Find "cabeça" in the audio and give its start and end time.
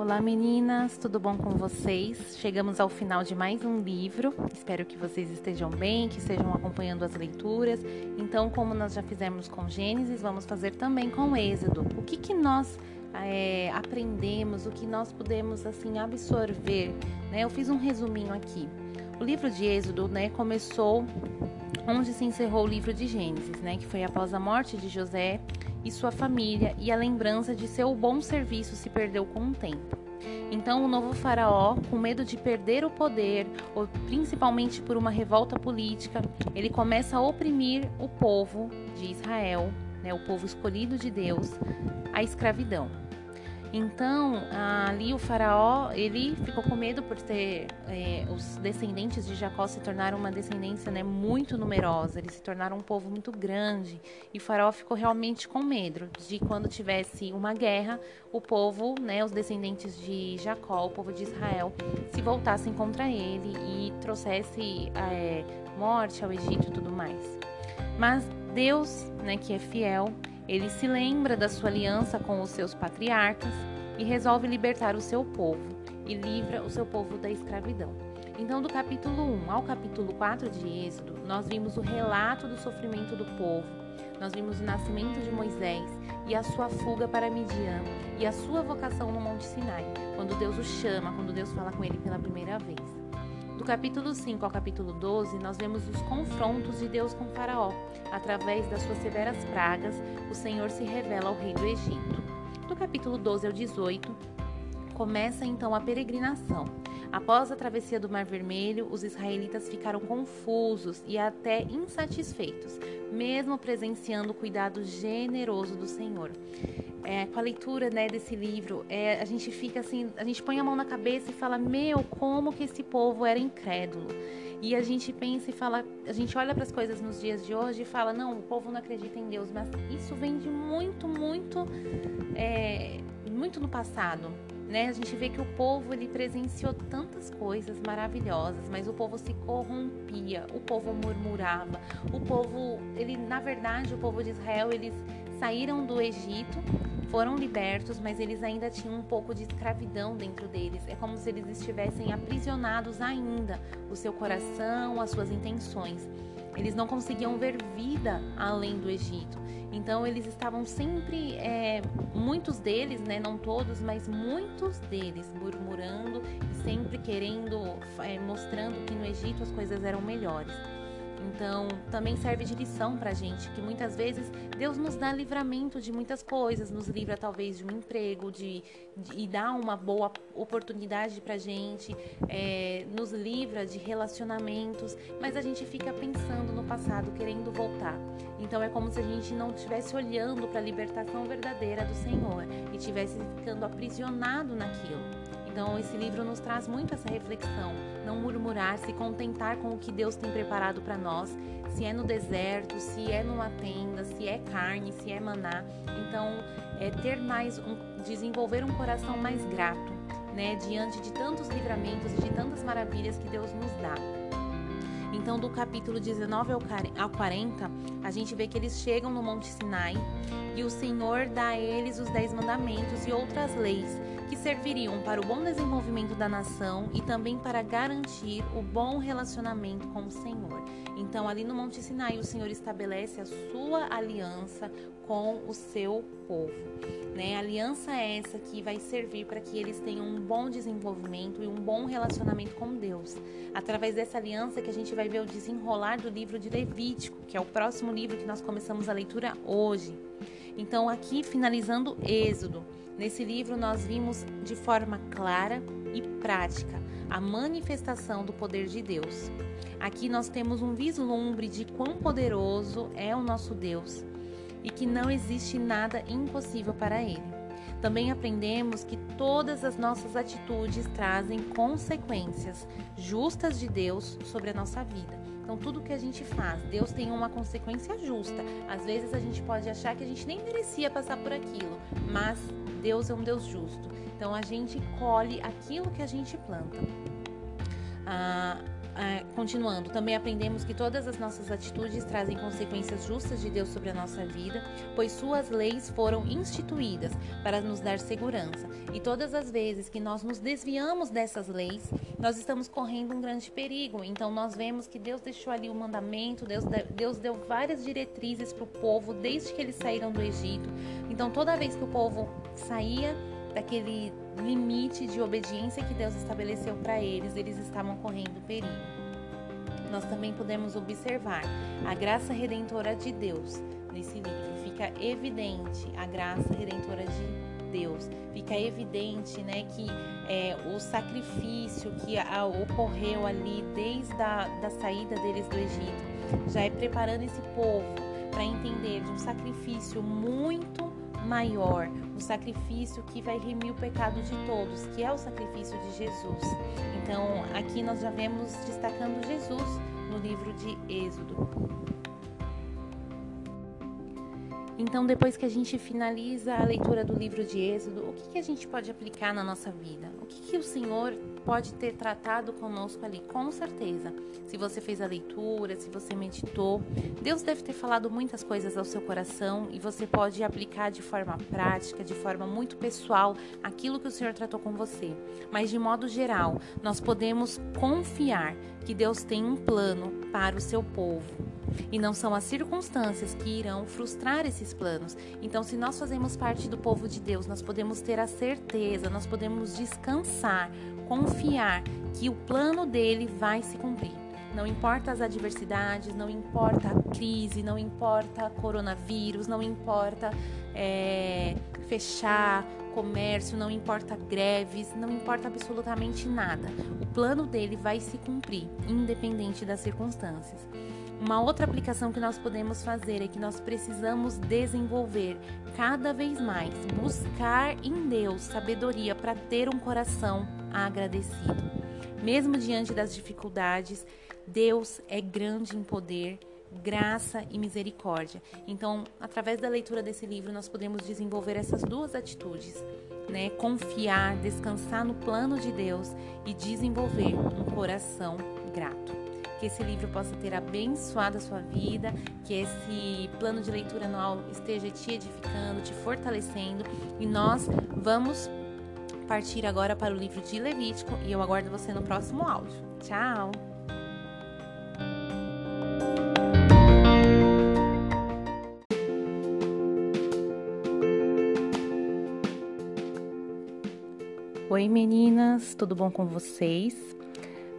120.84-121.30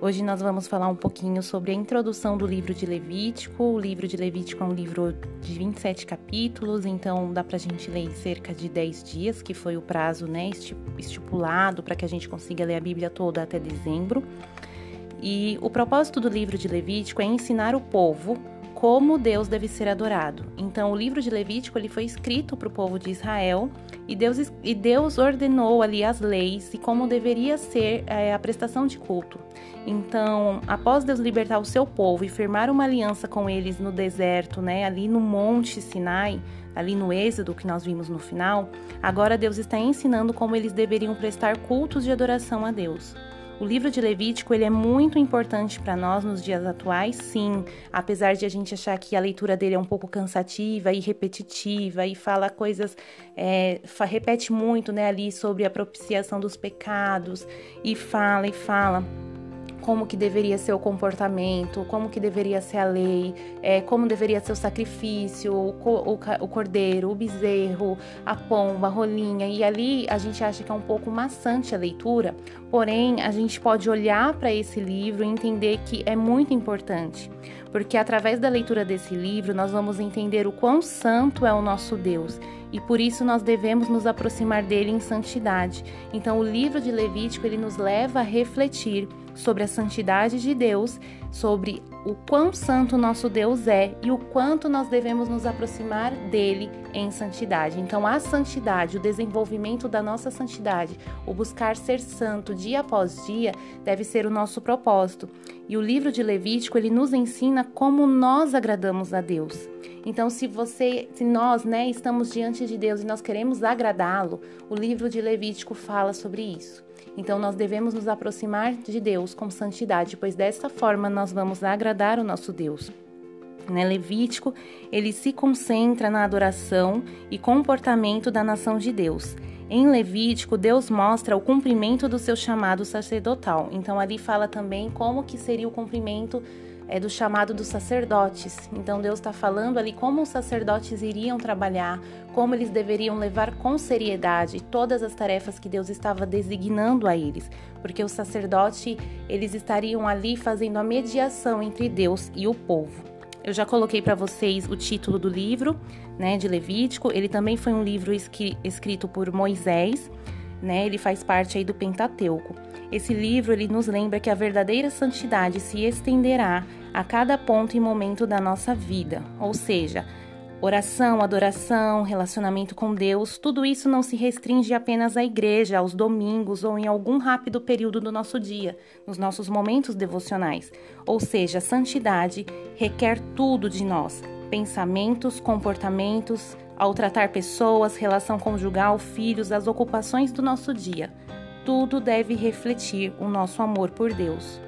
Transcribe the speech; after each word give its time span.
Hoje 0.03 0.23
nós 0.23 0.41
vamos 0.41 0.65
falar 0.65 0.87
um 0.87 0.95
pouquinho 0.95 1.43
sobre 1.43 1.69
a 1.69 1.75
introdução 1.75 2.35
do 2.35 2.47
livro 2.47 2.73
de 2.73 2.87
Levítico. 2.87 3.63
O 3.63 3.79
livro 3.79 4.07
de 4.07 4.17
Levítico 4.17 4.63
é 4.63 4.65
um 4.65 4.73
livro 4.73 5.15
de 5.39 5.53
27 5.53 6.07
capítulos, 6.07 6.87
então 6.87 7.31
dá 7.31 7.43
pra 7.43 7.59
gente 7.59 7.87
ler 7.91 8.05
em 8.05 8.15
cerca 8.15 8.51
de 8.51 8.67
10 8.67 9.03
dias, 9.03 9.43
que 9.43 9.53
foi 9.53 9.77
o 9.77 9.81
prazo 9.81 10.25
né, 10.25 10.49
estipulado 10.97 11.83
para 11.83 11.93
que 11.93 12.03
a 12.03 12.07
gente 12.09 12.27
consiga 12.27 12.65
ler 12.65 12.77
a 12.77 12.79
Bíblia 12.79 13.11
toda 13.11 13.43
até 13.43 13.59
dezembro. 13.59 14.23
E 15.21 15.59
o 15.61 15.69
propósito 15.69 16.19
do 16.19 16.29
livro 16.29 16.57
de 16.57 16.67
Levítico 16.67 17.21
é 17.21 17.25
ensinar 17.25 17.75
o 17.75 17.79
povo 17.79 18.41
como 18.81 19.19
Deus 19.19 19.47
deve 19.47 19.67
ser 19.67 19.87
adorado. 19.87 20.43
Então, 20.57 20.91
o 20.91 20.95
livro 20.95 21.21
de 21.21 21.29
Levítico 21.29 21.77
ele 21.77 21.87
foi 21.87 22.03
escrito 22.03 22.57
para 22.57 22.67
o 22.67 22.71
povo 22.71 22.97
de 22.97 23.11
Israel 23.11 23.69
e 24.07 24.15
Deus, 24.15 24.51
e 24.63 24.73
Deus 24.73 25.19
ordenou 25.19 25.83
ali 25.83 26.03
as 26.03 26.19
leis 26.19 26.73
e 26.73 26.79
como 26.79 27.05
deveria 27.05 27.59
ser 27.59 28.03
é, 28.07 28.33
a 28.33 28.39
prestação 28.39 28.87
de 28.87 28.97
culto. 28.97 29.37
Então, 29.85 30.61
após 30.65 31.03
Deus 31.03 31.19
libertar 31.19 31.59
o 31.59 31.63
seu 31.63 31.85
povo 31.85 32.25
e 32.25 32.27
firmar 32.27 32.71
uma 32.71 32.85
aliança 32.85 33.27
com 33.27 33.47
eles 33.47 33.77
no 33.77 33.91
deserto, 33.91 34.63
né, 34.63 34.83
ali 34.83 35.07
no 35.07 35.19
Monte 35.19 35.79
Sinai, 35.79 36.41
ali 36.75 36.95
no 36.95 37.13
Êxodo 37.13 37.53
que 37.53 37.67
nós 37.67 37.85
vimos 37.85 38.09
no 38.09 38.17
final, 38.17 38.67
agora 38.99 39.37
Deus 39.37 39.59
está 39.59 39.77
ensinando 39.77 40.33
como 40.33 40.55
eles 40.55 40.73
deveriam 40.73 41.13
prestar 41.13 41.55
cultos 41.55 42.03
de 42.03 42.11
adoração 42.11 42.65
a 42.65 42.71
Deus. 42.71 43.15
O 43.61 43.63
livro 43.63 43.91
de 43.91 44.01
Levítico 44.01 44.55
ele 44.55 44.63
é 44.63 44.71
muito 44.71 45.19
importante 45.19 45.79
para 45.79 45.95
nós 45.95 46.23
nos 46.23 46.43
dias 46.43 46.65
atuais, 46.65 47.15
sim, 47.15 47.63
apesar 47.93 48.33
de 48.33 48.43
a 48.43 48.49
gente 48.49 48.73
achar 48.73 48.97
que 48.97 49.15
a 49.15 49.19
leitura 49.19 49.55
dele 49.55 49.75
é 49.75 49.79
um 49.79 49.85
pouco 49.85 50.07
cansativa 50.07 50.91
e 50.91 50.99
repetitiva 50.99 52.03
e 52.07 52.15
fala 52.15 52.49
coisas, 52.49 52.97
é, 53.37 53.79
repete 53.99 54.51
muito 54.51 54.91
né, 54.91 55.07
ali 55.07 55.31
sobre 55.31 55.63
a 55.63 55.69
propiciação 55.69 56.39
dos 56.39 56.57
pecados 56.57 57.47
e 57.83 57.93
fala 57.93 58.47
e 58.47 58.51
fala 58.51 59.05
como 59.81 60.05
que 60.05 60.15
deveria 60.15 60.57
ser 60.57 60.73
o 60.73 60.79
comportamento, 60.79 61.83
como 61.87 62.09
que 62.09 62.19
deveria 62.19 62.61
ser 62.61 62.77
a 62.77 62.85
lei, 62.85 63.33
é, 63.61 63.81
como 63.81 64.07
deveria 64.07 64.39
ser 64.39 64.51
o 64.51 64.55
sacrifício, 64.55 65.53
o, 65.53 65.69
o, 65.69 66.13
o, 66.13 66.47
cordeiro, 66.47 67.11
o 67.11 67.15
bezerro, 67.15 67.97
a 68.25 68.35
pomba, 68.35 68.87
a 68.87 68.89
rolinha. 68.89 69.47
E 69.47 69.63
ali 69.63 70.05
a 70.09 70.17
gente 70.17 70.43
acha 70.43 70.63
que 70.63 70.71
é 70.71 70.75
um 70.75 70.81
pouco 70.81 71.09
maçante 71.09 71.73
a 71.75 71.77
leitura, 71.77 72.35
porém 72.69 73.21
a 73.21 73.31
gente 73.31 73.59
pode 73.59 73.89
olhar 73.89 74.33
para 74.35 74.53
esse 74.53 74.79
livro 74.79 75.23
e 75.23 75.27
entender 75.27 75.79
que 75.85 76.03
é 76.05 76.15
muito 76.15 76.53
importante, 76.53 77.29
porque 77.71 77.97
através 77.97 78.39
da 78.39 78.47
leitura 78.47 78.85
desse 78.85 79.15
livro 79.15 79.53
nós 79.53 79.71
vamos 79.71 79.99
entender 79.99 80.45
o 80.45 80.51
quão 80.51 80.81
santo 80.81 81.45
é 81.45 81.53
o 81.53 81.61
nosso 81.61 81.95
Deus 81.95 82.39
e 82.71 82.79
por 82.79 82.99
isso 82.99 83.25
nós 83.25 83.41
devemos 83.41 83.89
nos 83.89 84.05
aproximar 84.05 84.63
dele 84.63 84.91
em 84.91 84.99
santidade. 84.99 85.83
Então 86.13 86.39
o 86.39 86.43
livro 86.43 86.79
de 86.79 86.91
Levítico 86.91 87.45
ele 87.45 87.57
nos 87.57 87.77
leva 87.77 88.19
a 88.19 88.23
refletir 88.23 89.07
sobre 89.41 89.63
a 89.63 89.67
santidade 89.67 90.39
de 90.39 90.53
Deus, 90.53 90.99
sobre 91.31 91.81
o 92.05 92.15
quão 92.15 92.51
santo 92.51 92.97
nosso 92.97 93.29
Deus 93.29 93.67
é 93.67 93.95
e 94.01 94.09
o 94.09 94.17
quanto 94.17 94.67
nós 94.67 94.87
devemos 94.87 95.29
nos 95.29 95.45
aproximar 95.45 96.11
dele 96.29 96.69
em 96.93 97.11
santidade. 97.11 97.79
Então, 97.79 98.07
a 98.07 98.19
santidade, 98.19 98.97
o 98.97 99.01
desenvolvimento 99.01 99.87
da 99.87 100.01
nossa 100.01 100.31
santidade, 100.31 100.97
o 101.25 101.33
buscar 101.33 101.75
ser 101.75 101.99
santo 101.99 102.55
dia 102.55 102.79
após 102.79 103.25
dia, 103.25 103.53
deve 103.83 104.03
ser 104.03 104.25
o 104.25 104.31
nosso 104.31 104.61
propósito. 104.61 105.29
E 105.69 105.77
o 105.77 105.81
livro 105.81 106.11
de 106.11 106.23
Levítico, 106.23 106.77
ele 106.77 106.89
nos 106.89 107.13
ensina 107.13 107.63
como 107.63 108.07
nós 108.07 108.55
agradamos 108.55 109.13
a 109.13 109.21
Deus. 109.21 109.69
Então, 110.05 110.29
se 110.29 110.47
você, 110.47 111.07
se 111.13 111.23
nós, 111.23 111.63
né, 111.63 111.87
estamos 111.87 112.31
diante 112.31 112.65
de 112.65 112.77
Deus 112.77 113.01
e 113.01 113.05
nós 113.05 113.21
queremos 113.21 113.63
agradá-lo, 113.63 114.41
o 114.69 114.75
livro 114.75 115.07
de 115.07 115.21
Levítico 115.21 115.75
fala 115.75 116.13
sobre 116.13 116.41
isso. 116.41 116.83
Então 117.17 117.37
nós 117.37 117.55
devemos 117.55 117.93
nos 117.93 118.07
aproximar 118.07 118.73
de 118.73 118.99
Deus 118.99 119.33
com 119.33 119.49
santidade, 119.49 120.15
pois 120.15 120.35
desta 120.35 120.69
forma 120.69 121.09
nós 121.09 121.31
vamos 121.31 121.63
agradar 121.63 122.19
o 122.19 122.23
nosso 122.23 122.53
Deus. 122.53 122.91
Né? 123.69 123.85
Levítico, 123.85 124.53
ele 124.91 125.11
se 125.11 125.33
concentra 125.33 126.09
na 126.09 126.23
adoração 126.23 127.03
e 127.29 127.37
comportamento 127.37 128.31
da 128.31 128.43
nação 128.43 128.77
de 128.77 128.91
Deus. 128.91 129.35
Em 129.69 129.89
Levítico, 129.89 130.57
Deus 130.57 130.89
mostra 130.89 131.35
o 131.35 131.39
cumprimento 131.39 132.09
do 132.09 132.19
seu 132.19 132.35
chamado 132.35 132.83
sacerdotal. 132.83 133.69
Então 133.71 133.99
ali 133.99 134.17
fala 134.17 134.47
também 134.47 134.89
como 134.89 135.23
que 135.23 135.37
seria 135.37 135.67
o 135.67 135.71
cumprimento 135.71 136.43
é, 136.91 136.99
do 136.99 137.09
chamado 137.09 137.53
dos 137.53 137.67
sacerdotes. 137.67 138.69
Então 138.73 139.01
Deus 139.01 139.17
está 139.17 139.31
falando 139.31 139.79
ali 139.79 139.93
como 139.93 140.21
os 140.21 140.29
sacerdotes 140.29 141.01
iriam 141.01 141.37
trabalhar, 141.37 141.99
como 142.33 142.53
eles 142.53 142.69
deveriam 142.69 143.17
levar 143.17 143.55
com 143.55 143.77
seriedade 143.77 144.61
todas 144.61 145.01
as 145.01 145.15
tarefas 145.15 145.57
que 145.57 145.69
Deus 145.69 145.89
estava 145.89 146.25
designando 146.25 147.07
a 147.07 147.15
eles, 147.15 147.49
porque 147.81 148.03
o 148.03 148.09
sacerdote 148.09 148.97
eles 149.29 149.53
estariam 149.53 150.05
ali 150.05 150.35
fazendo 150.35 150.77
a 150.77 150.83
mediação 150.83 151.63
entre 151.63 151.87
Deus 151.87 152.29
e 152.35 152.45
o 152.45 152.53
povo. 152.53 153.09
Eu 153.41 153.53
já 153.53 153.65
coloquei 153.65 154.01
para 154.01 154.13
vocês 154.13 154.67
o 154.69 154.75
título 154.75 155.17
do 155.17 155.29
livro, 155.29 155.79
né, 156.19 156.37
de 156.37 156.47
Levítico. 156.47 157.11
Ele 157.11 157.27
também 157.27 157.57
foi 157.57 157.73
um 157.73 157.83
livro 157.83 158.13
escrito 158.63 159.07
por 159.07 159.31
Moisés, 159.31 160.11
né? 160.61 160.85
Ele 160.85 160.99
faz 160.99 161.23
parte 161.23 161.57
aí 161.57 161.63
do 161.63 161.73
Pentateuco. 161.73 162.53
Esse 162.91 163.15
livro 163.15 163.51
ele 163.51 163.67
nos 163.67 163.87
lembra 163.87 164.19
que 164.19 164.29
a 164.29 164.35
verdadeira 164.35 164.91
santidade 164.91 165.59
se 165.59 165.83
estenderá 165.83 166.63
a 166.93 167.03
cada 167.03 167.37
ponto 167.37 167.75
e 167.75 167.79
momento 167.79 168.27
da 168.27 168.39
nossa 168.39 168.75
vida, 168.75 169.23
ou 169.39 169.53
seja, 169.53 170.05
Oração, 170.63 171.23
adoração, 171.23 172.03
relacionamento 172.03 172.75
com 172.75 172.93
Deus, 172.93 173.39
tudo 173.39 173.65
isso 173.65 173.89
não 173.89 174.03
se 174.03 174.15
restringe 174.15 174.75
apenas 174.75 175.17
à 175.17 175.23
igreja, 175.23 175.79
aos 175.79 175.95
domingos 175.95 176.63
ou 176.63 176.77
em 176.77 176.85
algum 176.85 177.17
rápido 177.17 177.59
período 177.59 177.99
do 177.99 178.11
nosso 178.11 178.39
dia, 178.39 178.77
nos 179.07 179.17
nossos 179.17 179.49
momentos 179.49 179.95
devocionais. 179.95 180.71
Ou 181.03 181.19
seja, 181.19 181.59
santidade 181.59 182.45
requer 182.75 183.19
tudo 183.35 183.67
de 183.67 183.83
nós: 183.83 184.21
pensamentos, 184.51 185.39
comportamentos, 185.39 186.55
ao 186.77 186.93
tratar 186.93 187.29
pessoas, 187.29 187.97
relação 187.97 188.37
conjugal, 188.37 188.99
filhos, 188.99 189.51
as 189.51 189.65
ocupações 189.65 190.31
do 190.31 190.43
nosso 190.43 190.75
dia. 190.75 191.11
Tudo 191.65 191.99
deve 191.99 192.35
refletir 192.35 193.11
o 193.19 193.27
nosso 193.27 193.63
amor 193.63 193.89
por 193.89 194.13
Deus, 194.13 194.61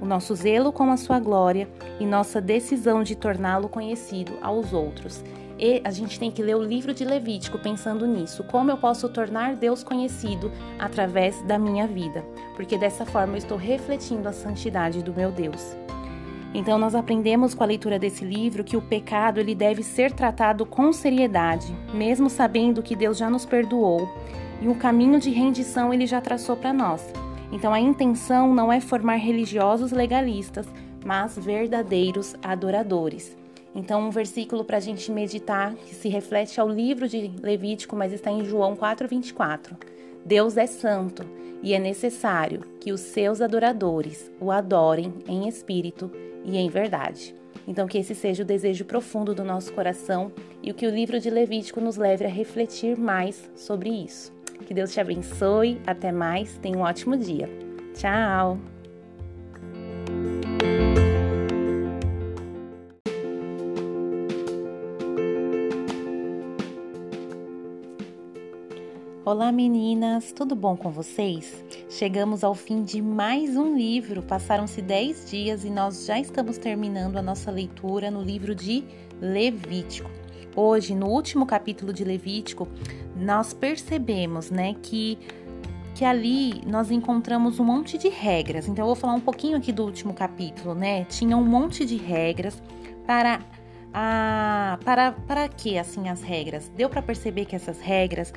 o 0.00 0.06
nosso 0.06 0.34
zelo 0.34 0.72
com 0.72 0.90
a 0.90 0.96
sua 0.96 1.18
glória 1.18 1.68
e 1.98 2.06
nossa 2.06 2.40
decisão 2.40 3.02
de 3.02 3.14
torná-lo 3.14 3.68
conhecido 3.68 4.32
aos 4.40 4.72
outros. 4.72 5.22
E 5.58 5.82
a 5.84 5.90
gente 5.90 6.18
tem 6.18 6.30
que 6.30 6.42
ler 6.42 6.56
o 6.56 6.62
livro 6.62 6.94
de 6.94 7.04
Levítico 7.04 7.58
pensando 7.58 8.06
nisso. 8.06 8.42
Como 8.44 8.70
eu 8.70 8.78
posso 8.78 9.08
tornar 9.10 9.56
Deus 9.56 9.84
conhecido 9.84 10.50
através 10.78 11.42
da 11.42 11.58
minha 11.58 11.86
vida? 11.86 12.24
Porque 12.56 12.78
dessa 12.78 13.04
forma 13.04 13.34
eu 13.34 13.38
estou 13.38 13.58
refletindo 13.58 14.26
a 14.26 14.32
santidade 14.32 15.02
do 15.02 15.12
meu 15.12 15.30
Deus. 15.30 15.76
Então 16.54 16.78
nós 16.78 16.94
aprendemos 16.94 17.54
com 17.54 17.62
a 17.62 17.66
leitura 17.66 17.98
desse 17.98 18.24
livro 18.24 18.64
que 18.64 18.76
o 18.76 18.82
pecado 18.82 19.38
ele 19.38 19.54
deve 19.54 19.82
ser 19.82 20.12
tratado 20.12 20.64
com 20.64 20.92
seriedade, 20.92 21.76
mesmo 21.92 22.30
sabendo 22.30 22.82
que 22.82 22.96
Deus 22.96 23.18
já 23.18 23.28
nos 23.28 23.44
perdoou 23.44 24.08
e 24.60 24.68
o 24.68 24.74
caminho 24.74 25.18
de 25.18 25.30
rendição 25.30 25.92
ele 25.92 26.06
já 26.06 26.20
traçou 26.20 26.56
para 26.56 26.72
nós. 26.72 27.02
Então 27.52 27.72
a 27.72 27.80
intenção 27.80 28.54
não 28.54 28.72
é 28.72 28.80
formar 28.80 29.16
religiosos 29.16 29.92
legalistas, 29.92 30.66
mas 31.04 31.36
verdadeiros 31.36 32.34
adoradores. 32.42 33.36
Então, 33.74 34.08
um 34.08 34.10
versículo 34.10 34.64
para 34.64 34.78
a 34.78 34.80
gente 34.80 35.12
meditar 35.12 35.74
que 35.74 35.94
se 35.94 36.08
reflete 36.08 36.60
ao 36.60 36.68
livro 36.68 37.08
de 37.08 37.30
Levítico, 37.40 37.94
mas 37.94 38.12
está 38.12 38.30
em 38.30 38.44
João 38.44 38.74
4,24. 38.74 39.76
Deus 40.24 40.56
é 40.56 40.66
santo 40.66 41.24
e 41.62 41.72
é 41.72 41.78
necessário 41.78 42.62
que 42.80 42.92
os 42.92 43.00
seus 43.00 43.40
adoradores 43.40 44.30
o 44.40 44.50
adorem 44.50 45.14
em 45.28 45.48
espírito 45.48 46.10
e 46.44 46.56
em 46.56 46.68
verdade. 46.68 47.34
Então, 47.66 47.86
que 47.86 47.98
esse 47.98 48.14
seja 48.14 48.42
o 48.42 48.46
desejo 48.46 48.84
profundo 48.84 49.34
do 49.34 49.44
nosso 49.44 49.72
coração 49.72 50.32
e 50.62 50.70
o 50.70 50.74
que 50.74 50.86
o 50.86 50.90
livro 50.90 51.20
de 51.20 51.30
Levítico 51.30 51.80
nos 51.80 51.96
leve 51.96 52.24
a 52.24 52.28
refletir 52.28 52.98
mais 52.98 53.48
sobre 53.54 53.88
isso. 53.88 54.39
Que 54.70 54.74
Deus 54.74 54.92
te 54.92 55.00
abençoe. 55.00 55.80
Até 55.84 56.12
mais. 56.12 56.56
Tenha 56.58 56.78
um 56.78 56.82
ótimo 56.82 57.16
dia. 57.16 57.50
Tchau! 57.92 58.56
Olá 69.24 69.50
meninas, 69.50 70.30
tudo 70.30 70.54
bom 70.54 70.76
com 70.76 70.88
vocês? 70.88 71.64
Chegamos 71.88 72.44
ao 72.44 72.54
fim 72.54 72.84
de 72.84 73.02
mais 73.02 73.56
um 73.56 73.76
livro. 73.76 74.22
Passaram-se 74.22 74.80
10 74.80 75.30
dias 75.30 75.64
e 75.64 75.70
nós 75.70 76.06
já 76.06 76.20
estamos 76.20 76.58
terminando 76.58 77.16
a 77.16 77.22
nossa 77.22 77.50
leitura 77.50 78.08
no 78.08 78.22
livro 78.22 78.54
de 78.54 78.84
Levítico. 79.20 80.19
Hoje, 80.54 80.94
no 80.94 81.06
último 81.06 81.46
capítulo 81.46 81.92
de 81.92 82.04
Levítico, 82.04 82.68
nós 83.16 83.52
percebemos, 83.52 84.50
né, 84.50 84.74
que 84.82 85.18
que 85.94 86.04
ali 86.06 86.62
nós 86.66 86.90
encontramos 86.90 87.60
um 87.60 87.64
monte 87.64 87.98
de 87.98 88.08
regras. 88.08 88.66
Então 88.66 88.84
eu 88.84 88.86
vou 88.86 88.94
falar 88.94 89.12
um 89.12 89.20
pouquinho 89.20 89.58
aqui 89.58 89.70
do 89.70 89.84
último 89.84 90.14
capítulo, 90.14 90.74
né? 90.74 91.04
Tinha 91.04 91.36
um 91.36 91.44
monte 91.44 91.84
de 91.84 91.98
regras 91.98 92.62
para 93.06 93.40
a, 93.92 94.78
para, 94.82 95.12
para 95.12 95.46
que 95.46 95.76
assim 95.76 96.08
as 96.08 96.22
regras? 96.22 96.70
Deu 96.74 96.88
para 96.88 97.02
perceber 97.02 97.44
que 97.44 97.54
essas 97.54 97.80
regras 97.80 98.32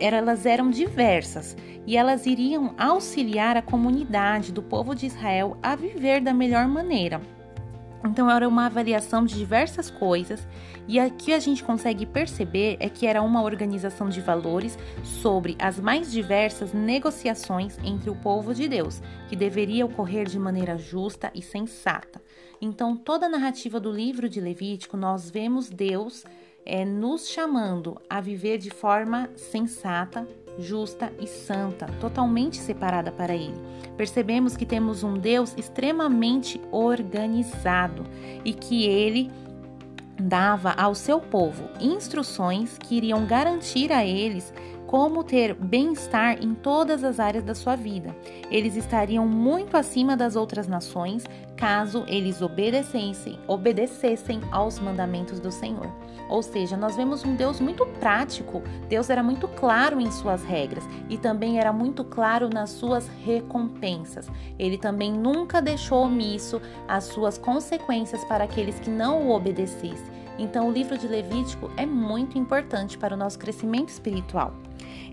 elas 0.00 0.46
eram 0.46 0.70
diversas 0.70 1.54
e 1.86 1.98
elas 1.98 2.24
iriam 2.24 2.74
auxiliar 2.78 3.58
a 3.58 3.62
comunidade 3.62 4.50
do 4.50 4.62
povo 4.62 4.94
de 4.94 5.04
Israel 5.04 5.58
a 5.62 5.76
viver 5.76 6.20
da 6.20 6.32
melhor 6.32 6.66
maneira. 6.66 7.20
Então 8.04 8.30
era 8.30 8.48
uma 8.48 8.66
avaliação 8.66 9.24
de 9.24 9.34
diversas 9.34 9.90
coisas 9.90 10.46
e 10.88 10.98
aqui 10.98 11.32
a 11.32 11.38
gente 11.38 11.62
consegue 11.62 12.04
perceber 12.04 12.76
é 12.80 12.88
que 12.88 13.06
era 13.06 13.22
uma 13.22 13.42
organização 13.42 14.08
de 14.08 14.20
valores 14.20 14.76
sobre 15.04 15.56
as 15.58 15.78
mais 15.78 16.10
diversas 16.10 16.72
negociações 16.72 17.78
entre 17.84 18.10
o 18.10 18.16
povo 18.16 18.52
de 18.52 18.68
Deus, 18.68 19.00
que 19.28 19.36
deveria 19.36 19.86
ocorrer 19.86 20.26
de 20.26 20.38
maneira 20.38 20.76
justa 20.76 21.30
e 21.34 21.40
sensata. 21.40 22.20
Então 22.60 22.96
toda 22.96 23.26
a 23.26 23.28
narrativa 23.28 23.78
do 23.78 23.90
livro 23.90 24.28
de 24.28 24.40
Levítico 24.40 24.96
nós 24.96 25.30
vemos 25.30 25.70
Deus 25.70 26.24
é, 26.64 26.84
nos 26.84 27.28
chamando 27.28 28.00
a 28.08 28.20
viver 28.20 28.58
de 28.58 28.70
forma 28.70 29.30
sensata, 29.36 30.26
justa 30.58 31.12
e 31.20 31.26
santa, 31.26 31.86
totalmente 32.00 32.56
separada 32.56 33.10
para 33.10 33.34
Ele. 33.34 33.60
Percebemos 33.96 34.56
que 34.56 34.66
temos 34.66 35.02
um 35.02 35.14
Deus 35.14 35.54
extremamente 35.56 36.60
organizado 36.70 38.04
e 38.44 38.52
que 38.52 38.84
Ele 38.84 39.30
dava 40.20 40.70
ao 40.72 40.94
seu 40.94 41.20
povo 41.20 41.68
instruções 41.80 42.78
que 42.78 42.96
iriam 42.96 43.26
garantir 43.26 43.92
a 43.92 44.04
eles 44.04 44.52
como 44.92 45.24
ter 45.24 45.54
bem-estar 45.54 46.44
em 46.44 46.52
todas 46.54 47.02
as 47.02 47.18
áreas 47.18 47.42
da 47.42 47.54
sua 47.54 47.74
vida. 47.74 48.14
Eles 48.50 48.76
estariam 48.76 49.26
muito 49.26 49.74
acima 49.74 50.14
das 50.14 50.36
outras 50.36 50.68
nações 50.68 51.24
caso 51.56 52.04
eles 52.06 52.42
obedecessem, 52.42 53.38
obedecessem 53.48 54.42
aos 54.50 54.78
mandamentos 54.78 55.40
do 55.40 55.50
Senhor. 55.50 55.90
Ou 56.28 56.42
seja, 56.42 56.76
nós 56.76 56.94
vemos 56.94 57.24
um 57.24 57.34
Deus 57.34 57.58
muito 57.58 57.86
prático. 58.00 58.62
Deus 58.86 59.08
era 59.08 59.22
muito 59.22 59.48
claro 59.48 59.98
em 59.98 60.10
suas 60.10 60.44
regras 60.44 60.84
e 61.08 61.16
também 61.16 61.58
era 61.58 61.72
muito 61.72 62.04
claro 62.04 62.50
nas 62.50 62.68
suas 62.68 63.08
recompensas. 63.24 64.30
Ele 64.58 64.76
também 64.76 65.10
nunca 65.10 65.62
deixou 65.62 66.04
omisso 66.04 66.60
as 66.86 67.04
suas 67.04 67.38
consequências 67.38 68.22
para 68.26 68.44
aqueles 68.44 68.78
que 68.78 68.90
não 68.90 69.28
o 69.28 69.30
obedecessem. 69.30 70.12
Então, 70.38 70.68
o 70.68 70.72
livro 70.72 70.98
de 70.98 71.08
Levítico 71.08 71.70
é 71.78 71.86
muito 71.86 72.36
importante 72.36 72.98
para 72.98 73.14
o 73.14 73.16
nosso 73.16 73.38
crescimento 73.38 73.88
espiritual. 73.88 74.52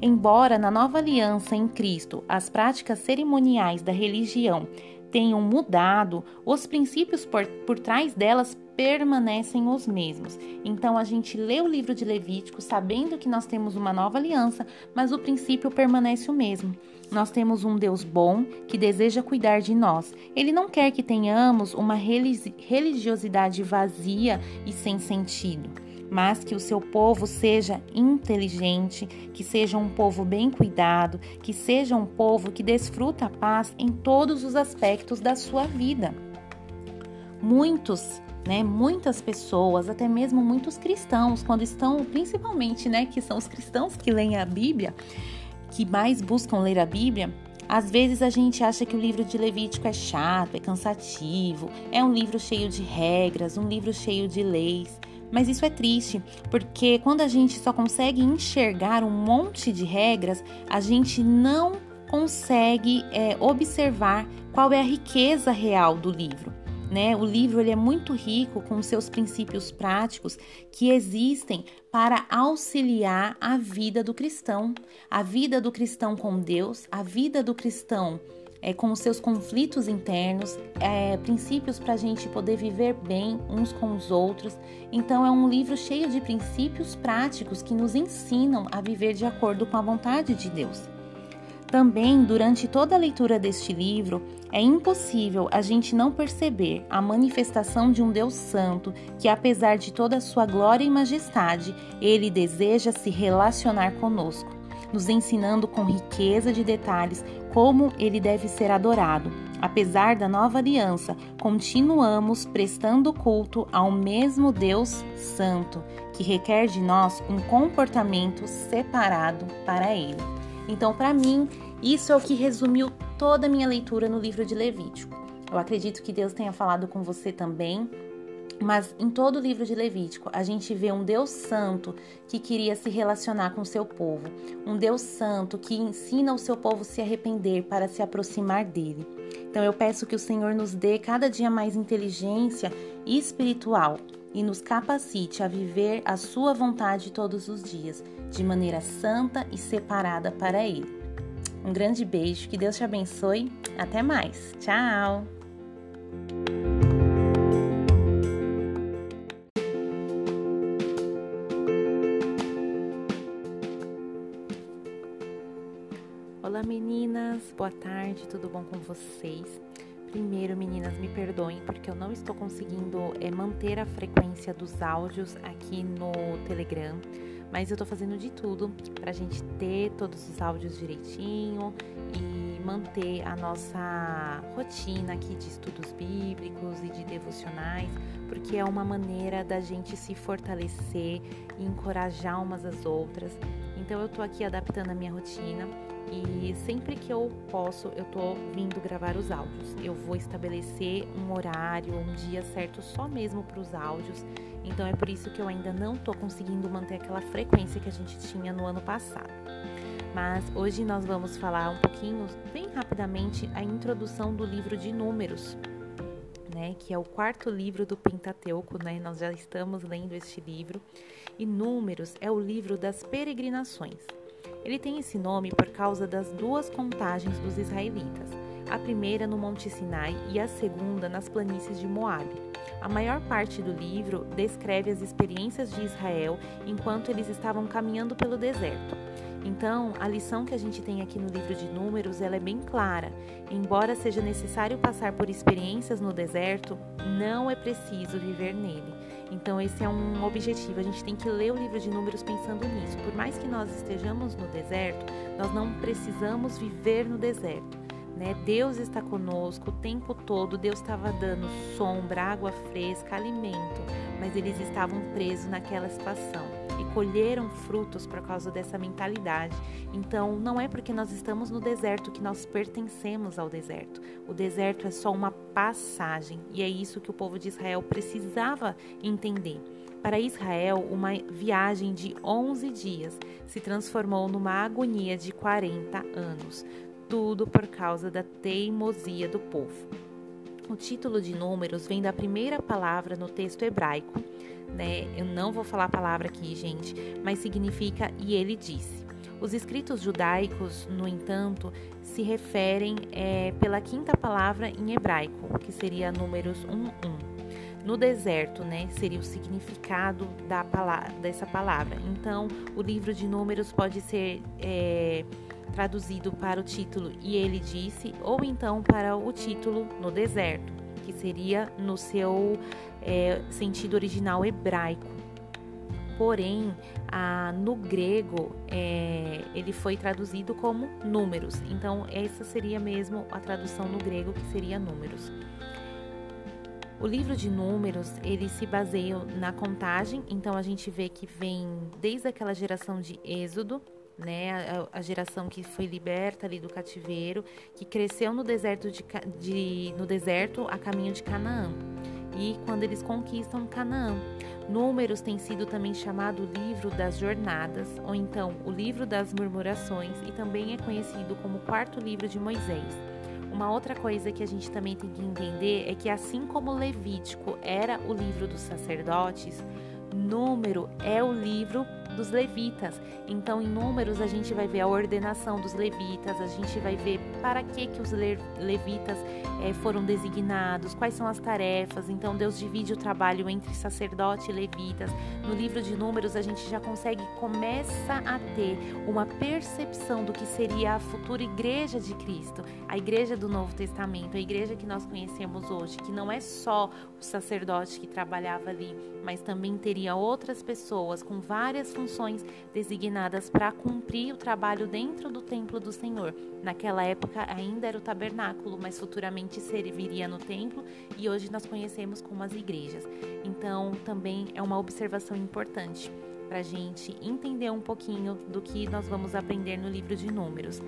Embora 0.02 0.58
na 0.58 0.72
nova 0.72 1.00
aliança 1.00 1.56
em 1.56 1.68
Cristo 1.68 2.24
as 2.28 2.50
práticas 2.50 3.00
cerimoniais 3.00 3.82
da 3.82 3.92
religião 3.92 4.66
tenham 5.12 5.42
mudado, 5.42 6.24
os 6.46 6.66
princípios 6.66 7.26
por, 7.26 7.46
por 7.66 7.78
trás 7.80 8.14
delas 8.14 8.56
permanecem 8.78 9.68
os 9.68 9.86
mesmos. 9.86 10.40
Então 10.64 10.98
a 10.98 11.04
gente 11.04 11.36
lê 11.36 11.60
o 11.60 11.68
livro 11.68 11.94
de 11.94 12.06
Levítico 12.06 12.62
sabendo 12.62 13.18
que 13.18 13.28
nós 13.28 13.46
temos 13.46 13.76
uma 13.76 13.92
nova 13.92 14.18
aliança, 14.18 14.66
mas 14.96 15.12
o 15.12 15.20
princípio 15.20 15.70
permanece 15.70 16.32
o 16.32 16.34
mesmo. 16.34 16.74
Nós 17.12 17.30
temos 17.30 17.66
um 17.66 17.76
Deus 17.76 18.04
bom 18.04 18.46
que 18.68 18.78
deseja 18.78 19.22
cuidar 19.22 19.60
de 19.60 19.76
nós. 19.76 20.14
Ele 20.34 20.54
não 20.54 20.70
quer 20.70 20.92
que 20.92 21.04
tenhamos 21.04 21.74
uma 21.74 21.96
religiosidade 21.96 23.64
vazia 23.64 24.40
e 24.66 24.72
sem 24.72 24.98
sentido 24.98 25.89
mas 26.10 26.44
que 26.44 26.56
o 26.56 26.60
seu 26.60 26.82
povo 26.82 27.28
seja 27.28 27.82
inteligente, 27.94 29.06
que 29.34 29.44
seja 29.44 29.78
um 29.78 29.90
povo 29.90 30.26
bem 30.26 30.50
cuidado, 30.50 31.20
que 31.42 31.54
seja 31.54 31.96
um 31.96 32.06
povo 32.06 32.52
que 32.52 32.64
desfruta 32.64 33.26
a 33.26 33.30
paz 33.30 33.74
em 33.78 33.90
todos 33.90 34.44
os 34.44 34.56
aspectos 34.56 35.20
da 35.20 35.36
sua 35.36 35.66
vida. 35.66 36.14
Muitos 37.42 38.22
né? 38.48 38.64
Muitas 38.64 39.22
pessoas, 39.22 39.90
até 39.90 40.08
mesmo 40.08 40.42
muitos 40.42 40.78
cristãos, 40.78 41.44
quando 41.44 41.62
estão, 41.62 42.04
principalmente, 42.04 42.90
né, 42.90 43.06
que 43.06 43.22
são 43.22 43.38
os 43.38 43.48
cristãos 43.48 43.96
que 43.96 44.12
leem 44.12 44.38
a 44.38 44.46
Bíblia, 44.46 44.96
que 45.70 45.86
mais 45.86 46.20
buscam 46.20 46.60
ler 46.60 46.80
a 46.80 46.86
Bíblia, 46.86 47.32
às 47.68 47.92
vezes 47.92 48.24
a 48.24 48.30
gente 48.32 48.64
acha 48.64 48.84
que 48.84 48.96
o 48.96 49.00
livro 49.00 49.24
de 49.24 49.38
Levítico 49.38 49.88
é 49.88 49.94
chato, 49.94 50.56
é 50.56 50.60
cansativo, 50.60 51.70
é 51.92 52.04
um 52.04 52.12
livro 52.12 52.40
cheio 52.40 52.68
de 52.68 52.82
regras, 52.82 53.56
um 53.56 53.68
livro 53.68 53.94
cheio 53.94 54.28
de 54.28 54.42
leis. 54.42 55.00
Mas 55.32 55.48
isso 55.48 55.66
é 55.66 55.70
triste, 55.70 56.22
porque 56.50 57.00
quando 57.00 57.22
a 57.22 57.28
gente 57.28 57.60
só 57.60 57.72
consegue 57.72 58.22
enxergar 58.22 59.04
um 59.04 59.12
monte 59.12 59.72
de 59.72 59.84
regras, 59.84 60.44
a 60.70 60.80
gente 60.80 61.24
não 61.24 61.74
consegue 62.10 63.06
é, 63.12 63.38
observar 63.40 64.28
qual 64.52 64.74
é 64.74 64.80
a 64.80 64.84
riqueza 64.84 65.52
real 65.52 65.96
do 65.96 66.10
livro. 66.10 66.52
Né? 66.92 67.16
O 67.16 67.24
livro 67.24 67.60
ele 67.60 67.70
é 67.70 67.76
muito 67.76 68.14
rico 68.14 68.62
com 68.62 68.82
seus 68.82 69.10
princípios 69.10 69.72
práticos 69.72 70.40
que 70.72 70.90
existem 70.90 71.64
para 71.92 72.26
auxiliar 72.32 73.38
a 73.40 73.58
vida 73.58 74.04
do 74.04 74.12
cristão, 74.12 74.74
a 75.10 75.22
vida 75.22 75.62
do 75.62 75.72
cristão 75.72 76.16
com 76.16 76.40
Deus, 76.40 76.88
a 76.92 77.04
vida 77.04 77.44
do 77.44 77.54
cristão 77.54 78.20
é, 78.62 78.74
com 78.74 78.92
os 78.92 79.00
seus 79.00 79.20
conflitos 79.20 79.88
internos, 79.88 80.58
é, 80.80 81.18
princípios 81.18 81.80
para 81.80 81.94
a 81.94 81.98
gente 81.98 82.28
poder 82.30 82.58
viver 82.58 82.94
bem 82.94 83.40
uns 83.50 83.72
com 83.72 83.96
os 83.96 84.12
outros. 84.12 84.58
Então, 84.92 85.26
é 85.26 85.32
um 85.32 85.48
livro 85.48 85.78
cheio 85.78 86.10
de 86.10 86.22
princípios 86.22 86.96
práticos 86.96 87.62
que 87.62 87.74
nos 87.74 87.96
ensinam 87.96 88.68
a 88.72 88.82
viver 88.82 89.14
de 89.14 89.26
acordo 89.26 89.66
com 89.66 89.78
a 89.78 89.82
vontade 89.82 90.36
de 90.36 90.50
Deus. 90.50 90.90
Também, 91.68 92.24
durante 92.24 92.68
toda 92.68 92.96
a 92.96 92.98
leitura 92.98 93.38
deste 93.38 93.74
livro, 93.74 94.24
é 94.52 94.60
impossível 94.60 95.48
a 95.52 95.62
gente 95.62 95.94
não 95.96 96.12
perceber 96.12 96.84
a 96.90 97.00
manifestação 97.00 97.92
de 97.92 98.02
um 98.02 98.12
Deus 98.12 98.34
Santo 98.34 98.92
que, 99.20 99.28
apesar 99.28 99.78
de 99.78 99.94
toda 99.94 100.18
a 100.18 100.22
sua 100.22 100.48
glória 100.48 100.84
e 100.84 100.90
majestade, 100.90 101.76
ele 102.02 102.32
deseja 102.32 102.92
se 102.92 103.12
relacionar 103.12 103.92
conosco, 104.00 104.50
nos 104.92 105.08
ensinando 105.08 105.68
com 105.68 105.84
riqueza 105.84 106.52
de 106.52 106.64
detalhes 106.64 107.24
como 107.54 107.92
ele 107.98 108.20
deve 108.20 108.48
ser 108.48 108.72
adorado. 108.72 109.32
Apesar 109.62 110.16
da 110.16 110.28
nova 110.28 110.60
aliança, 110.60 111.18
continuamos 111.40 112.46
prestando 112.46 113.14
culto 113.14 113.68
ao 113.72 113.92
mesmo 113.92 114.52
Deus 114.52 115.04
Santo, 115.16 115.84
que 116.14 116.24
requer 116.24 116.68
de 116.68 116.80
nós 116.80 117.22
um 117.30 117.40
comportamento 117.42 118.48
separado 118.48 119.46
para 119.66 119.94
ele. 119.94 120.22
Então, 120.68 120.94
para 120.94 121.14
mim, 121.14 121.50
isso 121.82 122.12
é 122.12 122.16
o 122.16 122.22
que 122.22 122.36
resumiu 122.36 122.90
toda 123.18 123.48
a 123.48 123.50
minha 123.50 123.68
leitura 123.68 124.08
no 124.08 124.20
livro 124.20 124.46
de 124.46 124.56
Levítico. 124.56 125.18
Eu 125.52 125.58
acredito 125.58 126.04
que 126.04 126.14
Deus 126.14 126.32
tenha 126.32 126.54
falado 126.54 126.88
com 126.88 127.02
você 127.02 127.32
também, 127.32 127.90
mas 128.62 128.94
em 129.00 129.10
todo 129.10 129.38
o 129.38 129.40
livro 129.40 129.66
de 129.66 129.74
Levítico, 129.74 130.30
a 130.34 130.44
gente 130.44 130.74
vê 130.74 130.92
um 130.92 131.04
Deus 131.04 131.30
santo 131.30 131.96
que 132.28 132.40
queria 132.40 132.76
se 132.76 132.90
relacionar 132.90 133.52
com 133.52 133.62
o 133.62 133.66
seu 133.66 133.86
povo, 133.86 134.28
um 134.66 134.78
Deus 134.78 135.02
santo 135.02 135.58
que 135.58 135.76
ensina 135.76 136.34
o 136.34 136.38
seu 136.38 136.58
povo 136.58 136.82
a 136.82 136.86
se 136.86 137.02
arrepender 137.02 137.64
para 137.64 137.88
se 137.88 138.02
aproximar 138.02 138.66
dele. 138.66 139.08
Então 139.50 139.64
eu 139.64 139.74
peço 139.74 140.06
que 140.06 140.16
o 140.16 140.20
Senhor 140.20 140.54
nos 140.54 140.74
dê 140.74 141.00
cada 141.00 141.30
dia 141.30 141.50
mais 141.50 141.76
inteligência 141.76 142.72
espiritual 143.06 143.98
e 144.34 144.44
nos 144.44 144.62
capacite 144.62 145.42
a 145.42 145.48
viver 145.48 146.02
a 146.06 146.16
sua 146.18 146.54
vontade 146.54 147.12
todos 147.12 147.48
os 147.48 147.64
dias, 147.64 148.04
de 148.30 148.44
maneira 148.44 148.82
santa 148.82 149.48
e 149.52 149.58
separada 149.58 150.32
para 150.32 150.64
Ele. 150.64 151.00
Um 151.66 151.74
grande 151.74 152.06
beijo, 152.06 152.48
que 152.48 152.58
Deus 152.58 152.78
te 152.78 152.84
abençoe. 152.84 153.52
Até 153.78 154.02
mais. 154.02 154.54
Tchau! 154.60 155.26
Meninas, 166.70 167.52
boa 167.58 167.72
tarde, 167.72 168.28
tudo 168.28 168.48
bom 168.48 168.64
com 168.64 168.78
vocês? 168.78 169.60
Primeiro, 170.12 170.56
meninas, 170.56 170.96
me 171.00 171.08
perdoem 171.08 171.60
porque 171.66 171.90
eu 171.90 171.96
não 171.96 172.12
estou 172.12 172.36
conseguindo 172.36 173.12
é, 173.20 173.32
manter 173.32 173.80
a 173.80 173.88
frequência 173.88 174.54
dos 174.54 174.80
áudios 174.80 175.36
aqui 175.38 175.82
no 175.82 176.12
Telegram, 176.48 176.96
mas 177.52 177.72
eu 177.72 177.74
estou 177.74 177.88
fazendo 177.88 178.20
de 178.20 178.30
tudo 178.30 178.72
para 179.02 179.10
a 179.10 179.14
gente 179.14 179.42
ter 179.58 179.90
todos 179.98 180.30
os 180.30 180.40
áudios 180.40 180.78
direitinho 180.78 181.74
e 182.14 182.64
manter 182.64 183.28
a 183.28 183.36
nossa 183.36 184.44
rotina 184.56 185.14
aqui 185.14 185.34
de 185.34 185.48
estudos 185.48 185.92
bíblicos 185.94 186.84
e 186.84 186.90
de 186.90 187.04
devocionais, 187.04 187.90
porque 188.28 188.58
é 188.58 188.64
uma 188.64 188.84
maneira 188.84 189.44
da 189.44 189.60
gente 189.60 189.98
se 189.98 190.14
fortalecer 190.14 191.20
e 191.58 191.66
encorajar 191.66 192.40
umas 192.44 192.64
às 192.64 192.86
outras. 192.86 193.36
Então 193.76 194.00
eu 194.00 194.06
estou 194.06 194.24
aqui 194.24 194.44
adaptando 194.44 194.92
a 194.92 194.94
minha 194.94 195.12
rotina 195.12 195.68
e 196.12 196.56
sempre 196.66 196.96
que 196.96 197.12
eu 197.12 197.32
posso, 197.50 197.90
eu 197.96 198.06
tô 198.06 198.34
vindo 198.54 198.80
gravar 198.82 199.16
os 199.16 199.32
áudios. 199.32 199.76
Eu 199.84 199.94
vou 199.94 200.16
estabelecer 200.16 201.08
um 201.18 201.32
horário, 201.32 201.96
um 201.96 202.14
dia 202.14 202.42
certo 202.42 202.82
só 202.82 203.08
mesmo 203.08 203.44
para 203.44 203.60
os 203.60 203.74
áudios. 203.74 204.26
Então 204.64 204.86
é 204.86 204.94
por 204.94 205.10
isso 205.10 205.30
que 205.32 205.42
eu 205.42 205.48
ainda 205.48 205.72
não 205.72 205.96
tô 205.96 206.14
conseguindo 206.14 206.70
manter 206.70 206.96
aquela 206.96 207.22
frequência 207.22 207.80
que 207.80 207.90
a 207.90 207.92
gente 207.92 208.18
tinha 208.20 208.52
no 208.52 208.66
ano 208.66 208.82
passado. 208.82 209.30
Mas 210.14 210.44
hoje 210.56 210.84
nós 210.84 211.06
vamos 211.06 211.38
falar 211.38 211.70
um 211.70 211.78
pouquinho, 211.78 212.26
bem 212.52 212.68
rapidamente, 212.70 213.50
a 213.54 213.64
introdução 213.64 214.34
do 214.34 214.44
livro 214.44 214.76
de 214.76 214.92
Números, 214.92 215.56
né, 216.54 216.76
que 216.80 216.94
é 216.94 216.98
o 216.98 217.04
quarto 217.04 217.50
livro 217.50 217.86
do 217.86 217.96
Pentateuco, 217.96 218.84
né? 218.84 219.00
Nós 219.00 219.20
já 219.20 219.32
estamos 219.32 219.84
lendo 219.84 220.14
este 220.14 220.42
livro. 220.42 220.82
E 221.38 221.46
Números 221.46 222.16
é 222.20 222.30
o 222.30 222.40
livro 222.40 222.78
das 222.78 223.04
peregrinações. 223.04 224.00
Ele 224.64 224.78
tem 224.78 225.00
esse 225.00 225.18
nome 225.18 225.52
por 225.52 225.68
causa 225.68 226.06
das 226.06 226.32
duas 226.32 226.70
contagens 226.70 227.38
dos 227.40 227.58
israelitas, 227.58 228.30
a 228.70 228.78
primeira 228.78 229.26
no 229.26 229.38
Monte 229.38 229.70
Sinai 229.70 230.16
e 230.30 230.40
a 230.40 230.48
segunda 230.48 231.08
nas 231.08 231.30
planícies 231.30 231.80
de 231.80 231.88
Moabe. 231.88 232.50
A 232.82 232.88
maior 232.88 233.20
parte 233.22 233.62
do 233.62 233.72
livro 233.72 234.26
descreve 234.36 234.92
as 234.92 235.02
experiências 235.02 235.72
de 235.72 235.84
Israel 235.84 236.38
enquanto 236.66 237.10
eles 237.10 237.30
estavam 237.30 237.68
caminhando 237.68 238.16
pelo 238.16 238.38
deserto. 238.38 238.96
Então, 239.46 239.94
a 240.00 240.08
lição 240.08 240.46
que 240.46 240.54
a 240.54 240.58
gente 240.58 240.82
tem 240.82 241.02
aqui 241.02 241.18
no 241.18 241.30
livro 241.30 241.56
de 241.56 241.66
Números, 241.66 242.22
ela 242.22 242.36
é 242.36 242.40
bem 242.40 242.60
clara. 242.60 243.12
Embora 243.50 243.96
seja 243.96 244.22
necessário 244.22 244.78
passar 244.78 245.14
por 245.14 245.30
experiências 245.30 246.02
no 246.02 246.12
deserto, 246.12 246.78
não 247.18 247.50
é 247.50 247.56
preciso 247.56 248.20
viver 248.20 248.54
nele. 248.54 248.94
Então, 249.32 249.62
esse 249.62 249.84
é 249.84 249.90
um 249.90 250.24
objetivo. 250.24 250.80
A 250.80 250.84
gente 250.84 251.04
tem 251.04 251.16
que 251.16 251.30
ler 251.30 251.52
o 251.52 251.56
livro 251.56 251.80
de 251.80 251.90
Números 251.90 252.24
pensando 252.24 252.68
nisso. 252.68 252.98
Por 252.98 253.14
mais 253.16 253.38
que 253.38 253.48
nós 253.48 253.70
estejamos 253.76 254.36
no 254.36 254.48
deserto, 254.48 255.06
nós 255.38 255.54
não 255.54 255.74
precisamos 255.80 256.58
viver 256.58 257.08
no 257.08 257.18
deserto. 257.18 257.78
Né? 258.18 258.36
Deus 258.46 258.78
está 258.78 259.02
conosco 259.02 259.70
o 259.70 259.74
tempo 259.74 260.14
todo. 260.14 260.58
Deus 260.58 260.80
estava 260.80 261.12
dando 261.14 261.48
sombra, 261.78 262.24
água 262.24 262.52
fresca, 262.72 263.16
alimento, 263.16 263.82
mas 264.20 264.36
eles 264.36 264.60
estavam 264.60 265.00
presos 265.14 265.46
naquela 265.46 265.88
situação 265.90 266.59
e 266.80 266.94
colheram 266.94 267.50
frutos 267.50 268.08
por 268.08 268.22
causa 268.22 268.50
dessa 268.50 268.78
mentalidade. 268.78 269.56
Então, 269.94 270.38
não 270.38 270.60
é 270.60 270.68
porque 270.68 270.94
nós 270.94 271.12
estamos 271.12 271.50
no 271.50 271.60
deserto 271.60 272.12
que 272.12 272.22
nós 272.22 272.46
pertencemos 272.46 273.38
ao 273.38 273.50
deserto. 273.50 274.02
O 274.28 274.34
deserto 274.34 274.88
é 274.88 274.92
só 274.92 275.12
uma 275.12 275.32
passagem 275.32 276.40
e 276.52 276.62
é 276.62 276.70
isso 276.70 277.02
que 277.02 277.10
o 277.10 277.14
povo 277.14 277.38
de 277.38 277.48
Israel 277.48 277.82
precisava 277.84 278.76
entender. 279.04 279.60
Para 280.02 280.20
Israel, 280.20 280.78
uma 280.90 281.12
viagem 281.30 281.94
de 281.94 282.16
11 282.24 282.70
dias 282.70 283.20
se 283.46 283.60
transformou 283.60 284.30
numa 284.30 284.64
agonia 284.64 285.18
de 285.18 285.34
40 285.34 285.98
anos, 286.18 286.66
tudo 287.10 287.46
por 287.46 287.68
causa 287.68 288.10
da 288.10 288.24
teimosia 288.24 289.28
do 289.28 289.40
povo. 289.40 289.90
O 290.70 290.76
título 290.76 291.20
de 291.20 291.36
Números 291.36 291.88
vem 291.88 292.02
da 292.02 292.14
primeira 292.14 292.62
palavra 292.62 293.16
no 293.16 293.28
texto 293.28 293.64
hebraico, 293.64 294.24
né? 294.76 295.08
Eu 295.18 295.26
não 295.26 295.52
vou 295.52 295.64
falar 295.64 295.86
a 295.86 295.90
palavra 295.90 296.28
aqui, 296.28 296.56
gente, 296.56 296.96
mas 297.24 297.40
significa 297.40 298.12
e 298.20 298.34
ele 298.36 298.56
disse. 298.56 299.00
Os 299.42 299.54
escritos 299.54 300.02
judaicos, 300.02 300.88
no 300.92 301.08
entanto, 301.08 301.72
se 302.04 302.22
referem 302.22 302.96
é, 303.12 303.54
pela 303.60 303.80
quinta 303.80 304.16
palavra 304.18 304.70
em 304.70 304.94
hebraico, 304.94 305.58
que 305.60 305.72
seria 305.72 306.12
Números 306.12 306.66
1:1. 306.66 307.40
No 307.86 307.96
deserto, 307.96 308.64
né, 308.64 308.90
seria 308.92 309.20
o 309.20 309.24
significado 309.24 310.28
da 310.48 310.64
palavra, 310.64 311.14
dessa 311.22 311.46
palavra. 311.46 311.98
Então, 312.12 312.48
o 312.76 312.82
livro 312.82 313.14
de 313.14 313.26
Números 313.26 313.72
pode 313.72 314.02
ser 314.02 314.42
é, 314.60 315.24
traduzido 315.72 316.32
para 316.32 316.60
o 316.60 316.64
título 316.64 317.14
E 317.22 317.38
ele 317.38 317.60
disse, 317.60 318.14
ou 318.22 318.44
então 318.44 318.84
para 318.84 319.16
o 319.16 319.32
título 319.32 319.88
No 320.02 320.12
deserto, 320.12 320.74
que 321.06 321.14
seria 321.14 321.72
no 321.78 321.98
seu 321.98 322.60
é, 323.02 323.42
sentido 323.50 323.94
original 323.94 324.46
hebraico. 324.46 325.08
Porém, 326.18 326.76
a, 327.08 327.54
no 327.54 327.76
grego, 327.76 328.56
é, 328.68 329.42
ele 329.56 329.72
foi 329.72 329.96
traduzido 329.96 330.54
como 330.54 330.88
números. 331.04 331.62
Então, 331.70 332.06
essa 332.12 332.44
seria 332.44 332.80
mesmo 332.80 333.26
a 333.32 333.40
tradução 333.40 333.88
no 333.88 333.98
grego, 333.98 334.34
que 334.34 334.46
seria 334.52 334.78
números. 334.78 335.32
O 337.00 337.08
livro 337.08 337.34
de 337.34 337.50
Números, 337.50 338.12
ele 338.22 338.50
se 338.50 338.66
baseia 338.66 339.18
na 339.40 339.54
contagem, 339.54 340.22
então 340.30 340.58
a 340.58 340.62
gente 340.62 340.92
vê 340.92 341.08
que 341.08 341.26
vem 341.26 341.66
desde 342.02 342.28
aquela 342.28 342.54
geração 342.54 343.00
de 343.00 343.18
Êxodo, 343.24 343.82
né, 344.20 344.52
a, 344.52 345.00
a, 345.00 345.02
geração 345.02 345.48
que 345.48 345.64
foi 345.64 345.86
liberta 345.86 346.46
ali 346.46 346.60
do 346.60 346.70
cativeiro, 346.70 347.44
que 347.76 347.86
cresceu 347.86 348.34
no 348.34 348.44
deserto 348.44 348.92
de, 348.92 349.04
de, 349.40 349.94
no 349.98 350.06
deserto 350.06 350.68
a 350.70 350.78
caminho 350.78 351.14
de 351.14 351.24
Canaã. 351.24 351.72
E 352.38 352.58
quando 352.66 352.84
eles 352.84 353.02
conquistam 353.02 353.66
Canaã, 353.66 354.16
Números 354.70 355.20
tem 355.20 355.40
sido 355.40 355.66
também 355.66 355.96
chamado 355.96 356.48
livro 356.56 356.92
das 356.92 357.18
jornadas, 357.18 357.88
ou 358.06 358.14
então 358.14 358.56
o 358.66 358.70
livro 358.70 359.06
das 359.06 359.34
murmurações, 359.34 360.16
e 360.28 360.32
também 360.32 360.74
é 360.74 360.78
conhecido 360.78 361.36
como 361.42 361.60
quarto 361.60 362.00
livro 362.00 362.28
de 362.28 362.40
Moisés. 362.40 362.94
Uma 363.52 363.72
outra 363.72 363.96
coisa 363.96 364.32
que 364.32 364.44
a 364.44 364.48
gente 364.48 364.70
também 364.70 364.96
tem 364.96 365.10
que 365.10 365.24
entender 365.24 365.90
é 365.90 365.96
que 365.96 366.08
assim 366.08 366.46
como 366.46 366.72
Levítico 366.72 367.58
era 367.64 368.00
o 368.08 368.14
livro 368.14 368.48
dos 368.48 368.62
sacerdotes, 368.62 369.64
Número 370.14 370.90
é 371.04 371.24
o 371.24 371.32
livro 371.32 371.86
dos 372.20 372.32
levitas. 372.32 373.00
Então, 373.28 373.62
em 373.62 373.68
números, 373.68 374.20
a 374.20 374.28
gente 374.28 374.54
vai 374.54 374.68
ver 374.68 374.82
a 374.82 374.88
ordenação 374.88 375.62
dos 375.62 375.74
levitas, 375.74 376.40
a 376.42 376.48
gente 376.48 376.78
vai 376.80 376.98
ver 376.98 377.18
para 377.42 377.64
que, 377.64 377.88
que 377.88 378.02
os 378.02 378.12
levitas 378.12 379.18
é, 379.64 379.72
foram 379.82 380.04
designados, 380.04 380.94
quais 380.94 381.14
são 381.14 381.26
as 381.26 381.40
tarefas. 381.40 382.10
Então, 382.10 382.36
Deus 382.36 382.60
divide 382.60 382.92
o 382.92 382.98
trabalho 382.98 383.50
entre 383.50 383.74
sacerdote 383.74 384.52
e 384.52 384.54
levitas. 384.54 385.10
No 385.48 385.56
livro 385.56 385.82
de 385.82 385.96
números, 385.96 386.36
a 386.36 386.42
gente 386.42 386.70
já 386.70 386.80
consegue, 386.80 387.24
começa 387.40 388.16
a 388.26 388.38
ter 388.54 388.78
uma 389.08 389.26
percepção 389.26 390.26
do 390.26 390.34
que 390.34 390.46
seria 390.46 390.96
a 390.96 391.00
futura 391.00 391.42
igreja 391.42 392.02
de 392.02 392.14
Cristo, 392.16 392.64
a 392.88 392.98
igreja 392.98 393.38
do 393.38 393.48
Novo 393.48 393.74
Testamento, 393.74 394.36
a 394.36 394.40
igreja 394.40 394.76
que 394.76 394.86
nós 394.86 395.06
conhecemos 395.06 395.72
hoje, 395.72 395.98
que 395.98 396.12
não 396.12 396.30
é 396.30 396.42
só 396.42 396.90
o 397.18 397.24
sacerdote 397.24 397.98
que 397.98 398.08
trabalhava 398.08 398.70
ali, 398.70 398.94
mas 399.30 399.42
também 399.42 399.78
teria 399.78 400.16
outras 400.16 400.64
pessoas 400.64 401.22
com 401.22 401.40
várias 401.40 401.94
funções 401.94 402.44
designadas 402.74 403.48
para 403.48 403.72
cumprir 403.72 404.34
o 404.34 404.36
trabalho 404.36 404.88
dentro 404.88 405.30
do 405.30 405.40
templo 405.40 405.80
do 405.80 405.92
Senhor. 405.92 406.34
Naquela 406.64 407.04
época 407.04 407.46
ainda 407.48 407.86
era 407.86 408.00
o 408.00 408.02
tabernáculo, 408.02 408.80
mas 408.82 409.00
futuramente 409.00 409.62
serviria 409.62 410.28
no 410.28 410.40
templo 410.40 410.84
e 411.16 411.30
hoje 411.30 411.52
nós 411.52 411.64
conhecemos 411.64 412.24
como 412.24 412.42
as 412.42 412.56
igrejas. 412.56 413.08
Então 413.44 413.92
também 414.04 414.48
é 414.56 414.64
uma 414.64 414.80
observação 414.80 415.38
importante 415.38 416.12
para 416.48 416.58
a 416.58 416.64
gente 416.64 417.16
entender 417.22 417.70
um 417.70 417.82
pouquinho 417.82 418.34
do 418.52 418.60
que 418.60 418.90
nós 418.90 419.08
vamos 419.08 419.36
aprender 419.36 419.78
no 419.78 419.90
livro 419.90 420.16
de 420.16 420.26
Números. 420.34 420.82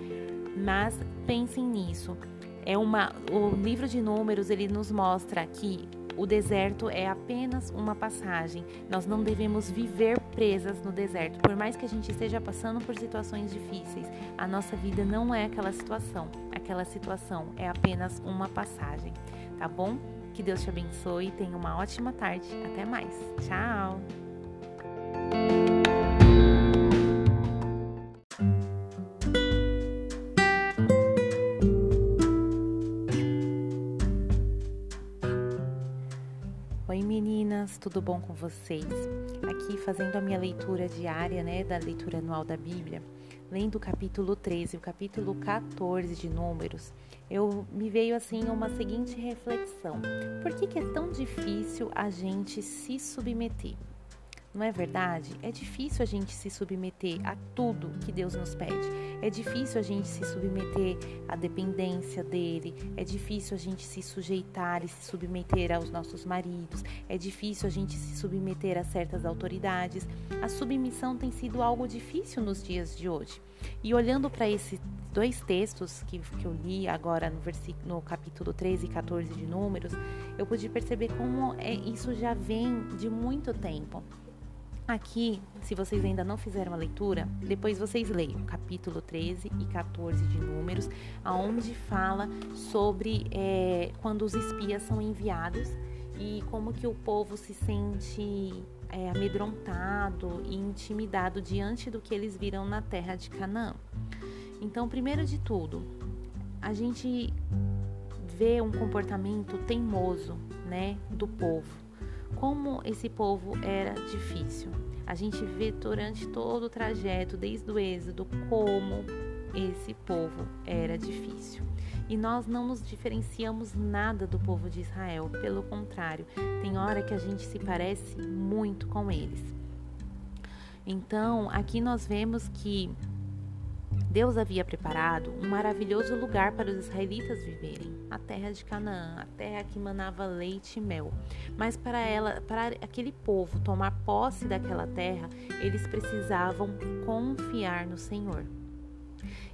Mas 0.58 1.00
pensem 1.28 1.64
nisso. 1.64 2.18
É 2.66 2.76
uma, 2.76 3.14
o 3.32 3.56
livro 3.56 3.88
de 3.88 4.02
Números 4.02 4.50
ele 4.50 4.68
nos 4.68 4.92
mostra 4.92 5.46
que 5.46 5.88
o 6.18 6.26
deserto 6.26 6.90
é 6.90 7.08
apenas 7.08 7.70
uma 7.72 7.96
passagem. 7.96 8.66
Nós 8.90 9.06
não 9.06 9.24
devemos 9.24 9.70
viver 9.70 10.20
presas 10.36 10.82
no 10.82 10.92
deserto. 10.92 11.40
Por 11.40 11.56
mais 11.56 11.76
que 11.76 11.86
a 11.86 11.90
gente 11.90 12.12
esteja 12.12 12.40
passando 12.40 12.84
por 12.84 12.96
situações 12.98 13.52
difíceis, 13.52 14.08
a 14.38 14.48
nossa 14.48 14.76
vida 14.76 15.04
não 15.04 15.34
é 15.34 15.46
aquela 15.46 15.72
situação. 15.72 16.30
Aquela 16.52 16.86
situação 16.86 17.48
é 17.58 17.68
apenas 17.68 18.22
uma 18.26 18.48
passagem, 18.48 19.14
tá 19.58 19.68
bom? 19.68 19.98
Que 20.34 20.42
Deus 20.42 20.64
te 20.64 20.70
abençoe 20.70 21.32
tenha 21.32 21.56
uma 21.56 21.78
ótima 21.78 22.14
tarde. 22.14 22.48
Até 22.66 22.86
mais. 22.86 23.14
Tchau! 23.46 24.00
Tudo 37.68 38.02
bom 38.02 38.20
com 38.20 38.34
vocês? 38.34 38.86
Aqui 39.48 39.78
fazendo 39.78 40.16
a 40.16 40.22
minha 40.22 40.40
leitura 40.40 40.88
diária, 40.88 41.44
né, 41.44 41.64
da 41.64 41.78
leitura 41.78 42.18
anual 42.18 42.44
da 42.44 42.58
Bíblia, 42.58 43.04
lendo 43.52 43.76
o 43.76 43.80
capítulo 43.80 44.36
13 44.36 44.76
e 44.76 44.78
o 44.78 44.82
capítulo 44.82 45.36
14 45.36 46.16
de 46.16 46.28
Números, 46.28 46.92
eu 47.30 47.66
me 47.72 47.90
veio 47.90 48.16
assim 48.16 48.44
uma 48.46 48.70
seguinte 48.70 49.20
reflexão: 49.20 50.02
por 50.42 50.56
que, 50.56 50.66
que 50.66 50.80
é 50.80 50.94
tão 50.94 51.12
difícil 51.12 51.92
a 51.94 52.10
gente 52.10 52.62
se 52.62 52.98
submeter? 52.98 53.76
Não 54.54 54.66
é 54.66 54.72
verdade? 54.72 55.34
É 55.42 55.50
difícil 55.50 56.04
a 56.04 56.06
gente 56.06 56.34
se 56.34 56.50
submeter 56.50 57.20
a 57.24 57.38
tudo 57.56 57.98
que 58.06 58.12
Deus 58.12 58.36
nos 58.36 58.54
pede. 58.54 58.90
É 59.22 59.30
difícil 59.30 59.80
a 59.80 59.84
gente 59.84 60.10
se 60.10 60.26
submeter 60.26 60.98
à 61.26 61.38
dependência 61.38 62.22
dele. 62.22 62.76
É 62.98 63.04
difícil 63.04 63.56
a 63.56 63.60
gente 63.60 63.86
se 63.86 64.02
sujeitar 64.02 64.84
e 64.84 64.90
se 64.90 65.06
submeter 65.06 65.72
aos 65.72 65.90
nossos 65.90 66.26
maridos. 66.26 66.84
É 67.08 67.18
difícil 67.18 67.68
a 67.68 67.72
gente 67.72 67.94
se 67.94 68.18
submeter 68.18 68.78
a 68.78 68.84
certas 68.84 69.26
autoridades. 69.26 70.06
A 70.42 70.50
submissão 70.50 71.16
tem 71.16 71.32
sido 71.32 71.62
algo 71.62 71.88
difícil 71.88 72.44
nos 72.44 72.62
dias 72.62 72.98
de 72.98 73.08
hoje. 73.08 73.42
E 73.82 73.94
olhando 73.94 74.30
para 74.30 74.50
esses 74.50 74.82
dois 75.14 75.40
textos 75.42 76.04
que, 76.08 76.20
que 76.20 76.46
eu 76.46 76.54
li 76.54 76.88
agora 76.88 77.30
no, 77.30 77.40
versículo, 77.40 77.96
no 77.96 78.02
capítulo 78.02 78.52
13 78.52 78.86
e 78.86 78.90
14 78.90 79.34
de 79.34 79.46
Números, 79.46 79.94
eu 80.38 80.46
pude 80.46 80.68
perceber 80.68 81.10
como 81.16 81.54
é, 81.56 81.74
isso 81.74 82.14
já 82.16 82.34
vem 82.34 82.88
de 82.98 83.10
muito 83.10 83.54
tempo. 83.54 84.04
Aqui, 84.92 85.42
se 85.62 85.74
vocês 85.74 86.04
ainda 86.04 86.22
não 86.22 86.36
fizeram 86.36 86.74
a 86.74 86.76
leitura, 86.76 87.26
depois 87.40 87.80
vocês 87.80 88.10
leiam 88.10 88.44
capítulo 88.44 89.02
13 89.02 89.50
e 89.58 89.66
14 89.68 90.28
de 90.28 90.38
Números, 90.38 90.90
aonde 91.24 91.74
fala 91.74 92.28
sobre 92.54 93.26
é, 93.32 93.94
quando 94.02 94.24
os 94.24 94.34
espias 94.34 94.82
são 94.82 95.02
enviados 95.02 95.70
e 96.20 96.44
como 96.52 96.74
que 96.74 96.86
o 96.86 96.94
povo 96.94 97.38
se 97.38 97.54
sente 97.54 98.62
é, 98.90 99.10
amedrontado 99.12 100.42
e 100.44 100.56
intimidado 100.56 101.42
diante 101.42 101.90
do 101.90 102.02
que 102.02 102.14
eles 102.14 102.36
viram 102.36 102.66
na 102.66 102.82
terra 102.82 103.16
de 103.16 103.30
Canaã. 103.30 103.74
Então, 104.60 104.90
primeiro 104.90 105.24
de 105.24 105.40
tudo, 105.40 105.88
a 106.62 106.74
gente 106.74 107.34
vê 108.38 108.62
um 108.62 108.74
comportamento 108.74 109.58
teimoso, 109.60 110.36
né, 110.68 110.98
do 111.10 111.30
povo 111.30 111.81
como 112.36 112.82
esse 112.84 113.10
povo 113.10 113.54
era 113.64 113.94
difícil. 113.94 114.72
A 115.06 115.16
gente 115.16 115.44
vê 115.44 115.72
durante 115.72 116.28
todo 116.28 116.64
o 116.64 116.70
trajeto, 116.70 117.36
desde 117.36 117.70
o 117.72 117.78
Êxodo, 117.78 118.28
como 118.50 119.04
esse 119.54 119.94
povo 119.94 120.46
era 120.66 120.98
difícil. 120.98 121.64
E 122.08 122.18
nós 122.18 122.48
não 122.48 122.68
nos 122.68 122.82
diferenciamos 122.86 123.74
nada 123.74 124.28
do 124.28 124.40
povo 124.40 124.70
de 124.70 124.82
Israel, 124.82 125.30
pelo 125.30 125.64
contrário, 125.64 126.26
tem 126.62 126.78
hora 126.78 127.02
que 127.02 127.14
a 127.14 127.18
gente 127.18 127.44
se 127.44 127.60
parece 127.60 128.18
muito 128.18 128.88
com 128.88 129.12
eles. 129.12 129.42
Então, 130.86 131.50
aqui 131.50 131.80
nós 131.80 132.06
vemos 132.06 132.50
que 132.50 132.90
Deus 134.12 134.38
havia 134.38 134.66
preparado 134.66 135.32
um 135.42 135.48
maravilhoso 135.48 136.16
lugar 136.16 136.52
para 136.52 136.70
os 136.70 136.86
israelitas 136.86 137.44
viverem, 137.44 137.96
a 138.10 138.20
terra 138.20 138.52
de 138.52 138.66
Canaã, 138.66 139.16
a 139.18 139.26
terra 139.38 139.64
que 139.64 139.80
manava 139.80 140.26
leite 140.26 140.80
e 140.80 140.82
mel. 140.82 141.14
Mas 141.58 141.78
para 141.78 142.00
ela, 142.00 142.42
para 142.42 142.68
aquele 142.82 143.12
povo 143.12 143.60
tomar 143.62 143.92
posse 144.04 144.46
daquela 144.46 144.86
terra, 144.86 145.30
eles 145.62 145.88
precisavam 145.88 146.70
confiar 147.06 147.86
no 147.86 147.98
Senhor. 147.98 148.46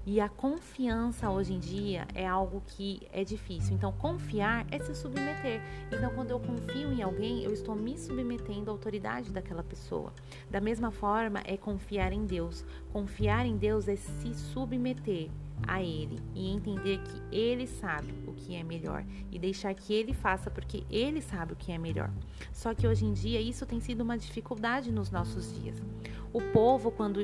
E 0.05 0.21
a 0.21 0.29
confiança 0.29 1.29
hoje 1.29 1.53
em 1.53 1.59
dia 1.59 2.07
é 2.15 2.25
algo 2.25 2.63
que 2.65 3.05
é 3.11 3.25
difícil. 3.25 3.75
Então, 3.75 3.91
confiar 3.91 4.65
é 4.71 4.79
se 4.79 4.95
submeter. 4.95 5.61
Então, 5.91 6.13
quando 6.15 6.31
eu 6.31 6.39
confio 6.39 6.93
em 6.93 7.01
alguém, 7.01 7.43
eu 7.43 7.51
estou 7.51 7.75
me 7.75 7.97
submetendo 7.97 8.71
à 8.71 8.73
autoridade 8.73 9.33
daquela 9.33 9.63
pessoa. 9.63 10.13
Da 10.49 10.61
mesma 10.61 10.91
forma, 10.91 11.41
é 11.43 11.57
confiar 11.57 12.13
em 12.13 12.25
Deus. 12.25 12.65
Confiar 12.97 13.45
em 13.45 13.55
Deus 13.55 13.87
é 13.87 13.95
se 13.95 14.33
submeter 14.33 15.29
a 15.67 15.83
Ele 15.83 16.17
e 16.33 16.49
entender 16.49 16.97
que 16.97 17.35
Ele 17.35 17.67
sabe 17.67 18.11
o 18.25 18.33
que 18.33 18.55
é 18.55 18.63
melhor 18.63 19.05
e 19.31 19.37
deixar 19.37 19.71
que 19.75 19.93
Ele 19.93 20.13
faça 20.13 20.49
porque 20.49 20.83
Ele 20.89 21.21
sabe 21.21 21.53
o 21.53 21.55
que 21.55 21.71
é 21.71 21.77
melhor. 21.77 22.11
Só 22.51 22.73
que 22.73 22.87
hoje 22.87 23.05
em 23.05 23.13
dia 23.13 23.39
isso 23.39 23.67
tem 23.67 23.79
sido 23.79 24.01
uma 24.01 24.17
dificuldade 24.17 24.91
nos 24.91 25.11
nossos 25.11 25.53
dias. 25.61 25.79
O 26.33 26.41
povo, 26.41 26.89
quando 26.89 27.19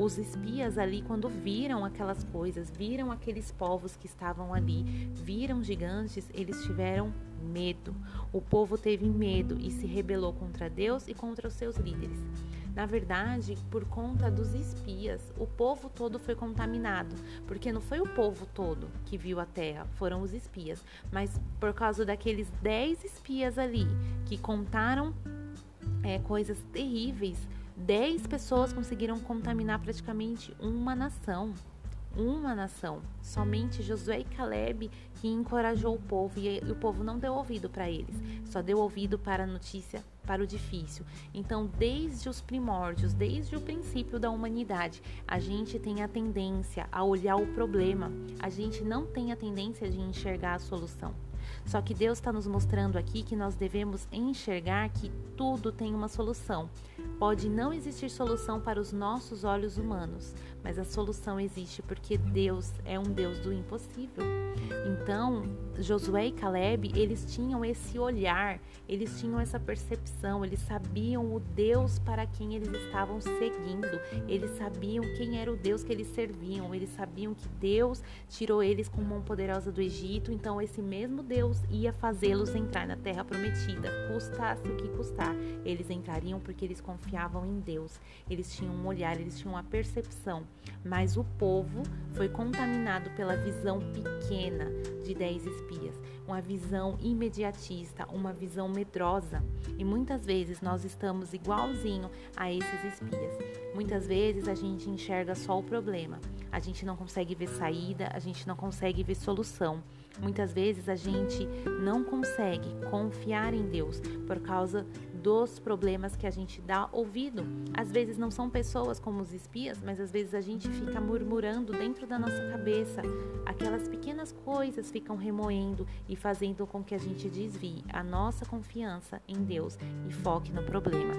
os 0.00 0.18
espias 0.18 0.78
ali, 0.78 1.00
quando 1.02 1.28
viram 1.28 1.84
aquelas 1.84 2.24
coisas, 2.24 2.68
viram 2.68 3.12
aqueles 3.12 3.52
povos 3.52 3.94
que 3.94 4.06
estavam 4.06 4.52
ali, 4.52 4.82
viram 5.14 5.62
gigantes, 5.62 6.28
eles 6.34 6.60
tiveram 6.64 7.14
medo. 7.40 7.94
O 8.32 8.40
povo 8.40 8.76
teve 8.76 9.08
medo 9.08 9.56
e 9.60 9.70
se 9.70 9.86
rebelou 9.86 10.32
contra 10.32 10.68
Deus 10.68 11.06
e 11.06 11.14
contra 11.14 11.46
os 11.46 11.54
seus 11.54 11.76
líderes. 11.76 12.18
Na 12.74 12.86
verdade, 12.86 13.56
por 13.70 13.84
conta 13.84 14.28
dos 14.28 14.52
espias, 14.52 15.32
o 15.38 15.46
povo 15.46 15.88
todo 15.88 16.18
foi 16.18 16.34
contaminado, 16.34 17.14
porque 17.46 17.72
não 17.72 17.80
foi 17.80 18.00
o 18.00 18.14
povo 18.14 18.46
todo 18.46 18.88
que 19.06 19.16
viu 19.16 19.38
a 19.38 19.46
terra, 19.46 19.86
foram 19.94 20.22
os 20.22 20.32
espias, 20.32 20.84
mas 21.12 21.40
por 21.60 21.72
causa 21.72 22.04
daqueles 22.04 22.50
dez 22.60 23.04
espias 23.04 23.58
ali 23.58 23.86
que 24.26 24.36
contaram 24.36 25.14
é, 26.02 26.18
coisas 26.18 26.58
terríveis, 26.72 27.38
dez 27.76 28.26
pessoas 28.26 28.72
conseguiram 28.72 29.20
contaminar 29.20 29.80
praticamente 29.80 30.52
uma 30.58 30.96
nação. 30.96 31.54
Uma 32.16 32.54
nação. 32.54 33.02
Somente 33.22 33.82
Josué 33.82 34.20
e 34.20 34.24
Caleb 34.24 34.90
que 35.14 35.28
encorajou 35.28 35.94
o 35.94 36.00
povo 36.00 36.38
e 36.38 36.58
o 36.70 36.74
povo 36.74 37.02
não 37.02 37.18
deu 37.18 37.34
ouvido 37.34 37.70
para 37.70 37.88
eles, 37.88 38.14
só 38.44 38.60
deu 38.60 38.78
ouvido 38.78 39.18
para 39.18 39.44
a 39.44 39.46
notícia, 39.46 40.04
para 40.26 40.42
o 40.42 40.46
difícil. 40.46 41.04
Então, 41.32 41.66
desde 41.78 42.28
os 42.28 42.40
primórdios, 42.40 43.14
desde 43.14 43.56
o 43.56 43.60
princípio 43.60 44.18
da 44.18 44.30
humanidade, 44.30 45.02
a 45.26 45.38
gente 45.38 45.78
tem 45.78 46.02
a 46.02 46.08
tendência 46.08 46.86
a 46.92 47.02
olhar 47.02 47.36
o 47.36 47.46
problema, 47.54 48.12
a 48.38 48.50
gente 48.50 48.84
não 48.84 49.06
tem 49.06 49.32
a 49.32 49.36
tendência 49.36 49.88
de 49.88 49.98
enxergar 49.98 50.54
a 50.54 50.58
solução. 50.58 51.14
Só 51.64 51.80
que 51.80 51.94
Deus 51.94 52.18
está 52.18 52.32
nos 52.32 52.46
mostrando 52.46 52.96
aqui 52.96 53.22
que 53.22 53.36
nós 53.36 53.54
devemos 53.54 54.06
enxergar 54.12 54.88
que 54.90 55.10
tudo 55.36 55.72
tem 55.72 55.94
uma 55.94 56.08
solução. 56.08 56.68
Pode 57.18 57.48
não 57.48 57.72
existir 57.72 58.10
solução 58.10 58.60
para 58.60 58.80
os 58.80 58.92
nossos 58.92 59.44
olhos 59.44 59.78
humanos, 59.78 60.34
mas 60.64 60.78
a 60.78 60.84
solução 60.84 61.38
existe 61.38 61.82
porque 61.82 62.16
Deus 62.16 62.72
é 62.86 62.98
um 62.98 63.02
Deus 63.02 63.38
do 63.40 63.52
impossível. 63.52 64.24
Então, 64.86 65.44
Josué 65.78 66.28
e 66.28 66.32
Caleb, 66.32 66.92
eles 66.94 67.26
tinham 67.26 67.62
esse 67.64 67.98
olhar, 67.98 68.58
eles 68.88 69.20
tinham 69.20 69.38
essa 69.38 69.60
percepção, 69.60 70.44
eles 70.44 70.60
sabiam 70.60 71.34
o 71.34 71.40
Deus 71.40 71.98
para 71.98 72.26
quem 72.26 72.54
eles 72.54 72.68
estavam 72.68 73.20
seguindo, 73.20 74.00
eles 74.26 74.52
sabiam 74.52 75.04
quem 75.16 75.38
era 75.38 75.52
o 75.52 75.56
Deus 75.56 75.84
que 75.84 75.92
eles 75.92 76.06
serviam, 76.08 76.74
eles 76.74 76.90
sabiam 76.90 77.34
que 77.34 77.48
Deus 77.60 78.02
tirou 78.28 78.62
eles 78.62 78.88
com 78.88 79.02
mão 79.02 79.20
poderosa 79.20 79.70
do 79.70 79.82
Egito, 79.82 80.32
então 80.32 80.62
esse 80.62 80.80
mesmo 80.80 81.22
Deus 81.22 81.60
ia 81.68 81.92
fazê-los 81.92 82.54
entrar 82.54 82.86
na 82.86 82.96
terra 82.96 83.24
prometida, 83.24 83.90
custasse 84.12 84.66
o 84.66 84.76
que 84.76 84.88
custar. 84.88 85.34
Eles 85.64 85.90
entrariam 85.90 86.40
porque 86.40 86.64
eles 86.64 86.80
confiavam 86.80 87.44
em 87.44 87.60
Deus, 87.60 88.00
eles 88.30 88.54
tinham 88.54 88.74
um 88.74 88.86
olhar, 88.86 89.20
eles 89.20 89.38
tinham 89.38 89.54
uma 89.54 89.64
percepção 89.64 90.44
mas 90.84 91.16
o 91.16 91.24
povo 91.38 91.82
foi 92.12 92.28
contaminado 92.28 93.10
pela 93.10 93.36
visão 93.36 93.80
pequena 93.92 94.66
de 95.02 95.14
dez 95.14 95.44
espias, 95.46 95.98
uma 96.26 96.40
visão 96.40 96.96
imediatista, 97.00 98.06
uma 98.12 98.32
visão 98.32 98.68
medrosa. 98.68 99.42
E 99.78 99.84
muitas 99.84 100.24
vezes 100.24 100.60
nós 100.60 100.84
estamos 100.84 101.32
igualzinho 101.32 102.10
a 102.36 102.52
esses 102.52 102.84
espias. 102.84 103.38
Muitas 103.74 104.06
vezes 104.06 104.46
a 104.46 104.54
gente 104.54 104.88
enxerga 104.88 105.34
só 105.34 105.58
o 105.58 105.62
problema, 105.62 106.20
a 106.52 106.60
gente 106.60 106.84
não 106.84 106.96
consegue 106.96 107.34
ver 107.34 107.48
saída, 107.48 108.08
a 108.12 108.18
gente 108.18 108.46
não 108.46 108.54
consegue 108.54 109.02
ver 109.02 109.16
solução. 109.16 109.82
Muitas 110.20 110.52
vezes 110.52 110.88
a 110.88 110.94
gente 110.94 111.48
não 111.82 112.04
consegue 112.04 112.68
confiar 112.88 113.52
em 113.52 113.68
Deus 113.68 114.00
por 114.26 114.38
causa 114.38 114.86
dos 115.24 115.58
problemas 115.58 116.14
que 116.14 116.26
a 116.26 116.30
gente 116.30 116.60
dá 116.60 116.86
ouvido. 116.92 117.46
Às 117.72 117.90
vezes 117.90 118.18
não 118.18 118.30
são 118.30 118.50
pessoas 118.50 119.00
como 119.00 119.22
os 119.22 119.32
espias, 119.32 119.80
mas 119.82 119.98
às 119.98 120.12
vezes 120.12 120.34
a 120.34 120.40
gente 120.42 120.68
fica 120.68 121.00
murmurando 121.00 121.72
dentro 121.72 122.06
da 122.06 122.18
nossa 122.18 122.50
cabeça. 122.50 123.00
Aquelas 123.46 123.88
pequenas 123.88 124.32
coisas 124.44 124.90
ficam 124.90 125.16
remoendo 125.16 125.86
e 126.06 126.14
fazendo 126.14 126.66
com 126.66 126.84
que 126.84 126.94
a 126.94 126.98
gente 126.98 127.30
desvie 127.30 127.82
a 127.88 128.02
nossa 128.02 128.44
confiança 128.44 129.22
em 129.26 129.42
Deus 129.42 129.78
e 130.06 130.12
foque 130.12 130.52
no 130.52 130.62
problema. 130.62 131.14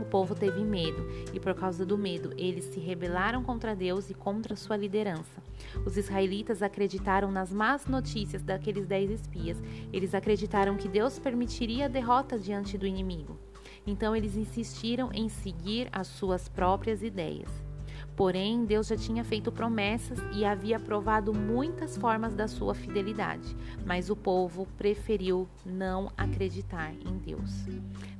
O 0.00 0.04
povo 0.04 0.34
teve 0.34 0.64
medo 0.64 1.06
e, 1.32 1.40
por 1.40 1.54
causa 1.54 1.84
do 1.84 1.96
medo, 1.96 2.32
eles 2.36 2.64
se 2.66 2.80
rebelaram 2.80 3.42
contra 3.42 3.74
Deus 3.74 4.10
e 4.10 4.14
contra 4.14 4.56
sua 4.56 4.76
liderança. 4.76 5.42
Os 5.84 5.96
israelitas 5.96 6.62
acreditaram 6.62 7.30
nas 7.30 7.52
más 7.52 7.86
notícias 7.86 8.42
daqueles 8.42 8.86
dez 8.86 9.10
espias. 9.10 9.62
Eles 9.92 10.14
acreditaram 10.14 10.76
que 10.76 10.88
Deus 10.88 11.18
permitiria 11.18 11.86
a 11.86 11.88
derrota 11.88 12.38
diante 12.38 12.76
do 12.76 12.86
inimigo. 12.86 13.38
Então, 13.86 14.14
eles 14.14 14.36
insistiram 14.36 15.10
em 15.12 15.28
seguir 15.28 15.88
as 15.92 16.08
suas 16.08 16.48
próprias 16.48 17.02
ideias. 17.02 17.65
Porém, 18.16 18.64
Deus 18.64 18.86
já 18.86 18.96
tinha 18.96 19.22
feito 19.22 19.52
promessas 19.52 20.18
e 20.32 20.42
havia 20.42 20.80
provado 20.80 21.34
muitas 21.34 21.98
formas 21.98 22.34
da 22.34 22.48
sua 22.48 22.74
fidelidade, 22.74 23.54
mas 23.84 24.08
o 24.08 24.16
povo 24.16 24.66
preferiu 24.78 25.46
não 25.66 26.10
acreditar 26.16 26.94
em 26.94 27.18
Deus. 27.18 27.66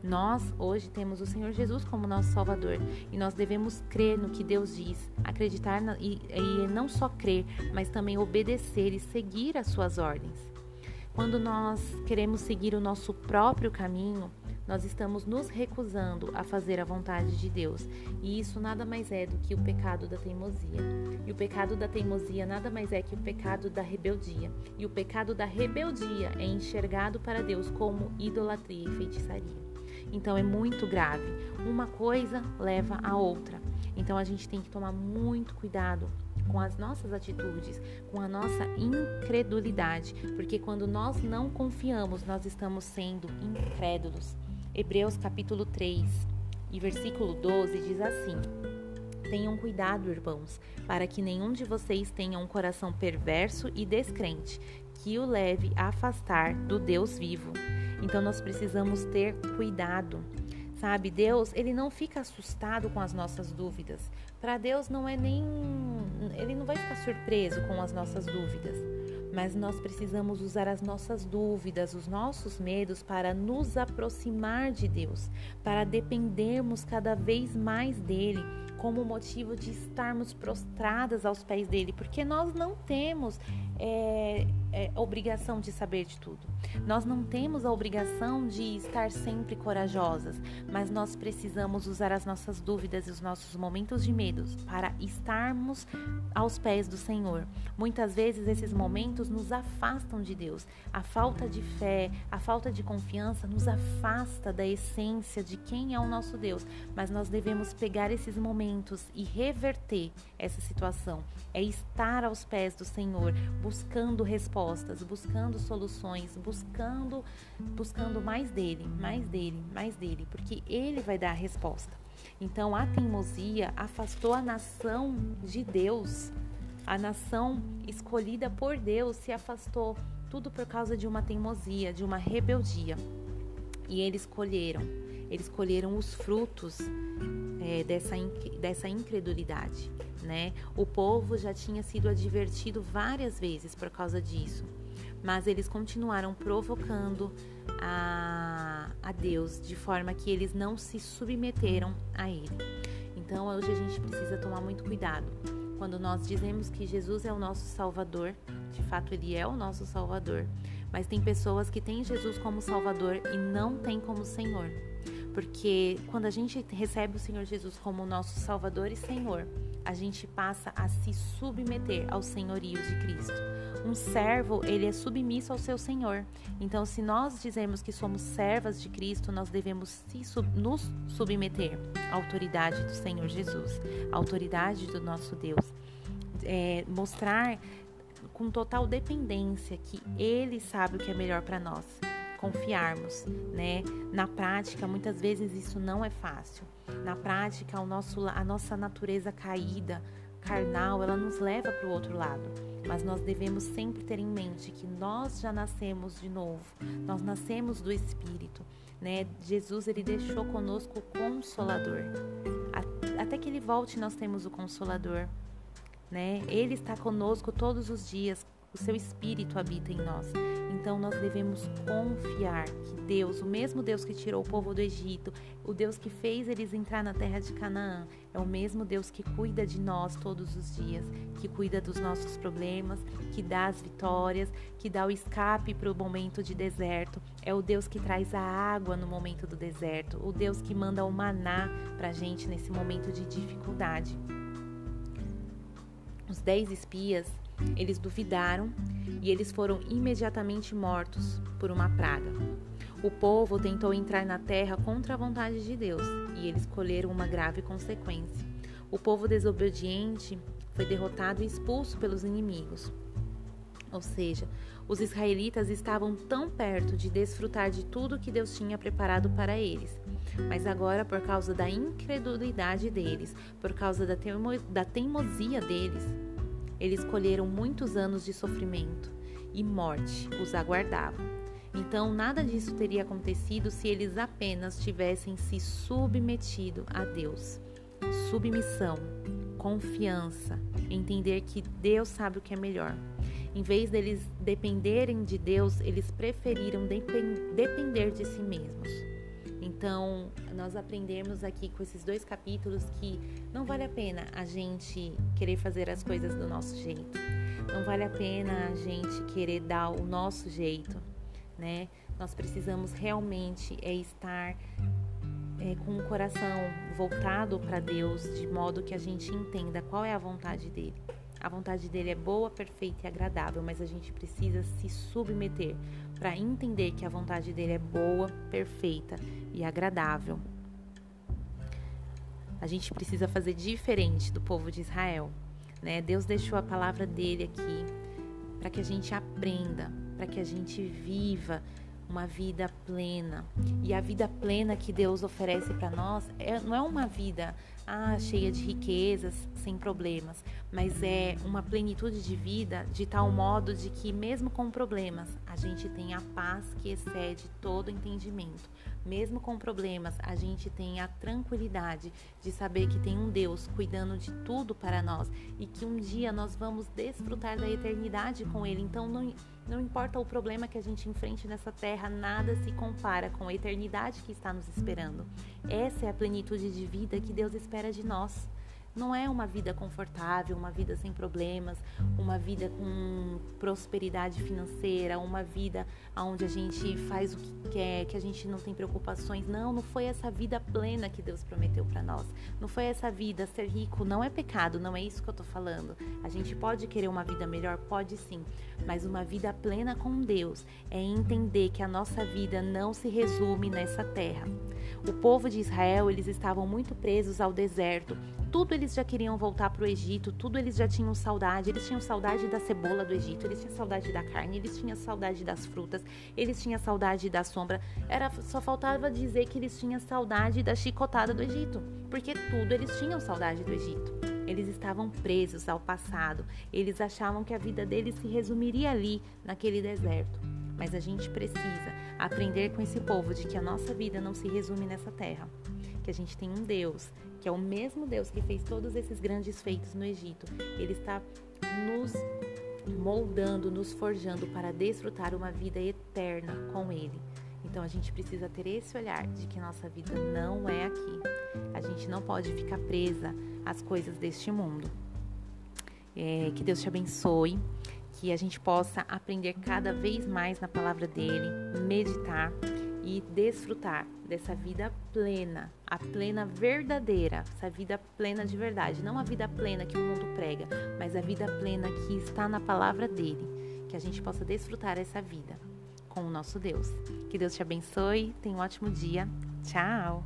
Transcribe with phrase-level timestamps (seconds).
[0.05, 2.79] Nós hoje temos o Senhor Jesus como nosso Salvador
[3.11, 7.89] e nós devemos crer no que Deus diz, acreditar e, e não só crer, mas
[7.89, 10.39] também obedecer e seguir as suas ordens.
[11.15, 14.31] Quando nós queremos seguir o nosso próprio caminho,
[14.67, 17.89] nós estamos nos recusando a fazer a vontade de Deus.
[18.23, 20.81] E isso nada mais é do que o pecado da teimosia.
[21.27, 24.51] E o pecado da teimosia nada mais é que o pecado da rebeldia.
[24.77, 29.67] E o pecado da rebeldia é enxergado para Deus como idolatria e feitiçaria.
[30.13, 31.27] Então é muito grave.
[31.67, 33.61] Uma coisa leva a outra.
[33.97, 36.11] Então a gente tem que tomar muito cuidado
[36.49, 42.85] com as nossas atitudes, com a nossa incredulidade, porque quando nós não confiamos, nós estamos
[42.85, 44.37] sendo incrédulos.
[44.79, 46.05] Hebreus capítulo 3
[46.71, 48.37] e versículo 12 diz assim:
[49.23, 54.61] Tenham cuidado, irmãos, para que nenhum de vocês tenha um coração perverso e descrente,
[55.03, 57.55] que o leve a afastar do Deus vivo.
[58.03, 60.23] Então nós precisamos ter cuidado.
[60.75, 64.11] Sabe, Deus, ele não fica assustado com as nossas dúvidas.
[64.43, 65.43] Para Deus não é nem
[66.37, 68.77] ele não vai ficar surpreso com as nossas dúvidas
[69.37, 75.31] mas nós precisamos usar as nossas dúvidas, os nossos medos para nos aproximar de Deus,
[75.63, 78.43] para dependermos cada vez mais dele
[78.79, 83.39] como motivo de estarmos prostradas aos pés dele, porque nós não temos
[83.79, 86.39] é, é, obrigação de saber de tudo.
[86.87, 92.61] Nós não temos a obrigação de estar sempre corajosas, mas nós precisamos usar as nossas
[92.61, 95.87] dúvidas e os nossos momentos de medos para estarmos
[96.35, 97.47] aos pés do Senhor.
[97.79, 100.67] Muitas vezes esses momentos nos afastam de Deus.
[100.93, 106.01] A falta de fé, a falta de confiança nos afasta da essência de quem é
[106.01, 111.23] o nosso Deus, mas nós devemos pegar esses momentos e reverter essa situação
[111.55, 117.25] é estar aos pés do Senhor, buscando respostas, buscando soluções, buscando
[117.59, 121.93] buscando mais dele, mais dele, mais dele, porque ele vai dar a resposta.
[122.41, 126.31] Então a teimosia afastou a nação de Deus.
[126.87, 129.97] A nação escolhida por Deus se afastou,
[130.31, 132.97] tudo por causa de uma teimosia, de uma rebeldia.
[133.89, 134.83] E eles colheram,
[135.31, 136.79] eles colheram os frutos
[137.61, 138.17] é, dessa,
[138.61, 139.91] dessa incredulidade.
[140.27, 140.53] Né?
[140.77, 144.65] O povo já tinha sido advertido várias vezes por causa disso,
[145.23, 147.33] mas eles continuaram provocando
[147.81, 152.51] a, a Deus de forma que eles não se submeteram a Ele.
[153.17, 155.27] Então hoje a gente precisa tomar muito cuidado.
[155.79, 158.35] Quando nós dizemos que Jesus é o nosso Salvador,
[158.73, 160.45] de fato Ele é o nosso Salvador,
[160.91, 164.73] mas tem pessoas que têm Jesus como Salvador e não têm como Senhor
[165.37, 169.47] porque quando a gente recebe o Senhor Jesus como nosso Salvador e Senhor,
[169.85, 173.35] a gente passa a se submeter ao senhorio de Cristo.
[173.85, 176.25] Um servo, ele é submisso ao seu Senhor.
[176.59, 180.03] Então, se nós dizemos que somos servas de Cristo, nós devemos
[180.55, 181.79] nos submeter
[182.11, 183.79] à autoridade do Senhor Jesus,
[184.11, 185.67] à autoridade do nosso Deus.
[186.45, 187.59] É, mostrar
[188.33, 191.85] com total dependência que Ele sabe o que é melhor para nós
[192.37, 193.83] confiarmos, né?
[194.13, 196.65] Na prática, muitas vezes isso não é fácil.
[197.05, 200.03] Na prática, o nosso, a nossa natureza caída,
[200.41, 202.45] carnal, ela nos leva para o outro lado.
[202.87, 206.63] Mas nós devemos sempre ter em mente que nós já nascemos de novo.
[207.05, 208.63] Nós nascemos do Espírito,
[209.01, 209.27] né?
[209.43, 212.03] Jesus ele deixou conosco o Consolador.
[213.19, 215.27] Até que ele volte, nós temos o Consolador,
[216.11, 216.43] né?
[216.47, 218.47] Ele está conosco todos os dias.
[218.77, 220.31] O seu Espírito habita em nós.
[220.75, 225.33] Então nós devemos confiar que Deus, o mesmo Deus que tirou o povo do Egito,
[225.65, 229.23] o Deus que fez eles entrar na terra de Canaã, é o mesmo Deus que
[229.23, 231.07] cuida de nós todos os dias,
[231.41, 235.95] que cuida dos nossos problemas, que dá as vitórias, que dá o escape para o
[235.95, 237.19] momento de deserto.
[237.41, 241.03] É o Deus que traz a água no momento do deserto, o Deus que manda
[241.03, 244.15] o maná para a gente nesse momento de dificuldade.
[246.29, 247.27] Os dez espias
[247.77, 248.73] eles duvidaram
[249.23, 252.31] e eles foram imediatamente mortos por uma praga.
[253.03, 256.03] O povo tentou entrar na terra contra a vontade de Deus
[256.37, 258.47] e eles colheram uma grave consequência.
[258.91, 260.39] O povo desobediente
[260.75, 262.93] foi derrotado e expulso pelos inimigos.
[263.93, 264.49] Ou seja,
[264.89, 269.99] os israelitas estavam tão perto de desfrutar de tudo que Deus tinha preparado para eles.
[270.49, 276.05] Mas agora, por causa da incredulidade deles, por causa da, teimo da teimosia deles,
[276.81, 279.13] eles colheram muitos anos de sofrimento
[279.53, 281.25] e morte os aguardavam.
[281.75, 287.61] Então, nada disso teria acontecido se eles apenas tivessem se submetido a Deus.
[288.31, 288.97] Submissão,
[289.59, 290.59] confiança,
[290.89, 292.97] entender que Deus sabe o que é melhor.
[293.55, 298.89] Em vez deles dependerem de Deus, eles preferiram depender de si mesmos.
[299.61, 303.21] Então, nós aprendemos aqui com esses dois capítulos que
[303.53, 307.19] não vale a pena a gente querer fazer as coisas do nosso jeito.
[307.73, 310.97] Não vale a pena a gente querer dar o nosso jeito,
[311.59, 311.89] né?
[312.19, 314.57] Nós precisamos realmente é estar
[315.61, 316.59] é, com o coração
[316.97, 320.95] voltado para Deus, de modo que a gente entenda qual é a vontade dele.
[321.39, 325.77] A vontade dele é boa, perfeita e agradável, mas a gente precisa se submeter
[326.19, 329.17] para entender que a vontade dele é boa, perfeita
[329.53, 330.39] e agradável.
[332.61, 335.31] A gente precisa fazer diferente do povo de Israel.
[335.83, 336.01] Né?
[336.01, 337.85] Deus deixou a palavra dele aqui
[338.59, 341.63] para que a gente aprenda, para que a gente viva
[342.09, 343.45] uma vida plena.
[343.83, 347.55] E a vida plena que Deus oferece para nós é, não é uma vida
[347.87, 350.43] ah, cheia de riquezas, sem problemas,
[350.77, 355.57] mas é uma plenitude de vida de tal modo de que mesmo com problemas, a
[355.57, 358.69] gente tem a paz que excede todo entendimento.
[359.03, 362.13] Mesmo com problemas, a gente tem a tranquilidade
[362.43, 366.31] de saber que tem um Deus cuidando de tudo para nós e que um dia
[366.31, 368.83] nós vamos desfrutar da eternidade com Ele.
[368.83, 369.33] Então, não,
[369.67, 373.55] não importa o problema que a gente enfrente nessa terra, nada se compara com a
[373.55, 375.25] eternidade que está nos esperando.
[375.71, 378.47] Essa é a plenitude de vida que Deus espera de nós.
[378.97, 381.77] Não é uma vida confortável, uma vida sem problemas,
[382.19, 388.17] uma vida com prosperidade financeira, uma vida onde a gente faz o que quer, que
[388.17, 389.47] a gente não tem preocupações.
[389.47, 392.27] Não, não foi essa vida plena que Deus prometeu para nós.
[392.59, 393.47] Não foi essa vida.
[393.47, 395.95] Ser rico não é pecado, não é isso que eu tô falando.
[396.25, 397.77] A gente pode querer uma vida melhor?
[397.77, 398.43] Pode sim.
[398.87, 403.69] Mas uma vida plena com Deus é entender que a nossa vida não se resume
[403.69, 404.47] nessa terra.
[405.07, 408.17] O povo de Israel, eles estavam muito presos ao deserto.
[408.51, 411.71] Tudo eles já queriam voltar para o Egito, tudo eles já tinham saudade.
[411.71, 415.45] Eles tinham saudade da cebola do Egito, eles tinham saudade da carne, eles tinham saudade
[415.45, 416.05] das frutas,
[416.37, 417.81] eles tinham saudade da sombra.
[418.09, 422.99] Era só faltava dizer que eles tinham saudade da chicotada do Egito, porque tudo eles
[422.99, 424.13] tinham saudade do Egito.
[424.47, 426.45] Eles estavam presos ao passado.
[426.73, 430.39] Eles achavam que a vida deles se resumiria ali, naquele deserto.
[430.79, 434.49] Mas a gente precisa aprender com esse povo de que a nossa vida não se
[434.49, 435.49] resume nessa terra,
[436.03, 437.11] que a gente tem um Deus,
[437.47, 440.47] que é o mesmo Deus que fez todos esses grandes feitos no Egito.
[440.81, 441.23] Ele está
[441.87, 442.13] nos
[442.99, 447.17] moldando, nos forjando para desfrutar uma vida eterna com Ele.
[447.65, 451.21] Então a gente precisa ter esse olhar de que nossa vida não é aqui.
[451.73, 453.33] A gente não pode ficar presa
[453.65, 454.91] às coisas deste mundo.
[456.17, 457.61] É, que Deus te abençoe
[458.15, 462.51] que a gente possa aprender cada vez mais na palavra dele, meditar
[463.05, 469.23] e desfrutar dessa vida plena, a plena verdadeira, essa vida plena de verdade, não a
[469.23, 470.67] vida plena que o mundo prega,
[470.99, 475.23] mas a vida plena que está na palavra dele, que a gente possa desfrutar essa
[475.23, 475.59] vida
[476.09, 476.89] com o nosso Deus.
[477.29, 479.29] Que Deus te abençoe, tenha um ótimo dia.
[479.63, 480.25] Tchau.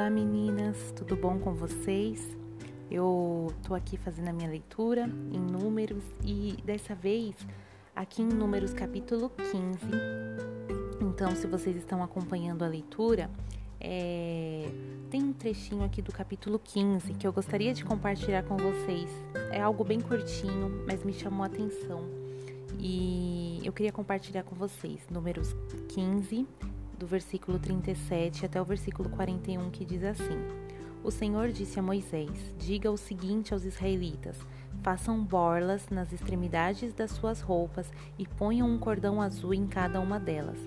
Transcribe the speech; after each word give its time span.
Olá 0.00 0.08
meninas, 0.08 0.94
tudo 0.96 1.14
bom 1.14 1.38
com 1.38 1.52
vocês? 1.52 2.26
Eu 2.90 3.52
tô 3.62 3.74
aqui 3.74 3.98
fazendo 3.98 4.28
a 4.28 4.32
minha 4.32 4.48
leitura 4.48 5.02
em 5.30 5.38
números 5.38 6.02
e 6.24 6.56
dessa 6.64 6.94
vez 6.94 7.34
aqui 7.94 8.22
em 8.22 8.26
Números 8.26 8.72
capítulo 8.72 9.28
15. 9.28 9.78
Então, 11.02 11.36
se 11.36 11.46
vocês 11.46 11.76
estão 11.76 12.02
acompanhando 12.02 12.64
a 12.64 12.66
leitura, 12.66 13.30
é... 13.78 14.70
tem 15.10 15.22
um 15.22 15.34
trechinho 15.34 15.84
aqui 15.84 16.00
do 16.00 16.12
capítulo 16.12 16.58
15 16.58 17.12
que 17.12 17.26
eu 17.26 17.32
gostaria 17.34 17.74
de 17.74 17.84
compartilhar 17.84 18.42
com 18.44 18.56
vocês. 18.56 19.10
É 19.52 19.60
algo 19.60 19.84
bem 19.84 20.00
curtinho, 20.00 20.82
mas 20.86 21.04
me 21.04 21.12
chamou 21.12 21.42
a 21.42 21.46
atenção. 21.46 22.08
E 22.78 23.60
eu 23.62 23.72
queria 23.74 23.92
compartilhar 23.92 24.44
com 24.44 24.56
vocês. 24.56 25.06
Números 25.10 25.54
15, 25.90 26.48
do 27.00 27.06
versículo 27.06 27.58
37 27.58 28.44
até 28.44 28.60
o 28.60 28.64
versículo 28.64 29.08
41, 29.08 29.70
que 29.70 29.86
diz 29.86 30.04
assim: 30.04 30.38
O 31.02 31.10
Senhor 31.10 31.48
disse 31.48 31.80
a 31.80 31.82
Moisés: 31.82 32.54
Diga 32.58 32.90
o 32.90 32.96
seguinte 32.98 33.54
aos 33.54 33.64
israelitas: 33.64 34.36
Façam 34.82 35.24
borlas 35.24 35.88
nas 35.88 36.12
extremidades 36.12 36.92
das 36.92 37.10
suas 37.10 37.40
roupas 37.40 37.90
e 38.18 38.28
ponham 38.28 38.68
um 38.68 38.78
cordão 38.78 39.20
azul 39.20 39.54
em 39.54 39.66
cada 39.66 39.98
uma 39.98 40.20
delas. 40.20 40.58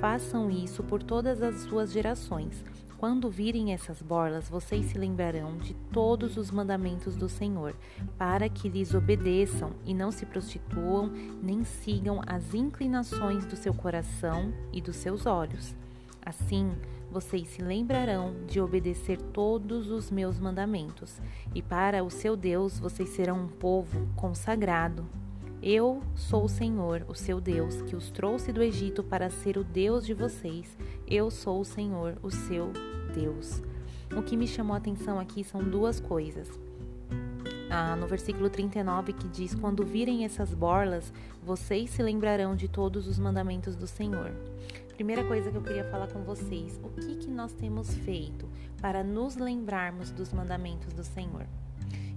Façam 0.00 0.48
isso 0.48 0.84
por 0.84 1.02
todas 1.02 1.42
as 1.42 1.62
suas 1.62 1.90
gerações. 1.90 2.64
Quando 2.96 3.30
virem 3.30 3.72
essas 3.72 4.00
borlas, 4.00 4.48
vocês 4.48 4.86
se 4.86 4.98
lembrarão 4.98 5.56
de 5.56 5.74
todos 5.90 6.36
os 6.36 6.50
mandamentos 6.50 7.16
do 7.16 7.30
Senhor, 7.30 7.74
para 8.18 8.46
que 8.48 8.68
lhes 8.68 8.94
obedeçam 8.94 9.72
e 9.86 9.94
não 9.94 10.12
se 10.12 10.26
prostituam, 10.26 11.10
nem 11.42 11.64
sigam 11.64 12.20
as 12.26 12.52
inclinações 12.52 13.46
do 13.46 13.56
seu 13.56 13.72
coração 13.72 14.52
e 14.70 14.82
dos 14.82 14.96
seus 14.96 15.24
olhos. 15.24 15.79
Assim, 16.24 16.72
vocês 17.10 17.48
se 17.48 17.62
lembrarão 17.62 18.34
de 18.46 18.60
obedecer 18.60 19.20
todos 19.20 19.90
os 19.90 20.10
meus 20.10 20.38
mandamentos, 20.38 21.20
e 21.54 21.60
para 21.60 22.04
o 22.04 22.10
seu 22.10 22.36
Deus 22.36 22.78
vocês 22.78 23.08
serão 23.10 23.44
um 23.44 23.48
povo 23.48 24.08
consagrado. 24.14 25.06
Eu 25.62 26.02
sou 26.14 26.44
o 26.44 26.48
Senhor, 26.48 27.04
o 27.06 27.14
seu 27.14 27.40
Deus, 27.40 27.82
que 27.82 27.94
os 27.94 28.10
trouxe 28.10 28.52
do 28.52 28.62
Egito 28.62 29.04
para 29.04 29.28
ser 29.28 29.58
o 29.58 29.64
Deus 29.64 30.06
de 30.06 30.14
vocês. 30.14 30.74
Eu 31.06 31.30
sou 31.30 31.60
o 31.60 31.64
Senhor, 31.64 32.16
o 32.22 32.30
seu 32.30 32.72
Deus. 33.12 33.62
O 34.16 34.22
que 34.22 34.36
me 34.36 34.46
chamou 34.46 34.74
a 34.74 34.78
atenção 34.78 35.20
aqui 35.20 35.44
são 35.44 35.62
duas 35.62 36.00
coisas. 36.00 36.48
Ah, 37.68 37.94
no 37.94 38.06
versículo 38.06 38.50
39 38.50 39.12
que 39.12 39.28
diz: 39.28 39.54
Quando 39.54 39.84
virem 39.84 40.24
essas 40.24 40.52
borlas, 40.52 41.12
vocês 41.42 41.90
se 41.90 42.02
lembrarão 42.02 42.56
de 42.56 42.66
todos 42.66 43.06
os 43.06 43.18
mandamentos 43.18 43.76
do 43.76 43.86
Senhor. 43.86 44.32
Primeira 45.00 45.24
coisa 45.24 45.50
que 45.50 45.56
eu 45.56 45.62
queria 45.62 45.84
falar 45.84 46.08
com 46.08 46.22
vocês: 46.24 46.78
o 46.84 46.90
que, 46.90 47.16
que 47.16 47.30
nós 47.30 47.54
temos 47.54 47.94
feito 48.04 48.46
para 48.82 49.02
nos 49.02 49.34
lembrarmos 49.34 50.10
dos 50.10 50.30
mandamentos 50.30 50.92
do 50.92 51.02
Senhor? 51.02 51.46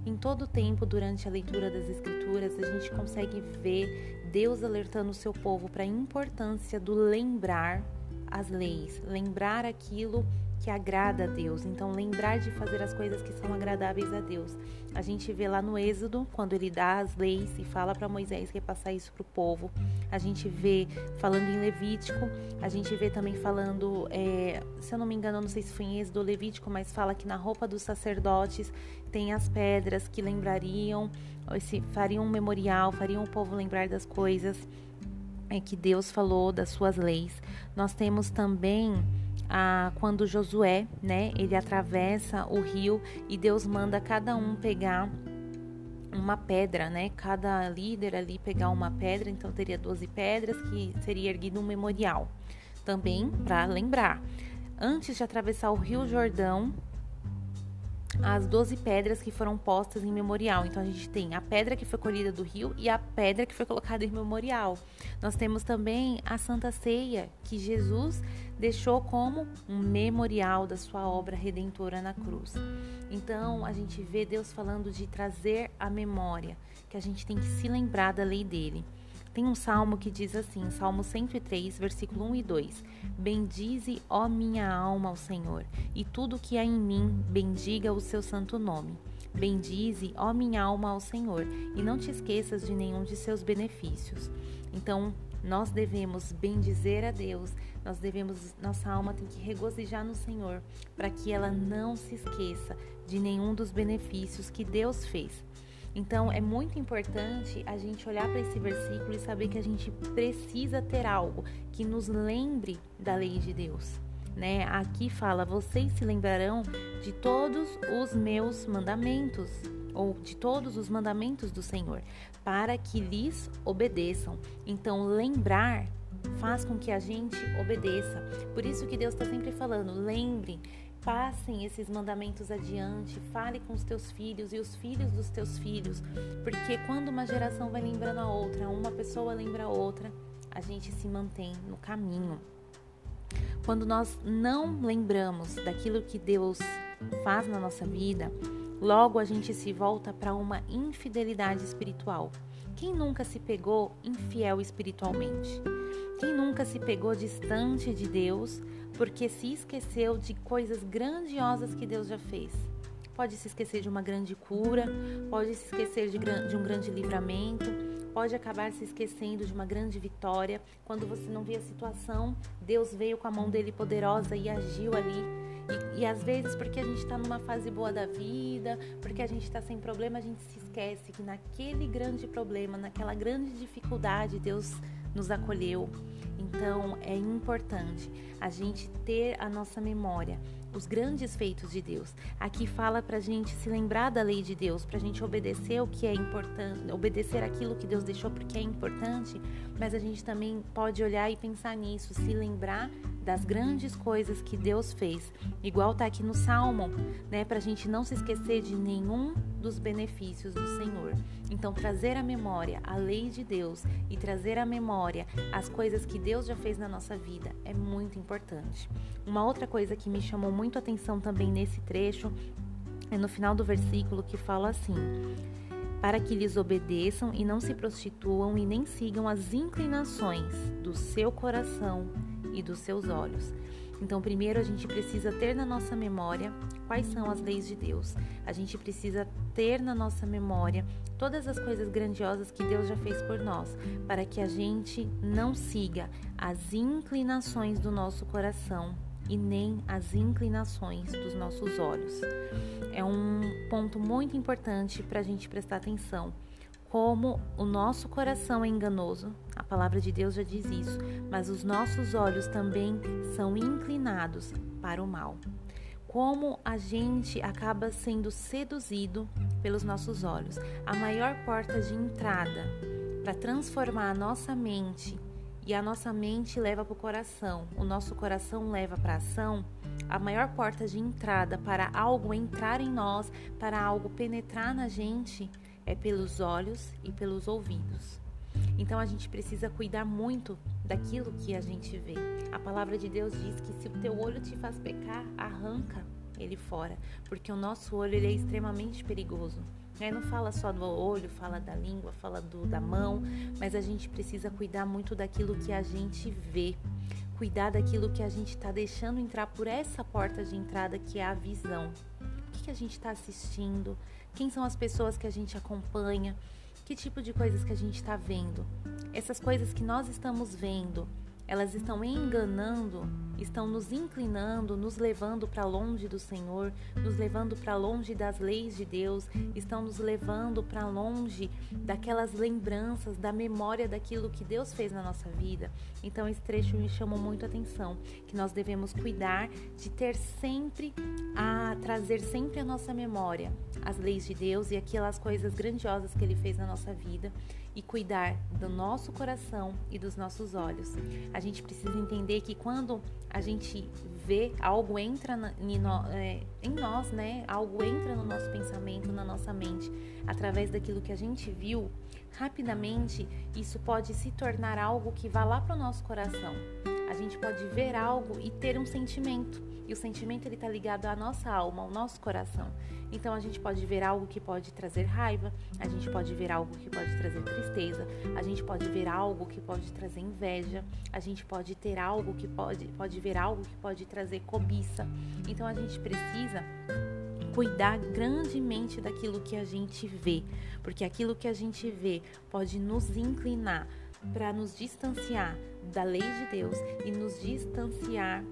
Em 0.04 0.14
todo 0.18 0.46
tempo, 0.46 0.84
durante 0.84 1.26
a 1.26 1.30
leitura 1.30 1.70
das 1.70 1.88
Escrituras, 1.88 2.58
a 2.58 2.72
gente 2.72 2.90
consegue 2.90 3.40
ver 3.62 4.28
Deus 4.30 4.62
alertando 4.62 5.12
o 5.12 5.14
seu 5.14 5.32
povo 5.32 5.66
para 5.70 5.82
a 5.82 5.86
importância 5.86 6.78
do 6.78 6.94
lembrar 6.94 7.82
as 8.26 8.50
leis, 8.50 9.00
lembrar 9.06 9.64
aquilo 9.64 10.22
que 10.64 10.70
agrada 10.70 11.24
a 11.24 11.26
Deus. 11.26 11.66
Então, 11.66 11.92
lembrar 11.92 12.38
de 12.38 12.50
fazer 12.52 12.82
as 12.82 12.94
coisas 12.94 13.20
que 13.20 13.34
são 13.34 13.52
agradáveis 13.52 14.10
a 14.14 14.20
Deus. 14.20 14.56
A 14.94 15.02
gente 15.02 15.30
vê 15.30 15.46
lá 15.46 15.60
no 15.60 15.78
Êxodo, 15.78 16.26
quando 16.32 16.54
ele 16.54 16.70
dá 16.70 17.00
as 17.00 17.14
leis 17.16 17.50
e 17.58 17.64
fala 17.64 17.94
para 17.94 18.08
Moisés 18.08 18.50
que 18.50 18.62
passar 18.62 18.90
isso 18.90 19.12
para 19.12 19.20
o 19.20 19.24
povo. 19.26 19.70
A 20.10 20.16
gente 20.16 20.48
vê 20.48 20.88
falando 21.18 21.50
em 21.50 21.60
Levítico, 21.60 22.30
a 22.62 22.68
gente 22.70 22.96
vê 22.96 23.10
também 23.10 23.34
falando, 23.34 24.08
é, 24.10 24.62
se 24.80 24.94
eu 24.94 24.98
não 24.98 25.04
me 25.04 25.14
engano, 25.14 25.38
não 25.38 25.48
sei 25.48 25.62
se 25.62 25.70
foi 25.70 25.84
em 25.84 26.00
Êxodo 26.00 26.20
ou 26.20 26.24
Levítico, 26.24 26.70
mas 26.70 26.90
fala 26.90 27.14
que 27.14 27.28
na 27.28 27.36
roupa 27.36 27.68
dos 27.68 27.82
sacerdotes 27.82 28.72
tem 29.12 29.34
as 29.34 29.50
pedras 29.50 30.08
que 30.08 30.22
lembrariam, 30.22 31.10
esse, 31.54 31.82
fariam 31.92 32.24
um 32.24 32.30
memorial, 32.30 32.90
fariam 32.90 33.22
o 33.22 33.28
povo 33.28 33.54
lembrar 33.54 33.86
das 33.86 34.06
coisas 34.06 34.56
é, 35.50 35.60
que 35.60 35.76
Deus 35.76 36.10
falou, 36.10 36.50
das 36.50 36.70
suas 36.70 36.96
leis. 36.96 37.42
Nós 37.76 37.92
temos 37.92 38.30
também 38.30 39.04
ah, 39.48 39.92
quando 39.96 40.26
Josué, 40.26 40.86
né, 41.02 41.32
ele 41.38 41.54
atravessa 41.54 42.46
o 42.46 42.60
rio 42.60 43.00
e 43.28 43.36
Deus 43.36 43.66
manda 43.66 44.00
cada 44.00 44.36
um 44.36 44.56
pegar 44.56 45.08
uma 46.12 46.36
pedra, 46.36 46.88
né? 46.88 47.10
Cada 47.16 47.68
líder 47.68 48.14
ali 48.14 48.38
pegar 48.38 48.70
uma 48.70 48.90
pedra, 48.90 49.28
então 49.28 49.50
teria 49.52 49.76
12 49.76 50.06
pedras 50.08 50.60
que 50.62 50.94
seria 51.00 51.30
erguido 51.30 51.60
um 51.60 51.62
memorial. 51.62 52.28
Também 52.84 53.30
para 53.44 53.64
lembrar. 53.66 54.22
Antes 54.78 55.16
de 55.16 55.22
atravessar 55.22 55.70
o 55.70 55.76
Rio 55.76 56.06
Jordão, 56.06 56.72
as 58.22 58.46
12 58.46 58.76
pedras 58.78 59.22
que 59.22 59.30
foram 59.30 59.56
postas 59.56 60.04
em 60.04 60.12
memorial. 60.12 60.64
Então 60.64 60.82
a 60.82 60.86
gente 60.86 61.08
tem 61.08 61.34
a 61.34 61.40
pedra 61.40 61.76
que 61.76 61.84
foi 61.84 61.98
colhida 61.98 62.32
do 62.32 62.42
rio 62.42 62.74
e 62.76 62.88
a 62.88 62.98
pedra 62.98 63.46
que 63.46 63.54
foi 63.54 63.66
colocada 63.66 64.04
em 64.04 64.10
memorial. 64.10 64.78
Nós 65.20 65.36
temos 65.36 65.62
também 65.62 66.20
a 66.24 66.38
Santa 66.38 66.70
Ceia, 66.70 67.28
que 67.42 67.58
Jesus 67.58 68.22
deixou 68.58 69.00
como 69.00 69.46
um 69.68 69.78
memorial 69.78 70.66
da 70.66 70.76
sua 70.76 71.08
obra 71.08 71.36
redentora 71.36 72.00
na 72.00 72.14
cruz. 72.14 72.54
Então 73.10 73.64
a 73.64 73.72
gente 73.72 74.02
vê 74.02 74.24
Deus 74.24 74.52
falando 74.52 74.90
de 74.90 75.06
trazer 75.06 75.70
a 75.78 75.90
memória, 75.90 76.56
que 76.88 76.96
a 76.96 77.00
gente 77.00 77.26
tem 77.26 77.36
que 77.36 77.46
se 77.46 77.68
lembrar 77.68 78.12
da 78.12 78.24
lei 78.24 78.44
dele. 78.44 78.84
Tem 79.34 79.44
um 79.44 79.54
salmo 79.56 79.98
que 79.98 80.12
diz 80.12 80.36
assim, 80.36 80.70
Salmo 80.70 81.02
103, 81.02 81.76
versículo 81.76 82.24
1 82.30 82.36
e 82.36 82.42
2: 82.44 82.84
Bendize, 83.18 84.00
ó 84.08 84.28
minha 84.28 84.72
alma, 84.72 85.08
ao 85.08 85.16
Senhor, 85.16 85.66
e 85.92 86.04
tudo 86.04 86.38
que 86.38 86.56
há 86.56 86.64
em 86.64 86.70
mim, 86.70 87.08
bendiga 87.28 87.92
o 87.92 87.98
seu 87.98 88.22
santo 88.22 88.60
nome. 88.60 88.96
Bendize, 89.34 90.14
ó 90.16 90.32
minha 90.32 90.62
alma, 90.62 90.90
ao 90.90 91.00
Senhor, 91.00 91.44
e 91.74 91.82
não 91.82 91.98
te 91.98 92.12
esqueças 92.12 92.64
de 92.64 92.72
nenhum 92.72 93.02
de 93.02 93.16
seus 93.16 93.42
benefícios. 93.42 94.30
Então, 94.72 95.12
nós 95.42 95.68
devemos 95.68 96.30
bendizer 96.30 97.04
a 97.04 97.10
Deus, 97.10 97.52
nós 97.84 97.98
devemos, 97.98 98.54
nossa 98.62 98.88
alma 98.88 99.12
tem 99.12 99.26
que 99.26 99.40
regozijar 99.40 100.04
no 100.04 100.14
Senhor, 100.14 100.62
para 100.94 101.10
que 101.10 101.32
ela 101.32 101.50
não 101.50 101.96
se 101.96 102.14
esqueça 102.14 102.76
de 103.04 103.18
nenhum 103.18 103.52
dos 103.52 103.72
benefícios 103.72 104.48
que 104.48 104.64
Deus 104.64 105.04
fez. 105.04 105.44
Então 105.94 106.30
é 106.32 106.40
muito 106.40 106.78
importante 106.78 107.62
a 107.66 107.78
gente 107.78 108.08
olhar 108.08 108.28
para 108.28 108.40
esse 108.40 108.58
versículo 108.58 109.14
e 109.14 109.18
saber 109.18 109.48
que 109.48 109.58
a 109.58 109.62
gente 109.62 109.90
precisa 110.12 110.82
ter 110.82 111.06
algo 111.06 111.44
que 111.70 111.84
nos 111.84 112.08
lembre 112.08 112.78
da 112.98 113.14
lei 113.14 113.38
de 113.38 113.52
Deus. 113.52 114.00
Né? 114.36 114.64
Aqui 114.64 115.08
fala: 115.08 115.44
vocês 115.44 115.92
se 115.92 116.04
lembrarão 116.04 116.62
de 117.02 117.12
todos 117.12 117.78
os 118.00 118.14
meus 118.14 118.66
mandamentos, 118.66 119.50
ou 119.94 120.14
de 120.22 120.36
todos 120.36 120.76
os 120.76 120.88
mandamentos 120.88 121.52
do 121.52 121.62
Senhor, 121.62 122.02
para 122.42 122.76
que 122.76 122.98
lhes 122.98 123.48
obedeçam. 123.64 124.36
Então, 124.66 125.06
lembrar 125.06 125.86
faz 126.38 126.64
com 126.64 126.78
que 126.78 126.90
a 126.90 126.98
gente 126.98 127.36
obedeça. 127.60 128.20
Por 128.54 128.64
isso 128.64 128.86
que 128.86 128.96
Deus 128.96 129.14
está 129.14 129.24
sempre 129.24 129.52
falando: 129.52 129.92
lembrem 129.92 130.60
Passem 131.04 131.66
esses 131.66 131.90
mandamentos 131.90 132.50
adiante, 132.50 133.20
fale 133.30 133.60
com 133.60 133.74
os 133.74 133.84
teus 133.84 134.10
filhos 134.12 134.54
e 134.54 134.58
os 134.58 134.74
filhos 134.74 135.12
dos 135.12 135.28
teus 135.28 135.58
filhos, 135.58 136.02
porque 136.42 136.78
quando 136.86 137.08
uma 137.08 137.26
geração 137.26 137.68
vai 137.68 137.82
lembrando 137.82 138.20
a 138.20 138.26
outra, 138.26 138.70
uma 138.70 138.90
pessoa 138.90 139.34
lembra 139.34 139.64
a 139.64 139.68
outra, 139.68 140.10
a 140.50 140.62
gente 140.62 140.90
se 140.92 141.06
mantém 141.06 141.52
no 141.68 141.76
caminho. 141.76 142.40
Quando 143.66 143.84
nós 143.84 144.18
não 144.24 144.80
lembramos 144.80 145.56
daquilo 145.56 146.00
que 146.00 146.18
Deus 146.18 146.58
faz 147.22 147.46
na 147.46 147.60
nossa 147.60 147.84
vida, 147.84 148.32
logo 148.80 149.18
a 149.18 149.24
gente 149.26 149.52
se 149.52 149.74
volta 149.74 150.10
para 150.10 150.34
uma 150.34 150.62
infidelidade 150.70 151.64
espiritual. 151.64 152.32
Quem 152.76 152.94
nunca 152.94 153.24
se 153.24 153.38
pegou 153.38 153.92
infiel 154.02 154.58
espiritualmente? 154.58 155.60
Quem 156.18 156.34
nunca 156.34 156.64
se 156.64 156.78
pegou 156.78 157.14
distante 157.14 157.92
de 157.92 158.08
Deus 158.08 158.62
porque 158.96 159.28
se 159.28 159.52
esqueceu 159.52 160.16
de 160.16 160.34
coisas 160.34 160.82
grandiosas 160.82 161.74
que 161.74 161.86
Deus 161.86 162.08
já 162.08 162.18
fez. 162.18 162.52
Pode 163.14 163.36
se 163.36 163.46
esquecer 163.46 163.80
de 163.80 163.88
uma 163.88 164.02
grande 164.02 164.34
cura, 164.34 164.86
pode 165.30 165.54
se 165.54 165.64
esquecer 165.66 166.10
de, 166.10 166.18
de 166.18 166.56
um 166.56 166.62
grande 166.62 166.90
livramento, 166.90 167.66
pode 168.12 168.34
acabar 168.34 168.72
se 168.72 168.84
esquecendo 168.84 169.46
de 169.46 169.52
uma 169.52 169.64
grande 169.64 169.98
vitória. 169.98 170.60
Quando 170.84 171.06
você 171.06 171.28
não 171.30 171.44
vê 171.44 171.56
a 171.56 171.60
situação, 171.60 172.36
Deus 172.60 172.92
veio 172.92 173.16
com 173.16 173.28
a 173.28 173.30
mão 173.30 173.48
dele 173.48 173.70
poderosa 173.70 174.36
e 174.36 174.48
agiu 174.48 174.94
ali. 174.94 175.22
E, 175.96 176.00
e 176.00 176.06
às 176.06 176.22
vezes, 176.24 176.56
porque 176.56 176.80
a 176.80 176.84
gente 176.84 176.98
está 176.98 177.16
numa 177.16 177.38
fase 177.38 177.70
boa 177.70 177.92
da 177.92 178.04
vida, 178.04 178.78
porque 179.00 179.22
a 179.22 179.26
gente 179.26 179.44
está 179.44 179.62
sem 179.62 179.78
problema, 179.78 180.18
a 180.18 180.20
gente 180.20 180.42
se 180.42 180.58
esquece 180.58 181.12
que 181.12 181.22
naquele 181.22 181.86
grande 181.86 182.26
problema, 182.26 182.76
naquela 182.76 183.14
grande 183.14 183.52
dificuldade, 183.52 184.40
Deus 184.40 184.72
nos 185.14 185.30
acolheu. 185.30 185.88
Então 186.38 186.98
é 187.00 187.16
importante 187.16 188.10
a 188.40 188.50
gente 188.50 188.88
ter 189.04 189.36
a 189.40 189.48
nossa 189.48 189.80
memória 189.80 190.38
os 190.74 190.86
grandes 190.86 191.36
feitos 191.36 191.70
de 191.70 191.80
Deus. 191.80 192.14
Aqui 192.38 192.66
fala 192.66 193.00
para 193.00 193.18
a 193.18 193.20
gente 193.20 193.50
se 193.50 193.68
lembrar 193.68 194.10
da 194.10 194.22
lei 194.22 194.42
de 194.42 194.54
Deus, 194.54 194.84
para 194.84 194.96
a 194.96 195.00
gente 195.00 195.22
obedecer 195.22 195.80
o 195.80 195.86
que 195.86 196.06
é 196.06 196.12
importante, 196.12 196.92
obedecer 196.92 197.42
aquilo 197.42 197.76
que 197.76 197.86
Deus 197.86 198.02
deixou 198.02 198.30
porque 198.30 198.58
é 198.58 198.62
importante, 198.62 199.40
mas 199.78 199.94
a 199.94 199.98
gente 199.98 200.22
também 200.22 200.62
pode 200.72 201.02
olhar 201.02 201.30
e 201.30 201.36
pensar 201.36 201.76
nisso, 201.76 202.14
se 202.14 202.32
lembrar 202.32 202.90
das 203.24 203.44
grandes 203.44 203.96
coisas 203.96 204.42
que 204.42 204.56
Deus 204.56 204.92
fez. 204.92 205.32
Igual 205.62 205.94
tá 205.94 206.06
aqui 206.06 206.22
no 206.22 206.34
Salmo, 206.34 206.88
né, 207.30 207.46
a 207.48 207.60
gente 207.60 207.88
não 207.88 208.04
se 208.04 208.14
esquecer 208.14 208.62
de 208.62 208.74
nenhum 208.74 209.34
dos 209.60 209.78
benefícios 209.78 210.54
do 210.54 210.66
Senhor. 210.76 211.14
Então, 211.50 211.72
trazer 211.72 212.16
à 212.16 212.22
memória 212.22 212.80
a 212.82 212.96
lei 212.96 213.30
de 213.30 213.44
Deus 213.44 213.84
e 214.10 214.16
trazer 214.16 214.58
à 214.58 214.66
memória 214.66 215.26
as 215.52 215.68
coisas 215.68 216.04
que 216.04 216.18
Deus 216.18 216.46
já 216.46 216.56
fez 216.56 216.76
na 216.76 216.88
nossa 216.88 217.16
vida 217.16 217.52
é 217.64 217.72
muito 217.72 218.18
importante. 218.18 218.88
Uma 219.26 219.44
outra 219.44 219.66
coisa 219.66 219.96
que 219.96 220.10
me 220.10 220.20
chamou 220.20 220.52
muito 220.52 220.76
a 220.76 220.80
atenção 220.80 221.20
também 221.20 221.50
nesse 221.50 221.80
trecho 221.80 222.32
é 223.10 223.16
no 223.16 223.28
final 223.28 223.54
do 223.54 223.64
versículo 223.64 224.22
que 224.22 224.36
fala 224.36 224.70
assim: 224.70 224.94
para 226.04 226.20
que 226.20 226.34
lhes 226.34 226.58
obedeçam 226.58 227.32
e 227.32 227.46
não 227.46 227.58
se 227.60 227.72
prostituam 227.72 228.58
e 228.58 228.66
nem 228.66 228.84
sigam 228.84 229.26
as 229.26 229.54
inclinações 229.54 230.52
do 230.82 230.94
seu 230.94 231.32
coração 231.32 232.10
e 232.52 232.62
dos 232.62 232.80
seus 232.80 233.08
olhos. 233.08 233.54
Então, 234.02 234.20
primeiro 234.20 234.60
a 234.60 234.62
gente 234.62 234.86
precisa 234.86 235.32
ter 235.32 235.54
na 235.54 235.64
nossa 235.64 235.96
memória 235.96 236.52
quais 236.86 237.06
são 237.06 237.30
as 237.30 237.40
leis 237.40 237.66
de 237.66 237.74
Deus. 237.74 238.14
A 238.44 238.52
gente 238.52 238.76
precisa 238.76 239.26
ter 239.54 239.80
na 239.80 239.94
nossa 239.94 240.26
memória 240.26 240.84
todas 241.16 241.48
as 241.48 241.58
coisas 241.58 241.88
grandiosas 241.88 242.50
que 242.50 242.62
Deus 242.62 242.86
já 242.86 242.98
fez 242.98 243.22
por 243.22 243.38
nós, 243.38 243.74
para 244.06 244.26
que 244.26 244.42
a 244.42 244.46
gente 244.46 245.06
não 245.22 245.54
siga 245.54 246.10
as 246.36 246.74
inclinações 246.74 247.78
do 247.78 247.90
nosso 247.90 248.26
coração 248.26 248.94
e 249.28 249.36
nem 249.36 249.82
as 249.88 250.14
inclinações 250.14 251.12
dos 251.12 251.34
nossos 251.34 251.78
olhos. 251.78 252.20
É 252.92 253.04
um 253.04 253.40
ponto 253.68 253.98
muito 253.98 254.36
importante 254.36 255.02
para 255.02 255.20
a 255.20 255.22
gente 255.22 255.48
prestar 255.48 255.76
atenção 255.76 256.32
como 256.94 257.40
o 257.56 257.64
nosso 257.64 258.08
coração 258.08 258.64
é 258.64 258.68
enganoso, 258.68 259.34
a 259.56 259.64
palavra 259.64 260.00
de 260.00 260.12
Deus 260.12 260.34
já 260.34 260.44
diz 260.44 260.64
isso, 260.66 260.96
mas 261.28 261.48
os 261.48 261.64
nossos 261.64 262.14
olhos 262.14 262.46
também 262.46 263.00
são 263.34 263.56
inclinados 263.56 264.54
para 264.80 265.02
o 265.02 265.06
mal. 265.08 265.36
Como 266.06 266.60
a 266.64 266.78
gente 266.78 267.42
acaba 267.42 267.90
sendo 267.90 268.30
seduzido 268.30 269.28
pelos 269.60 269.82
nossos 269.82 270.22
olhos. 270.22 270.56
A 270.86 270.94
maior 270.94 271.34
porta 271.44 271.80
de 271.80 271.92
entrada 271.92 272.64
para 273.24 273.34
transformar 273.34 274.10
a 274.10 274.14
nossa 274.14 274.54
mente 274.54 275.18
e 275.66 275.72
a 275.72 275.80
nossa 275.80 276.12
mente 276.12 276.60
leva 276.60 276.84
para 276.84 276.92
o 276.92 276.96
coração, 276.96 277.66
o 277.76 277.84
nosso 277.84 278.14
coração 278.14 278.70
leva 278.70 278.96
para 278.96 279.14
a 279.14 279.16
ação, 279.16 279.64
a 280.08 280.18
maior 280.18 280.48
porta 280.54 280.86
de 280.86 280.98
entrada 280.98 281.56
para 281.56 281.90
algo 281.94 282.34
entrar 282.34 282.80
em 282.80 282.90
nós, 282.90 283.32
para 283.58 283.82
algo 283.82 284.10
penetrar 284.10 284.74
na 284.74 284.88
gente, 284.88 285.50
é 285.86 285.94
pelos 285.94 286.40
olhos 286.40 286.92
e 287.02 287.10
pelos 287.10 287.48
ouvidos. 287.48 288.20
Então 288.78 288.98
a 288.98 289.06
gente 289.06 289.28
precisa 289.28 289.70
cuidar 289.70 290.04
muito 290.04 290.58
daquilo 290.84 291.32
que 291.32 291.54
a 291.54 291.60
gente 291.60 291.96
vê. 291.98 292.14
A 292.52 292.58
palavra 292.58 292.98
de 292.98 293.08
Deus 293.08 293.32
diz 293.32 293.60
que 293.60 293.72
se 293.72 293.88
o 293.88 294.00
teu 294.00 294.18
olho 294.18 294.40
te 294.40 294.56
faz 294.56 294.78
pecar, 294.78 295.24
arranca 295.36 296.04
ele 296.38 296.56
fora, 296.56 296.98
porque 297.28 297.50
o 297.50 297.56
nosso 297.56 297.96
olho 297.96 298.14
ele 298.14 298.26
é 298.26 298.32
extremamente 298.32 299.02
perigoso. 299.04 299.62
Aí 300.00 300.10
não 300.10 300.22
fala 300.22 300.50
só 300.50 300.72
do 300.72 300.84
olho, 300.84 301.28
fala 301.28 301.60
da 301.60 301.74
língua, 301.74 302.12
fala 302.20 302.40
do, 302.40 302.66
da 302.66 302.80
mão, 302.80 303.22
mas 303.58 303.74
a 303.74 303.80
gente 303.80 304.08
precisa 304.08 304.50
cuidar 304.50 304.84
muito 304.84 305.14
daquilo 305.14 305.54
que 305.54 305.72
a 305.72 305.82
gente 305.82 306.30
vê, 306.30 306.74
cuidar 307.38 307.70
daquilo 307.70 308.10
que 308.10 308.22
a 308.22 308.28
gente 308.28 308.56
está 308.56 308.72
deixando 308.72 309.20
entrar 309.20 309.46
por 309.46 309.66
essa 309.66 310.02
porta 310.02 310.44
de 310.44 310.56
entrada 310.56 310.98
que 310.98 311.18
é 311.18 311.24
a 311.24 311.34
visão. 311.34 311.92
O 312.20 312.52
que, 312.52 312.64
que 312.64 312.70
a 312.70 312.74
gente 312.74 312.92
está 312.92 313.10
assistindo? 313.10 313.96
Quem 314.34 314.50
são 314.50 314.64
as 314.64 314.74
pessoas 314.74 315.16
que 315.16 315.26
a 315.26 315.30
gente 315.30 315.56
acompanha? 315.56 316.34
Que 316.84 316.94
tipo 316.94 317.22
de 317.22 317.32
coisas 317.32 317.64
que 317.64 317.72
a 317.72 317.76
gente 317.76 317.94
está 317.94 318.16
vendo? 318.16 318.66
Essas 319.12 319.38
coisas 319.38 319.72
que 319.72 319.82
nós 319.82 320.08
estamos 320.08 320.54
vendo, 320.54 321.08
elas 321.46 321.74
estão 321.74 322.04
enganando, 322.04 323.06
estão 323.38 323.66
nos 323.66 323.92
inclinando, 323.92 324.76
nos 324.76 324.96
levando 324.96 325.46
para 325.46 325.64
longe 325.64 326.08
do 326.08 326.18
Senhor, 326.18 326.72
nos 326.96 327.16
levando 327.16 327.56
para 327.56 327.76
longe 327.76 328.14
das 328.14 328.38
leis 328.38 328.76
de 328.76 328.84
Deus, 328.84 329.28
estão 329.54 329.82
nos 329.82 329.98
levando 329.98 330.62
para 330.62 330.86
longe 330.86 331.50
daquelas 331.70 332.32
lembranças, 332.32 333.16
da 333.18 333.32
memória 333.32 333.88
daquilo 333.88 334.30
que 334.30 334.44
Deus 334.44 334.72
fez 334.72 334.92
na 334.92 335.02
nossa 335.02 335.28
vida. 335.30 335.70
Então, 336.02 336.28
esse 336.28 336.40
trecho 336.40 336.76
me 336.76 336.88
chamou 336.88 337.18
muito 337.18 337.44
a 337.44 337.48
atenção, 337.48 337.96
que 338.26 338.36
nós 338.36 338.52
devemos 338.52 338.92
cuidar 338.92 339.48
de 339.76 339.90
ter 339.90 340.16
sempre 340.16 340.94
a 341.36 341.76
trazer 341.82 342.20
sempre 342.20 342.60
a 342.60 342.64
nossa 342.64 342.94
memória 342.94 343.52
as 343.84 343.98
leis 343.98 344.26
de 344.26 344.34
Deus 344.34 344.70
e 344.70 344.76
aquelas 344.76 345.18
coisas 345.18 345.54
grandiosas 345.54 346.14
que 346.14 346.24
ele 346.24 346.34
fez 346.34 346.56
na 346.56 346.66
nossa 346.66 346.92
vida 346.92 347.32
e 347.74 347.82
cuidar 347.82 348.36
do 348.58 348.68
nosso 348.68 349.12
coração 349.12 349.74
e 349.90 349.98
dos 349.98 350.16
nossos 350.16 350.54
olhos. 350.54 350.92
A 351.32 351.40
gente 351.40 351.62
precisa 351.62 351.98
entender 351.98 352.40
que 352.40 352.54
quando 352.54 353.00
a 353.28 353.40
gente 353.40 353.90
vê 354.24 354.52
algo 354.60 354.98
entra 354.98 355.54
em, 355.60 355.76
é, 356.12 356.40
em 356.62 356.70
nós, 356.70 357.10
né? 357.10 357.44
Algo 357.48 357.82
entra 357.82 358.14
no 358.14 358.24
nosso 358.24 358.50
pensamento, 358.50 359.12
na 359.12 359.24
nossa 359.24 359.52
mente, 359.52 359.90
através 360.26 360.70
daquilo 360.70 361.00
que 361.00 361.12
a 361.12 361.16
gente 361.16 361.50
viu, 361.50 361.90
rapidamente 362.38 363.28
isso 363.54 363.78
pode 363.80 364.14
se 364.14 364.30
tornar 364.30 364.78
algo 364.78 365.12
que 365.12 365.28
vá 365.28 365.44
lá 365.44 365.60
para 365.60 365.74
o 365.74 365.78
nosso 365.78 366.02
coração. 366.04 366.54
A 367.10 367.14
gente 367.14 367.38
pode 367.38 367.64
ver 367.68 367.94
algo 367.94 368.40
e 368.40 368.50
ter 368.50 368.78
um 368.78 368.86
sentimento. 368.86 369.62
E 369.86 369.92
o 369.92 369.96
sentimento 369.96 370.46
ele 370.46 370.54
está 370.54 370.68
ligado 370.68 371.06
à 371.06 371.14
nossa 371.14 371.50
alma, 371.50 371.82
ao 371.82 371.90
nosso 371.90 372.20
coração. 372.20 372.70
Então 373.12 373.32
a 373.32 373.38
gente 373.38 373.60
pode 373.60 373.84
ver 373.86 374.02
algo 374.02 374.26
que 374.26 374.40
pode 374.40 374.72
trazer 374.72 375.04
raiva, 375.04 375.52
a 375.78 375.88
gente 375.88 376.10
pode 376.10 376.34
ver 376.34 376.50
algo 376.50 376.76
que 376.76 376.90
pode 376.90 377.16
trazer 377.18 377.42
tristeza, 377.42 378.06
a 378.36 378.42
gente 378.42 378.62
pode 378.62 378.88
ver 378.88 379.06
algo 379.06 379.46
que 379.46 379.60
pode 379.60 379.92
trazer 379.92 380.20
inveja, 380.20 380.84
a 381.12 381.20
gente 381.20 381.44
pode 381.44 381.74
ter 381.74 381.98
algo 381.98 382.34
que 382.34 382.48
pode, 382.48 382.86
pode 382.88 383.20
ver 383.20 383.36
algo 383.36 383.62
que 383.62 383.76
pode 383.76 384.04
trazer 384.04 384.40
cobiça. 384.40 385.06
Então 385.48 385.66
a 385.66 385.74
gente 385.74 385.98
precisa 386.00 386.64
cuidar 387.54 387.98
grandemente 387.98 389.00
daquilo 389.00 389.40
que 389.40 389.54
a 389.54 389.64
gente 389.64 390.08
vê, 390.08 390.42
porque 390.82 391.04
aquilo 391.04 391.36
que 391.36 391.46
a 391.46 391.52
gente 391.52 391.88
vê 391.88 392.20
pode 392.50 392.80
nos 392.80 393.16
inclinar 393.16 393.86
para 394.32 394.52
nos 394.52 394.76
distanciar 394.76 395.56
da 395.92 396.02
lei 396.02 396.22
de 396.22 396.50
Deus 396.50 396.76
e 397.04 397.12
nos 397.12 397.40
distanciar 397.40 398.42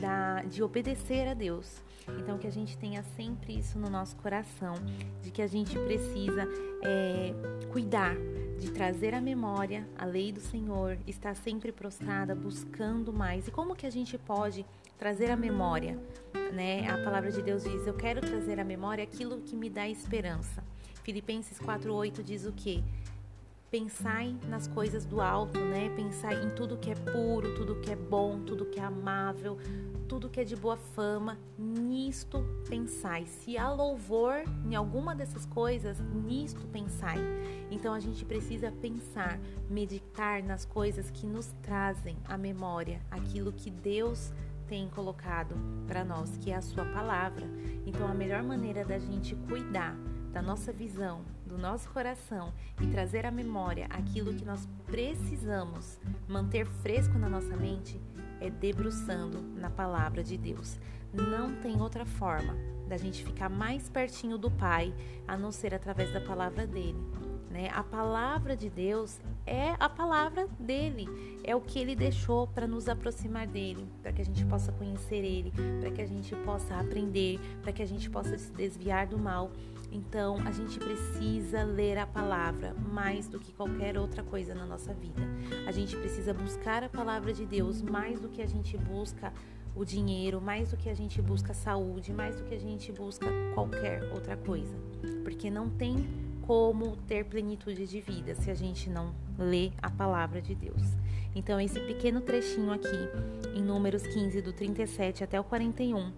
da, 0.00 0.42
de 0.42 0.62
obedecer 0.62 1.28
a 1.28 1.34
Deus. 1.34 1.82
Então, 2.18 2.38
que 2.38 2.46
a 2.46 2.52
gente 2.52 2.78
tenha 2.78 3.02
sempre 3.16 3.58
isso 3.58 3.78
no 3.78 3.90
nosso 3.90 4.14
coração, 4.16 4.74
de 5.22 5.30
que 5.30 5.42
a 5.42 5.46
gente 5.46 5.76
precisa 5.76 6.48
é, 6.84 7.34
cuidar, 7.72 8.14
de 8.58 8.70
trazer 8.70 9.12
à 9.12 9.20
memória 9.20 9.86
a 9.98 10.04
lei 10.04 10.30
do 10.30 10.40
Senhor, 10.40 10.96
estar 11.06 11.34
sempre 11.34 11.72
prostrada, 11.72 12.34
buscando 12.34 13.12
mais. 13.12 13.48
E 13.48 13.50
como 13.50 13.74
que 13.74 13.86
a 13.86 13.90
gente 13.90 14.16
pode 14.16 14.64
trazer 14.96 15.30
à 15.30 15.36
memória? 15.36 15.98
Né? 16.52 16.88
A 16.88 16.98
palavra 16.98 17.30
de 17.32 17.42
Deus 17.42 17.64
diz: 17.64 17.86
Eu 17.86 17.94
quero 17.94 18.20
trazer 18.20 18.60
à 18.60 18.64
memória 18.64 19.02
aquilo 19.02 19.40
que 19.40 19.56
me 19.56 19.68
dá 19.68 19.88
esperança. 19.88 20.62
Filipenses 21.02 21.58
4,8 21.58 22.22
diz 22.22 22.46
o 22.46 22.52
que? 22.52 22.82
Pensai 23.70 24.36
nas 24.48 24.66
coisas 24.66 25.04
do 25.04 25.20
alto, 25.20 25.58
né? 25.60 25.88
Pensai 25.96 26.42
em 26.42 26.50
tudo 26.50 26.76
que 26.76 26.90
é 26.90 26.94
puro, 26.94 27.54
tudo 27.54 27.76
que 27.76 27.90
é 27.90 27.96
bom, 27.96 28.40
tudo 28.40 28.66
que 28.66 28.78
é 28.78 28.84
amável, 28.84 29.58
tudo 30.08 30.28
que 30.28 30.40
é 30.40 30.44
de 30.44 30.54
boa 30.54 30.76
fama. 30.76 31.38
Nisto 31.58 32.44
pensai. 32.68 33.26
Se 33.26 33.58
há 33.58 33.70
louvor 33.70 34.44
em 34.64 34.74
alguma 34.74 35.14
dessas 35.14 35.44
coisas, 35.46 36.00
nisto 36.00 36.66
pensai. 36.68 37.18
Então 37.70 37.92
a 37.92 38.00
gente 38.00 38.24
precisa 38.24 38.70
pensar, 38.70 39.38
meditar 39.68 40.42
nas 40.42 40.64
coisas 40.64 41.10
que 41.10 41.26
nos 41.26 41.52
trazem 41.62 42.16
à 42.24 42.38
memória 42.38 43.00
aquilo 43.10 43.52
que 43.52 43.70
Deus 43.70 44.32
tem 44.68 44.88
colocado 44.88 45.54
para 45.86 46.04
nós, 46.04 46.36
que 46.38 46.50
é 46.50 46.56
a 46.56 46.62
sua 46.62 46.84
palavra. 46.84 47.46
Então 47.84 48.06
a 48.06 48.14
melhor 48.14 48.42
maneira 48.42 48.84
da 48.84 48.98
gente 48.98 49.34
cuidar 49.48 49.96
da 50.32 50.42
nossa 50.42 50.72
visão, 50.72 51.22
do 51.56 51.62
nosso 51.62 51.88
coração 51.88 52.52
e 52.80 52.86
trazer 52.86 53.24
à 53.24 53.30
memória 53.30 53.86
aquilo 53.86 54.34
que 54.34 54.44
nós 54.44 54.68
precisamos 54.84 55.98
manter 56.28 56.66
fresco 56.66 57.18
na 57.18 57.30
nossa 57.30 57.56
mente 57.56 57.98
é 58.40 58.50
debruçando 58.50 59.40
na 59.58 59.70
palavra 59.70 60.22
de 60.22 60.36
Deus. 60.36 60.78
Não 61.14 61.56
tem 61.56 61.80
outra 61.80 62.04
forma 62.04 62.54
da 62.86 62.98
gente 62.98 63.24
ficar 63.24 63.48
mais 63.48 63.88
pertinho 63.88 64.36
do 64.36 64.50
Pai 64.50 64.94
a 65.26 65.36
não 65.36 65.50
ser 65.50 65.74
através 65.74 66.12
da 66.12 66.20
palavra 66.20 66.66
dele. 66.66 67.02
Né? 67.50 67.70
A 67.72 67.82
palavra 67.82 68.54
de 68.54 68.68
Deus 68.68 69.18
é 69.46 69.74
a 69.80 69.88
palavra 69.88 70.46
dele, 70.60 71.08
é 71.42 71.56
o 71.56 71.60
que 71.60 71.78
ele 71.78 71.96
deixou 71.96 72.46
para 72.46 72.66
nos 72.66 72.86
aproximar 72.86 73.46
dele, 73.46 73.88
para 74.02 74.12
que 74.12 74.20
a 74.20 74.24
gente 74.24 74.44
possa 74.44 74.72
conhecer 74.72 75.24
ele, 75.24 75.52
para 75.80 75.90
que 75.90 76.02
a 76.02 76.06
gente 76.06 76.36
possa 76.36 76.78
aprender, 76.78 77.40
para 77.62 77.72
que 77.72 77.82
a 77.82 77.86
gente 77.86 78.10
possa 78.10 78.36
se 78.36 78.52
desviar 78.52 79.06
do 79.06 79.18
mal. 79.18 79.50
Então, 79.90 80.38
a 80.44 80.50
gente 80.50 80.78
precisa 80.78 81.62
ler 81.62 81.98
a 81.98 82.06
palavra 82.06 82.74
mais 82.74 83.28
do 83.28 83.38
que 83.38 83.52
qualquer 83.52 83.98
outra 83.98 84.22
coisa 84.22 84.54
na 84.54 84.66
nossa 84.66 84.92
vida. 84.92 85.22
A 85.66 85.72
gente 85.72 85.96
precisa 85.96 86.34
buscar 86.34 86.82
a 86.84 86.88
palavra 86.88 87.32
de 87.32 87.46
Deus 87.46 87.82
mais 87.82 88.20
do 88.20 88.28
que 88.28 88.42
a 88.42 88.46
gente 88.46 88.76
busca 88.76 89.32
o 89.74 89.84
dinheiro, 89.84 90.40
mais 90.40 90.70
do 90.70 90.76
que 90.76 90.88
a 90.88 90.94
gente 90.94 91.20
busca 91.20 91.52
a 91.52 91.54
saúde, 91.54 92.12
mais 92.12 92.36
do 92.36 92.44
que 92.44 92.54
a 92.54 92.58
gente 92.58 92.90
busca 92.92 93.26
qualquer 93.54 94.02
outra 94.12 94.36
coisa. 94.36 94.74
Porque 95.22 95.50
não 95.50 95.68
tem 95.68 96.08
como 96.42 96.96
ter 97.08 97.24
plenitude 97.24 97.86
de 97.86 98.00
vida 98.00 98.34
se 98.34 98.50
a 98.50 98.54
gente 98.54 98.88
não 98.88 99.14
lê 99.38 99.72
a 99.82 99.90
palavra 99.90 100.40
de 100.40 100.54
Deus. 100.54 100.82
Então, 101.34 101.60
esse 101.60 101.78
pequeno 101.80 102.20
trechinho 102.20 102.72
aqui, 102.72 102.96
em 103.54 103.62
Números 103.62 104.02
15, 104.06 104.40
do 104.40 104.52
37 104.52 105.22
até 105.22 105.38
o 105.38 105.44
41, 105.44 106.10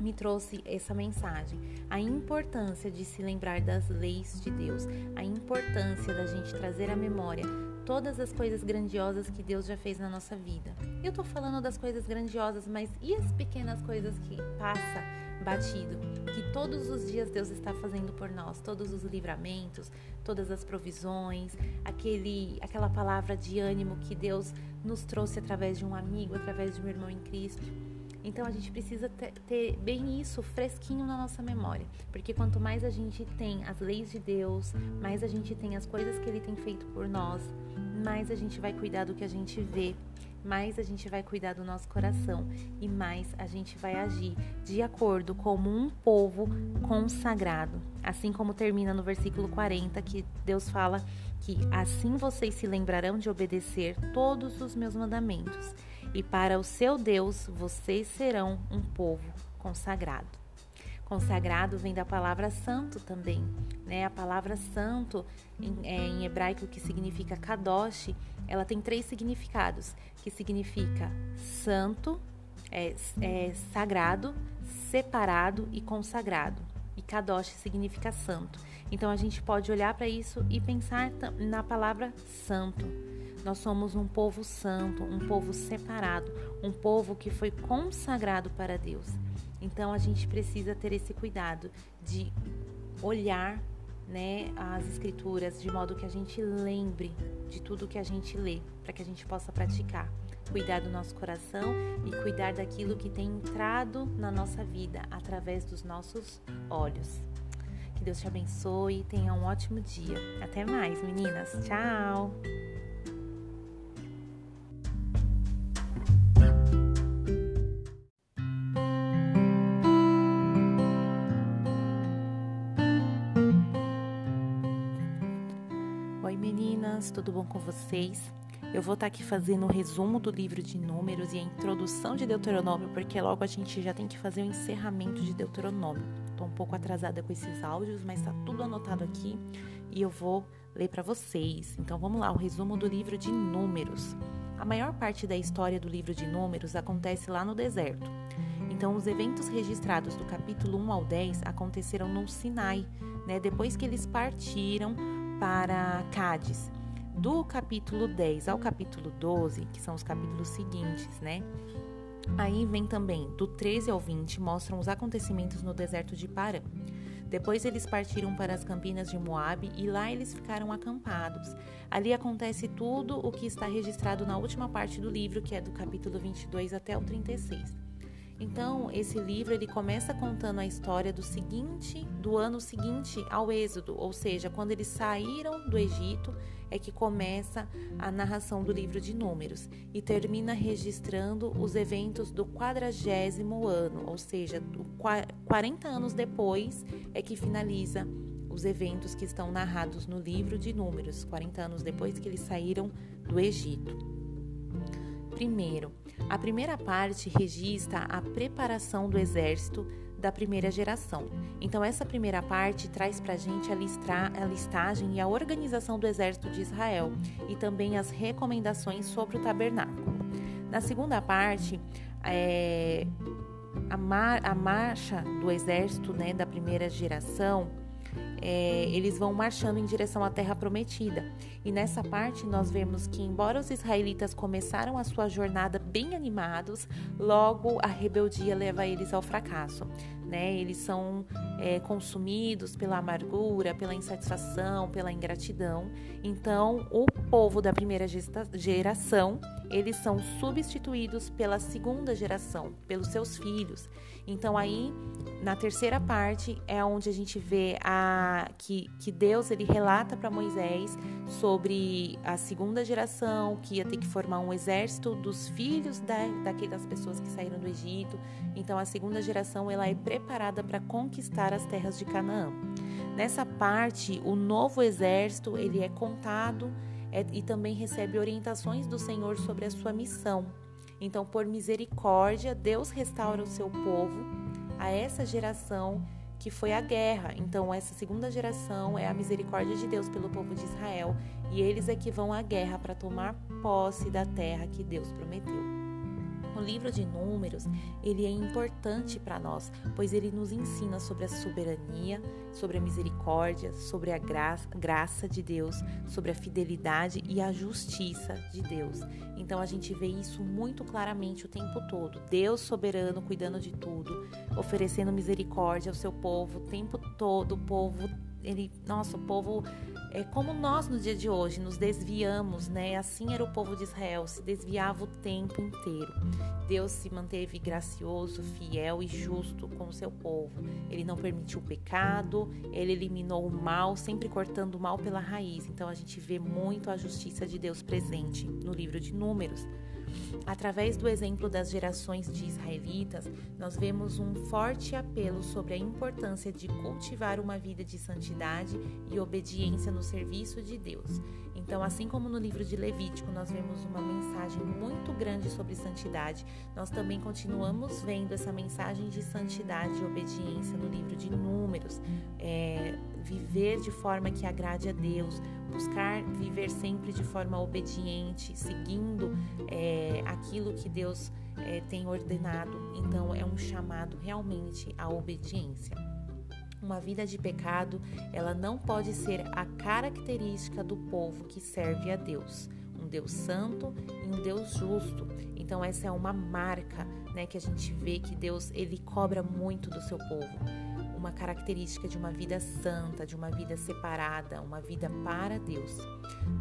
me 0.00 0.12
trouxe 0.12 0.62
essa 0.64 0.94
mensagem. 0.94 1.58
A 1.88 1.98
importância 2.00 2.90
de 2.90 3.04
se 3.04 3.22
lembrar 3.22 3.60
das 3.60 3.88
leis 3.88 4.40
de 4.40 4.50
Deus, 4.50 4.86
a 5.14 5.24
importância 5.24 6.12
da 6.12 6.26
gente 6.26 6.54
trazer 6.54 6.90
à 6.90 6.96
memória 6.96 7.44
todas 7.84 8.18
as 8.18 8.32
coisas 8.32 8.64
grandiosas 8.64 9.30
que 9.30 9.42
Deus 9.42 9.64
já 9.64 9.76
fez 9.76 9.98
na 9.98 10.08
nossa 10.08 10.34
vida. 10.34 10.74
Eu 11.04 11.12
tô 11.12 11.22
falando 11.22 11.62
das 11.62 11.78
coisas 11.78 12.04
grandiosas, 12.04 12.66
mas 12.66 12.90
e 13.00 13.14
as 13.14 13.32
pequenas 13.32 13.80
coisas 13.82 14.18
que 14.18 14.36
passa 14.58 15.02
batido, 15.44 15.96
que 16.34 16.52
todos 16.52 16.90
os 16.90 17.06
dias 17.08 17.30
Deus 17.30 17.50
está 17.50 17.72
fazendo 17.74 18.12
por 18.12 18.28
nós, 18.28 18.60
todos 18.60 18.92
os 18.92 19.04
livramentos, 19.04 19.92
todas 20.24 20.50
as 20.50 20.64
provisões, 20.64 21.56
aquele 21.84 22.58
aquela 22.60 22.90
palavra 22.90 23.36
de 23.36 23.60
ânimo 23.60 23.96
que 23.98 24.14
Deus 24.16 24.52
nos 24.84 25.04
trouxe 25.04 25.38
através 25.38 25.78
de 25.78 25.84
um 25.84 25.94
amigo, 25.94 26.34
através 26.34 26.74
de 26.74 26.82
um 26.82 26.88
irmão 26.88 27.08
em 27.08 27.20
Cristo. 27.20 27.62
Então 28.26 28.44
a 28.44 28.50
gente 28.50 28.72
precisa 28.72 29.08
ter, 29.46 29.76
bem 29.76 30.20
isso 30.20 30.42
fresquinho 30.42 31.06
na 31.06 31.16
nossa 31.16 31.40
memória, 31.40 31.86
porque 32.10 32.34
quanto 32.34 32.58
mais 32.58 32.82
a 32.82 32.90
gente 32.90 33.24
tem 33.38 33.64
as 33.64 33.78
leis 33.78 34.10
de 34.10 34.18
Deus, 34.18 34.74
mais 35.00 35.22
a 35.22 35.28
gente 35.28 35.54
tem 35.54 35.76
as 35.76 35.86
coisas 35.86 36.18
que 36.18 36.28
Ele 36.28 36.40
tem 36.40 36.56
feito 36.56 36.84
por 36.86 37.06
nós, 37.06 37.40
mais 38.04 38.28
a 38.28 38.34
gente 38.34 38.58
vai 38.58 38.72
cuidar 38.72 39.04
do 39.04 39.14
que 39.14 39.22
a 39.22 39.28
gente 39.28 39.60
vê, 39.60 39.94
mais 40.44 40.76
a 40.76 40.82
gente 40.82 41.08
vai 41.08 41.22
cuidar 41.22 41.54
do 41.54 41.64
nosso 41.64 41.88
coração 41.88 42.44
e 42.80 42.88
mais 42.88 43.28
a 43.38 43.46
gente 43.46 43.78
vai 43.78 43.94
agir 43.94 44.34
de 44.64 44.82
acordo 44.82 45.32
como 45.32 45.70
um 45.70 45.88
povo 45.88 46.48
consagrado. 46.82 47.80
Assim 48.02 48.32
como 48.32 48.54
termina 48.54 48.92
no 48.92 49.04
versículo 49.04 49.48
40, 49.48 50.02
que 50.02 50.24
Deus 50.44 50.68
fala 50.68 51.04
que 51.40 51.58
assim 51.70 52.16
vocês 52.16 52.54
se 52.54 52.66
lembrarão 52.66 53.18
de 53.18 53.28
obedecer 53.28 53.96
todos 54.12 54.60
os 54.60 54.74
meus 54.74 54.96
mandamentos, 54.96 55.74
e 56.14 56.22
para 56.22 56.58
o 56.58 56.64
seu 56.64 56.96
Deus 56.98 57.48
vocês 57.48 58.06
serão 58.08 58.58
um 58.70 58.80
povo 58.80 59.32
consagrado. 59.58 60.26
Consagrado 61.04 61.78
vem 61.78 61.94
da 61.94 62.04
palavra 62.04 62.50
santo 62.50 62.98
também, 62.98 63.44
né? 63.86 64.04
A 64.04 64.10
palavra 64.10 64.56
santo 64.56 65.24
em, 65.60 65.78
é, 65.84 66.08
em 66.08 66.24
hebraico 66.24 66.66
que 66.66 66.80
significa 66.80 67.36
kadosh, 67.36 68.14
ela 68.48 68.64
tem 68.64 68.80
três 68.80 69.04
significados, 69.06 69.94
que 70.22 70.30
significa 70.30 71.10
santo, 71.36 72.20
é, 72.72 72.94
é 73.20 73.52
sagrado, 73.72 74.34
separado 74.90 75.68
e 75.70 75.80
consagrado. 75.80 76.60
E 76.96 77.02
kadosh 77.02 77.48
significa 77.48 78.10
santo. 78.10 78.58
Então 78.90 79.10
a 79.10 79.16
gente 79.16 79.40
pode 79.42 79.70
olhar 79.70 79.94
para 79.94 80.08
isso 80.08 80.44
e 80.50 80.60
pensar 80.60 81.12
na 81.38 81.62
palavra 81.62 82.12
santo. 82.46 82.84
Nós 83.46 83.58
somos 83.58 83.94
um 83.94 84.08
povo 84.08 84.42
santo, 84.42 85.04
um 85.04 85.20
povo 85.20 85.52
separado, 85.52 86.32
um 86.64 86.72
povo 86.72 87.14
que 87.14 87.30
foi 87.30 87.52
consagrado 87.52 88.50
para 88.50 88.76
Deus. 88.76 89.06
Então 89.62 89.92
a 89.92 89.98
gente 89.98 90.26
precisa 90.26 90.74
ter 90.74 90.92
esse 90.92 91.14
cuidado 91.14 91.70
de 92.02 92.32
olhar 93.00 93.62
né, 94.08 94.52
as 94.56 94.84
escrituras 94.88 95.62
de 95.62 95.70
modo 95.70 95.94
que 95.94 96.04
a 96.04 96.08
gente 96.08 96.42
lembre 96.42 97.14
de 97.48 97.62
tudo 97.62 97.86
que 97.86 98.00
a 98.00 98.02
gente 98.02 98.36
lê, 98.36 98.60
para 98.82 98.92
que 98.92 99.00
a 99.00 99.04
gente 99.04 99.24
possa 99.24 99.52
praticar. 99.52 100.10
Cuidar 100.50 100.80
do 100.80 100.90
nosso 100.90 101.14
coração 101.14 101.72
e 102.04 102.10
cuidar 102.22 102.52
daquilo 102.52 102.96
que 102.96 103.08
tem 103.08 103.28
entrado 103.28 104.06
na 104.18 104.32
nossa 104.32 104.64
vida 104.64 105.02
através 105.08 105.64
dos 105.64 105.84
nossos 105.84 106.42
olhos. 106.68 107.22
Que 107.94 108.02
Deus 108.02 108.18
te 108.18 108.26
abençoe 108.26 109.02
e 109.02 109.04
tenha 109.04 109.32
um 109.32 109.44
ótimo 109.44 109.80
dia. 109.80 110.18
Até 110.42 110.64
mais, 110.64 111.00
meninas. 111.00 111.56
Tchau! 111.64 112.32
Tudo 126.96 127.30
bom 127.30 127.44
com 127.44 127.58
vocês? 127.58 128.32
Eu 128.72 128.80
vou 128.80 128.94
estar 128.94 129.04
tá 129.04 129.06
aqui 129.06 129.22
fazendo 129.22 129.64
o 129.64 129.66
um 129.66 129.70
resumo 129.70 130.18
do 130.18 130.30
livro 130.30 130.62
de 130.62 130.78
Números 130.78 131.34
e 131.34 131.38
a 131.38 131.42
introdução 131.42 132.16
de 132.16 132.24
Deuteronômio, 132.24 132.88
porque 132.88 133.20
logo 133.20 133.44
a 133.44 133.46
gente 133.46 133.82
já 133.82 133.92
tem 133.92 134.08
que 134.08 134.16
fazer 134.16 134.40
o 134.40 134.46
encerramento 134.46 135.20
de 135.22 135.34
Deuteronômio. 135.34 136.02
Estou 136.30 136.46
um 136.46 136.50
pouco 136.50 136.74
atrasada 136.74 137.22
com 137.22 137.30
esses 137.30 137.62
áudios, 137.62 138.02
mas 138.02 138.20
está 138.20 138.32
tudo 138.46 138.62
anotado 138.62 139.04
aqui 139.04 139.38
e 139.90 140.00
eu 140.00 140.08
vou 140.08 140.46
ler 140.74 140.88
para 140.88 141.02
vocês. 141.02 141.76
Então 141.78 141.98
vamos 141.98 142.18
lá, 142.18 142.32
o 142.32 142.36
resumo 142.36 142.78
do 142.78 142.86
livro 142.86 143.18
de 143.18 143.30
Números. 143.30 144.16
A 144.58 144.64
maior 144.64 144.94
parte 144.94 145.26
da 145.26 145.36
história 145.36 145.78
do 145.78 145.88
livro 145.88 146.14
de 146.14 146.26
Números 146.26 146.74
acontece 146.74 147.30
lá 147.30 147.44
no 147.44 147.54
deserto. 147.54 148.10
Então, 148.70 148.96
os 148.96 149.06
eventos 149.06 149.48
registrados 149.48 150.16
do 150.16 150.24
capítulo 150.24 150.78
1 150.78 150.92
ao 150.92 151.04
10 151.04 151.42
aconteceram 151.44 152.08
no 152.08 152.26
Sinai, 152.26 152.86
né, 153.26 153.38
depois 153.38 153.76
que 153.76 153.84
eles 153.84 154.06
partiram 154.06 154.96
para 155.38 156.02
Cádiz 156.10 156.70
do 157.16 157.42
capítulo 157.44 158.06
10 158.06 158.48
ao 158.48 158.58
capítulo 158.58 159.10
12, 159.10 159.64
que 159.72 159.80
são 159.80 159.94
os 159.94 160.02
capítulos 160.02 160.48
seguintes, 160.48 161.18
né? 161.20 161.42
Aí 162.36 162.66
vem 162.66 162.86
também 162.86 163.30
do 163.36 163.46
13 163.46 163.90
ao 163.90 163.98
20, 163.98 164.40
mostram 164.40 164.78
os 164.78 164.86
acontecimentos 164.86 165.62
no 165.62 165.72
deserto 165.72 166.14
de 166.14 166.28
Parã. 166.28 166.60
Depois 167.28 167.64
eles 167.64 167.86
partiram 167.86 168.36
para 168.36 168.52
as 168.52 168.64
campinas 168.64 169.10
de 169.10 169.18
Moabe 169.18 169.72
e 169.76 169.86
lá 169.86 170.12
eles 170.12 170.34
ficaram 170.34 170.70
acampados. 170.70 171.56
Ali 171.90 172.12
acontece 172.12 172.68
tudo 172.68 173.18
o 173.18 173.32
que 173.32 173.46
está 173.46 173.66
registrado 173.66 174.26
na 174.26 174.36
última 174.36 174.68
parte 174.68 175.00
do 175.00 175.08
livro, 175.08 175.40
que 175.40 175.54
é 175.54 175.60
do 175.60 175.72
capítulo 175.72 176.18
22 176.18 176.74
até 176.74 176.98
o 176.98 177.00
36. 177.00 177.85
Então, 178.38 178.90
esse 178.92 179.18
livro 179.18 179.54
ele 179.54 179.66
começa 179.66 180.12
contando 180.12 180.60
a 180.60 180.66
história 180.66 181.12
do 181.12 181.22
seguinte, 181.22 182.04
do 182.20 182.36
ano 182.36 182.60
seguinte 182.60 183.24
ao 183.30 183.50
Êxodo, 183.50 183.98
ou 183.98 184.12
seja, 184.12 184.50
quando 184.50 184.72
eles 184.72 184.86
saíram 184.86 185.68
do 185.70 185.78
Egito, 185.78 186.34
é 186.70 186.78
que 186.78 186.92
começa 186.92 187.66
a 187.98 188.10
narração 188.10 188.62
do 188.62 188.72
livro 188.72 189.00
de 189.00 189.14
Números. 189.14 189.68
E 189.94 190.02
termina 190.02 190.52
registrando 190.52 191.50
os 191.58 191.74
eventos 191.74 192.30
do 192.30 192.44
quadragésimo 192.44 193.66
ano, 193.66 194.04
ou 194.06 194.18
seja, 194.18 194.62
40 195.46 195.88
anos 195.88 196.12
depois 196.12 196.84
é 197.14 197.22
que 197.22 197.36
finaliza 197.36 198.06
os 198.50 198.64
eventos 198.64 199.14
que 199.14 199.24
estão 199.24 199.50
narrados 199.52 200.06
no 200.06 200.18
livro 200.18 200.58
de 200.58 200.72
Números, 200.72 201.24
40 201.24 201.62
anos 201.62 201.82
depois 201.82 202.18
que 202.18 202.28
eles 202.28 202.40
saíram 202.40 202.90
do 203.26 203.38
Egito. 203.38 203.96
Primeiro, 205.30 205.92
a 206.28 206.38
primeira 206.38 206.76
parte 206.76 207.28
registra 207.28 208.00
a 208.08 208.20
preparação 208.20 209.08
do 209.08 209.18
exército 209.18 209.86
da 210.18 210.32
primeira 210.32 210.70
geração. 210.70 211.28
Então, 211.60 211.84
essa 211.84 212.04
primeira 212.04 212.42
parte 212.42 212.88
traz 212.88 213.20
para 213.20 213.34
a 213.34 213.36
gente 213.36 213.70
a, 213.70 214.44
listagem 214.44 215.14
e 215.14 215.20
a 215.20 215.28
organização 215.28 215.98
do 215.98 216.06
exército 216.06 216.50
de 216.50 216.62
Israel 216.62 217.12
e 217.48 217.54
também 217.54 217.96
as 217.96 218.10
recomendações 218.10 219.06
sobre 219.06 219.36
o 219.36 219.40
tabernáculo. 219.40 220.16
Na 220.70 220.80
segunda 220.80 221.20
parte, 221.20 221.80
é, 222.24 223.06
a, 223.90 223.96
mar, 223.96 224.40
a 224.44 224.54
marcha 224.54 225.22
do 225.40 225.50
exército 225.50 226.12
né, 226.12 226.32
da 226.32 226.46
primeira 226.46 226.88
geração 226.88 227.70
é, 228.48 228.88
eles 228.90 229.18
vão 229.18 229.34
marchando 229.34 229.76
em 229.76 229.84
direção 229.84 230.22
à 230.22 230.30
terra 230.30 230.54
prometida. 230.54 231.24
E 231.64 231.72
nessa 231.72 232.00
parte 232.04 232.46
nós 232.46 232.70
vemos 232.70 233.08
que, 233.08 233.20
embora 233.20 233.58
os 233.58 233.72
israelitas 233.72 234.32
começaram 234.32 234.96
a 234.96 235.02
sua 235.02 235.26
jornada 235.28 235.80
bem 235.80 236.14
animados, 236.14 236.86
logo 237.18 237.80
a 237.82 237.88
rebeldia 237.88 238.54
leva 238.54 238.86
eles 238.86 239.12
ao 239.12 239.20
fracasso. 239.20 239.84
Né? 240.24 240.54
Eles 240.54 240.76
são 240.76 241.24
é, 241.58 241.80
consumidos 241.80 242.76
pela 242.76 242.98
amargura, 242.98 243.74
pela 243.74 243.92
insatisfação, 243.92 244.88
pela 244.90 245.10
ingratidão. 245.10 245.90
Então, 246.22 246.86
o 246.92 247.04
povo 247.28 247.60
da 247.60 247.72
primeira 247.72 248.06
geração 248.54 249.40
eles 249.70 249.96
são 249.96 250.18
substituídos 250.40 251.30
pela 251.30 251.58
segunda 251.58 252.14
geração, 252.14 252.72
pelos 252.86 253.08
seus 253.08 253.36
filhos. 253.36 253.88
Então 254.26 254.56
aí, 254.56 254.92
na 255.42 255.54
terceira 255.54 256.00
parte, 256.00 256.60
é 256.66 256.84
onde 256.84 257.08
a 257.08 257.12
gente 257.12 257.38
vê 257.38 257.78
a, 257.82 258.48
que, 258.58 258.90
que 258.98 259.12
Deus 259.12 259.50
ele 259.50 259.64
relata 259.64 260.16
para 260.16 260.30
Moisés 260.30 260.98
sobre 261.40 262.18
a 262.24 262.36
segunda 262.36 262.84
geração, 262.84 263.56
que 263.62 263.76
ia 263.76 263.84
ter 263.84 263.96
que 263.96 264.06
formar 264.06 264.40
um 264.40 264.52
exército 264.52 265.14
dos 265.14 265.48
filhos 265.50 266.00
da, 266.00 266.26
daquelas 266.42 266.84
pessoas 266.86 267.20
que 267.20 267.28
saíram 267.28 267.58
do 267.58 267.68
Egito. 267.68 268.18
Então 268.56 268.78
a 268.78 268.84
segunda 268.84 269.22
geração 269.22 269.70
ela 269.70 269.86
é 269.86 269.94
preparada 269.94 270.64
para 270.64 270.80
conquistar 270.80 271.52
as 271.52 271.64
terras 271.66 271.96
de 271.96 272.04
Canaã. 272.04 272.52
Nessa 273.16 273.46
parte, 273.46 274.20
o 274.24 274.34
novo 274.34 274.82
exército 274.82 275.56
ele 275.56 275.80
é 275.80 275.88
contado 275.88 276.72
e 277.32 277.42
também 277.42 277.74
recebe 277.74 278.18
orientações 278.18 278.86
do 278.86 278.98
Senhor 278.98 279.38
sobre 279.38 279.64
a 279.64 279.70
sua 279.70 279.92
missão. 279.92 280.46
Então, 281.00 281.24
por 281.24 281.44
misericórdia, 281.44 282.54
Deus 282.54 282.90
restaura 282.90 283.42
o 283.42 283.46
seu 283.46 283.68
povo 283.68 284.24
a 284.78 284.90
essa 284.90 285.24
geração 285.24 286.02
que 286.38 286.50
foi 286.50 286.72
a 286.72 286.80
guerra. 286.80 287.34
Então, 287.36 287.72
essa 287.72 287.94
segunda 287.94 288.30
geração 288.30 288.98
é 288.98 289.06
a 289.06 289.14
misericórdia 289.14 289.76
de 289.76 289.86
Deus 289.86 290.08
pelo 290.08 290.28
povo 290.28 290.54
de 290.54 290.64
Israel 290.64 291.16
e 291.50 291.60
eles 291.60 291.88
é 291.88 291.96
que 291.96 292.10
vão 292.10 292.32
à 292.32 292.42
guerra 292.42 292.78
para 292.78 292.94
tomar 292.94 293.34
posse 293.62 294.10
da 294.10 294.24
terra 294.24 294.66
que 294.66 294.82
Deus 294.82 295.10
prometeu. 295.12 295.75
O 296.56 296.60
livro 296.60 296.90
de 296.90 297.04
Números, 297.04 297.66
ele 298.02 298.24
é 298.24 298.30
importante 298.30 299.20
para 299.20 299.38
nós, 299.38 299.70
pois 299.94 300.14
ele 300.14 300.30
nos 300.30 300.52
ensina 300.52 300.98
sobre 300.98 301.26
a 301.26 301.28
soberania, 301.28 302.20
sobre 302.50 302.78
a 302.78 302.80
misericórdia, 302.80 303.74
sobre 303.74 304.10
a 304.10 304.16
graça, 304.16 304.66
graça 304.74 305.28
de 305.28 305.42
Deus, 305.42 305.76
sobre 306.06 306.30
a 306.30 306.34
fidelidade 306.34 307.22
e 307.28 307.42
a 307.42 307.52
justiça 307.52 308.32
de 308.50 308.62
Deus. 308.62 309.00
Então 309.36 309.60
a 309.60 309.66
gente 309.66 309.92
vê 309.92 310.06
isso 310.06 310.42
muito 310.42 310.82
claramente 310.82 311.44
o 311.44 311.48
tempo 311.48 311.86
todo. 311.88 312.20
Deus 312.30 312.62
soberano 312.62 313.20
cuidando 313.20 313.60
de 313.60 313.72
tudo, 313.72 314.26
oferecendo 314.56 315.12
misericórdia 315.12 315.90
ao 315.90 315.94
seu 315.94 316.10
povo 316.10 316.58
o 316.58 316.62
tempo 316.62 316.98
todo, 317.18 317.52
o 317.52 317.58
povo 317.58 318.08
ele, 318.46 318.70
nosso 318.86 319.18
povo 319.18 319.64
é 320.12 320.22
como 320.24 320.52
nós 320.52 320.88
no 320.88 320.98
dia 320.98 321.14
de 321.14 321.28
hoje 321.28 321.60
nos 321.60 321.76
desviamos, 321.76 322.68
né? 322.68 322.96
Assim 322.96 323.32
era 323.32 323.44
o 323.44 323.52
povo 323.52 323.76
de 323.76 323.82
Israel, 323.82 324.26
se 324.26 324.42
desviava 324.42 325.04
o 325.04 325.06
tempo 325.06 325.60
inteiro. 325.60 326.12
Deus 326.68 326.92
se 326.92 327.12
manteve 327.12 327.58
gracioso, 327.58 328.42
fiel 328.42 329.02
e 329.02 329.06
justo 329.06 329.68
com 329.68 329.88
o 329.88 329.92
seu 329.92 330.10
povo. 330.10 330.62
Ele 330.90 331.04
não 331.04 331.16
permitiu 331.16 331.60
o 331.60 331.62
pecado, 331.62 332.50
ele 332.72 332.92
eliminou 332.92 333.46
o 333.46 333.50
mal, 333.50 333.96
sempre 333.96 334.28
cortando 334.28 334.74
o 334.74 334.80
mal 334.80 334.98
pela 334.98 335.20
raiz. 335.20 335.66
Então 335.66 335.88
a 335.88 335.94
gente 335.94 336.18
vê 336.18 336.38
muito 336.38 336.90
a 336.90 336.96
justiça 336.96 337.46
de 337.46 337.58
Deus 337.58 337.82
presente 337.82 338.46
no 338.46 338.72
livro 338.72 338.98
de 338.98 339.14
Números. 339.14 339.66
Através 340.46 340.96
do 340.96 341.08
exemplo 341.08 341.48
das 341.48 341.70
gerações 341.70 342.30
de 342.30 342.46
israelitas, 342.46 343.30
nós 343.58 343.76
vemos 343.76 344.18
um 344.18 344.34
forte 344.46 344.94
apelo 344.94 345.42
sobre 345.42 345.74
a 345.74 345.76
importância 345.76 346.52
de 346.52 346.68
cultivar 346.68 347.40
uma 347.40 347.58
vida 347.58 347.84
de 347.84 347.98
santidade 347.98 348.78
e 349.10 349.18
obediência 349.18 349.90
no 349.90 350.02
serviço 350.02 350.62
de 350.62 350.78
Deus. 350.78 351.20
Então, 351.54 351.82
assim 351.82 352.06
como 352.06 352.28
no 352.28 352.38
livro 352.38 352.64
de 352.64 352.76
Levítico 352.76 353.32
nós 353.32 353.50
vemos 353.50 353.84
uma 353.84 354.00
mensagem 354.00 354.62
muito 354.64 355.12
grande 355.12 355.50
sobre 355.50 355.74
santidade, 355.74 356.44
nós 356.76 356.90
também 356.90 357.20
continuamos 357.20 358.02
vendo 358.02 358.32
essa 358.32 358.52
mensagem 358.52 359.08
de 359.08 359.22
santidade 359.22 360.00
e 360.00 360.04
obediência 360.04 360.76
no 360.76 360.88
livro 360.88 361.16
de 361.16 361.30
Números. 361.30 362.00
É, 362.38 362.96
viver 363.24 363.80
de 363.80 363.90
forma 363.90 364.30
que 364.30 364.46
agrade 364.46 364.88
a 364.88 364.92
Deus, 364.92 365.42
buscar 365.76 366.22
viver 366.22 366.70
sempre 366.70 367.12
de 367.12 367.22
forma 367.22 367.60
obediente, 367.60 368.56
seguindo 368.56 369.36
é, 369.68 370.22
aquilo 370.24 370.72
que 370.72 370.88
Deus 370.88 371.30
é, 371.58 371.82
tem 371.82 372.06
ordenado. 372.06 372.92
Então, 372.96 373.34
é 373.34 373.44
um 373.44 373.58
chamado 373.58 374.16
realmente 374.22 374.94
à 374.96 375.06
obediência. 375.06 375.94
Uma 376.82 376.98
vida 376.98 377.26
de 377.26 377.36
pecado, 377.36 378.00
ela 378.32 378.54
não 378.54 378.78
pode 378.78 379.12
ser 379.12 379.42
a 379.52 379.66
característica 379.66 380.82
do 380.82 380.96
povo 380.96 381.44
que 381.44 381.60
serve 381.60 382.10
a 382.10 382.16
Deus, 382.16 382.70
um 382.98 383.06
Deus 383.06 383.32
santo 383.32 383.94
e 384.08 384.28
um 384.28 384.42
Deus 384.42 384.74
justo. 384.74 385.26
Então 385.54 385.84
essa 385.84 386.06
é 386.06 386.10
uma 386.10 386.32
marca, 386.32 387.04
né, 387.34 387.44
que 387.46 387.56
a 387.56 387.60
gente 387.60 387.92
vê 387.94 388.18
que 388.18 388.34
Deus 388.34 388.70
ele 388.72 388.98
cobra 388.98 389.42
muito 389.42 389.90
do 389.90 390.00
seu 390.02 390.18
povo. 390.18 390.95
Uma 391.26 391.32
característica 391.32 392.06
de 392.06 392.16
uma 392.16 392.30
vida 392.30 392.60
santa, 392.60 393.26
de 393.26 393.34
uma 393.34 393.50
vida 393.50 393.76
separada, 393.76 394.62
uma 394.62 394.80
vida 394.80 395.10
para 395.24 395.58
Deus. 395.58 395.98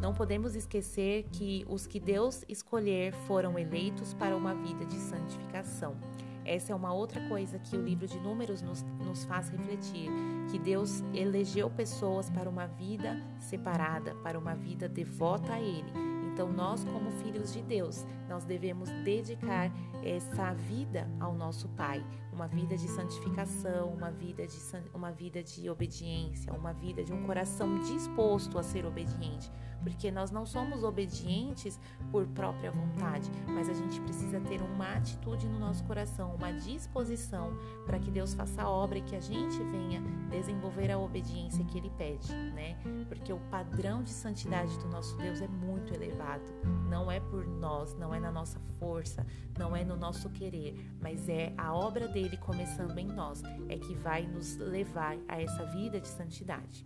Não 0.01 0.11
podemos 0.11 0.55
esquecer 0.55 1.27
que 1.31 1.63
os 1.69 1.85
que 1.85 1.99
Deus 1.99 2.43
escolher 2.49 3.13
foram 3.27 3.59
eleitos 3.59 4.15
para 4.15 4.35
uma 4.35 4.55
vida 4.55 4.83
de 4.83 4.95
santificação. 4.95 5.95
Essa 6.43 6.73
é 6.73 6.75
uma 6.75 6.91
outra 6.91 7.27
coisa 7.27 7.59
que 7.59 7.77
o 7.77 7.81
livro 7.83 8.07
de 8.07 8.19
Números 8.19 8.63
nos, 8.63 8.81
nos 9.05 9.23
faz 9.25 9.49
refletir: 9.49 10.09
que 10.49 10.57
Deus 10.57 11.03
elegeu 11.13 11.69
pessoas 11.69 12.27
para 12.31 12.49
uma 12.49 12.65
vida 12.65 13.21
separada, 13.37 14.15
para 14.23 14.39
uma 14.39 14.55
vida 14.55 14.89
devota 14.89 15.53
a 15.53 15.61
Ele. 15.61 15.91
Então, 16.33 16.51
nós, 16.51 16.83
como 16.83 17.11
filhos 17.11 17.53
de 17.53 17.61
Deus, 17.61 18.03
nós 18.27 18.43
devemos 18.43 18.89
dedicar 19.05 19.71
essa 20.03 20.53
vida 20.53 21.07
ao 21.19 21.33
nosso 21.33 21.69
Pai, 21.69 22.05
uma 22.35 22.47
vida 22.47 22.75
de 22.75 22.87
santificação, 22.89 23.93
uma 23.93 24.11
vida 24.11 24.45
de, 24.45 24.57
uma 24.93 25.09
vida 25.09 25.41
de 25.41 25.69
obediência, 25.69 26.51
uma 26.53 26.73
vida 26.73 27.01
de 27.01 27.13
um 27.13 27.23
coração 27.23 27.79
disposto 27.79 28.59
a 28.59 28.63
ser 28.63 28.85
obediente 28.85 29.49
porque 29.85 30.09
nós 30.09 30.31
não 30.31 30.47
somos 30.47 30.83
obedientes 30.83 31.79
por 32.11 32.25
própria 32.25 32.71
vontade, 32.71 33.29
mas 33.45 33.69
a 33.69 33.73
gente 33.73 34.01
precisa 34.01 34.41
ter 34.41 34.59
uma 34.59 34.95
atitude 34.95 35.47
no 35.47 35.59
nosso 35.59 35.83
coração, 35.83 36.33
uma 36.33 36.51
disposição 36.51 37.55
para 37.85 37.99
que 37.99 38.09
Deus 38.09 38.33
faça 38.33 38.63
a 38.63 38.69
obra 38.69 38.97
e 38.97 39.01
que 39.03 39.15
a 39.15 39.19
gente 39.19 39.61
venha 39.65 40.01
desenvolver 40.31 40.91
a 40.91 40.97
obediência 40.97 41.63
que 41.65 41.77
Ele 41.77 41.91
pede, 41.91 42.33
né? 42.33 42.75
Porque 43.07 43.31
o 43.31 43.37
padrão 43.51 44.01
de 44.01 44.09
santidade 44.09 44.75
do 44.79 44.87
nosso 44.87 45.15
Deus 45.17 45.39
é 45.39 45.47
muito 45.47 45.93
elevado. 45.93 46.51
Não 46.89 47.11
é 47.11 47.19
por 47.19 47.45
nós, 47.45 47.95
não 47.95 48.11
é 48.11 48.19
na 48.19 48.31
nossa 48.31 48.59
força, 48.79 49.23
não 49.55 49.75
é 49.75 49.85
no 49.85 49.95
nosso 49.95 50.31
querer, 50.31 50.75
mas 50.99 51.29
é 51.29 51.53
a 51.59 51.71
obra 51.71 52.07
dele 52.07 52.37
começando 52.37 52.97
em 52.97 53.05
nós, 53.05 53.43
é 53.69 53.77
que 53.77 53.93
vai 53.93 54.25
nos 54.25 54.57
levar 54.57 55.15
a 55.27 55.39
essa 55.39 55.63
vida 55.65 55.99
de 55.99 56.07
santidade. 56.07 56.83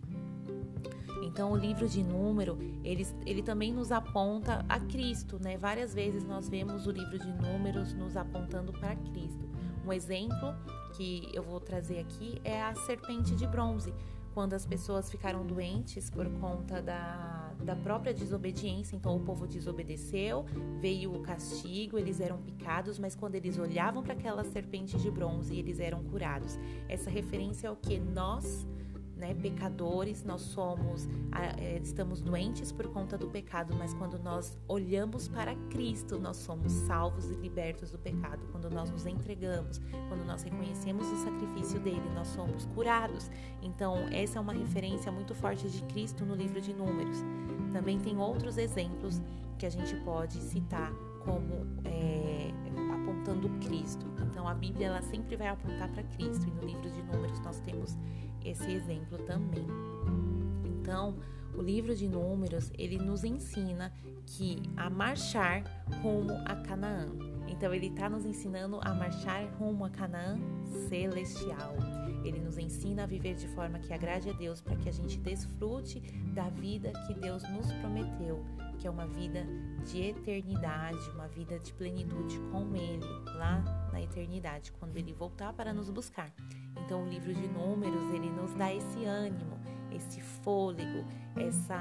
Então, 1.22 1.52
o 1.52 1.56
livro 1.56 1.86
de 1.88 2.02
Número, 2.02 2.58
ele, 2.90 3.06
ele 3.24 3.42
também 3.42 3.72
nos 3.72 3.92
aponta 3.92 4.64
a 4.68 4.80
Cristo, 4.80 5.38
né? 5.40 5.56
Várias 5.56 5.94
vezes 5.94 6.24
nós 6.24 6.48
vemos 6.48 6.88
o 6.88 6.90
livro 6.90 7.16
de 7.18 7.32
Números 7.32 7.94
nos 7.94 8.16
apontando 8.16 8.72
para 8.72 8.96
Cristo. 8.96 9.48
Um 9.86 9.92
exemplo 9.92 10.54
que 10.96 11.28
eu 11.32 11.42
vou 11.42 11.60
trazer 11.60 12.00
aqui 12.00 12.40
é 12.42 12.60
a 12.60 12.74
serpente 12.74 13.36
de 13.36 13.46
bronze, 13.46 13.94
quando 14.34 14.54
as 14.54 14.66
pessoas 14.66 15.08
ficaram 15.08 15.46
doentes 15.46 16.10
por 16.10 16.28
conta 16.40 16.82
da, 16.82 17.52
da 17.62 17.76
própria 17.76 18.12
desobediência. 18.12 18.96
Então, 18.96 19.16
o 19.16 19.20
povo 19.20 19.46
desobedeceu, 19.46 20.44
veio 20.80 21.14
o 21.14 21.20
castigo, 21.22 21.96
eles 21.96 22.20
eram 22.20 22.38
picados, 22.38 22.98
mas 22.98 23.14
quando 23.14 23.36
eles 23.36 23.56
olhavam 23.56 24.02
para 24.02 24.14
aquela 24.14 24.42
serpente 24.42 24.98
de 24.98 25.10
bronze, 25.10 25.56
eles 25.56 25.78
eram 25.78 26.02
curados. 26.02 26.58
Essa 26.88 27.08
referência 27.08 27.68
é 27.68 27.70
o 27.70 27.76
que 27.76 27.98
nós 27.98 28.66
né, 29.20 29.34
pecadores, 29.34 30.24
nós 30.24 30.40
somos, 30.40 31.06
é, 31.58 31.78
estamos 31.78 32.20
doentes 32.20 32.72
por 32.72 32.88
conta 32.88 33.18
do 33.18 33.28
pecado, 33.28 33.76
mas 33.78 33.92
quando 33.94 34.18
nós 34.18 34.58
olhamos 34.66 35.28
para 35.28 35.54
Cristo, 35.68 36.18
nós 36.18 36.38
somos 36.38 36.72
salvos 36.72 37.30
e 37.30 37.34
libertos 37.34 37.90
do 37.90 37.98
pecado. 37.98 38.40
Quando 38.50 38.70
nós 38.70 38.90
nos 38.90 39.06
entregamos, 39.06 39.78
quando 40.08 40.24
nós 40.24 40.42
reconhecemos 40.42 41.06
o 41.06 41.16
sacrifício 41.16 41.78
dele, 41.78 42.08
nós 42.14 42.28
somos 42.28 42.64
curados. 42.74 43.30
Então, 43.62 43.94
essa 44.10 44.38
é 44.38 44.40
uma 44.40 44.54
referência 44.54 45.12
muito 45.12 45.34
forte 45.34 45.68
de 45.68 45.82
Cristo 45.84 46.24
no 46.24 46.34
livro 46.34 46.60
de 46.60 46.72
Números. 46.72 47.18
Também 47.72 48.00
tem 48.00 48.16
outros 48.16 48.56
exemplos 48.56 49.20
que 49.58 49.66
a 49.66 49.70
gente 49.70 49.94
pode 49.96 50.38
citar 50.40 50.90
como 51.24 51.66
é, 51.84 52.50
apontando 52.94 53.48
Cristo. 53.60 54.06
Então 54.22 54.48
a 54.48 54.54
Bíblia 54.54 54.88
ela 54.88 55.02
sempre 55.02 55.36
vai 55.36 55.48
apontar 55.48 55.88
para 55.90 56.02
Cristo 56.02 56.48
e 56.48 56.50
no 56.50 56.64
livro 56.64 56.90
de 56.90 57.02
Números 57.02 57.38
nós 57.40 57.60
temos 57.60 57.96
esse 58.44 58.70
exemplo 58.70 59.18
também. 59.18 59.66
Então, 60.64 61.16
o 61.54 61.62
livro 61.62 61.94
de 61.94 62.08
Números, 62.08 62.72
ele 62.78 62.98
nos 62.98 63.24
ensina 63.24 63.92
que 64.26 64.62
a 64.76 64.88
marchar 64.88 65.62
rumo 66.02 66.32
a 66.46 66.56
Canaã. 66.56 67.08
Então, 67.48 67.74
ele 67.74 67.88
está 67.88 68.08
nos 68.08 68.24
ensinando 68.24 68.80
a 68.82 68.94
marchar 68.94 69.44
rumo 69.58 69.84
a 69.84 69.90
Canaã 69.90 70.38
celestial. 70.88 71.74
Ele 72.24 72.38
nos 72.40 72.58
ensina 72.58 73.04
a 73.04 73.06
viver 73.06 73.34
de 73.34 73.48
forma 73.48 73.78
que 73.78 73.92
agrade 73.92 74.30
a 74.30 74.32
Deus 74.32 74.60
para 74.60 74.76
que 74.76 74.88
a 74.88 74.92
gente 74.92 75.18
desfrute 75.18 76.00
da 76.34 76.48
vida 76.48 76.92
que 77.06 77.14
Deus 77.14 77.42
nos 77.50 77.72
prometeu, 77.72 78.44
que 78.78 78.86
é 78.86 78.90
uma 78.90 79.06
vida 79.06 79.46
de 79.90 80.02
eternidade, 80.02 81.10
uma 81.10 81.28
vida 81.28 81.58
de 81.58 81.72
plenitude 81.72 82.38
com 82.50 82.74
Ele 82.76 83.06
lá 83.36 83.88
na 83.92 84.00
eternidade, 84.00 84.72
quando 84.72 84.96
Ele 84.96 85.12
voltar 85.12 85.52
para 85.52 85.72
nos 85.72 85.90
buscar. 85.90 86.32
Então, 86.84 87.02
o 87.02 87.08
livro 87.08 87.32
de 87.32 87.46
Números 87.48 88.12
ele 88.14 88.30
nos 88.30 88.52
dá 88.54 88.72
esse 88.72 89.04
ânimo, 89.04 89.58
esse 89.92 90.20
fôlego, 90.20 91.04
essa, 91.36 91.76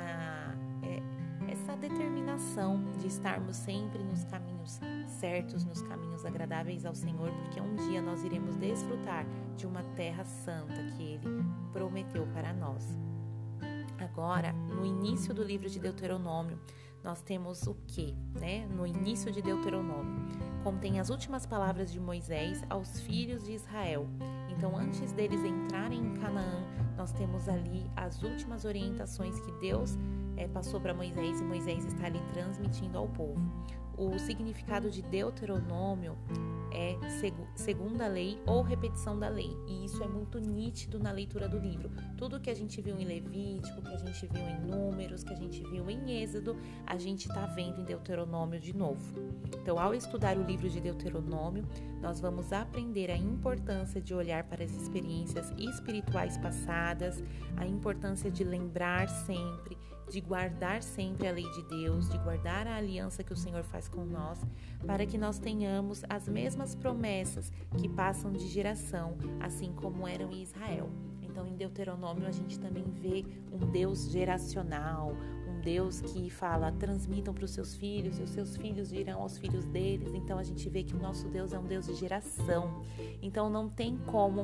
é, 0.84 1.52
essa 1.52 1.76
determinação 1.76 2.84
de 2.97 3.08
estarmos 3.08 3.56
sempre 3.56 4.04
nos 4.04 4.24
caminhos 4.26 4.80
certos, 5.08 5.66
nos 5.66 5.82
caminhos 5.82 6.26
agradáveis 6.26 6.86
ao 6.86 6.95
Senhor, 6.95 7.32
porque 7.32 7.60
um 7.60 7.76
dia 7.76 8.02
nós 8.02 8.24
iremos 8.24 8.56
desfrutar 8.56 9.26
de 9.58 9.66
uma 9.66 9.84
terra 9.95 10.24
santa 10.24 10.82
que 10.95 11.04
Ele 11.04 11.43
prometeu 11.72 12.26
para 12.34 12.54
nós. 12.54 12.97
Agora, 14.00 14.54
no 14.54 14.86
início 14.86 15.34
do 15.34 15.43
livro 15.43 15.70
de 15.70 15.80
Deuteronômio, 15.80 16.60
nós 17.10 17.24
temos 17.24 17.66
o 17.66 17.74
que, 17.88 18.16
né? 18.39 18.68
No 18.68 18.86
início 18.86 19.32
de 19.32 19.41
Deuteronômio, 19.41 20.28
contém 20.64 20.99
as 20.99 21.10
últimas 21.10 21.43
palavras 21.43 21.91
de 21.91 21.99
Moisés 21.99 22.64
aos 22.70 22.99
filhos 22.99 23.45
de 23.45 23.53
Israel. 23.53 24.07
Então, 24.47 24.78
antes 24.78 25.12
deles 25.14 25.43
entrarem 25.43 25.99
em 25.99 26.14
Canaã, 26.14 26.64
nós 26.95 27.12
temos 27.12 27.49
ali 27.49 27.89
as 27.95 28.22
últimas 28.22 28.64
orientações 28.64 29.39
que 29.39 29.51
Deus 29.53 29.97
é, 30.38 30.47
passou 30.47 30.80
para 30.80 30.93
Moisés 30.93 31.41
e 31.41 31.43
Moisés 31.43 31.84
está 31.84 32.05
ali 32.05 32.22
transmitindo 32.32 32.99
ao 32.99 33.07
povo. 33.07 33.41
O 34.00 34.18
significado 34.18 34.89
de 34.89 35.02
Deuteronômio 35.02 36.18
é 36.72 36.97
segunda 37.54 38.08
lei 38.08 38.39
ou 38.45 38.62
repetição 38.62 39.20
da 39.20 39.28
lei, 39.28 39.52
e 39.68 39.84
isso 39.84 40.02
é 40.02 40.08
muito 40.08 40.39
nítido 40.39 40.97
na 40.97 41.12
leitura 41.12 41.50
do 41.50 41.60
livro. 41.60 41.91
Tudo 42.18 42.39
que 42.39 42.50
a 42.50 42.56
gente 42.56 42.80
viu 42.82 42.97
em 42.97 43.04
Levítico, 43.04 43.82
que 43.82 43.93
a 43.93 43.97
gente 43.97 44.26
viu 44.28 44.41
em 44.41 44.62
Números, 44.62 45.22
que 45.22 45.34
a 45.34 45.36
gente 45.36 45.62
viu 45.64 45.89
em 45.89 46.22
Êxodo, 46.22 46.56
a 46.88 46.97
gente 46.97 47.28
está 47.28 47.45
vendo 47.47 47.82
em 47.82 47.84
Deuteronômio 47.84 48.58
de 48.58 48.74
novo. 48.74 49.20
Então, 49.62 49.78
ao 49.78 49.93
estudar 49.93 50.38
o 50.38 50.43
livro 50.43 50.70
de 50.70 50.80
Deuteronômio, 50.80 51.68
nós 52.02 52.22
vamos 52.22 52.54
aprender 52.54 53.12
a 53.12 53.18
importância 53.18 54.00
de 54.00 54.14
olhar 54.14 54.45
para 54.45 54.64
as 54.64 54.72
experiências 54.72 55.52
espirituais 55.58 56.38
passadas, 56.38 57.22
a 57.58 57.66
importância 57.66 58.32
de 58.32 58.45
lembrar 58.45 59.10
sempre 59.10 59.78
de 60.10 60.20
guardar 60.20 60.82
sempre 60.82 61.28
a 61.28 61.32
lei 61.32 61.49
de 61.51 61.64
Deus, 61.64 62.10
de 62.10 62.18
guardar 62.18 62.68
a 62.68 62.76
aliança 62.76 63.24
que 63.24 63.32
o 63.32 63.38
Senhor 63.38 63.64
faz 63.64 63.88
com 63.88 64.03
nós, 64.03 64.39
para 64.86 65.05
que 65.05 65.18
nós 65.18 65.39
tenhamos 65.39 66.03
as 66.10 66.28
mesmas 66.28 66.76
promessas 66.76 67.51
que 67.78 67.88
passam 67.88 68.32
de 68.34 68.47
geração, 68.47 69.16
assim 69.39 69.72
como 69.72 70.07
eram 70.07 70.32
em 70.32 70.41
Israel. 70.41 70.89
Então, 71.22 71.45
em 71.47 71.55
Deuteronômio, 71.55 72.28
a 72.28 72.32
gente 72.32 72.60
também 72.60 72.84
vê 72.84 73.24
um 73.53 73.72
Deus 73.72 74.10
geracional, 74.10 75.14
um 75.47 75.62
Deus 75.62 76.01
que 76.01 76.30
fala: 76.30 76.72
transmitam 76.72 77.34
para 77.34 77.45
os 77.45 77.51
seus 77.51 77.76
filhos, 77.76 78.20
e 78.20 78.24
os 78.24 78.32
seus 78.32 78.57
filhos 78.57 78.89
dirão 78.89 79.22
aos 79.22 79.38
filhos 79.38 79.66
deles. 79.66 80.14
Então, 80.14 80.38
a 80.38 80.43
gente 80.43 80.68
vê 80.68 80.84
que 80.84 80.95
o 80.95 80.99
nosso 80.99 81.30
Deus 81.30 81.53
é 81.53 81.60
um 81.60 81.66
Deus 81.66 81.86
de 81.86 81.93
geração. 81.93 82.82
Então, 83.22 83.49
não 83.49 83.70
tem 83.70 83.97
como 83.97 84.43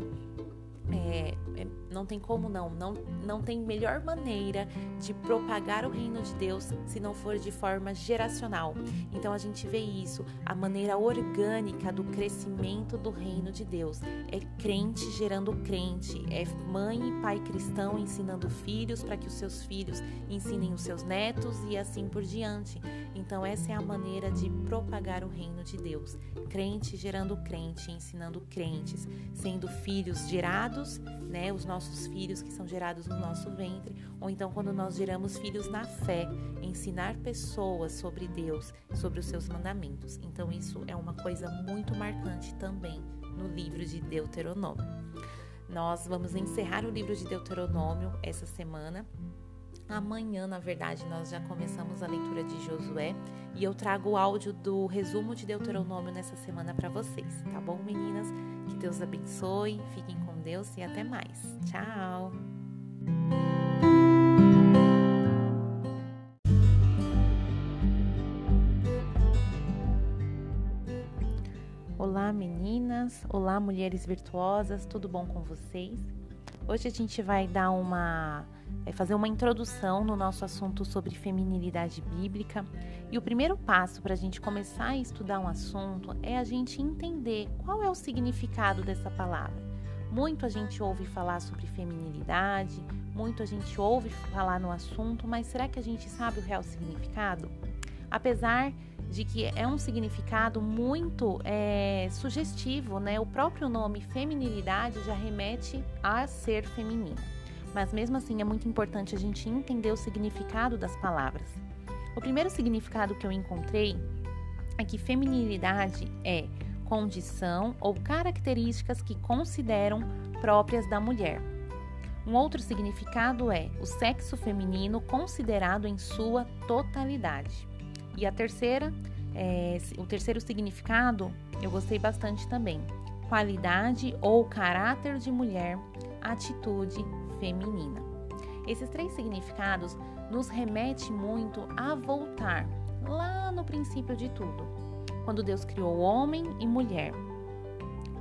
é, 0.91 1.35
é, 1.57 1.67
não 1.91 2.05
tem 2.05 2.19
como 2.19 2.49
não, 2.49 2.69
não, 2.69 2.93
não 3.23 3.41
tem 3.41 3.59
melhor 3.59 4.03
maneira 4.03 4.67
de 4.99 5.13
propagar 5.13 5.85
o 5.85 5.89
reino 5.89 6.21
de 6.21 6.33
Deus 6.35 6.69
se 6.85 6.99
não 6.99 7.13
for 7.13 7.37
de 7.37 7.51
forma 7.51 7.93
geracional. 7.93 8.75
Então 9.13 9.33
a 9.33 9.37
gente 9.37 9.65
vê 9.67 9.79
isso, 9.79 10.25
a 10.45 10.53
maneira 10.53 10.97
orgânica 10.97 11.91
do 11.91 12.03
crescimento 12.03 12.97
do 12.97 13.09
reino 13.09 13.51
de 13.51 13.63
Deus. 13.63 14.01
É 14.31 14.39
crente 14.61 15.09
gerando 15.11 15.55
crente, 15.63 16.23
é 16.31 16.45
mãe 16.69 16.99
e 16.99 17.21
pai 17.21 17.39
cristão 17.39 17.97
ensinando 17.97 18.49
filhos 18.49 19.03
para 19.03 19.17
que 19.17 19.27
os 19.27 19.33
seus 19.33 19.63
filhos 19.63 20.03
ensinem 20.29 20.73
os 20.73 20.81
seus 20.81 21.03
netos 21.03 21.57
e 21.67 21.77
assim 21.77 22.07
por 22.07 22.23
diante. 22.23 22.79
Então 23.15 23.45
essa 23.45 23.71
é 23.71 23.75
a 23.75 23.81
maneira 23.81 24.29
de 24.29 24.49
propagar 24.67 25.23
o 25.23 25.29
reino 25.29 25.63
de 25.63 25.77
Deus. 25.77 26.17
Crente 26.49 26.95
gerando 26.95 27.37
crente, 27.37 27.91
ensinando 27.91 28.41
crentes, 28.49 29.07
sendo 29.33 29.67
filhos 29.67 30.27
gerados 30.27 30.74
gerados, 30.75 30.99
né, 31.29 31.53
os 31.53 31.65
nossos 31.65 32.07
filhos 32.07 32.41
que 32.41 32.51
são 32.51 32.67
gerados 32.67 33.07
no 33.07 33.17
nosso 33.17 33.49
ventre, 33.51 33.95
ou 34.19 34.29
então 34.29 34.51
quando 34.51 34.73
nós 34.73 34.95
geramos 34.95 35.37
filhos 35.37 35.69
na 35.69 35.85
fé, 35.85 36.27
ensinar 36.61 37.15
pessoas 37.17 37.93
sobre 37.93 38.27
Deus, 38.27 38.73
sobre 38.93 39.19
os 39.19 39.25
seus 39.25 39.47
mandamentos. 39.47 40.19
Então 40.23 40.51
isso 40.51 40.83
é 40.87 40.95
uma 40.95 41.13
coisa 41.13 41.49
muito 41.49 41.95
marcante 41.95 42.53
também 42.55 43.01
no 43.37 43.47
livro 43.47 43.85
de 43.85 44.01
Deuteronômio. 44.01 44.85
Nós 45.69 46.07
vamos 46.07 46.35
encerrar 46.35 46.85
o 46.85 46.89
livro 46.89 47.15
de 47.15 47.25
Deuteronômio 47.25 48.11
essa 48.21 48.45
semana. 48.45 49.05
Amanhã, 49.87 50.47
na 50.47 50.57
verdade, 50.57 51.05
nós 51.05 51.29
já 51.29 51.39
começamos 51.41 52.01
a 52.01 52.07
leitura 52.07 52.43
de 52.43 52.59
Josué 52.65 53.15
e 53.53 53.63
eu 53.63 53.73
trago 53.73 54.11
o 54.11 54.17
áudio 54.17 54.51
do 54.51 54.87
resumo 54.87 55.35
de 55.35 55.45
Deuteronômio 55.45 56.11
nessa 56.11 56.35
semana 56.35 56.73
para 56.73 56.89
vocês, 56.89 57.43
tá 57.53 57.61
bom, 57.61 57.77
meninas? 57.83 58.27
Que 58.67 58.75
Deus 58.77 58.99
abençoe, 58.99 59.79
fiquem 59.93 60.19
com 60.21 60.41
Deus 60.41 60.75
e 60.75 60.81
até 60.81 61.03
mais. 61.03 61.39
Tchau! 61.65 62.31
Olá 71.97 72.33
meninas, 72.33 73.23
olá 73.29 73.59
mulheres 73.59 74.03
virtuosas, 74.03 74.85
tudo 74.87 75.07
bom 75.07 75.27
com 75.27 75.43
vocês? 75.43 76.24
Hoje 76.67 76.87
a 76.87 76.91
gente 76.91 77.21
vai 77.21 77.47
dar 77.47 77.69
uma 77.69 78.43
é 78.87 78.91
fazer 78.91 79.13
uma 79.13 79.27
introdução 79.27 80.03
no 80.03 80.15
nosso 80.15 80.43
assunto 80.43 80.83
sobre 80.83 81.13
feminilidade 81.13 82.01
bíblica. 82.01 82.65
E 83.11 83.17
o 83.19 83.21
primeiro 83.21 83.55
passo 83.55 84.01
para 84.01 84.13
a 84.13 84.17
gente 84.17 84.41
começar 84.41 84.87
a 84.87 84.97
estudar 84.97 85.39
um 85.39 85.47
assunto 85.47 86.17
é 86.23 86.39
a 86.39 86.43
gente 86.43 86.81
entender 86.81 87.47
qual 87.63 87.83
é 87.83 87.89
o 87.89 87.93
significado 87.93 88.81
dessa 88.81 89.11
palavra. 89.11 89.63
Muito 90.11 90.43
a 90.43 90.49
gente 90.49 90.81
ouve 90.81 91.05
falar 91.05 91.39
sobre 91.39 91.67
feminilidade, 91.67 92.81
muito 93.13 93.43
a 93.43 93.45
gente 93.45 93.79
ouve 93.79 94.09
falar 94.09 94.59
no 94.59 94.71
assunto, 94.71 95.27
mas 95.27 95.45
será 95.45 95.67
que 95.67 95.77
a 95.77 95.83
gente 95.83 96.09
sabe 96.09 96.39
o 96.39 96.43
real 96.43 96.63
significado? 96.63 97.47
Apesar 98.09 98.73
que 99.23 99.45
é 99.45 99.65
um 99.67 99.77
significado 99.77 100.61
muito 100.61 101.39
é, 101.45 102.07
sugestivo, 102.11 102.99
né? 102.99 103.19
O 103.19 103.25
próprio 103.25 103.69
nome 103.69 104.01
feminilidade 104.01 105.01
já 105.05 105.13
remete 105.13 105.83
a 106.03 106.27
ser 106.27 106.65
feminino. 106.65 107.15
Mas 107.73 107.93
mesmo 107.93 108.17
assim 108.17 108.41
é 108.41 108.43
muito 108.43 108.67
importante 108.67 109.15
a 109.15 109.19
gente 109.19 109.47
entender 109.47 109.91
o 109.91 109.97
significado 109.97 110.77
das 110.77 110.95
palavras. 110.97 111.47
O 112.15 112.21
primeiro 112.21 112.49
significado 112.49 113.15
que 113.15 113.27
eu 113.27 113.31
encontrei 113.31 113.95
é 114.77 114.83
que 114.83 114.97
feminilidade 114.97 116.11
é 116.23 116.45
condição 116.85 117.75
ou 117.79 117.93
características 117.93 119.01
que 119.01 119.15
consideram 119.15 120.01
próprias 120.41 120.89
da 120.89 120.99
mulher. 120.99 121.41
Um 122.25 122.33
outro 122.33 122.61
significado 122.61 123.51
é 123.51 123.69
o 123.79 123.85
sexo 123.85 124.35
feminino 124.35 124.99
considerado 125.01 125.87
em 125.87 125.97
sua 125.97 126.45
totalidade. 126.67 127.67
E 128.17 128.25
a 128.25 128.31
terceira, 128.31 128.93
é, 129.33 129.77
o 129.97 130.05
terceiro 130.05 130.39
significado, 130.39 131.31
eu 131.61 131.69
gostei 131.69 131.99
bastante 131.99 132.47
também. 132.47 132.81
Qualidade 133.27 134.15
ou 134.21 134.45
caráter 134.45 135.17
de 135.17 135.31
mulher, 135.31 135.77
atitude 136.21 137.03
feminina. 137.39 138.01
Esses 138.67 138.89
três 138.89 139.11
significados 139.13 139.97
nos 140.31 140.47
remete 140.47 141.11
muito 141.11 141.67
a 141.77 141.95
voltar 141.95 142.67
lá 143.07 143.51
no 143.51 143.63
princípio 143.63 144.15
de 144.15 144.29
tudo, 144.29 144.65
quando 145.23 145.43
Deus 145.43 145.65
criou 145.65 145.99
homem 145.99 146.43
e 146.59 146.67
mulher. 146.67 147.11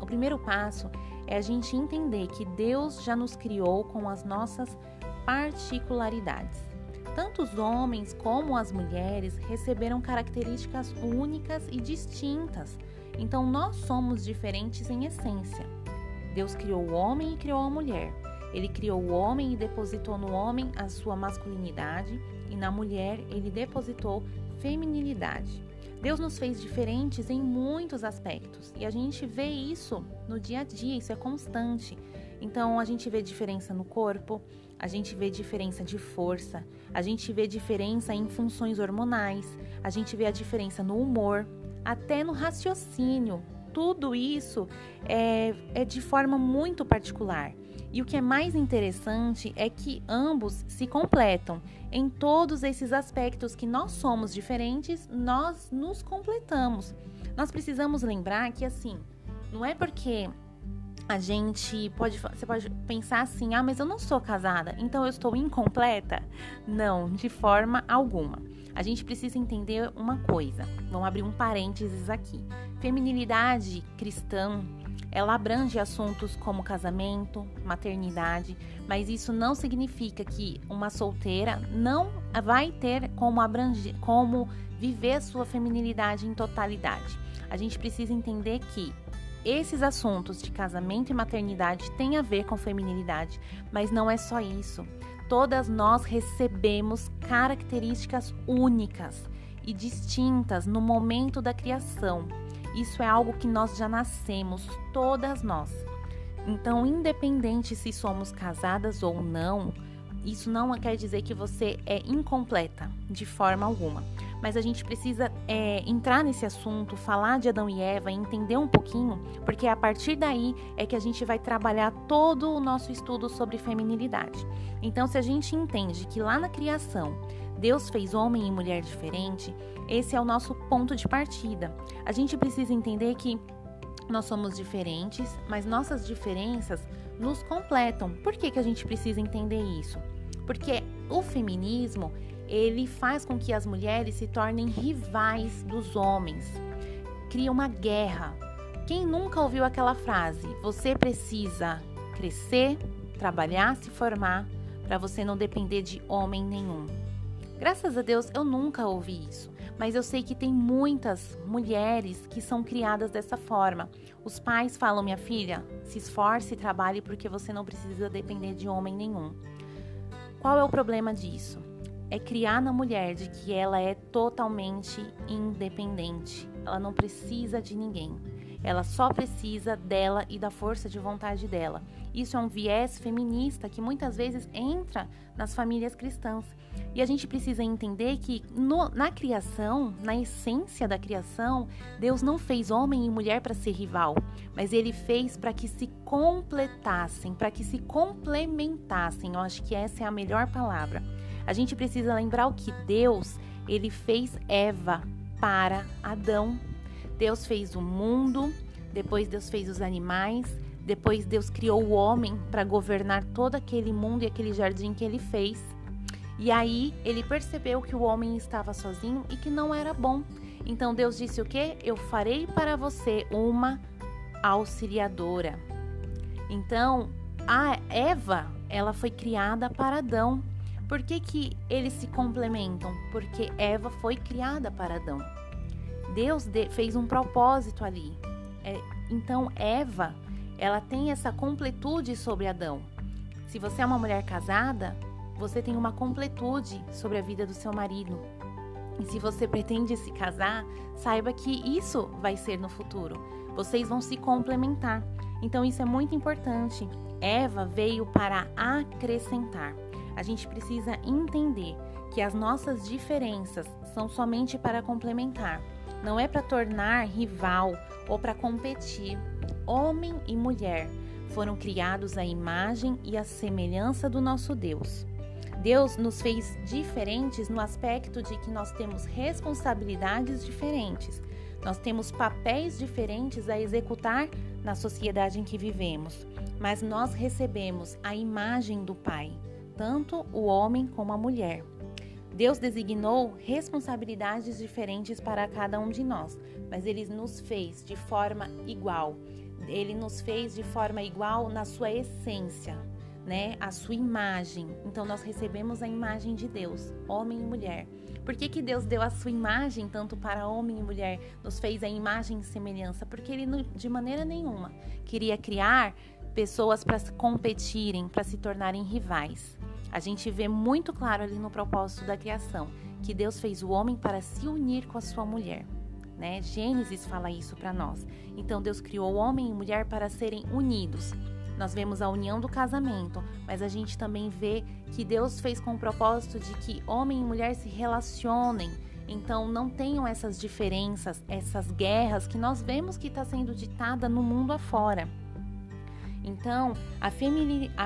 O 0.01 0.07
primeiro 0.07 0.38
passo 0.38 0.90
é 1.26 1.36
a 1.36 1.40
gente 1.40 1.76
entender 1.76 2.26
que 2.28 2.45
Deus 2.45 3.03
já 3.03 3.16
nos 3.16 3.36
criou 3.36 3.84
com 3.84 4.09
as 4.09 4.24
nossas 4.24 4.76
particularidades. 5.24 6.74
Tanto 7.15 7.43
os 7.43 7.57
homens 7.59 8.12
como 8.12 8.57
as 8.57 8.73
mulheres 8.73 9.37
receberam 9.49 10.01
características 10.01 10.93
únicas 11.03 11.67
e 11.71 11.81
distintas, 11.81 12.77
então 13.19 13.49
nós 13.49 13.77
somos 13.77 14.25
diferentes 14.25 14.91
em 14.91 15.05
essência. 15.05 15.65
Deus 16.35 16.55
criou 16.55 16.83
o 16.83 16.93
homem 16.93 17.35
e 17.35 17.37
criou 17.37 17.61
a 17.61 17.71
mulher. 17.71 18.12
Ele 18.53 18.69
criou 18.69 19.01
o 19.01 19.12
homem 19.12 19.53
e 19.53 19.57
depositou 19.57 20.19
no 20.19 20.33
homem 20.33 20.71
a 20.77 20.89
sua 20.89 21.15
masculinidade, 21.15 22.21
e 22.51 22.57
na 22.57 22.71
mulher 22.71 23.21
ele 23.31 23.51
depositou 23.51 24.23
feminilidade. 24.59 25.62
Deus 26.05 26.21
nos 26.21 26.39
fez 26.39 26.61
diferentes 26.61 27.31
em 27.31 27.41
muitos 27.41 28.05
aspectos 28.05 28.75
e 28.77 28.85
a 28.85 28.91
gente 28.91 29.25
vê 29.25 29.47
isso 29.47 30.05
no 30.29 30.39
dia 30.39 30.61
a 30.61 30.62
dia, 30.65 30.99
isso 30.99 31.11
é 31.11 31.17
constante. 31.17 31.97
Então 32.43 32.79
a 32.79 32.85
gente 32.85 33.09
vê 33.09 33.23
diferença 33.23 33.73
no 33.73 33.85
corpo, 33.85 34.43
a 34.85 34.87
gente 34.87 35.14
vê 35.14 35.30
diferença 35.30 35.82
de 35.82 35.97
força, 35.97 36.62
a 36.93 37.01
gente 37.01 37.32
vê 37.32 37.47
diferença 37.47 38.12
em 38.12 38.28
funções 38.28 38.78
hormonais, 38.78 39.57
a 39.82 39.89
gente 39.89 40.14
vê 40.14 40.26
a 40.26 40.30
diferença 40.30 40.82
no 40.82 40.99
humor, 40.99 41.47
até 41.82 42.22
no 42.22 42.32
raciocínio. 42.32 43.43
Tudo 43.72 44.14
isso 44.14 44.68
é, 45.09 45.55
é 45.72 45.87
de 45.87 46.03
forma 46.03 46.37
muito 46.37 46.85
particular. 46.85 47.55
E 47.91 48.03
o 48.03 48.05
que 48.05 48.14
é 48.14 48.20
mais 48.20 48.55
interessante 48.55 49.55
é 49.57 49.70
que 49.70 50.03
ambos 50.07 50.66
se 50.68 50.87
completam. 50.87 51.62
Em 51.91 52.11
todos 52.11 52.62
esses 52.62 52.93
aspectos 52.93 53.57
que 53.57 53.66
nós 53.66 53.91
somos 53.91 54.35
diferentes, 54.35 55.09
nós 55.11 55.70
nos 55.72 56.03
completamos. 56.03 56.95
Nós 57.35 57.51
precisamos 57.51 58.03
lembrar 58.03 58.53
que 58.53 58.66
assim, 58.66 58.99
não 59.51 59.64
é 59.64 59.74
porque 59.74 60.28
a 61.09 61.19
gente 61.19 61.91
pode, 61.97 62.19
você 62.19 62.47
pode 62.47 62.71
pensar 62.87 63.21
assim: 63.21 63.55
ah, 63.55 63.63
mas 63.63 63.79
eu 63.79 63.87
não 63.87 63.99
sou 63.99 64.21
casada, 64.21 64.75
então 64.79 65.03
eu 65.05 65.11
estou 65.11 65.37
incompleta? 65.37 66.23
Não, 66.67 67.11
de 67.11 67.29
forma 67.29 67.85
alguma. 67.87 68.39
A 68.75 68.83
gente 68.83 69.05
precisa 69.05 69.39
entender 69.39 69.93
uma 69.95 70.19
coisa. 70.19 70.65
Vamos 70.91 71.07
abrir 71.07 71.23
um 71.23 71.31
parênteses 71.31 72.11
aqui. 72.11 72.45
Feminilidade 72.81 73.85
cristã, 73.97 74.65
ela 75.13 75.35
abrange 75.35 75.79
assuntos 75.79 76.35
como 76.35 76.65
casamento, 76.65 77.47
maternidade, 77.65 78.57
mas 78.89 79.09
isso 79.09 79.33
não 79.33 79.55
significa 79.55 80.25
que 80.25 80.61
uma 80.69 80.91
solteira 80.91 81.61
não 81.71 82.11
vai 82.43 82.73
ter 82.73 83.09
como 83.11 83.41
abranger, 83.41 83.95
como 84.01 84.49
viver 84.81 85.23
sua 85.23 85.47
feminilidade 85.47 86.27
em 86.27 86.35
totalidade. 86.35 87.17
A 87.49 87.57
gente 87.57 87.79
precisa 87.79 88.13
entender 88.13 88.59
que 88.59 88.93
esses 89.45 89.82
assuntos 89.82 90.40
de 90.40 90.51
casamento 90.51 91.11
e 91.11 91.14
maternidade 91.14 91.90
têm 91.92 92.16
a 92.16 92.22
ver 92.22 92.45
com 92.45 92.57
feminilidade, 92.57 93.40
mas 93.70 93.90
não 93.90 94.11
é 94.11 94.16
só 94.16 94.40
isso. 94.40 94.86
Todas 95.28 95.68
nós 95.68 96.05
recebemos 96.05 97.11
características 97.20 98.34
únicas 98.47 99.28
e 99.62 99.72
distintas 99.72 100.66
no 100.66 100.80
momento 100.80 101.40
da 101.42 101.53
criação. 101.53 102.26
Isso 102.74 103.03
é 103.03 103.07
algo 103.07 103.32
que 103.34 103.47
nós 103.47 103.76
já 103.76 103.88
nascemos, 103.88 104.68
todas 104.92 105.42
nós. 105.42 105.70
Então, 106.47 106.86
independente 106.86 107.74
se 107.74 107.92
somos 107.92 108.30
casadas 108.32 109.03
ou 109.03 109.22
não, 109.22 109.72
isso 110.25 110.51
não 110.51 110.72
quer 110.79 110.97
dizer 110.97 111.22
que 111.22 111.35
você 111.35 111.79
é 111.87 111.99
incompleta 112.07 112.91
de 113.11 113.27
forma 113.27 113.66
alguma 113.66 114.03
mas 114.45 114.59
a 114.59 114.61
gente 114.61 114.85
precisa 114.85 115.33
é, 115.49 115.83
entrar 115.89 116.22
nesse 116.22 116.45
assunto, 116.45 116.99
falar 116.99 117.39
de 117.39 117.49
Adão 117.49 117.66
e 117.66 117.81
Eva, 117.81 118.12
entender 118.12 118.59
um 118.59 118.68
pouquinho, 118.68 119.18
porque 119.43 119.66
a 119.66 119.75
partir 119.75 120.16
daí 120.16 120.55
é 120.77 120.85
que 120.85 120.95
a 120.95 120.99
gente 120.99 121.25
vai 121.25 121.39
trabalhar 121.39 121.91
todo 122.07 122.51
o 122.51 122.61
nosso 122.61 122.93
estudo 122.93 123.31
sobre 123.31 123.57
feminilidade. 123.57 124.47
Então, 124.83 125.07
se 125.07 125.16
a 125.16 125.22
gente 125.22 125.57
entende 125.57 126.07
que 126.09 126.20
lá 126.20 126.39
na 126.39 126.51
criação 126.51 127.16
Deus 127.59 127.89
fez 127.89 128.12
homem 128.12 128.47
e 128.47 128.51
mulher 128.51 128.83
diferente, 128.83 129.55
esse 129.89 130.14
é 130.14 130.20
o 130.20 130.27
nosso 130.27 130.55
ponto 130.68 130.95
de 130.95 131.09
partida. 131.09 131.75
A 132.05 132.12
gente 132.12 132.37
precisa 132.37 132.75
entender 132.75 133.14
que 133.14 133.41
nós 134.11 134.27
somos 134.27 134.59
diferentes, 134.59 135.39
mas 135.49 135.64
nossas 135.64 136.07
diferenças 136.07 136.87
nos 137.18 137.43
completam. 137.45 138.11
Por 138.22 138.35
que, 138.35 138.51
que 138.51 138.59
a 138.59 138.62
gente 138.62 138.85
precisa 138.85 139.22
entender 139.22 139.62
isso? 139.62 139.99
Porque 140.47 140.82
o 141.09 141.22
feminismo 141.22 142.12
ele 142.49 142.86
faz 142.86 143.24
com 143.24 143.38
que 143.38 143.53
as 143.53 143.64
mulheres 143.64 144.14
se 144.16 144.26
tornem 144.26 144.66
rivais 144.68 145.62
dos 145.62 145.97
homens. 145.97 146.53
Cria 147.30 147.51
uma 147.51 147.68
guerra. 147.68 148.36
Quem 148.86 149.07
nunca 149.07 149.40
ouviu 149.40 149.64
aquela 149.64 149.95
frase? 149.95 150.47
Você 150.62 150.95
precisa 150.95 151.82
crescer, 152.14 152.76
trabalhar, 153.18 153.76
se 153.76 153.90
formar 153.90 154.47
para 154.86 154.99
você 154.99 155.24
não 155.24 155.36
depender 155.36 155.82
de 155.82 156.03
homem 156.07 156.45
nenhum. 156.45 156.86
Graças 157.59 157.97
a 157.97 158.03
Deus 158.03 158.30
eu 158.34 158.45
nunca 158.45 158.86
ouvi 158.86 159.26
isso, 159.26 159.51
mas 159.78 159.95
eu 159.95 160.03
sei 160.03 160.22
que 160.22 160.34
tem 160.34 160.53
muitas 160.53 161.38
mulheres 161.47 162.26
que 162.28 162.40
são 162.40 162.62
criadas 162.62 163.11
dessa 163.11 163.36
forma. 163.36 163.88
Os 164.22 164.38
pais 164.38 164.76
falam: 164.76 165.03
minha 165.03 165.16
filha, 165.16 165.64
se 165.84 165.99
esforce 165.99 166.55
e 166.55 166.57
trabalhe 166.57 167.01
porque 167.01 167.28
você 167.28 167.53
não 167.53 167.64
precisa 167.64 168.11
depender 168.11 168.55
de 168.55 168.68
homem 168.68 168.95
nenhum. 168.95 169.32
Qual 170.45 170.59
é 170.59 170.62
o 170.62 170.68
problema 170.68 171.14
disso? 171.14 171.59
é 172.11 172.18
criar 172.18 172.62
na 172.62 172.72
mulher 172.72 173.14
de 173.14 173.28
que 173.28 173.53
ela 173.53 173.80
é 173.80 173.95
totalmente 173.95 175.05
independente. 175.26 176.49
Ela 176.64 176.78
não 176.78 176.92
precisa 176.92 177.61
de 177.61 177.74
ninguém. 177.74 178.16
Ela 178.65 178.83
só 178.83 179.11
precisa 179.12 179.77
dela 179.77 180.25
e 180.29 180.39
da 180.39 180.51
força 180.51 180.89
de 180.89 180.99
vontade 180.99 181.47
dela. 181.47 181.83
Isso 182.15 182.37
é 182.37 182.41
um 182.41 182.49
viés 182.49 182.99
feminista 182.99 183.69
que 183.69 183.81
muitas 183.81 184.17
vezes 184.17 184.49
entra 184.55 185.07
nas 185.37 185.55
famílias 185.55 185.95
cristãs. 185.95 186.47
E 186.95 187.03
a 187.03 187.07
gente 187.07 187.27
precisa 187.27 187.62
entender 187.62 188.17
que 188.17 188.43
no, 188.51 188.89
na 188.89 189.11
criação, 189.11 189.93
na 190.03 190.17
essência 190.17 190.89
da 190.89 190.99
criação, 190.99 191.69
Deus 192.01 192.23
não 192.23 192.39
fez 192.39 192.71
homem 192.71 193.05
e 193.05 193.11
mulher 193.11 193.41
para 193.41 193.53
ser 193.53 193.73
rival, 193.73 194.15
mas 194.57 194.73
ele 194.73 194.93
fez 194.93 195.37
para 195.37 195.53
que 195.53 195.69
se 195.69 195.89
completassem, 196.05 197.35
para 197.35 197.51
que 197.51 197.62
se 197.62 197.79
complementassem. 197.81 199.35
Eu 199.35 199.41
acho 199.41 199.62
que 199.62 199.75
essa 199.75 200.05
é 200.05 200.07
a 200.07 200.11
melhor 200.11 200.47
palavra. 200.51 201.03
A 201.47 201.53
gente 201.53 201.77
precisa 201.77 202.15
lembrar 202.15 202.47
o 202.47 202.55
que 202.55 202.73
Deus, 202.87 203.39
ele 203.69 203.91
fez 203.91 204.39
Eva 204.49 205.03
para 205.39 205.85
Adão. 206.03 206.59
Deus 207.19 207.47
fez 207.47 207.75
o 207.75 207.81
mundo, 207.81 208.53
depois 208.93 209.29
Deus 209.29 209.49
fez 209.49 209.69
os 209.69 209.81
animais, 209.81 210.47
depois 210.85 211.25
Deus 211.25 211.49
criou 211.49 211.83
o 211.83 211.91
homem 211.91 212.39
para 212.51 212.65
governar 212.65 213.25
todo 213.25 213.55
aquele 213.55 213.93
mundo 213.93 214.23
e 214.23 214.27
aquele 214.27 214.53
jardim 214.53 214.93
que 214.93 215.05
ele 215.05 215.19
fez. 215.19 215.62
E 216.39 216.51
aí 216.51 216.93
ele 217.05 217.23
percebeu 217.23 217.81
que 217.81 217.95
o 217.95 218.03
homem 218.03 218.37
estava 218.37 218.75
sozinho 218.75 219.25
e 219.31 219.37
que 219.37 219.49
não 219.49 219.75
era 219.75 219.95
bom. 219.95 220.23
Então 220.67 220.95
Deus 220.95 221.17
disse 221.17 221.41
o 221.41 221.45
quê? 221.45 221.77
Eu 221.83 221.97
farei 221.97 222.47
para 222.47 222.77
você 222.77 223.27
uma 223.31 223.81
auxiliadora. 224.43 225.59
Então, 226.51 227.09
a 227.47 227.79
Eva, 227.89 228.47
ela 228.69 228.93
foi 228.93 229.11
criada 229.11 229.71
para 229.71 229.99
Adão. 229.99 230.43
Por 230.89 231.03
que, 231.03 231.19
que 231.19 231.57
eles 231.71 231.95
se 231.95 232.07
complementam? 232.09 232.93
Porque 233.11 233.51
Eva 233.57 233.91
foi 233.91 234.17
criada 234.17 234.71
para 234.71 234.97
Adão. 234.97 235.19
Deus 236.15 236.49
fez 236.71 236.97
um 236.97 237.07
propósito 237.07 237.85
ali. 237.85 238.17
É, 238.65 238.81
então, 239.11 239.51
Eva, 239.57 240.15
ela 240.59 240.81
tem 240.81 241.11
essa 241.11 241.33
completude 241.33 242.17
sobre 242.17 242.47
Adão. 242.47 242.81
Se 243.49 243.59
você 243.59 243.83
é 243.83 243.87
uma 243.87 243.99
mulher 243.99 244.25
casada, 244.25 244.97
você 245.37 245.61
tem 245.61 245.77
uma 245.77 245.93
completude 245.93 246.83
sobre 246.93 247.19
a 247.19 247.23
vida 247.23 247.45
do 247.45 247.55
seu 247.55 247.73
marido. 247.73 248.19
E 249.01 249.05
se 249.05 249.19
você 249.19 249.47
pretende 249.47 249.97
se 249.97 250.12
casar, 250.12 250.65
saiba 250.97 251.33
que 251.33 251.77
isso 251.77 252.09
vai 252.21 252.37
ser 252.37 252.59
no 252.59 252.69
futuro. 252.69 253.21
Vocês 253.55 253.89
vão 253.89 254.01
se 254.01 254.17
complementar. 254.17 255.03
Então, 255.43 255.65
isso 255.65 255.83
é 255.83 255.85
muito 255.85 256.15
importante. 256.15 256.89
Eva 257.21 257.67
veio 257.67 258.07
para 258.07 258.47
acrescentar 258.57 259.75
a 260.17 260.23
gente 260.23 260.47
precisa 260.47 260.99
entender 261.05 261.77
que 262.12 262.21
as 262.21 262.35
nossas 262.35 262.89
diferenças 262.89 263.67
são 263.93 264.09
somente 264.09 264.57
para 264.57 264.83
complementar, 264.83 265.61
não 266.05 266.21
é 266.21 266.29
para 266.29 266.43
tornar 266.43 267.07
rival 267.07 267.73
ou 268.09 268.19
para 268.19 268.35
competir. 268.35 269.19
Homem 269.67 270.15
e 270.27 270.37
mulher 270.37 270.89
foram 271.31 271.57
criados 271.57 272.19
à 272.19 272.25
imagem 272.25 272.99
e 273.03 273.17
à 273.17 273.25
semelhança 273.25 274.09
do 274.09 274.21
nosso 274.21 274.55
Deus. 274.55 275.07
Deus 275.63 275.97
nos 275.97 276.21
fez 276.21 276.59
diferentes 276.67 277.49
no 277.49 277.61
aspecto 277.61 278.23
de 278.23 278.39
que 278.39 278.51
nós 278.51 278.71
temos 278.73 279.07
responsabilidades 279.07 280.45
diferentes, 280.45 281.23
nós 281.65 281.79
temos 281.79 282.13
papéis 282.13 282.79
diferentes 282.79 283.49
a 283.49 283.59
executar 283.59 284.29
na 284.63 284.75
sociedade 284.75 285.41
em 285.41 285.45
que 285.45 285.57
vivemos, 285.57 286.27
mas 286.61 286.83
nós 286.83 287.15
recebemos 287.15 287.97
a 288.03 288.15
imagem 288.15 288.85
do 288.85 288.95
Pai 288.95 289.33
tanto 289.77 290.25
o 290.33 290.45
homem 290.45 290.87
como 290.87 291.13
a 291.13 291.19
mulher. 291.19 291.65
Deus 292.35 292.59
designou 292.59 293.35
responsabilidades 293.39 294.59
diferentes 294.59 295.20
para 295.20 295.47
cada 295.47 295.78
um 295.78 295.89
de 295.89 296.03
nós, 296.03 296.37
mas 296.68 296.85
ele 296.85 297.07
nos 297.07 297.39
fez 297.39 297.85
de 297.85 297.95
forma 297.95 298.49
igual. 298.66 299.16
Ele 299.68 299.95
nos 299.95 300.20
fez 300.20 300.55
de 300.55 300.64
forma 300.64 301.01
igual 301.01 301.49
na 301.49 301.64
sua 301.64 301.93
essência, 301.93 302.76
né? 303.24 303.57
A 303.61 303.70
sua 303.70 303.95
imagem. 303.95 304.66
Então 304.85 305.05
nós 305.05 305.22
recebemos 305.22 305.80
a 305.80 305.87
imagem 305.87 306.35
de 306.35 306.49
Deus, 306.49 306.93
homem 307.07 307.41
e 307.41 307.45
mulher. 307.45 307.87
Por 308.24 308.35
que, 308.35 308.49
que 308.49 308.61
Deus 308.61 308.85
deu 308.85 309.01
a 309.01 309.11
sua 309.11 309.30
imagem 309.30 309.89
tanto 309.89 310.16
para 310.16 310.49
homem 310.49 310.80
e 310.80 310.82
mulher? 310.82 311.20
Nos 311.43 311.61
fez 311.61 311.85
a 311.85 311.89
imagem 311.89 312.41
e 312.41 312.45
semelhança? 312.45 313.07
Porque 313.07 313.30
ele 313.30 313.47
de 313.76 313.89
maneira 313.89 314.24
nenhuma 314.24 314.72
queria 315.05 315.39
criar 315.39 315.95
pessoas 316.35 316.82
para 316.82 316.99
competirem, 317.12 318.09
para 318.09 318.24
se 318.24 318.37
tornarem 318.37 318.82
rivais. 318.82 319.57
A 319.95 320.01
gente 320.01 320.28
vê 320.28 320.49
muito 320.49 320.92
claro 320.92 321.22
ali 321.22 321.38
no 321.38 321.49
propósito 321.49 322.05
da 322.05 322.16
criação 322.16 322.68
que 323.01 323.14
Deus 323.14 323.38
fez 323.38 323.62
o 323.62 323.70
homem 323.70 323.95
para 323.95 324.20
se 324.20 324.49
unir 324.49 324.88
com 324.88 324.99
a 324.99 325.01
sua 325.01 325.24
mulher. 325.24 325.64
Né? 326.18 326.42
Gênesis 326.42 327.07
fala 327.07 327.30
isso 327.30 327.55
para 327.55 327.72
nós. 327.72 328.05
Então 328.36 328.61
Deus 328.61 328.80
criou 328.80 329.12
o 329.12 329.16
homem 329.16 329.49
e 329.49 329.55
mulher 329.55 329.84
para 329.84 330.09
serem 330.09 330.42
unidos. 330.53 331.12
Nós 331.57 331.72
vemos 331.72 332.03
a 332.03 332.09
união 332.09 332.40
do 332.40 332.49
casamento, 332.49 333.22
mas 333.47 333.62
a 333.62 333.68
gente 333.68 333.97
também 333.97 334.30
vê 334.30 334.64
que 334.90 335.05
Deus 335.05 335.38
fez 335.38 335.61
com 335.61 335.76
o 335.76 335.78
propósito 335.78 336.40
de 336.40 336.53
que 336.55 336.82
homem 336.88 337.20
e 337.20 337.24
mulher 337.24 337.55
se 337.55 337.68
relacionem. 337.68 338.72
Então 339.07 339.47
não 339.47 339.70
tenham 339.70 340.05
essas 340.05 340.40
diferenças, 340.40 341.22
essas 341.28 341.70
guerras 341.70 342.26
que 342.26 342.36
nós 342.36 342.61
vemos 342.61 342.99
que 342.99 343.07
está 343.07 343.24
sendo 343.24 343.55
ditada 343.55 344.09
no 344.09 344.24
mundo 344.24 344.53
afora. 344.53 345.09
Então, 346.25 346.72
a, 347.01 347.11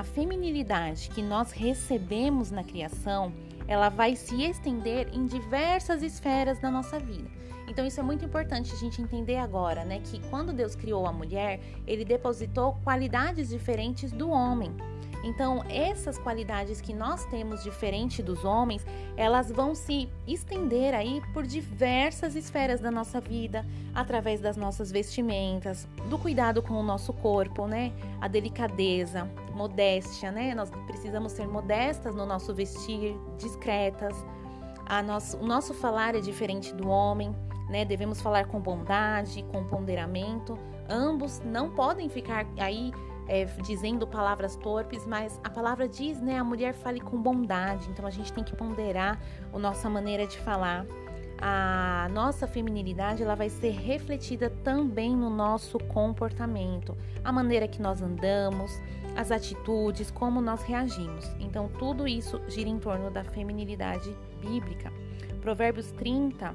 feminilidade 0.03 1.09
que 1.09 1.21
nós 1.21 1.51
recebemos 1.51 2.49
na 2.49 2.63
criação 2.63 3.33
ela 3.69 3.89
vai 3.89 4.15
se 4.15 4.41
estender 4.43 5.09
em 5.13 5.27
diversas 5.27 6.01
esferas 6.01 6.59
da 6.59 6.71
nossa 6.71 6.97
vida. 6.97 7.29
Então 7.67 7.85
isso 7.85 7.99
é 7.99 8.03
muito 8.03 8.25
importante 8.25 8.73
a 8.73 8.75
gente 8.75 8.99
entender 8.99 9.37
agora, 9.37 9.85
né, 9.85 10.01
que 10.03 10.19
quando 10.29 10.51
Deus 10.51 10.75
criou 10.75 11.05
a 11.05 11.13
mulher, 11.13 11.59
ele 11.85 12.03
depositou 12.03 12.79
qualidades 12.83 13.49
diferentes 13.49 14.11
do 14.11 14.31
homem. 14.31 14.75
Então, 15.23 15.63
essas 15.69 16.17
qualidades 16.17 16.79
que 16.79 16.93
nós 16.93 17.25
temos 17.25 17.63
diferente 17.63 18.23
dos 18.23 18.45
homens, 18.45 18.85
elas 19.17 19.51
vão 19.51 19.75
se 19.75 20.09
estender 20.25 20.93
aí 20.93 21.21
por 21.33 21.45
diversas 21.45 22.35
esferas 22.35 22.79
da 22.79 22.89
nossa 22.89 23.19
vida, 23.19 23.65
através 23.93 24.39
das 24.39 24.55
nossas 24.55 24.91
vestimentas, 24.91 25.87
do 26.09 26.17
cuidado 26.17 26.61
com 26.61 26.73
o 26.75 26.83
nosso 26.83 27.11
corpo, 27.11 27.67
né? 27.67 27.91
A 28.21 28.27
delicadeza, 28.27 29.29
modéstia, 29.53 30.31
né? 30.31 30.55
Nós 30.55 30.71
precisamos 30.87 31.33
ser 31.33 31.47
modestas 31.47 32.15
no 32.15 32.25
nosso 32.25 32.53
vestir, 32.53 33.15
discretas. 33.37 34.15
Nosso, 35.05 35.37
o 35.37 35.45
nosso 35.45 35.73
falar 35.73 36.15
é 36.15 36.19
diferente 36.19 36.73
do 36.73 36.87
homem, 36.87 37.35
né? 37.69 37.83
Devemos 37.83 38.21
falar 38.21 38.47
com 38.47 38.59
bondade, 38.59 39.43
com 39.51 39.63
ponderamento. 39.65 40.57
Ambos 40.89 41.39
não 41.45 41.69
podem 41.69 42.09
ficar 42.09 42.47
aí 42.57 42.91
é, 43.29 43.45
dizendo 43.61 44.07
palavras 44.07 44.55
torpes, 44.55 45.05
mas 45.05 45.39
a 45.43 45.49
palavra 45.51 45.87
diz, 45.87 46.19
né? 46.19 46.39
A 46.39 46.43
mulher 46.43 46.73
fale 46.73 46.99
com 46.99 47.15
bondade, 47.21 47.87
então 47.91 48.07
a 48.07 48.09
gente 48.09 48.33
tem 48.33 48.43
que 48.43 48.55
ponderar 48.55 49.21
a 49.53 49.59
nossa 49.59 49.87
maneira 49.87 50.25
de 50.25 50.37
falar. 50.39 50.83
A 51.37 52.09
nossa 52.11 52.47
feminilidade 52.47 53.21
ela 53.23 53.35
vai 53.35 53.47
ser 53.47 53.69
refletida 53.69 54.49
também 54.63 55.15
no 55.15 55.29
nosso 55.29 55.77
comportamento, 55.77 56.97
a 57.23 57.31
maneira 57.31 57.67
que 57.67 57.81
nós 57.81 58.01
andamos, 58.01 58.71
as 59.15 59.31
atitudes, 59.31 60.09
como 60.09 60.41
nós 60.41 60.63
reagimos. 60.63 61.25
Então, 61.39 61.69
tudo 61.77 62.07
isso 62.07 62.41
gira 62.47 62.67
em 62.67 62.79
torno 62.79 63.11
da 63.11 63.23
feminilidade 63.23 64.13
bíblica. 64.41 64.91
Provérbios 65.39 65.91
30, 65.91 66.53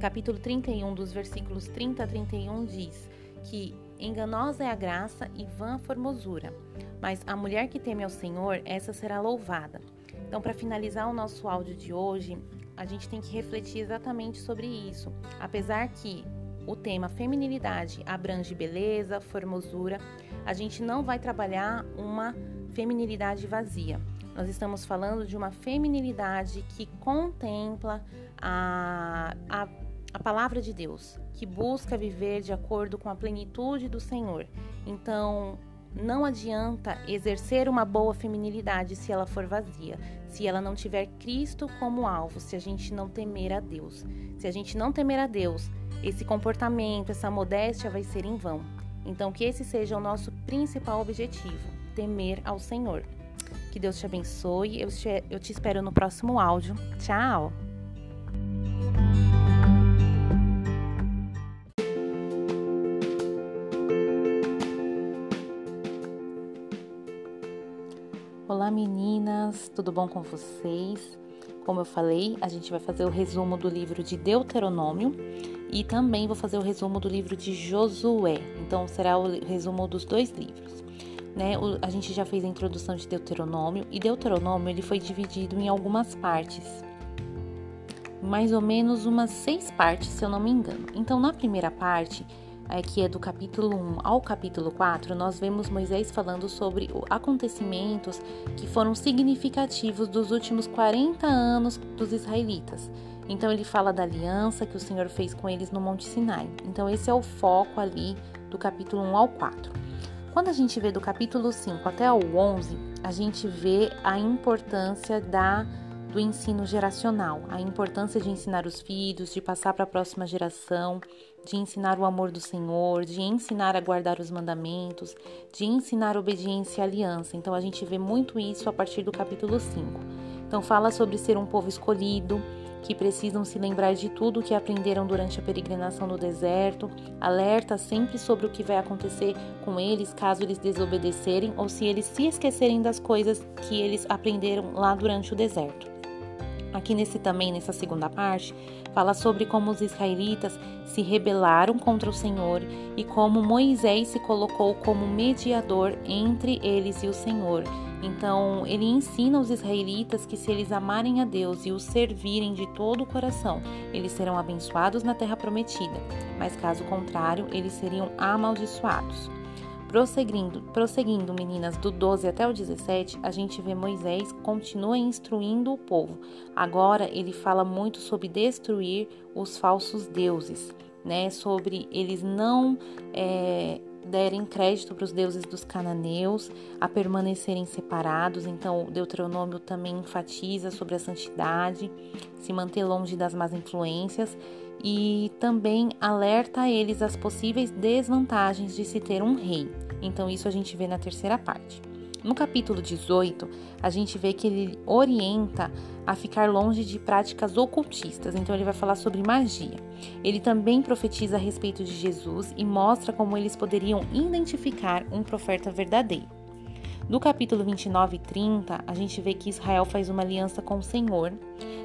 capítulo 0.00 0.38
31, 0.38 0.94
dos 0.94 1.12
versículos 1.12 1.68
30 1.68 2.02
a 2.02 2.06
31 2.06 2.64
diz 2.64 3.08
que 3.44 3.76
Enganosa 4.02 4.64
é 4.64 4.68
a 4.68 4.74
graça 4.74 5.30
e 5.36 5.44
vã 5.44 5.74
a 5.74 5.78
formosura, 5.78 6.52
mas 7.00 7.22
a 7.24 7.36
mulher 7.36 7.68
que 7.68 7.78
teme 7.78 8.02
ao 8.02 8.10
Senhor, 8.10 8.60
essa 8.64 8.92
será 8.92 9.20
louvada. 9.20 9.80
Então, 10.26 10.40
para 10.40 10.52
finalizar 10.52 11.08
o 11.08 11.14
nosso 11.14 11.48
áudio 11.48 11.76
de 11.76 11.92
hoje, 11.92 12.36
a 12.76 12.84
gente 12.84 13.08
tem 13.08 13.20
que 13.20 13.32
refletir 13.32 13.80
exatamente 13.80 14.38
sobre 14.38 14.66
isso. 14.66 15.12
Apesar 15.38 15.88
que 15.88 16.24
o 16.66 16.74
tema 16.74 17.08
feminilidade 17.08 18.02
abrange 18.04 18.56
beleza, 18.56 19.20
formosura, 19.20 19.98
a 20.44 20.52
gente 20.52 20.82
não 20.82 21.04
vai 21.04 21.20
trabalhar 21.20 21.84
uma 21.96 22.34
feminilidade 22.72 23.46
vazia. 23.46 24.00
Nós 24.34 24.48
estamos 24.48 24.84
falando 24.84 25.24
de 25.24 25.36
uma 25.36 25.52
feminilidade 25.52 26.64
que 26.70 26.86
contempla 26.98 28.02
a, 28.40 29.36
a 29.48 29.68
a 30.14 30.18
palavra 30.18 30.60
de 30.60 30.74
Deus, 30.74 31.18
que 31.34 31.46
busca 31.46 31.96
viver 31.96 32.40
de 32.40 32.52
acordo 32.52 32.98
com 32.98 33.08
a 33.08 33.14
plenitude 33.14 33.88
do 33.88 34.00
Senhor. 34.00 34.46
Então, 34.86 35.58
não 35.94 36.24
adianta 36.24 36.98
exercer 37.06 37.68
uma 37.68 37.84
boa 37.84 38.14
feminilidade 38.14 38.96
se 38.96 39.12
ela 39.12 39.26
for 39.26 39.46
vazia, 39.46 39.98
se 40.28 40.46
ela 40.46 40.60
não 40.60 40.74
tiver 40.74 41.06
Cristo 41.18 41.68
como 41.78 42.06
alvo, 42.06 42.40
se 42.40 42.56
a 42.56 42.58
gente 42.58 42.94
não 42.94 43.08
temer 43.08 43.52
a 43.52 43.60
Deus. 43.60 44.04
Se 44.38 44.46
a 44.46 44.50
gente 44.50 44.76
não 44.76 44.90
temer 44.90 45.18
a 45.18 45.26
Deus, 45.26 45.70
esse 46.02 46.24
comportamento, 46.24 47.10
essa 47.10 47.30
modéstia 47.30 47.90
vai 47.90 48.02
ser 48.02 48.24
em 48.24 48.36
vão. 48.36 48.62
Então, 49.04 49.32
que 49.32 49.44
esse 49.44 49.64
seja 49.64 49.96
o 49.96 50.00
nosso 50.00 50.32
principal 50.46 51.00
objetivo: 51.00 51.68
temer 51.94 52.40
ao 52.44 52.58
Senhor. 52.58 53.04
Que 53.70 53.78
Deus 53.78 53.98
te 53.98 54.06
abençoe. 54.06 54.80
Eu 54.80 54.88
te, 54.88 55.24
eu 55.30 55.38
te 55.38 55.52
espero 55.52 55.82
no 55.82 55.92
próximo 55.92 56.38
áudio. 56.38 56.74
Tchau! 56.98 57.52
Meninas, 68.72 69.68
tudo 69.68 69.92
bom 69.92 70.08
com 70.08 70.22
vocês? 70.22 71.18
Como 71.64 71.80
eu 71.80 71.84
falei, 71.84 72.36
a 72.40 72.48
gente 72.48 72.70
vai 72.70 72.80
fazer 72.80 73.04
o 73.04 73.10
resumo 73.10 73.56
do 73.56 73.68
livro 73.68 74.02
de 74.02 74.16
Deuteronômio 74.16 75.14
e 75.70 75.84
também 75.84 76.26
vou 76.26 76.34
fazer 76.34 76.56
o 76.56 76.62
resumo 76.62 76.98
do 76.98 77.08
livro 77.08 77.36
de 77.36 77.54
Josué. 77.54 78.40
Então 78.60 78.88
será 78.88 79.18
o 79.18 79.44
resumo 79.44 79.86
dos 79.86 80.04
dois 80.04 80.30
livros. 80.30 80.82
Né? 81.36 81.56
O, 81.58 81.78
a 81.82 81.90
gente 81.90 82.12
já 82.12 82.24
fez 82.24 82.44
a 82.44 82.48
introdução 82.48 82.96
de 82.96 83.06
Deuteronômio 83.06 83.86
e 83.90 84.00
Deuteronômio 84.00 84.70
ele 84.70 84.82
foi 84.82 84.98
dividido 84.98 85.60
em 85.60 85.68
algumas 85.68 86.14
partes, 86.14 86.82
mais 88.22 88.52
ou 88.52 88.60
menos 88.60 89.06
umas 89.06 89.30
seis 89.30 89.70
partes, 89.70 90.08
se 90.08 90.24
eu 90.24 90.28
não 90.28 90.40
me 90.40 90.50
engano. 90.50 90.86
Então 90.94 91.20
na 91.20 91.32
primeira 91.32 91.70
parte 91.70 92.26
é, 92.72 92.80
que 92.80 93.02
é 93.02 93.08
do 93.08 93.18
capítulo 93.18 93.76
1 93.76 93.98
ao 94.02 94.20
capítulo 94.22 94.70
4, 94.70 95.14
nós 95.14 95.38
vemos 95.38 95.68
Moisés 95.68 96.10
falando 96.10 96.48
sobre 96.48 96.88
acontecimentos 97.10 98.20
que 98.56 98.66
foram 98.66 98.94
significativos 98.94 100.08
dos 100.08 100.30
últimos 100.30 100.66
40 100.66 101.26
anos 101.26 101.76
dos 101.96 102.12
israelitas. 102.12 102.90
Então 103.28 103.52
ele 103.52 103.62
fala 103.62 103.92
da 103.92 104.04
aliança 104.04 104.64
que 104.64 104.76
o 104.76 104.80
Senhor 104.80 105.08
fez 105.10 105.34
com 105.34 105.48
eles 105.48 105.70
no 105.70 105.80
Monte 105.80 106.04
Sinai. 106.04 106.48
Então 106.64 106.88
esse 106.88 107.10
é 107.10 107.14
o 107.14 107.22
foco 107.22 107.78
ali 107.78 108.16
do 108.48 108.56
capítulo 108.56 109.02
1 109.02 109.16
ao 109.16 109.28
4. 109.28 109.70
Quando 110.32 110.48
a 110.48 110.52
gente 110.52 110.80
vê 110.80 110.90
do 110.90 111.00
capítulo 111.00 111.52
5 111.52 111.86
até 111.86 112.10
o 112.10 112.36
11, 112.36 112.74
a 113.04 113.12
gente 113.12 113.46
vê 113.46 113.92
a 114.02 114.18
importância 114.18 115.20
da 115.20 115.66
do 116.12 116.20
ensino 116.20 116.66
geracional, 116.66 117.42
a 117.48 117.58
importância 117.58 118.20
de 118.20 118.28
ensinar 118.28 118.66
os 118.66 118.80
filhos, 118.80 119.32
de 119.32 119.40
passar 119.40 119.72
para 119.72 119.84
a 119.84 119.86
próxima 119.86 120.26
geração, 120.26 121.00
de 121.44 121.56
ensinar 121.56 121.98
o 121.98 122.04
amor 122.04 122.30
do 122.30 122.40
Senhor, 122.40 123.04
de 123.04 123.20
ensinar 123.20 123.76
a 123.76 123.80
guardar 123.80 124.20
os 124.20 124.30
mandamentos, 124.30 125.14
de 125.52 125.64
ensinar 125.64 126.16
obediência 126.16 126.80
e 126.80 126.84
aliança. 126.84 127.36
Então 127.36 127.54
a 127.54 127.60
gente 127.60 127.84
vê 127.84 127.98
muito 127.98 128.38
isso 128.38 128.68
a 128.68 128.72
partir 128.72 129.02
do 129.02 129.12
capítulo 129.12 129.58
5. 129.58 130.00
Então 130.46 130.62
fala 130.62 130.90
sobre 130.90 131.18
ser 131.18 131.36
um 131.36 131.46
povo 131.46 131.68
escolhido, 131.68 132.40
que 132.82 132.94
precisam 132.94 133.44
se 133.44 133.58
lembrar 133.58 133.94
de 133.94 134.08
tudo 134.08 134.40
o 134.40 134.42
que 134.42 134.54
aprenderam 134.54 135.06
durante 135.06 135.38
a 135.38 135.42
peregrinação 135.42 136.06
no 136.06 136.18
deserto, 136.18 136.90
alerta 137.20 137.78
sempre 137.78 138.18
sobre 138.18 138.46
o 138.46 138.50
que 138.50 138.62
vai 138.62 138.76
acontecer 138.76 139.34
com 139.64 139.78
eles 139.78 140.12
caso 140.12 140.42
eles 140.42 140.58
desobedecerem 140.58 141.54
ou 141.56 141.68
se 141.68 141.84
eles 141.84 142.06
se 142.06 142.26
esquecerem 142.26 142.82
das 142.82 142.98
coisas 142.98 143.46
que 143.68 143.80
eles 143.80 144.04
aprenderam 144.08 144.72
lá 144.74 144.94
durante 144.94 145.32
o 145.32 145.36
deserto. 145.36 145.91
Aqui 146.72 146.94
nesse 146.94 147.18
também, 147.18 147.52
nessa 147.52 147.72
segunda 147.72 148.08
parte, 148.08 148.54
fala 148.94 149.14
sobre 149.14 149.46
como 149.46 149.70
os 149.70 149.80
israelitas 149.80 150.58
se 150.86 151.02
rebelaram 151.02 151.78
contra 151.78 152.08
o 152.08 152.12
Senhor 152.12 152.62
e 152.96 153.04
como 153.04 153.42
Moisés 153.42 154.08
se 154.08 154.20
colocou 154.20 154.74
como 154.74 155.06
mediador 155.06 155.98
entre 156.04 156.58
eles 156.62 157.02
e 157.02 157.06
o 157.06 157.12
Senhor. 157.12 157.64
Então, 158.02 158.66
ele 158.66 158.84
ensina 158.84 159.38
os 159.38 159.48
israelitas 159.48 160.26
que 160.26 160.36
se 160.36 160.50
eles 160.50 160.72
amarem 160.72 161.20
a 161.20 161.24
Deus 161.24 161.64
e 161.64 161.70
o 161.70 161.78
servirem 161.78 162.52
de 162.52 162.66
todo 162.74 163.02
o 163.02 163.06
coração, 163.06 163.62
eles 163.92 164.10
serão 164.10 164.36
abençoados 164.36 165.04
na 165.04 165.14
terra 165.14 165.36
prometida, 165.36 166.00
mas 166.36 166.56
caso 166.56 166.82
contrário, 166.84 167.46
eles 167.52 167.72
seriam 167.72 168.10
amaldiçoados. 168.18 169.30
Prosseguindo, 169.92 170.62
prosseguindo, 170.72 171.34
meninas, 171.34 171.76
do 171.76 171.90
12 171.90 172.26
até 172.26 172.48
o 172.48 172.52
17, 172.54 173.18
a 173.22 173.30
gente 173.30 173.60
vê 173.60 173.74
Moisés 173.74 174.32
continua 174.42 174.96
instruindo 174.96 175.70
o 175.70 175.76
povo. 175.76 176.18
Agora 176.56 177.10
ele 177.12 177.30
fala 177.30 177.62
muito 177.62 177.98
sobre 177.98 178.26
destruir 178.26 179.06
os 179.34 179.58
falsos 179.58 180.06
deuses, 180.06 180.74
né? 181.04 181.28
Sobre 181.28 181.86
eles 181.92 182.22
não 182.22 182.78
é, 183.12 183.82
derem 184.06 184.46
crédito 184.46 184.94
para 184.94 185.04
os 185.04 185.12
deuses 185.12 185.44
dos 185.44 185.62
cananeus, 185.62 186.50
a 186.80 186.88
permanecerem 186.88 187.66
separados. 187.66 188.46
Então, 188.46 188.86
o 188.86 188.90
Deuteronômio 188.90 189.58
também 189.58 189.98
enfatiza 189.98 190.70
sobre 190.70 190.94
a 190.94 190.98
santidade, 190.98 191.92
se 192.38 192.50
manter 192.50 192.84
longe 192.84 193.14
das 193.14 193.34
más 193.34 193.52
influências 193.52 194.38
e 194.82 195.30
também 195.38 195.90
alerta 196.00 196.68
eles 196.68 197.02
as 197.02 197.16
possíveis 197.16 197.70
desvantagens 197.70 198.74
de 198.74 198.84
se 198.84 199.00
ter 199.00 199.22
um 199.22 199.34
rei. 199.34 199.70
Então, 200.00 200.28
isso 200.28 200.48
a 200.48 200.50
gente 200.50 200.76
vê 200.76 200.86
na 200.86 200.98
terceira 200.98 201.38
parte. 201.38 201.80
No 202.24 202.36
capítulo 202.36 202.80
18, 202.80 203.48
a 203.82 203.90
gente 203.90 204.16
vê 204.16 204.32
que 204.32 204.46
ele 204.46 204.78
orienta 204.86 205.72
a 206.06 206.14
ficar 206.14 206.48
longe 206.48 206.84
de 206.84 206.98
práticas 206.98 207.56
ocultistas, 207.56 208.36
então 208.36 208.54
ele 208.54 208.64
vai 208.64 208.72
falar 208.72 208.94
sobre 208.94 209.22
magia. 209.26 209.76
Ele 210.22 210.38
também 210.38 210.82
profetiza 210.82 211.36
a 211.36 211.38
respeito 211.38 211.82
de 211.82 211.92
Jesus 211.92 212.54
e 212.56 212.64
mostra 212.64 213.12
como 213.12 213.36
eles 213.36 213.56
poderiam 213.56 214.02
identificar 214.12 215.04
um 215.10 215.22
profeta 215.22 215.70
verdadeiro. 215.70 216.41
No 217.08 217.18
capítulo 217.18 217.64
29 217.64 218.16
e 218.16 218.18
30, 218.20 218.84
a 218.86 218.94
gente 218.94 219.20
vê 219.20 219.34
que 219.34 219.50
Israel 219.50 219.84
faz 219.84 220.08
uma 220.08 220.22
aliança 220.22 220.62
com 220.62 220.78
o 220.78 220.82
Senhor 220.82 221.32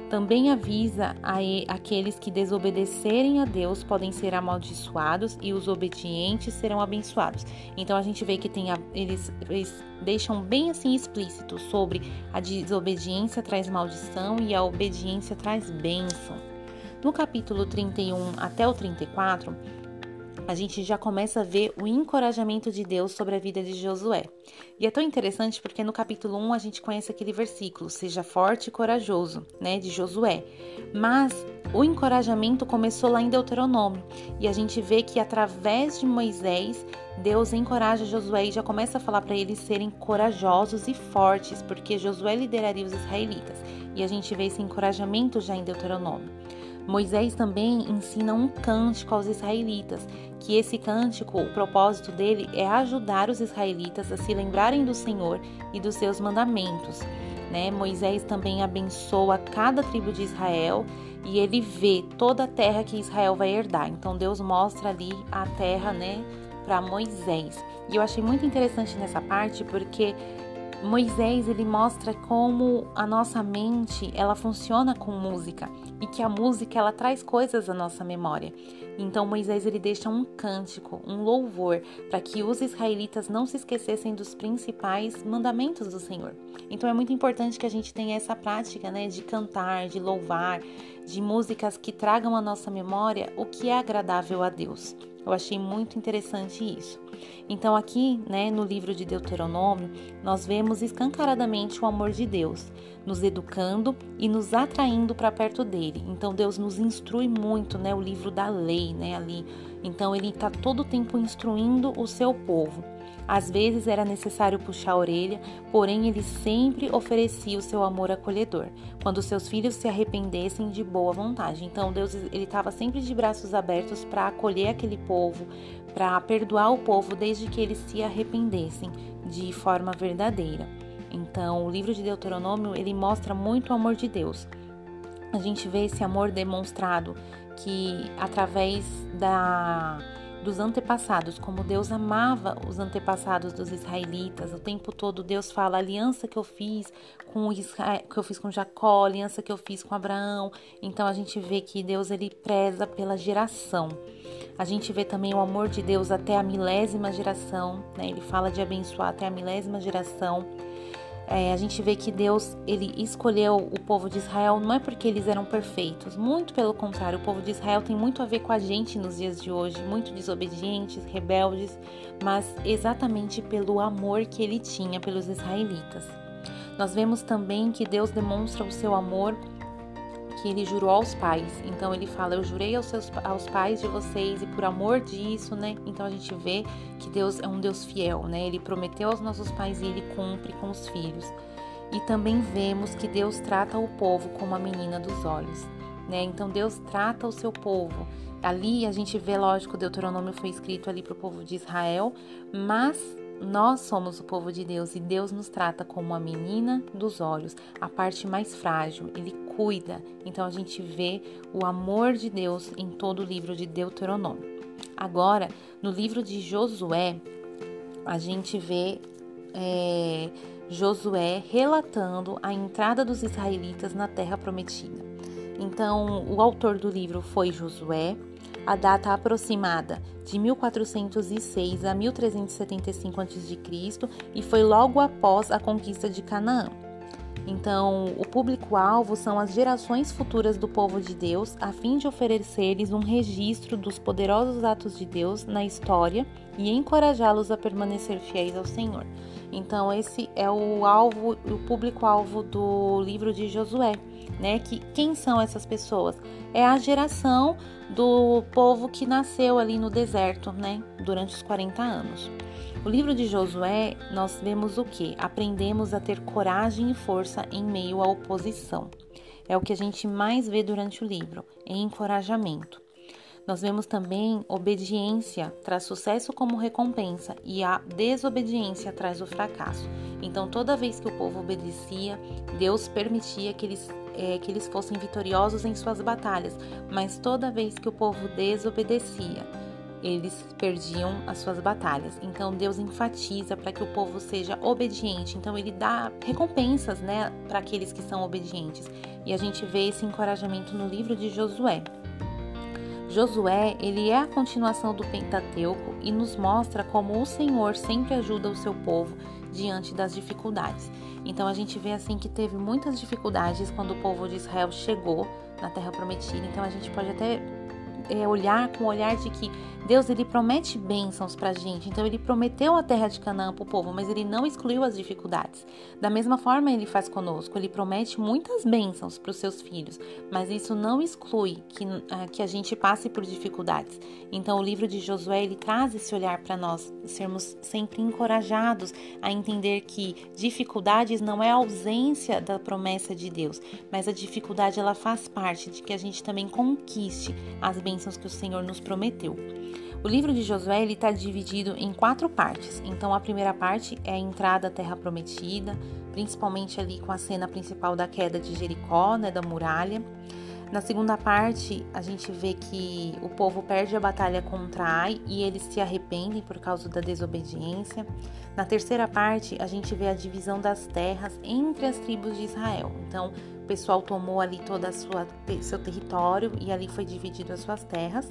Também 0.08 0.50
avisa 0.50 1.16
a 1.22 1.38
aqueles 1.68 2.18
que 2.18 2.30
desobedecerem 2.30 3.40
a 3.40 3.44
Deus 3.44 3.82
podem 3.82 4.10
ser 4.12 4.32
amaldiçoados 4.32 5.36
e 5.42 5.52
os 5.52 5.68
obedientes 5.68 6.54
serão 6.54 6.80
abençoados. 6.80 7.44
Então 7.76 7.96
a 7.96 8.00
gente 8.00 8.24
vê 8.24 8.38
que 8.38 8.48
tem 8.48 8.70
a, 8.70 8.78
eles, 8.94 9.30
eles 9.50 9.84
deixam 10.00 10.40
bem 10.40 10.70
assim 10.70 10.94
explícito 10.94 11.58
sobre 11.58 12.00
a 12.32 12.40
desobediência 12.40 13.42
traz 13.42 13.68
maldição 13.68 14.38
e 14.40 14.54
a 14.54 14.62
obediência 14.62 15.36
traz 15.36 15.70
bênção. 15.70 16.36
No 17.04 17.12
capítulo 17.12 17.66
31 17.66 18.32
até 18.38 18.66
o 18.66 18.72
34, 18.72 19.54
a 20.48 20.54
gente 20.54 20.82
já 20.82 20.96
começa 20.96 21.40
a 21.40 21.44
ver 21.44 21.74
o 21.78 21.86
encorajamento 21.86 22.72
de 22.72 22.82
Deus 22.82 23.12
sobre 23.12 23.36
a 23.36 23.38
vida 23.38 23.62
de 23.62 23.74
Josué. 23.74 24.24
E 24.80 24.86
é 24.86 24.90
tão 24.90 25.02
interessante 25.02 25.60
porque 25.60 25.84
no 25.84 25.92
capítulo 25.92 26.38
1 26.38 26.54
a 26.54 26.58
gente 26.58 26.80
conhece 26.80 27.12
aquele 27.12 27.34
versículo, 27.34 27.90
seja 27.90 28.22
forte 28.22 28.68
e 28.68 28.70
corajoso, 28.70 29.46
né, 29.60 29.78
de 29.78 29.90
Josué. 29.90 30.42
Mas 30.94 31.34
o 31.74 31.84
encorajamento 31.84 32.64
começou 32.64 33.10
lá 33.10 33.20
em 33.20 33.28
Deuteronômio, 33.28 34.02
e 34.40 34.48
a 34.48 34.52
gente 34.54 34.80
vê 34.80 35.02
que 35.02 35.20
através 35.20 36.00
de 36.00 36.06
Moisés, 36.06 36.86
Deus 37.18 37.52
encoraja 37.52 38.06
Josué 38.06 38.46
e 38.46 38.52
já 38.52 38.62
começa 38.62 38.96
a 38.96 39.00
falar 39.02 39.20
para 39.20 39.36
eles 39.36 39.58
serem 39.58 39.90
corajosos 39.90 40.88
e 40.88 40.94
fortes, 40.94 41.60
porque 41.60 41.98
Josué 41.98 42.34
lideraria 42.34 42.86
os 42.86 42.94
israelitas. 42.94 43.58
E 43.94 44.02
a 44.02 44.06
gente 44.06 44.34
vê 44.34 44.46
esse 44.46 44.62
encorajamento 44.62 45.42
já 45.42 45.54
em 45.54 45.64
Deuteronômio. 45.64 46.30
Moisés 46.88 47.34
também 47.34 47.82
ensina 47.90 48.32
um 48.32 48.48
cântico 48.48 49.14
aos 49.14 49.26
israelitas, 49.26 50.08
que 50.40 50.56
esse 50.56 50.78
cântico, 50.78 51.38
o 51.38 51.52
propósito 51.52 52.10
dele 52.10 52.48
é 52.54 52.66
ajudar 52.66 53.28
os 53.28 53.42
israelitas 53.42 54.10
a 54.10 54.16
se 54.16 54.32
lembrarem 54.32 54.86
do 54.86 54.94
Senhor 54.94 55.38
e 55.74 55.80
dos 55.80 55.96
seus 55.96 56.18
mandamentos. 56.18 57.00
Né? 57.52 57.70
Moisés 57.70 58.24
também 58.24 58.62
abençoa 58.62 59.36
cada 59.36 59.82
tribo 59.82 60.10
de 60.10 60.22
Israel 60.22 60.86
e 61.26 61.38
ele 61.38 61.60
vê 61.60 62.02
toda 62.16 62.44
a 62.44 62.48
terra 62.48 62.82
que 62.82 62.98
Israel 62.98 63.36
vai 63.36 63.50
herdar. 63.50 63.90
Então 63.90 64.16
Deus 64.16 64.40
mostra 64.40 64.88
ali 64.88 65.12
a 65.30 65.44
terra, 65.46 65.92
né, 65.92 66.24
para 66.64 66.80
Moisés. 66.80 67.62
E 67.90 67.96
eu 67.96 68.02
achei 68.02 68.22
muito 68.22 68.46
interessante 68.46 68.96
nessa 68.96 69.20
parte 69.20 69.62
porque 69.62 70.14
Moisés 70.82 71.48
ele 71.48 71.64
mostra 71.64 72.14
como 72.14 72.86
a 72.94 73.04
nossa 73.04 73.42
mente 73.42 74.12
ela 74.14 74.36
funciona 74.36 74.94
com 74.94 75.10
música 75.10 75.68
e 76.00 76.06
que 76.06 76.22
a 76.22 76.28
música 76.28 76.78
ela 76.78 76.92
traz 76.92 77.20
coisas 77.20 77.68
à 77.68 77.74
nossa 77.74 78.04
memória. 78.04 78.52
Então 78.96 79.26
Moisés 79.26 79.66
ele 79.66 79.78
deixa 79.80 80.08
um 80.08 80.24
cântico, 80.24 81.02
um 81.04 81.22
louvor 81.22 81.82
para 82.08 82.20
que 82.20 82.44
os 82.44 82.60
israelitas 82.60 83.28
não 83.28 83.44
se 83.44 83.56
esquecessem 83.56 84.14
dos 84.14 84.36
principais 84.36 85.24
mandamentos 85.24 85.88
do 85.88 85.98
Senhor. 85.98 86.34
Então 86.70 86.88
é 86.88 86.92
muito 86.92 87.12
importante 87.12 87.58
que 87.58 87.66
a 87.66 87.70
gente 87.70 87.92
tenha 87.92 88.16
essa 88.16 88.36
prática, 88.36 88.90
né, 88.90 89.08
de 89.08 89.22
cantar, 89.22 89.88
de 89.88 89.98
louvar, 89.98 90.60
de 91.04 91.20
músicas 91.20 91.76
que 91.76 91.90
tragam 91.90 92.36
à 92.36 92.40
nossa 92.40 92.70
memória 92.70 93.32
o 93.36 93.44
que 93.44 93.68
é 93.68 93.76
agradável 93.76 94.44
a 94.44 94.48
Deus. 94.48 94.94
Eu 95.28 95.34
achei 95.34 95.58
muito 95.58 95.98
interessante 95.98 96.64
isso. 96.64 96.98
Então, 97.50 97.76
aqui, 97.76 98.18
né, 98.26 98.50
no 98.50 98.64
livro 98.64 98.94
de 98.94 99.04
Deuteronômio, 99.04 99.90
nós 100.24 100.46
vemos 100.46 100.80
escancaradamente 100.80 101.84
o 101.84 101.86
amor 101.86 102.12
de 102.12 102.24
Deus, 102.24 102.72
nos 103.04 103.22
educando 103.22 103.94
e 104.18 104.26
nos 104.26 104.54
atraindo 104.54 105.14
para 105.14 105.30
perto 105.30 105.64
dele. 105.64 106.02
Então, 106.08 106.34
Deus 106.34 106.56
nos 106.56 106.78
instrui 106.78 107.28
muito, 107.28 107.76
né, 107.76 107.94
o 107.94 108.00
livro 108.00 108.30
da 108.30 108.48
lei, 108.48 108.94
né, 108.94 109.16
ali. 109.16 109.44
Então, 109.84 110.16
ele 110.16 110.30
está 110.30 110.48
todo 110.50 110.80
o 110.80 110.84
tempo 110.84 111.18
instruindo 111.18 111.92
o 112.00 112.06
seu 112.06 112.32
povo. 112.32 112.82
Às 113.28 113.50
vezes 113.50 113.86
era 113.86 114.06
necessário 114.06 114.58
puxar 114.58 114.92
a 114.92 114.96
orelha, 114.96 115.38
porém 115.70 116.08
ele 116.08 116.22
sempre 116.22 116.88
oferecia 116.90 117.58
o 117.58 117.62
seu 117.62 117.82
amor 117.82 118.10
acolhedor, 118.10 118.68
quando 119.02 119.20
seus 119.20 119.46
filhos 119.46 119.74
se 119.74 119.86
arrependessem 119.86 120.70
de 120.70 120.82
boa 120.82 121.12
vontade. 121.12 121.62
Então 121.62 121.92
Deus 121.92 122.14
ele 122.14 122.44
estava 122.44 122.70
sempre 122.70 123.02
de 123.02 123.14
braços 123.14 123.52
abertos 123.52 124.02
para 124.02 124.28
acolher 124.28 124.68
aquele 124.68 124.96
povo, 124.96 125.46
para 125.92 126.18
perdoar 126.22 126.72
o 126.72 126.78
povo 126.78 127.14
desde 127.14 127.48
que 127.48 127.60
eles 127.60 127.76
se 127.86 128.02
arrependessem 128.02 128.90
de 129.26 129.52
forma 129.52 129.92
verdadeira. 129.92 130.66
Então, 131.10 131.66
o 131.66 131.70
livro 131.70 131.92
de 131.94 132.02
Deuteronômio, 132.02 132.74
ele 132.76 132.94
mostra 132.94 133.34
muito 133.34 133.70
o 133.70 133.74
amor 133.74 133.94
de 133.94 134.08
Deus. 134.08 134.46
A 135.32 135.38
gente 135.38 135.68
vê 135.68 135.84
esse 135.84 136.02
amor 136.02 136.30
demonstrado 136.30 137.14
que 137.56 138.10
através 138.18 138.84
da 139.18 139.98
dos 140.44 140.58
antepassados, 140.58 141.38
como 141.38 141.64
Deus 141.64 141.90
amava 141.90 142.56
os 142.66 142.78
antepassados 142.78 143.52
dos 143.52 143.70
israelitas. 143.70 144.52
O 144.52 144.58
tempo 144.58 144.92
todo 144.92 145.22
Deus 145.22 145.50
fala 145.50 145.76
a 145.76 145.80
aliança 145.80 146.28
que 146.28 146.36
eu 146.36 146.44
fiz 146.44 146.92
com 147.32 147.52
Israel, 147.52 148.02
que 148.08 148.16
eu 148.16 148.22
fiz 148.22 148.38
com 148.38 148.50
Jacó, 148.50 149.04
aliança 149.04 149.42
que 149.42 149.52
eu 149.52 149.56
fiz 149.56 149.82
com 149.82 149.94
Abraão. 149.94 150.50
Então 150.80 151.06
a 151.06 151.12
gente 151.12 151.38
vê 151.40 151.60
que 151.60 151.82
Deus 151.82 152.10
ele 152.10 152.30
preza 152.30 152.86
pela 152.86 153.16
geração. 153.16 153.88
A 154.58 154.64
gente 154.64 154.92
vê 154.92 155.04
também 155.04 155.34
o 155.34 155.40
amor 155.40 155.68
de 155.68 155.82
Deus 155.82 156.10
até 156.10 156.36
a 156.36 156.42
milésima 156.42 157.12
geração, 157.12 157.84
né? 157.96 158.08
Ele 158.08 158.20
fala 158.20 158.50
de 158.50 158.60
abençoar 158.60 159.10
até 159.10 159.26
a 159.26 159.30
milésima 159.30 159.80
geração 159.80 160.46
é, 161.30 161.52
a 161.52 161.56
gente 161.56 161.82
vê 161.82 161.94
que 161.94 162.10
Deus 162.10 162.56
ele 162.66 162.94
escolheu 162.96 163.56
o 163.56 163.80
povo 163.80 164.08
de 164.08 164.18
Israel 164.18 164.58
não 164.58 164.72
é 164.72 164.78
porque 164.78 165.06
eles 165.06 165.28
eram 165.28 165.44
perfeitos, 165.44 166.16
muito 166.16 166.54
pelo 166.54 166.72
contrário, 166.72 167.18
o 167.18 167.22
povo 167.22 167.42
de 167.42 167.50
Israel 167.50 167.82
tem 167.82 167.94
muito 167.94 168.22
a 168.22 168.26
ver 168.26 168.40
com 168.40 168.52
a 168.52 168.58
gente 168.58 168.98
nos 168.98 169.18
dias 169.18 169.40
de 169.40 169.50
hoje, 169.50 169.82
muito 169.82 170.12
desobedientes, 170.12 171.04
rebeldes, 171.04 171.78
mas 172.22 172.54
exatamente 172.64 173.42
pelo 173.42 173.78
amor 173.78 174.24
que 174.24 174.42
ele 174.42 174.58
tinha 174.58 174.98
pelos 174.98 175.28
israelitas. 175.28 176.04
Nós 176.78 176.94
vemos 176.94 177.22
também 177.22 177.72
que 177.72 177.84
Deus 177.84 178.10
demonstra 178.10 178.64
o 178.64 178.72
seu 178.72 178.94
amor 178.94 179.36
que 180.40 180.48
ele 180.48 180.64
jurou 180.64 180.90
aos 180.90 181.14
pais. 181.14 181.62
Então 181.64 181.94
ele 181.94 182.06
fala: 182.06 182.34
Eu 182.34 182.44
jurei 182.44 182.74
aos, 182.74 182.86
seus, 182.86 183.10
aos 183.24 183.46
pais 183.48 183.80
de 183.80 183.88
vocês, 183.88 184.42
e 184.42 184.46
por 184.46 184.64
amor 184.64 185.00
disso, 185.00 185.54
né? 185.56 185.76
Então 185.86 186.06
a 186.06 186.10
gente 186.10 186.34
vê 186.34 186.64
que 186.98 187.08
Deus 187.10 187.40
é 187.40 187.46
um 187.46 187.60
Deus 187.60 187.84
fiel, 187.84 188.24
né? 188.24 188.46
Ele 188.46 188.58
prometeu 188.58 189.10
aos 189.10 189.20
nossos 189.20 189.50
pais 189.50 189.80
e 189.80 189.86
ele 189.86 190.02
cumpre 190.14 190.52
com 190.54 190.70
os 190.70 190.88
filhos. 190.88 191.32
E 191.92 192.00
também 192.00 192.40
vemos 192.40 192.94
que 192.94 193.08
Deus 193.08 193.40
trata 193.40 193.78
o 193.78 193.88
povo 193.88 194.28
como 194.30 194.54
a 194.54 194.58
menina 194.58 195.00
dos 195.00 195.24
olhos, 195.24 195.66
né? 196.08 196.22
Então 196.22 196.48
Deus 196.50 196.78
trata 196.90 197.26
o 197.26 197.32
seu 197.32 197.50
povo. 197.50 198.06
Ali 198.42 198.86
a 198.86 198.92
gente 198.92 199.18
vê, 199.18 199.36
lógico, 199.36 199.74
o 199.74 199.78
Deuteronômio 199.78 200.32
foi 200.32 200.50
escrito 200.50 200.88
ali 200.88 201.02
para 201.02 201.12
o 201.12 201.16
povo 201.16 201.42
de 201.42 201.56
Israel, 201.56 202.12
mas 202.52 203.17
nós 203.40 203.80
somos 203.80 204.20
o 204.20 204.24
povo 204.24 204.52
de 204.52 204.64
Deus 204.64 204.94
e 204.94 205.00
Deus 205.00 205.30
nos 205.32 205.48
trata 205.48 205.84
como 205.84 206.14
a 206.14 206.20
menina 206.20 206.82
dos 206.92 207.20
olhos, 207.20 207.56
a 207.80 207.88
parte 207.88 208.26
mais 208.26 208.54
frágil. 208.54 209.10
Ele 209.14 209.32
cuida. 209.56 210.02
Então 210.24 210.44
a 210.44 210.50
gente 210.50 210.82
vê 210.82 211.22
o 211.52 211.64
amor 211.64 212.14
de 212.14 212.28
Deus 212.28 212.72
em 212.76 212.90
todo 212.90 213.20
o 213.20 213.24
livro 213.24 213.54
de 213.54 213.66
Deuteronômio. 213.66 214.58
Agora, 214.96 215.48
no 215.80 215.90
livro 215.90 216.22
de 216.22 216.40
Josué, 216.40 217.20
a 218.04 218.18
gente 218.18 218.58
vê 218.58 219.00
é, 219.54 220.30
Josué 220.68 221.42
relatando 221.50 222.38
a 222.42 222.52
entrada 222.52 223.04
dos 223.04 223.22
israelitas 223.22 223.94
na 223.94 224.08
terra 224.08 224.36
prometida. 224.36 225.06
Então, 225.58 226.24
o 226.28 226.40
autor 226.40 226.78
do 226.78 226.88
livro 226.88 227.20
foi 227.20 227.50
Josué, 227.50 228.16
a 228.68 228.76
data 228.76 229.14
aproximada 229.14 230.02
de 230.26 230.38
1406 230.38 231.86
a 231.86 231.94
1375 231.94 233.18
a.C. 233.22 233.58
e 234.34 234.42
foi 234.42 234.62
logo 234.62 235.00
após 235.00 235.50
a 235.50 235.58
conquista 235.58 236.10
de 236.10 236.20
Canaã. 236.20 236.68
Então, 237.46 238.12
o 238.18 238.26
público-alvo 238.26 239.16
são 239.16 239.38
as 239.38 239.54
gerações 239.54 240.12
futuras 240.12 240.58
do 240.58 240.68
povo 240.68 241.00
de 241.00 241.14
Deus, 241.14 241.56
a 241.58 241.72
fim 241.72 241.96
de 241.96 242.06
oferecer-lhes 242.06 242.92
um 242.92 242.98
registro 242.98 243.74
dos 243.74 243.98
poderosos 243.98 244.62
atos 244.62 244.98
de 244.98 245.06
Deus 245.06 245.46
na 245.46 245.64
história 245.64 246.26
e 246.58 246.70
encorajá-los 246.70 247.50
a 247.50 247.56
permanecer 247.56 248.20
fiéis 248.20 248.54
ao 248.54 248.66
Senhor. 248.66 249.06
Então, 249.50 249.90
esse 249.90 250.28
é 250.36 250.50
o 250.50 250.84
alvo, 250.84 251.38
o 251.50 251.58
público-alvo 251.66 252.42
do 252.42 253.00
livro 253.00 253.32
de 253.32 253.48
Josué, 253.48 253.92
né? 254.38 254.58
Que 254.58 254.78
quem 254.92 255.14
são 255.14 255.40
essas 255.40 255.64
pessoas? 255.64 256.20
É 256.52 256.66
a 256.66 256.76
geração 256.76 257.56
do 257.90 258.42
povo 258.52 258.88
que 258.88 259.06
nasceu 259.06 259.58
ali 259.58 259.78
no 259.78 259.90
deserto, 259.90 260.52
né? 260.52 260.82
Durante 261.04 261.34
os 261.34 261.42
40 261.42 261.82
anos. 261.82 262.30
O 262.84 262.88
livro 262.88 263.14
de 263.14 263.26
Josué, 263.26 263.96
nós 264.12 264.40
vemos 264.42 264.78
o 264.78 264.84
que? 264.84 265.16
Aprendemos 265.18 265.92
a 265.92 266.00
ter 266.00 266.20
coragem 266.20 266.90
e 266.90 266.94
força 266.94 267.44
em 267.50 267.64
meio 267.64 268.02
à 268.02 268.08
oposição. 268.08 268.90
É 269.48 269.56
o 269.56 269.60
que 269.60 269.72
a 269.72 269.76
gente 269.76 270.06
mais 270.06 270.48
vê 270.48 270.62
durante 270.62 271.02
o 271.02 271.06
livro, 271.06 271.44
em 271.66 271.82
encorajamento. 271.82 272.80
Nós 273.48 273.62
vemos 273.62 273.86
também 273.86 274.44
obediência 274.46 275.54
traz 275.64 275.84
sucesso 275.84 276.34
como 276.34 276.58
recompensa 276.58 277.34
e 277.42 277.64
a 277.64 277.80
desobediência 277.96 278.92
traz 278.92 279.22
o 279.22 279.26
fracasso. 279.26 279.88
Então, 280.20 280.50
toda 280.50 280.76
vez 280.76 281.00
que 281.00 281.08
o 281.08 281.16
povo 281.16 281.40
obedecia, 281.40 282.20
Deus 282.58 282.88
permitia 282.88 283.54
que 283.54 283.64
eles, 283.64 283.88
é, 284.14 284.36
que 284.36 284.50
eles 284.50 284.68
fossem 284.68 284.98
vitoriosos 284.98 285.64
em 285.64 285.74
suas 285.74 286.02
batalhas, 286.02 286.58
mas 286.90 287.18
toda 287.18 287.50
vez 287.50 287.74
que 287.78 287.88
o 287.88 287.92
povo 287.92 288.28
desobedecia, 288.36 289.46
eles 290.02 290.46
perdiam 290.58 291.22
as 291.26 291.38
suas 291.38 291.58
batalhas. 291.58 292.18
Então 292.20 292.54
Deus 292.54 292.78
enfatiza 292.78 293.56
para 293.56 293.72
que 293.72 293.82
o 293.82 293.86
povo 293.94 294.20
seja 294.20 294.58
obediente. 294.60 295.38
Então 295.38 295.56
ele 295.56 295.72
dá 295.72 296.12
recompensas, 296.22 297.00
né, 297.00 297.32
para 297.48 297.60
aqueles 297.60 297.94
que 297.94 298.02
são 298.02 298.22
obedientes. 298.22 298.90
E 299.24 299.32
a 299.32 299.38
gente 299.38 299.64
vê 299.64 299.88
esse 299.88 300.04
encorajamento 300.04 300.74
no 300.74 300.86
livro 300.86 301.16
de 301.16 301.30
Josué. 301.30 301.82
Josué, 303.08 303.74
ele 303.80 304.10
é 304.10 304.18
a 304.18 304.26
continuação 304.26 304.94
do 304.94 305.02
Pentateuco 305.06 305.94
e 306.02 306.12
nos 306.12 306.36
mostra 306.36 306.84
como 306.84 307.20
o 307.20 307.24
Senhor 307.24 307.74
sempre 307.74 308.14
ajuda 308.14 308.50
o 308.50 308.56
seu 308.56 308.74
povo 308.74 309.16
diante 309.50 309.94
das 309.94 310.14
dificuldades. 310.14 310.90
Então 311.24 311.48
a 311.48 311.54
gente 311.54 311.78
vê 311.78 311.92
assim 311.92 312.18
que 312.18 312.28
teve 312.28 312.56
muitas 312.56 313.00
dificuldades 313.00 313.70
quando 313.70 313.92
o 313.92 314.00
povo 314.02 314.28
de 314.28 314.36
Israel 314.36 314.70
chegou 314.70 315.26
na 315.60 315.70
terra 315.70 315.90
prometida. 315.90 316.46
Então 316.46 316.62
a 316.62 316.68
gente 316.68 316.90
pode 316.90 317.08
até 317.08 317.40
é, 318.10 318.26
olhar 318.26 318.68
com 318.68 318.84
o 318.84 318.88
olhar 318.88 319.16
de 319.16 319.30
que 319.30 319.50
Deus 319.88 320.10
ele 320.10 320.22
promete 320.22 320.76
bênçãos 320.76 321.34
para 321.34 321.48
a 321.48 321.52
gente. 321.54 321.88
Então 321.88 322.04
ele 322.04 322.18
prometeu 322.18 322.76
a 322.76 322.82
terra 322.82 323.08
de 323.08 323.18
Canaã 323.18 323.54
para 323.54 323.62
o 323.62 323.66
povo, 323.66 323.90
mas 323.90 324.08
ele 324.10 324.22
não 324.22 324.44
excluiu 324.44 324.84
as 324.84 324.94
dificuldades. 324.94 325.66
Da 325.98 326.10
mesma 326.10 326.36
forma 326.36 326.70
ele 326.70 326.84
faz 326.84 327.08
conosco. 327.08 327.56
Ele 327.56 327.70
promete 327.70 328.20
muitas 328.20 328.66
bênçãos 328.66 329.16
para 329.16 329.30
os 329.30 329.38
seus 329.38 329.62
filhos, 329.62 329.98
mas 330.30 330.50
isso 330.50 330.74
não 330.74 331.00
exclui 331.00 331.62
que, 331.70 331.84
uh, 331.86 332.30
que 332.30 332.42
a 332.42 332.46
gente 332.46 332.76
passe 332.76 333.08
por 333.08 333.24
dificuldades. 333.24 333.98
Então 334.30 334.58
o 334.58 334.62
livro 334.62 334.86
de 334.86 335.00
Josué 335.00 335.44
ele 335.44 335.56
traz 335.56 335.94
esse 335.94 336.14
olhar 336.14 336.38
para 336.42 336.54
nós 336.54 336.92
sermos 337.06 337.56
sempre 337.62 338.02
encorajados 338.02 338.92
a 339.22 339.32
entender 339.32 339.80
que 339.82 340.30
dificuldades 340.36 341.22
não 341.22 341.42
é 341.42 341.50
ausência 341.50 342.42
da 342.42 342.58
promessa 342.58 343.14
de 343.14 343.30
Deus, 343.30 343.58
mas 343.90 344.06
a 344.06 344.12
dificuldade 344.12 344.78
ela 344.78 344.94
faz 344.94 345.28
parte 345.28 345.70
de 345.70 345.82
que 345.82 345.94
a 345.94 345.98
gente 345.98 346.22
também 346.22 346.46
conquiste 346.46 347.34
as 347.62 347.80
bênçãos 347.80 347.97
que 348.16 348.26
o 348.26 348.30
Senhor 348.30 348.62
nos 348.62 348.80
prometeu. 348.80 349.36
O 350.02 350.06
livro 350.06 350.32
de 350.32 350.42
Josué 350.42 350.84
está 350.84 351.10
dividido 351.10 351.74
em 351.76 351.92
quatro 351.92 352.28
partes. 352.28 352.80
Então, 352.84 353.12
a 353.12 353.18
primeira 353.18 353.52
parte 353.52 353.98
é 354.04 354.12
a 354.12 354.18
entrada 354.18 354.68
à 354.68 354.70
Terra 354.70 354.96
Prometida, 354.96 355.76
principalmente 356.12 356.80
ali 356.80 357.00
com 357.00 357.10
a 357.10 357.18
cena 357.18 357.48
principal 357.48 357.96
da 357.96 358.06
queda 358.06 358.38
de 358.38 358.54
Jericó, 358.54 359.16
né, 359.16 359.30
da 359.30 359.42
muralha. 359.42 360.00
Na 360.70 360.82
segunda 360.82 361.16
parte, 361.16 361.84
a 361.94 362.02
gente 362.02 362.30
vê 362.30 362.52
que 362.52 363.14
o 363.22 363.28
povo 363.28 363.62
perde 363.62 363.96
a 363.96 364.00
batalha 364.00 364.42
contra 364.42 364.84
Ai 364.84 365.20
e 365.26 365.42
eles 365.42 365.62
se 365.62 365.80
arrependem 365.80 366.42
por 366.42 366.58
causa 366.58 366.88
da 366.88 367.00
desobediência. 367.00 368.06
Na 368.54 368.66
terceira 368.66 369.08
parte, 369.08 369.56
a 369.60 369.66
gente 369.66 369.94
vê 369.94 370.08
a 370.08 370.14
divisão 370.14 370.60
das 370.60 370.86
terras 370.86 371.40
entre 371.42 371.86
as 371.86 371.96
tribos 371.98 372.36
de 372.36 372.44
Israel. 372.44 372.92
Então, 373.06 373.32
pessoal 373.68 374.02
tomou 374.02 374.40
ali 374.40 374.58
todo 374.58 374.84
o 374.88 375.62
seu 375.62 375.78
território 375.78 376.50
e 376.60 376.72
ali 376.72 376.88
foi 376.88 377.04
dividido 377.04 377.52
as 377.52 377.60
suas 377.60 377.84
terras. 377.84 378.28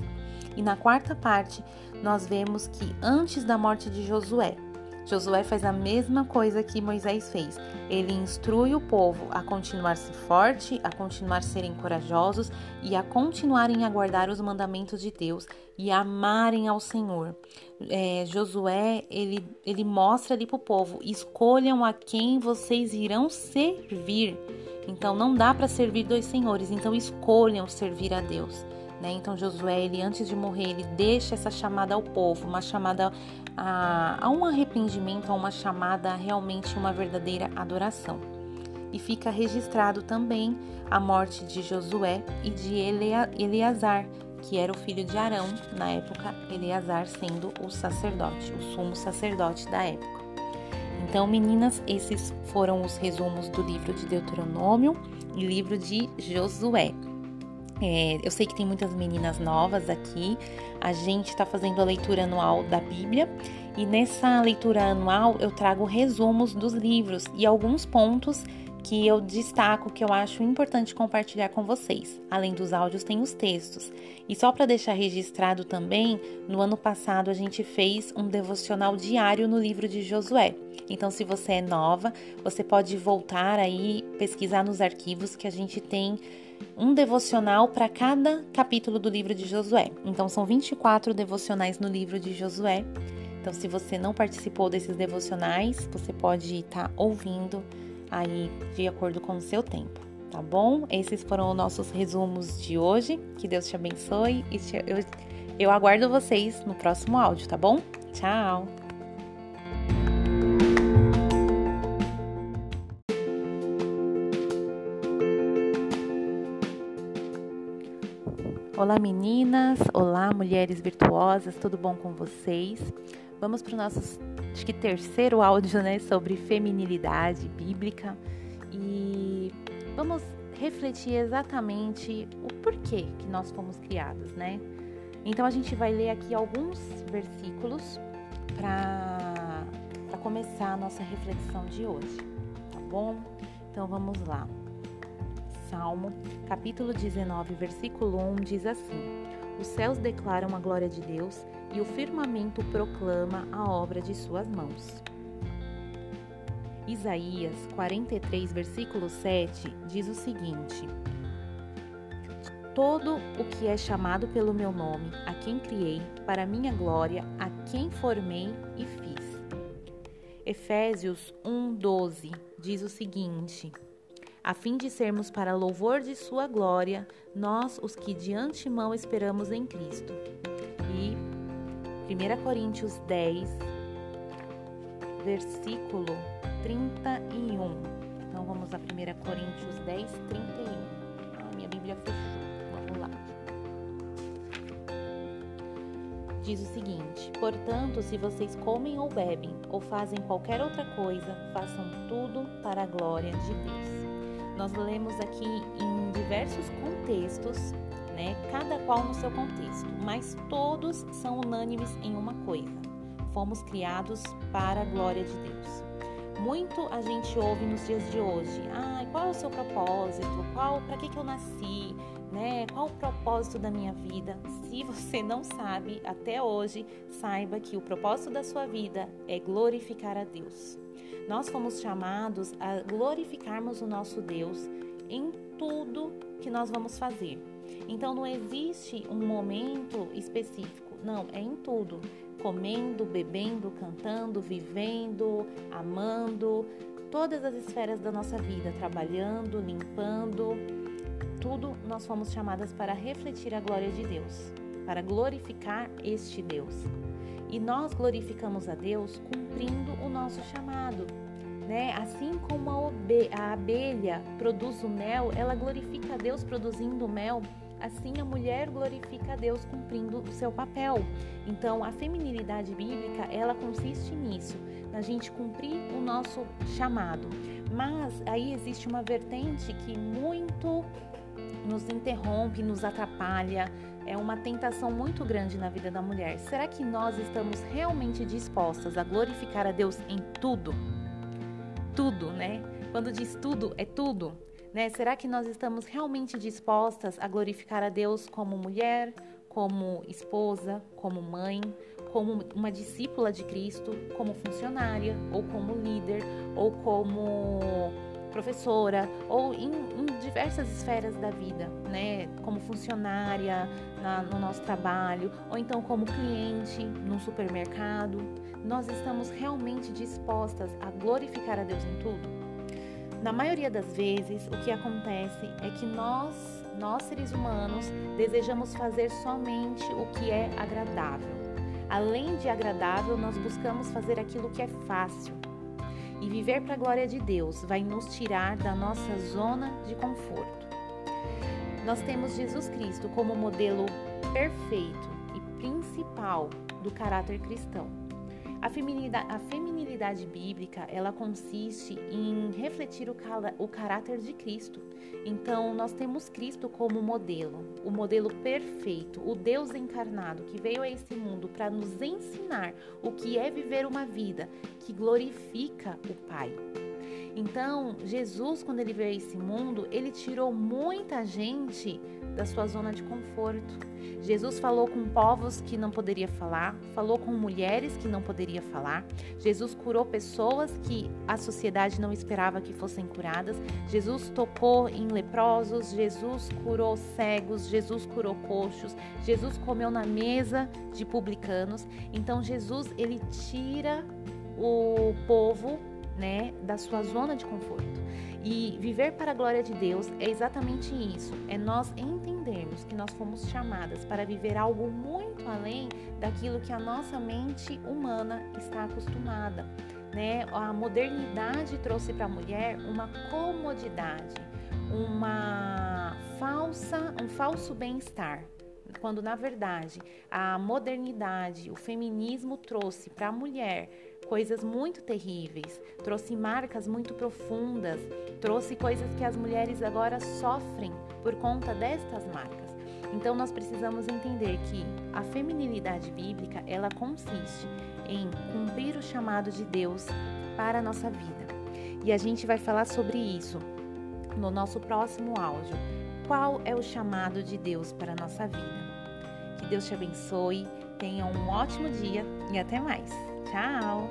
E 0.55 0.61
na 0.61 0.75
quarta 0.75 1.15
parte, 1.15 1.63
nós 2.01 2.25
vemos 2.25 2.67
que 2.67 2.95
antes 3.01 3.43
da 3.43 3.57
morte 3.57 3.89
de 3.89 4.05
Josué, 4.05 4.57
Josué 5.07 5.41
faz 5.41 5.63
a 5.63 5.71
mesma 5.71 6.25
coisa 6.25 6.61
que 6.61 6.81
Moisés 6.81 7.31
fez. 7.31 7.57
Ele 7.89 8.11
instrui 8.11 8.75
o 8.75 8.81
povo 8.81 9.27
a 9.31 9.41
continuar-se 9.41 10.11
forte, 10.11 10.81
a 10.83 10.91
continuar 10.91 11.43
serem 11.43 11.73
corajosos 11.75 12.51
e 12.83 12.93
a 12.93 13.01
continuarem 13.01 13.85
a 13.85 13.89
guardar 13.89 14.29
os 14.29 14.41
mandamentos 14.41 15.01
de 15.01 15.09
Deus 15.09 15.47
e 15.77 15.89
a 15.89 15.99
amarem 15.99 16.67
ao 16.67 16.81
Senhor. 16.81 17.33
É, 17.89 18.25
Josué 18.25 19.05
ele, 19.09 19.47
ele 19.65 19.85
mostra 19.85 20.35
ali 20.35 20.45
para 20.45 20.57
o 20.57 20.59
povo: 20.59 20.99
escolham 21.01 21.85
a 21.85 21.93
quem 21.93 22.37
vocês 22.37 22.93
irão 22.93 23.29
servir. 23.29 24.37
Então 24.87 25.15
não 25.15 25.35
dá 25.35 25.53
para 25.53 25.67
servir 25.67 26.05
dois 26.05 26.25
senhores. 26.25 26.71
Então 26.71 26.95
escolham 26.95 27.67
servir 27.67 28.13
a 28.13 28.21
Deus. 28.21 28.65
Né? 29.01 29.11
Então 29.11 29.37
Josué, 29.37 29.81
ele 29.81 30.01
antes 30.01 30.27
de 30.27 30.35
morrer, 30.35 30.71
ele 30.71 30.83
deixa 30.95 31.35
essa 31.35 31.51
chamada 31.51 31.93
ao 31.93 32.01
povo, 32.01 32.47
uma 32.47 32.61
chamada 32.61 33.11
a, 33.55 34.17
a 34.25 34.29
um 34.29 34.43
arrependimento, 34.43 35.31
a 35.31 35.35
uma 35.35 35.51
chamada 35.51 36.11
a 36.11 36.15
realmente 36.15 36.75
uma 36.77 36.91
verdadeira 36.91 37.49
adoração. 37.55 38.19
E 38.91 38.97
fica 38.97 39.29
registrado 39.29 40.01
também 40.01 40.57
a 40.89 40.99
morte 40.99 41.43
de 41.43 41.61
Josué 41.61 42.23
e 42.43 42.49
de 42.49 42.79
Eleazar, 43.37 44.05
que 44.41 44.57
era 44.57 44.71
o 44.71 44.77
filho 44.77 45.03
de 45.03 45.17
Arão, 45.17 45.47
na 45.75 45.89
época, 45.89 46.33
Eleazar 46.49 47.05
sendo 47.05 47.51
o 47.61 47.69
sacerdote, 47.69 48.53
o 48.53 48.61
sumo 48.73 48.95
sacerdote 48.95 49.67
da 49.69 49.83
época. 49.83 50.26
Então, 51.03 51.27
meninas, 51.27 51.81
esses 51.87 52.33
foram 52.45 52.81
os 52.81 52.97
resumos 52.97 53.49
do 53.49 53.61
livro 53.61 53.93
de 53.93 54.05
Deuteronômio 54.05 54.95
e 55.35 55.45
livro 55.45 55.77
de 55.77 56.09
Josué. 56.17 56.93
É, 57.81 58.17
eu 58.23 58.31
sei 58.31 58.45
que 58.45 58.55
tem 58.55 58.65
muitas 58.65 58.93
meninas 58.93 59.39
novas 59.39 59.89
aqui. 59.89 60.37
A 60.81 60.93
gente 60.93 61.29
está 61.29 61.45
fazendo 61.45 61.81
a 61.81 61.83
leitura 61.83 62.23
anual 62.23 62.63
da 62.63 62.79
Bíblia 62.79 63.29
e 63.77 63.85
nessa 63.85 64.41
leitura 64.41 64.83
anual 64.85 65.35
eu 65.39 65.51
trago 65.51 65.85
resumos 65.85 66.53
dos 66.53 66.73
livros 66.73 67.25
e 67.35 67.45
alguns 67.45 67.85
pontos 67.85 68.43
que 68.83 69.05
eu 69.05 69.19
destaco 69.19 69.91
que 69.91 70.03
eu 70.03 70.13
acho 70.13 70.41
importante 70.41 70.95
compartilhar 70.95 71.49
com 71.49 71.63
vocês. 71.63 72.21
Além 72.31 72.53
dos 72.53 72.71
áudios, 72.71 73.03
tem 73.03 73.21
os 73.21 73.33
textos. 73.33 73.91
E 74.27 74.35
só 74.35 74.51
para 74.51 74.65
deixar 74.65 74.93
registrado 74.93 75.63
também, 75.63 76.19
no 76.47 76.59
ano 76.59 76.75
passado 76.75 77.29
a 77.29 77.33
gente 77.33 77.63
fez 77.63 78.13
um 78.15 78.27
devocional 78.27 78.95
diário 78.95 79.47
no 79.47 79.59
livro 79.59 79.87
de 79.87 80.01
Josué. 80.01 80.53
Então, 80.89 81.11
se 81.11 81.23
você 81.23 81.53
é 81.53 81.61
nova, 81.61 82.13
você 82.43 82.63
pode 82.63 82.95
voltar 82.97 83.59
aí 83.59 84.03
pesquisar 84.17 84.63
nos 84.63 84.79
arquivos 84.81 85.35
que 85.35 85.47
a 85.47 85.51
gente 85.51 85.81
tem 85.81 86.17
um 86.77 86.93
devocional 86.93 87.67
para 87.67 87.89
cada 87.89 88.43
capítulo 88.53 88.97
do 88.97 89.09
livro 89.09 89.35
de 89.35 89.45
Josué. 89.45 89.91
Então, 90.05 90.29
são 90.29 90.45
24 90.45 91.13
devocionais 91.13 91.79
no 91.79 91.87
livro 91.87 92.19
de 92.19 92.33
Josué. 92.33 92.85
Então, 93.41 93.53
se 93.53 93.67
você 93.67 93.97
não 93.97 94.13
participou 94.13 94.69
desses 94.69 94.95
devocionais, 94.95 95.87
você 95.91 96.11
pode 96.13 96.59
estar 96.59 96.87
tá 96.87 96.93
ouvindo 96.95 97.63
aí 98.09 98.49
de 98.75 98.87
acordo 98.87 99.19
com 99.19 99.37
o 99.37 99.41
seu 99.41 99.61
tempo, 99.61 99.99
tá 100.29 100.41
bom? 100.41 100.85
Esses 100.89 101.23
foram 101.23 101.49
os 101.49 101.55
nossos 101.55 101.91
resumos 101.91 102.61
de 102.61 102.77
hoje. 102.77 103.19
Que 103.37 103.47
Deus 103.47 103.67
te 103.67 103.75
abençoe 103.75 104.43
e 104.51 104.57
eu, 104.85 105.03
eu 105.59 105.71
aguardo 105.71 106.09
vocês 106.09 106.63
no 106.65 106.75
próximo 106.75 107.17
áudio, 107.17 107.47
tá 107.47 107.57
bom? 107.57 107.79
Tchau! 108.13 108.67
Olá 118.77 118.99
meninas, 118.99 119.79
olá 119.91 120.31
mulheres 120.31 120.79
virtuosas, 120.79 121.55
tudo 121.55 121.75
bom 121.75 121.95
com 121.95 122.13
vocês? 122.13 122.79
Vamos 123.41 123.63
para 123.63 123.73
o 123.73 123.77
nosso 123.77 124.19
acho 124.53 124.63
que 124.63 124.71
terceiro 124.71 125.41
áudio, 125.41 125.81
né, 125.81 125.97
sobre 125.97 126.37
feminilidade 126.37 127.47
bíblica 127.49 128.15
e 128.71 129.51
vamos 129.97 130.21
refletir 130.59 131.15
exatamente 131.15 132.29
o 132.43 132.53
porquê 132.61 133.07
que 133.17 133.25
nós 133.25 133.49
fomos 133.49 133.77
criadas, 133.79 134.31
né? 134.33 134.59
Então 135.25 135.43
a 135.43 135.49
gente 135.49 135.73
vai 135.73 135.91
ler 135.91 136.11
aqui 136.11 136.35
alguns 136.35 136.79
versículos 137.11 137.99
para 138.55 139.65
começar 140.21 140.73
a 140.73 140.77
nossa 140.77 141.01
reflexão 141.01 141.65
de 141.65 141.87
hoje, 141.87 142.17
tá 142.71 142.79
bom? 142.79 143.15
Então 143.71 143.87
vamos 143.87 144.21
lá. 144.27 144.47
Salmo, 145.67 146.13
capítulo 146.47 146.93
19, 146.93 147.55
versículo 147.55 148.19
1 148.33 148.35
diz 148.35 148.67
assim: 148.67 149.25
Os 149.59 149.65
céus 149.65 149.97
declaram 149.97 150.55
a 150.55 150.59
glória 150.59 150.87
de 150.87 151.01
Deus 151.01 151.43
e 151.73 151.81
o 151.81 151.85
firmamento 151.85 152.63
proclama 152.65 153.47
a 153.51 153.67
obra 153.67 153.99
de 153.99 154.13
suas 154.13 154.47
mãos. 154.47 155.01
Isaías 156.87 157.55
43, 157.75 158.53
versículo 158.53 159.09
7 159.09 159.69
diz 159.87 160.07
o 160.07 160.15
seguinte: 160.15 160.87
Todo 162.73 163.17
o 163.39 163.43
que 163.43 163.67
é 163.67 163.75
chamado 163.75 164.27
pelo 164.29 164.53
meu 164.53 164.71
nome, 164.71 165.11
a 165.25 165.33
quem 165.33 165.59
criei, 165.59 166.01
para 166.25 166.45
minha 166.45 166.73
glória, 166.73 167.25
a 167.37 167.49
quem 167.69 167.91
formei 167.91 168.47
e 168.77 168.85
fiz. 168.85 169.41
Efésios 170.45 171.33
1:12 171.43 172.31
diz 172.57 172.81
o 172.81 172.87
seguinte: 172.89 173.71
a 174.47 174.53
fim 174.53 174.77
de 174.77 174.89
sermos 174.89 175.29
para 175.29 175.53
louvor 175.53 175.99
de 175.99 176.15
Sua 176.15 176.47
glória, 176.47 177.05
nós, 177.35 177.77
os 177.83 177.97
que 177.97 178.13
de 178.13 178.33
antemão 178.33 178.93
esperamos 178.93 179.51
em 179.51 179.65
Cristo. 179.65 180.13
E 180.95 181.17
1 182.13 182.43
Coríntios 182.43 182.97
10, 182.99 183.49
versículo 185.25 186.15
31. 186.67 187.71
Então 188.29 188.43
vamos 188.43 188.73
a 188.73 188.77
1 188.77 188.81
Coríntios 189.23 189.79
10, 189.85 190.11
31. 190.27 190.65
Ah, 191.39 191.55
minha 191.55 191.69
Bíblia 191.69 191.95
fechou. 191.95 192.17
Vamos 192.73 192.97
lá. 192.99 193.09
Diz 196.43 196.59
o 196.59 196.65
seguinte: 196.65 197.31
Portanto, 197.39 198.01
se 198.03 198.17
vocês 198.17 198.57
comem 198.65 198.99
ou 198.99 199.07
bebem, 199.07 199.55
ou 199.69 199.79
fazem 199.79 200.19
qualquer 200.27 200.61
outra 200.61 200.83
coisa, 200.93 201.37
façam 201.53 201.85
tudo 202.09 202.45
para 202.61 202.83
a 202.83 202.85
glória 202.85 203.31
de 203.31 203.53
Deus. 203.53 204.57
Nós 204.57 204.73
lemos 204.73 205.17
aqui 205.21 205.45
em 205.45 206.11
diversos 206.11 206.67
contextos 206.81 207.73
né? 208.13 208.35
Cada 208.51 208.79
qual 208.79 209.03
no 209.03 209.13
seu 209.13 209.29
contexto, 209.29 209.87
mas 210.01 210.35
todos 210.49 211.05
são 211.11 211.39
unânimes 211.39 211.95
em 212.03 212.15
uma 212.15 212.33
coisa: 212.45 212.75
fomos 213.31 213.61
criados 213.61 214.23
para 214.51 214.81
a 214.81 214.85
glória 214.85 215.23
de 215.23 215.33
Deus. 215.33 215.86
Muito 216.39 216.87
a 216.91 217.01
gente 217.01 217.37
ouve 217.39 217.65
nos 217.65 217.87
dias 217.87 218.11
de 218.11 218.19
hoje. 218.19 218.61
Ah, 218.71 219.03
qual 219.11 219.27
é 219.27 219.29
o 219.31 219.33
seu 219.33 219.49
propósito? 219.49 220.27
Qual, 220.53 220.81
para 220.81 220.97
que 220.97 221.09
que 221.09 221.17
eu 221.17 221.23
nasci? 221.23 221.95
Né? 222.31 222.67
Qual 222.71 222.87
o 222.87 222.91
propósito 222.91 223.57
da 223.57 223.71
minha 223.71 223.91
vida? 223.91 224.37
Se 224.69 224.83
você 224.83 225.23
não 225.23 225.43
sabe 225.43 225.99
até 226.05 226.41
hoje, 226.41 226.85
saiba 227.09 227.59
que 227.59 227.75
o 227.75 227.81
propósito 227.81 228.29
da 228.29 228.43
sua 228.43 228.67
vida 228.67 229.09
é 229.27 229.39
glorificar 229.39 230.15
a 230.15 230.23
Deus. 230.25 230.77
Nós 231.27 231.49
fomos 231.49 231.81
chamados 231.81 232.53
a 232.59 232.81
glorificarmos 232.81 233.81
o 233.81 233.87
nosso 233.87 234.21
Deus 234.21 234.69
em 235.09 235.31
tudo 235.57 236.13
que 236.39 236.51
nós 236.51 236.69
vamos 236.69 236.99
fazer. 236.99 237.41
Então 237.87 238.13
não 238.13 238.27
existe 238.27 239.05
um 239.09 239.25
momento 239.25 240.07
específico, 240.13 240.95
não, 241.03 241.25
é 241.33 241.39
em 241.39 241.55
tudo. 241.55 241.99
Comendo, 242.41 243.03
bebendo, 243.05 243.71
cantando, 243.79 244.39
vivendo, 244.39 245.45
amando, 245.71 246.65
todas 247.11 247.43
as 247.43 247.55
esferas 247.55 247.99
da 247.99 248.11
nossa 248.11 248.37
vida, 248.37 248.73
trabalhando, 248.77 249.59
limpando, 249.59 250.55
tudo 251.39 251.75
nós 251.87 252.05
fomos 252.05 252.31
chamadas 252.31 252.73
para 252.73 252.93
refletir 252.93 253.53
a 253.53 253.59
glória 253.59 253.89
de 253.89 254.05
Deus, 254.05 254.51
para 254.85 255.01
glorificar 255.01 255.89
este 256.03 256.41
Deus. 256.41 256.85
E 257.49 257.59
nós 257.59 257.93
glorificamos 257.93 258.67
a 258.67 258.75
Deus 258.75 259.21
cumprindo 259.31 259.93
o 260.03 260.09
nosso 260.09 260.41
chamado. 260.43 261.07
Né? 261.67 261.93
Assim 261.93 262.37
como 262.49 262.69
a, 262.69 263.39
a 263.39 263.53
abelha 263.53 264.21
produz 264.37 264.83
o 264.83 264.89
mel, 264.89 265.31
ela 265.35 265.55
glorifica 265.55 266.15
a 266.15 266.17
Deus 266.17 266.43
produzindo 266.43 267.07
mel. 267.07 267.41
Assim 267.79 268.13
a 268.19 268.25
mulher 268.25 268.69
glorifica 268.69 269.33
a 269.33 269.35
Deus 269.35 269.63
cumprindo 269.65 270.19
o 270.19 270.31
seu 270.31 270.51
papel. 270.51 270.97
Então 271.45 271.83
a 271.83 271.91
feminilidade 271.91 272.73
bíblica 272.73 273.23
ela 273.31 273.53
consiste 273.53 274.15
nisso, 274.15 274.57
na 274.91 275.01
gente 275.01 275.31
cumprir 275.31 275.75
o 275.95 276.01
nosso 276.01 276.45
chamado. 276.75 277.27
Mas 277.71 278.21
aí 278.25 278.53
existe 278.53 278.87
uma 278.87 279.03
vertente 279.03 279.73
que 279.73 279.97
muito 279.97 280.83
nos 281.65 281.87
interrompe, 281.89 282.63
nos 282.63 282.83
atrapalha, 282.83 283.71
é 284.05 284.15
uma 284.15 284.37
tentação 284.37 284.89
muito 284.89 285.25
grande 285.25 285.57
na 285.57 285.69
vida 285.69 285.91
da 285.91 286.01
mulher. 286.01 286.39
Será 286.39 286.67
que 286.67 286.83
nós 286.83 287.19
estamos 287.19 287.61
realmente 287.73 288.25
dispostas 288.25 288.97
a 288.97 289.03
glorificar 289.03 289.67
a 289.67 289.71
Deus 289.71 289.99
em 290.07 290.17
tudo? 290.39 290.73
Tudo, 291.93 292.31
né? 292.31 292.63
Quando 292.91 293.11
diz 293.11 293.37
tudo, 293.41 293.73
é 293.77 293.83
tudo. 293.83 294.46
Né? 294.77 294.89
Será 294.89 295.15
que 295.15 295.27
nós 295.27 295.47
estamos 295.47 295.87
realmente 295.87 296.37
dispostas 296.37 297.17
a 297.17 297.27
glorificar 297.27 297.81
a 297.81 297.89
Deus 297.89 298.29
como 298.29 298.55
mulher, 298.55 299.11
como 299.49 300.03
esposa, 300.07 300.83
como 300.95 301.19
mãe, 301.19 301.61
como 302.11 302.43
uma 302.53 302.71
discípula 302.71 303.31
de 303.31 303.43
Cristo, 303.43 303.89
como 304.15 304.35
funcionária, 304.35 305.17
ou 305.33 305.41
como 305.41 305.73
líder, 305.73 306.21
ou 306.55 306.73
como 306.83 307.59
professora 308.31 309.09
ou 309.27 309.51
em, 309.51 309.71
em, 309.71 310.05
diversas 310.21 310.69
esferas 310.69 311.15
da 311.15 311.31
vida, 311.31 311.69
né? 311.89 312.27
Como 312.43 312.59
funcionária 312.59 313.67
na, 314.03 314.21
no 314.21 314.37
nosso 314.37 314.61
trabalho, 314.61 315.31
ou 315.49 315.57
então 315.57 315.81
como 315.81 316.05
cliente 316.05 316.85
num 316.85 317.19
supermercado. 317.19 318.19
Nós 318.63 318.87
estamos 318.87 319.31
realmente 319.31 319.91
dispostas 319.91 320.69
a 320.81 320.91
glorificar 320.91 321.57
a 321.57 321.63
Deus 321.63 321.83
em 321.83 321.97
tudo? 321.97 322.36
Na 323.21 323.33
maioria 323.33 323.69
das 323.69 323.95
vezes, 323.95 324.47
o 324.47 324.63
que 324.63 324.71
acontece 324.71 325.45
é 325.61 325.69
que 325.71 325.85
nós, 325.85 326.35
nós 326.79 327.03
seres 327.03 327.31
humanos, 327.31 327.85
desejamos 328.15 328.75
fazer 328.75 329.09
somente 329.09 329.83
o 329.93 330.05
que 330.13 330.29
é 330.29 330.49
agradável. 330.57 331.35
Além 331.89 332.37
de 332.37 332.47
agradável, 332.47 333.17
nós 333.17 333.37
buscamos 333.37 333.89
fazer 333.91 334.19
aquilo 334.19 334.49
que 334.51 334.61
é 334.61 334.67
fácil, 334.85 335.33
e 336.21 336.29
viver 336.29 336.61
para 336.61 336.73
a 336.73 336.77
glória 336.77 337.07
de 337.07 337.19
Deus 337.19 337.63
vai 337.63 337.81
nos 337.83 338.15
tirar 338.15 338.55
da 338.57 338.75
nossa 338.75 339.19
zona 339.19 339.71
de 339.85 339.95
conforto. 339.95 340.67
Nós 341.85 342.01
temos 342.01 342.35
Jesus 342.35 342.67
Cristo 342.69 343.07
como 343.09 343.35
modelo 343.35 343.85
perfeito 344.33 345.09
e 345.35 345.39
principal 345.59 346.49
do 346.83 346.91
caráter 346.91 347.39
cristão. 347.39 348.06
A 348.59 348.69
feminilidade, 348.69 349.27
a 349.31 349.39
feminilidade 349.39 350.25
bíblica, 350.25 350.81
ela 350.89 351.11
consiste 351.11 351.97
em 352.11 352.51
refletir 352.51 353.07
o, 353.09 353.15
o 353.59 353.67
caráter 353.67 354.17
de 354.19 354.33
Cristo. 354.33 354.81
Então, 355.25 355.73
nós 355.75 355.93
temos 355.93 356.27
Cristo 356.27 356.67
como 356.67 357.01
modelo, 357.01 357.63
o 357.85 357.91
modelo 357.91 358.33
perfeito, 358.41 359.21
o 359.23 359.35
Deus 359.35 359.75
encarnado 359.75 360.43
que 360.43 360.59
veio 360.59 360.81
a 360.81 360.89
esse 360.89 361.15
mundo 361.15 361.47
para 361.47 361.69
nos 361.69 362.01
ensinar 362.01 362.73
o 363.03 363.11
que 363.11 363.37
é 363.37 363.51
viver 363.51 363.85
uma 363.85 364.05
vida 364.05 364.49
que 364.79 364.91
glorifica 364.91 365.97
o 366.09 366.13
Pai. 366.27 366.51
Então, 367.35 367.95
Jesus, 368.03 368.63
quando 368.63 368.79
ele 368.79 368.93
veio 368.93 369.11
a 369.11 369.15
esse 369.15 369.37
mundo, 369.37 369.87
ele 369.91 370.09
tirou 370.09 370.51
muita 370.51 371.23
gente 371.23 372.01
da 372.37 372.45
sua 372.45 372.67
zona 372.67 372.93
de 372.93 373.01
conforto. 373.03 373.79
Jesus 374.21 374.59
falou 374.59 374.87
com 374.87 375.09
povos 375.09 375.59
que 375.61 375.75
não 375.75 375.89
poderia 375.89 376.27
falar, 376.27 376.75
falou 376.93 377.17
com 377.17 377.31
mulheres 377.31 377.97
que 377.97 378.07
não 378.07 378.21
poderia 378.21 378.61
falar. 378.61 379.03
Jesus 379.39 379.73
curou 379.73 380.05
pessoas 380.05 380.77
que 380.83 381.09
a 381.27 381.35
sociedade 381.35 381.99
não 381.99 382.13
esperava 382.13 382.61
que 382.61 382.73
fossem 382.73 383.05
curadas. 383.07 383.57
Jesus 383.87 384.29
tocou 384.29 384.87
em 384.87 385.07
leprosos, 385.07 385.91
Jesus 385.91 386.49
curou 386.63 386.95
cegos, 386.95 387.67
Jesus 387.67 388.05
curou 388.05 388.35
coxos, 388.47 388.95
Jesus 389.23 389.57
comeu 389.57 389.89
na 389.89 390.05
mesa 390.05 390.69
de 390.93 391.03
publicanos. 391.03 391.87
Então 392.13 392.43
Jesus 392.43 392.93
ele 392.97 393.19
tira 393.49 394.05
o 394.57 395.13
povo 395.25 395.79
né, 396.17 396.53
da 396.63 396.77
sua 396.77 397.03
zona 397.03 397.35
de 397.35 397.45
conforto. 397.45 398.01
E 398.49 398.77
viver 398.79 399.11
para 399.11 399.31
a 399.31 399.33
glória 399.33 399.61
de 399.61 399.73
Deus 399.73 400.09
é 400.21 400.29
exatamente 400.29 400.95
isso, 400.95 401.33
é 401.49 401.57
nós 401.57 401.91
entendermos 401.97 402.85
que 402.85 402.95
nós 402.95 403.11
fomos 403.17 403.45
chamadas 403.49 404.05
para 404.05 404.23
viver 404.23 404.55
algo 404.55 404.89
muito 404.89 405.45
além 405.45 405.89
daquilo 406.17 406.61
que 406.61 406.71
a 406.71 406.79
nossa 406.79 407.19
mente 407.19 407.77
humana 407.85 408.41
está 408.57 408.85
acostumada. 408.85 409.63
Né? 410.13 410.45
A 410.53 410.71
modernidade 410.71 411.77
trouxe 411.79 412.13
para 412.13 412.23
a 412.23 412.29
mulher 412.29 412.77
uma 412.79 413.09
comodidade, 413.29 414.35
uma 414.93 416.15
falsa, 416.39 417.13
um 417.21 417.27
falso 417.27 417.75
bem-estar, 417.75 418.45
quando 419.01 419.21
na 419.21 419.35
verdade 419.35 419.99
a 420.31 420.57
modernidade, 420.57 421.69
o 421.69 421.75
feminismo 421.75 422.55
trouxe 422.55 423.09
para 423.09 423.27
a 423.27 423.31
mulher 423.31 424.06
coisas 424.27 424.63
muito 424.63 425.01
terríveis, 425.01 425.81
trouxe 426.03 426.35
marcas 426.35 426.87
muito 426.87 427.13
profundas, 427.13 427.99
trouxe 428.41 428.75
coisas 428.75 429.13
que 429.15 429.23
as 429.23 429.35
mulheres 429.35 429.81
agora 429.81 430.19
sofrem 430.19 430.91
por 431.23 431.35
conta 431.35 431.73
destas 431.73 432.25
marcas. 432.27 432.75
Então 433.13 433.33
nós 433.33 433.51
precisamos 433.51 434.07
entender 434.07 434.59
que 434.69 434.85
a 435.13 435.23
feminilidade 435.23 436.11
bíblica, 436.11 436.63
ela 436.67 436.89
consiste 436.89 437.67
em 438.07 438.29
cumprir 438.51 438.95
o 438.95 439.01
chamado 439.01 439.49
de 439.51 439.63
Deus 439.63 440.05
para 440.55 440.79
a 440.79 440.81
nossa 440.81 441.09
vida. 441.09 441.47
E 442.03 442.11
a 442.11 442.17
gente 442.17 442.45
vai 442.45 442.57
falar 442.57 442.85
sobre 442.85 443.17
isso 443.17 443.59
no 444.37 444.51
nosso 444.51 444.79
próximo 444.79 445.33
áudio. 445.39 445.75
Qual 446.27 446.61
é 446.65 446.75
o 446.75 446.83
chamado 446.83 447.41
de 447.41 447.57
Deus 447.57 447.93
para 447.93 448.11
a 448.11 448.15
nossa 448.15 448.45
vida? 448.45 448.77
Que 449.59 449.67
Deus 449.67 449.87
te 449.87 449.93
abençoe, 449.93 450.67
tenha 450.99 451.25
um 451.25 451.49
ótimo 451.49 451.89
dia 451.89 452.23
e 452.51 452.59
até 452.59 452.79
mais. 452.79 453.26
Tchau! 453.49 454.09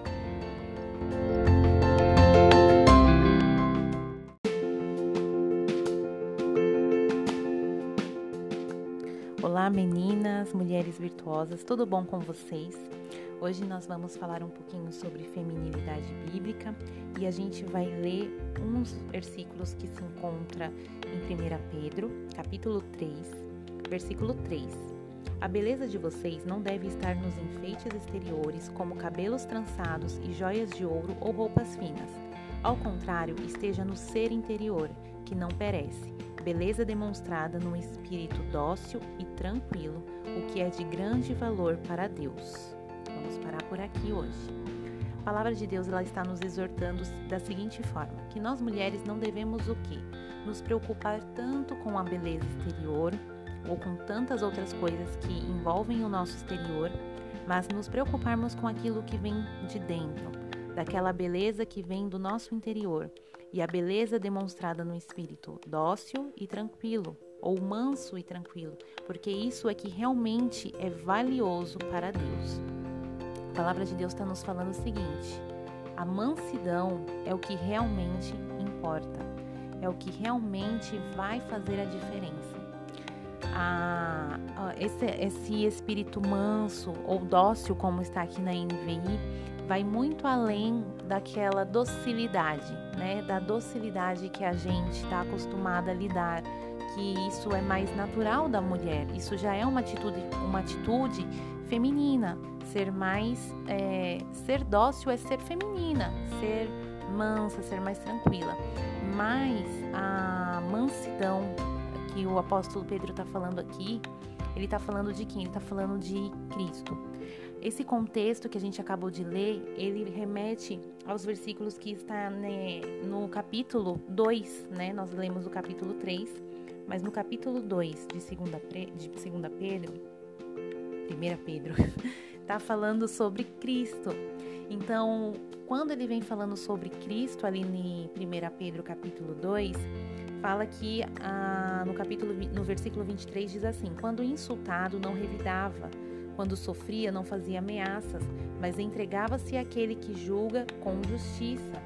Olá 9.43 9.69
meninas, 9.69 10.55
mulheres 10.55 10.99
virtuosas, 10.99 11.63
tudo 11.63 11.85
bom 11.85 12.05
com 12.05 12.19
vocês? 12.21 12.75
Hoje 13.39 13.63
nós 13.65 13.87
vamos 13.87 14.17
falar 14.17 14.43
um 14.43 14.49
pouquinho 14.49 14.91
sobre 14.91 15.23
feminilidade 15.25 16.15
bíblica 16.33 16.75
e 17.21 17.27
a 17.27 17.31
gente 17.31 17.63
vai 17.65 17.85
ler 17.85 18.31
uns 18.63 18.95
versículos 19.11 19.75
que 19.75 19.87
se 19.87 20.03
encontra 20.03 20.73
em 21.07 21.35
1 21.35 21.71
Pedro, 21.71 22.11
capítulo 22.35 22.81
3, 22.81 23.13
versículo 23.91 24.35
3. 24.35 24.96
A 25.41 25.49
beleza 25.49 25.87
de 25.87 25.99
vocês 25.99 26.45
não 26.45 26.61
deve 26.61 26.87
estar 26.87 27.15
nos 27.17 27.37
enfeites 27.39 27.95
exteriores, 27.95 28.69
como 28.71 28.97
cabelos 28.97 29.45
trançados 29.45 30.19
e 30.25 30.33
joias 30.33 30.71
de 30.71 30.85
ouro 30.85 31.17
ou 31.21 31.33
roupas 31.33 31.77
finas. 31.77 32.11
Ao 32.63 32.77
contrário, 32.77 33.37
esteja 33.45 33.85
no 33.85 33.97
ser 33.97 34.33
interior, 34.33 34.91
que 35.25 35.35
não 35.35 35.49
perece, 35.49 36.15
beleza 36.47 36.85
demonstrada 36.85 37.59
num 37.59 37.75
espírito 37.75 38.41
dócil 38.53 39.01
e 39.19 39.25
tranquilo, 39.25 40.01
o 40.39 40.47
que 40.47 40.61
é 40.61 40.69
de 40.69 40.85
grande 40.85 41.35
valor 41.35 41.77
para 41.89 42.07
Deus. 42.07 42.73
Vamos 43.05 43.37
parar 43.39 43.63
por 43.65 43.81
aqui 43.81 44.13
hoje. 44.13 44.49
A 45.19 45.25
palavra 45.25 45.53
de 45.53 45.67
Deus 45.67 45.89
ela 45.89 46.05
está 46.05 46.23
nos 46.23 46.41
exortando 46.41 47.03
da 47.29 47.41
seguinte 47.41 47.83
forma: 47.89 48.15
que 48.31 48.39
nós 48.39 48.61
mulheres 48.61 49.03
não 49.05 49.19
devemos 49.19 49.69
o 49.69 49.75
quê? 49.75 49.99
Nos 50.47 50.63
preocupar 50.63 51.21
tanto 51.35 51.75
com 51.79 51.99
a 51.99 52.05
beleza 52.05 52.47
exterior, 52.47 53.13
ou 53.69 53.77
com 53.77 53.97
tantas 54.07 54.43
outras 54.43 54.73
coisas 54.75 55.17
que 55.17 55.33
envolvem 55.33 56.05
o 56.05 56.09
nosso 56.09 56.37
exterior, 56.37 56.91
mas 57.47 57.69
nos 57.69 57.89
preocuparmos 57.89 58.55
com 58.55 58.67
aquilo 58.67 59.03
que 59.03 59.17
vem 59.17 59.35
de 59.69 59.79
dentro, 59.79 60.31
daquela 60.75 61.13
beleza 61.13 61.65
que 61.65 61.83
vem 61.83 62.09
do 62.09 62.19
nosso 62.19 62.55
interior, 62.55 63.11
e 63.53 63.63
a 63.63 63.67
beleza 63.67 64.19
demonstrada 64.19 64.85
no 64.85 64.95
espírito 64.95 65.61
dócil 65.67 66.33
e 66.37 66.47
tranquilo, 66.47 67.17
ou 67.41 67.61
manso 67.61 68.19
e 68.19 68.23
tranquilo, 68.23 68.77
porque 69.07 69.31
isso 69.31 69.69
é 69.69 69.75
que 69.75 69.89
realmente 69.89 70.75
é 70.79 70.91
valioso 70.91 71.79
para 71.91 72.11
Deus. 72.11 72.61
A 73.51 73.57
palavra 73.57 73.85
de 73.85 73.95
Deus 73.95 74.13
está 74.13 74.25
nos 74.25 74.43
falando 74.43 74.71
o 74.71 74.75
seguinte: 74.75 75.41
a 75.97 76.05
mansidão 76.05 77.07
é 77.25 77.35
o 77.35 77.39
que 77.39 77.55
realmente 77.55 78.35
importa, 78.59 79.21
é 79.81 79.89
o 79.89 79.95
que 79.95 80.11
realmente 80.11 80.99
vai 81.17 81.41
fazer 81.41 81.81
a 81.81 81.85
diferença. 81.85 82.36
A, 83.59 84.39
a, 84.55 84.75
esse, 84.79 85.07
esse 85.07 85.65
espírito 85.65 86.21
manso 86.21 86.93
ou 87.07 87.19
dócil, 87.21 87.75
como 87.75 88.03
está 88.03 88.23
aqui 88.23 88.41
na 88.43 88.53
NVI, 88.53 89.19
vai 89.67 89.83
muito 89.83 90.27
além 90.27 90.85
daquela 91.09 91.65
docilidade, 91.65 92.71
né? 92.99 93.23
Da 93.23 93.39
docilidade 93.39 94.29
que 94.29 94.45
a 94.45 94.53
gente 94.53 95.03
está 95.03 95.23
acostumada 95.23 95.91
a 95.91 95.95
lidar 95.95 96.43
que 96.95 97.15
isso 97.29 97.55
é 97.55 97.61
mais 97.61 97.95
natural 97.97 98.49
da 98.49 98.61
mulher. 98.61 99.07
Isso 99.15 99.37
já 99.37 99.55
é 99.55 99.65
uma 99.65 99.81
atitude, 99.81 100.19
uma 100.45 100.61
atitude 100.61 101.27
feminina. 101.69 102.39
Ser 102.73 102.91
mais, 102.91 103.55
é, 103.69 104.19
ser 104.33 104.65
dócil 104.65 105.11
é 105.11 105.17
ser 105.17 105.39
feminina, 105.39 106.13
ser 106.41 106.69
mansa, 107.15 107.63
ser 107.63 107.81
mais 107.81 107.99
tranquila. 107.99 108.57
Mas 109.15 109.67
a 109.95 110.61
mansidão 110.71 111.43
que 112.17 112.27
o 112.27 112.39
apóstolo 112.39 112.83
Pedro 112.83 113.11
está 113.11 113.27
falando 113.27 113.59
aqui, 113.59 114.01
ele 114.55 114.65
está 114.65 114.79
falando 114.79 115.13
de 115.13 115.27
quem? 115.27 115.43
Ele 115.43 115.51
está 115.51 115.61
falando 115.61 115.99
de 115.99 116.31
Cristo. 116.55 116.97
Esse 117.61 117.85
contexto 117.85 118.49
que 118.49 118.57
a 118.57 118.61
gente 118.61 118.81
acabou 118.81 119.11
de 119.11 119.23
ler, 119.23 119.63
ele 119.77 120.09
remete 120.09 120.81
aos 121.07 121.27
versículos 121.27 121.77
que 121.77 121.91
está 121.91 122.31
né, 122.31 122.81
no 123.05 123.29
capítulo 123.29 124.01
2, 124.09 124.69
né? 124.71 124.93
Nós 124.95 125.13
lemos 125.13 125.47
o 125.47 125.51
capítulo 125.51 125.95
3 125.95 126.47
mas 126.87 127.03
no 127.03 127.11
capítulo 127.11 127.61
2 127.61 128.07
de 128.07 128.37
2 128.37 128.97
de 128.97 129.21
segunda 129.21 129.51
Pedro, 129.51 129.93
1 131.11 131.45
Pedro, 131.45 131.75
está 132.41 132.59
falando 132.61 133.09
sobre 133.09 133.43
Cristo. 133.43 134.11
Então, 134.71 135.33
quando 135.67 135.91
ele 135.91 136.07
vem 136.07 136.21
falando 136.21 136.57
sobre 136.57 136.89
Cristo 136.89 137.45
ali 137.45 137.61
em 137.61 138.09
1 138.17 138.57
Pedro 138.57 138.85
capítulo 138.85 139.35
2, 139.35 139.77
fala 140.47 140.65
que 140.65 141.03
ah, 141.21 141.83
no 141.85 141.93
capítulo 141.93 142.33
no 142.33 142.63
versículo 142.63 143.05
23 143.05 143.51
diz 143.51 143.65
assim: 143.65 143.91
Quando 144.01 144.23
insultado 144.23 145.01
não 145.01 145.13
revidava, 145.13 145.91
quando 146.37 146.57
sofria 146.57 147.11
não 147.11 147.25
fazia 147.25 147.59
ameaças, 147.59 148.23
mas 148.61 148.79
entregava-se 148.79 149.57
àquele 149.57 149.97
que 149.97 150.15
julga 150.15 150.65
com 150.81 151.03
justiça. 151.03 151.83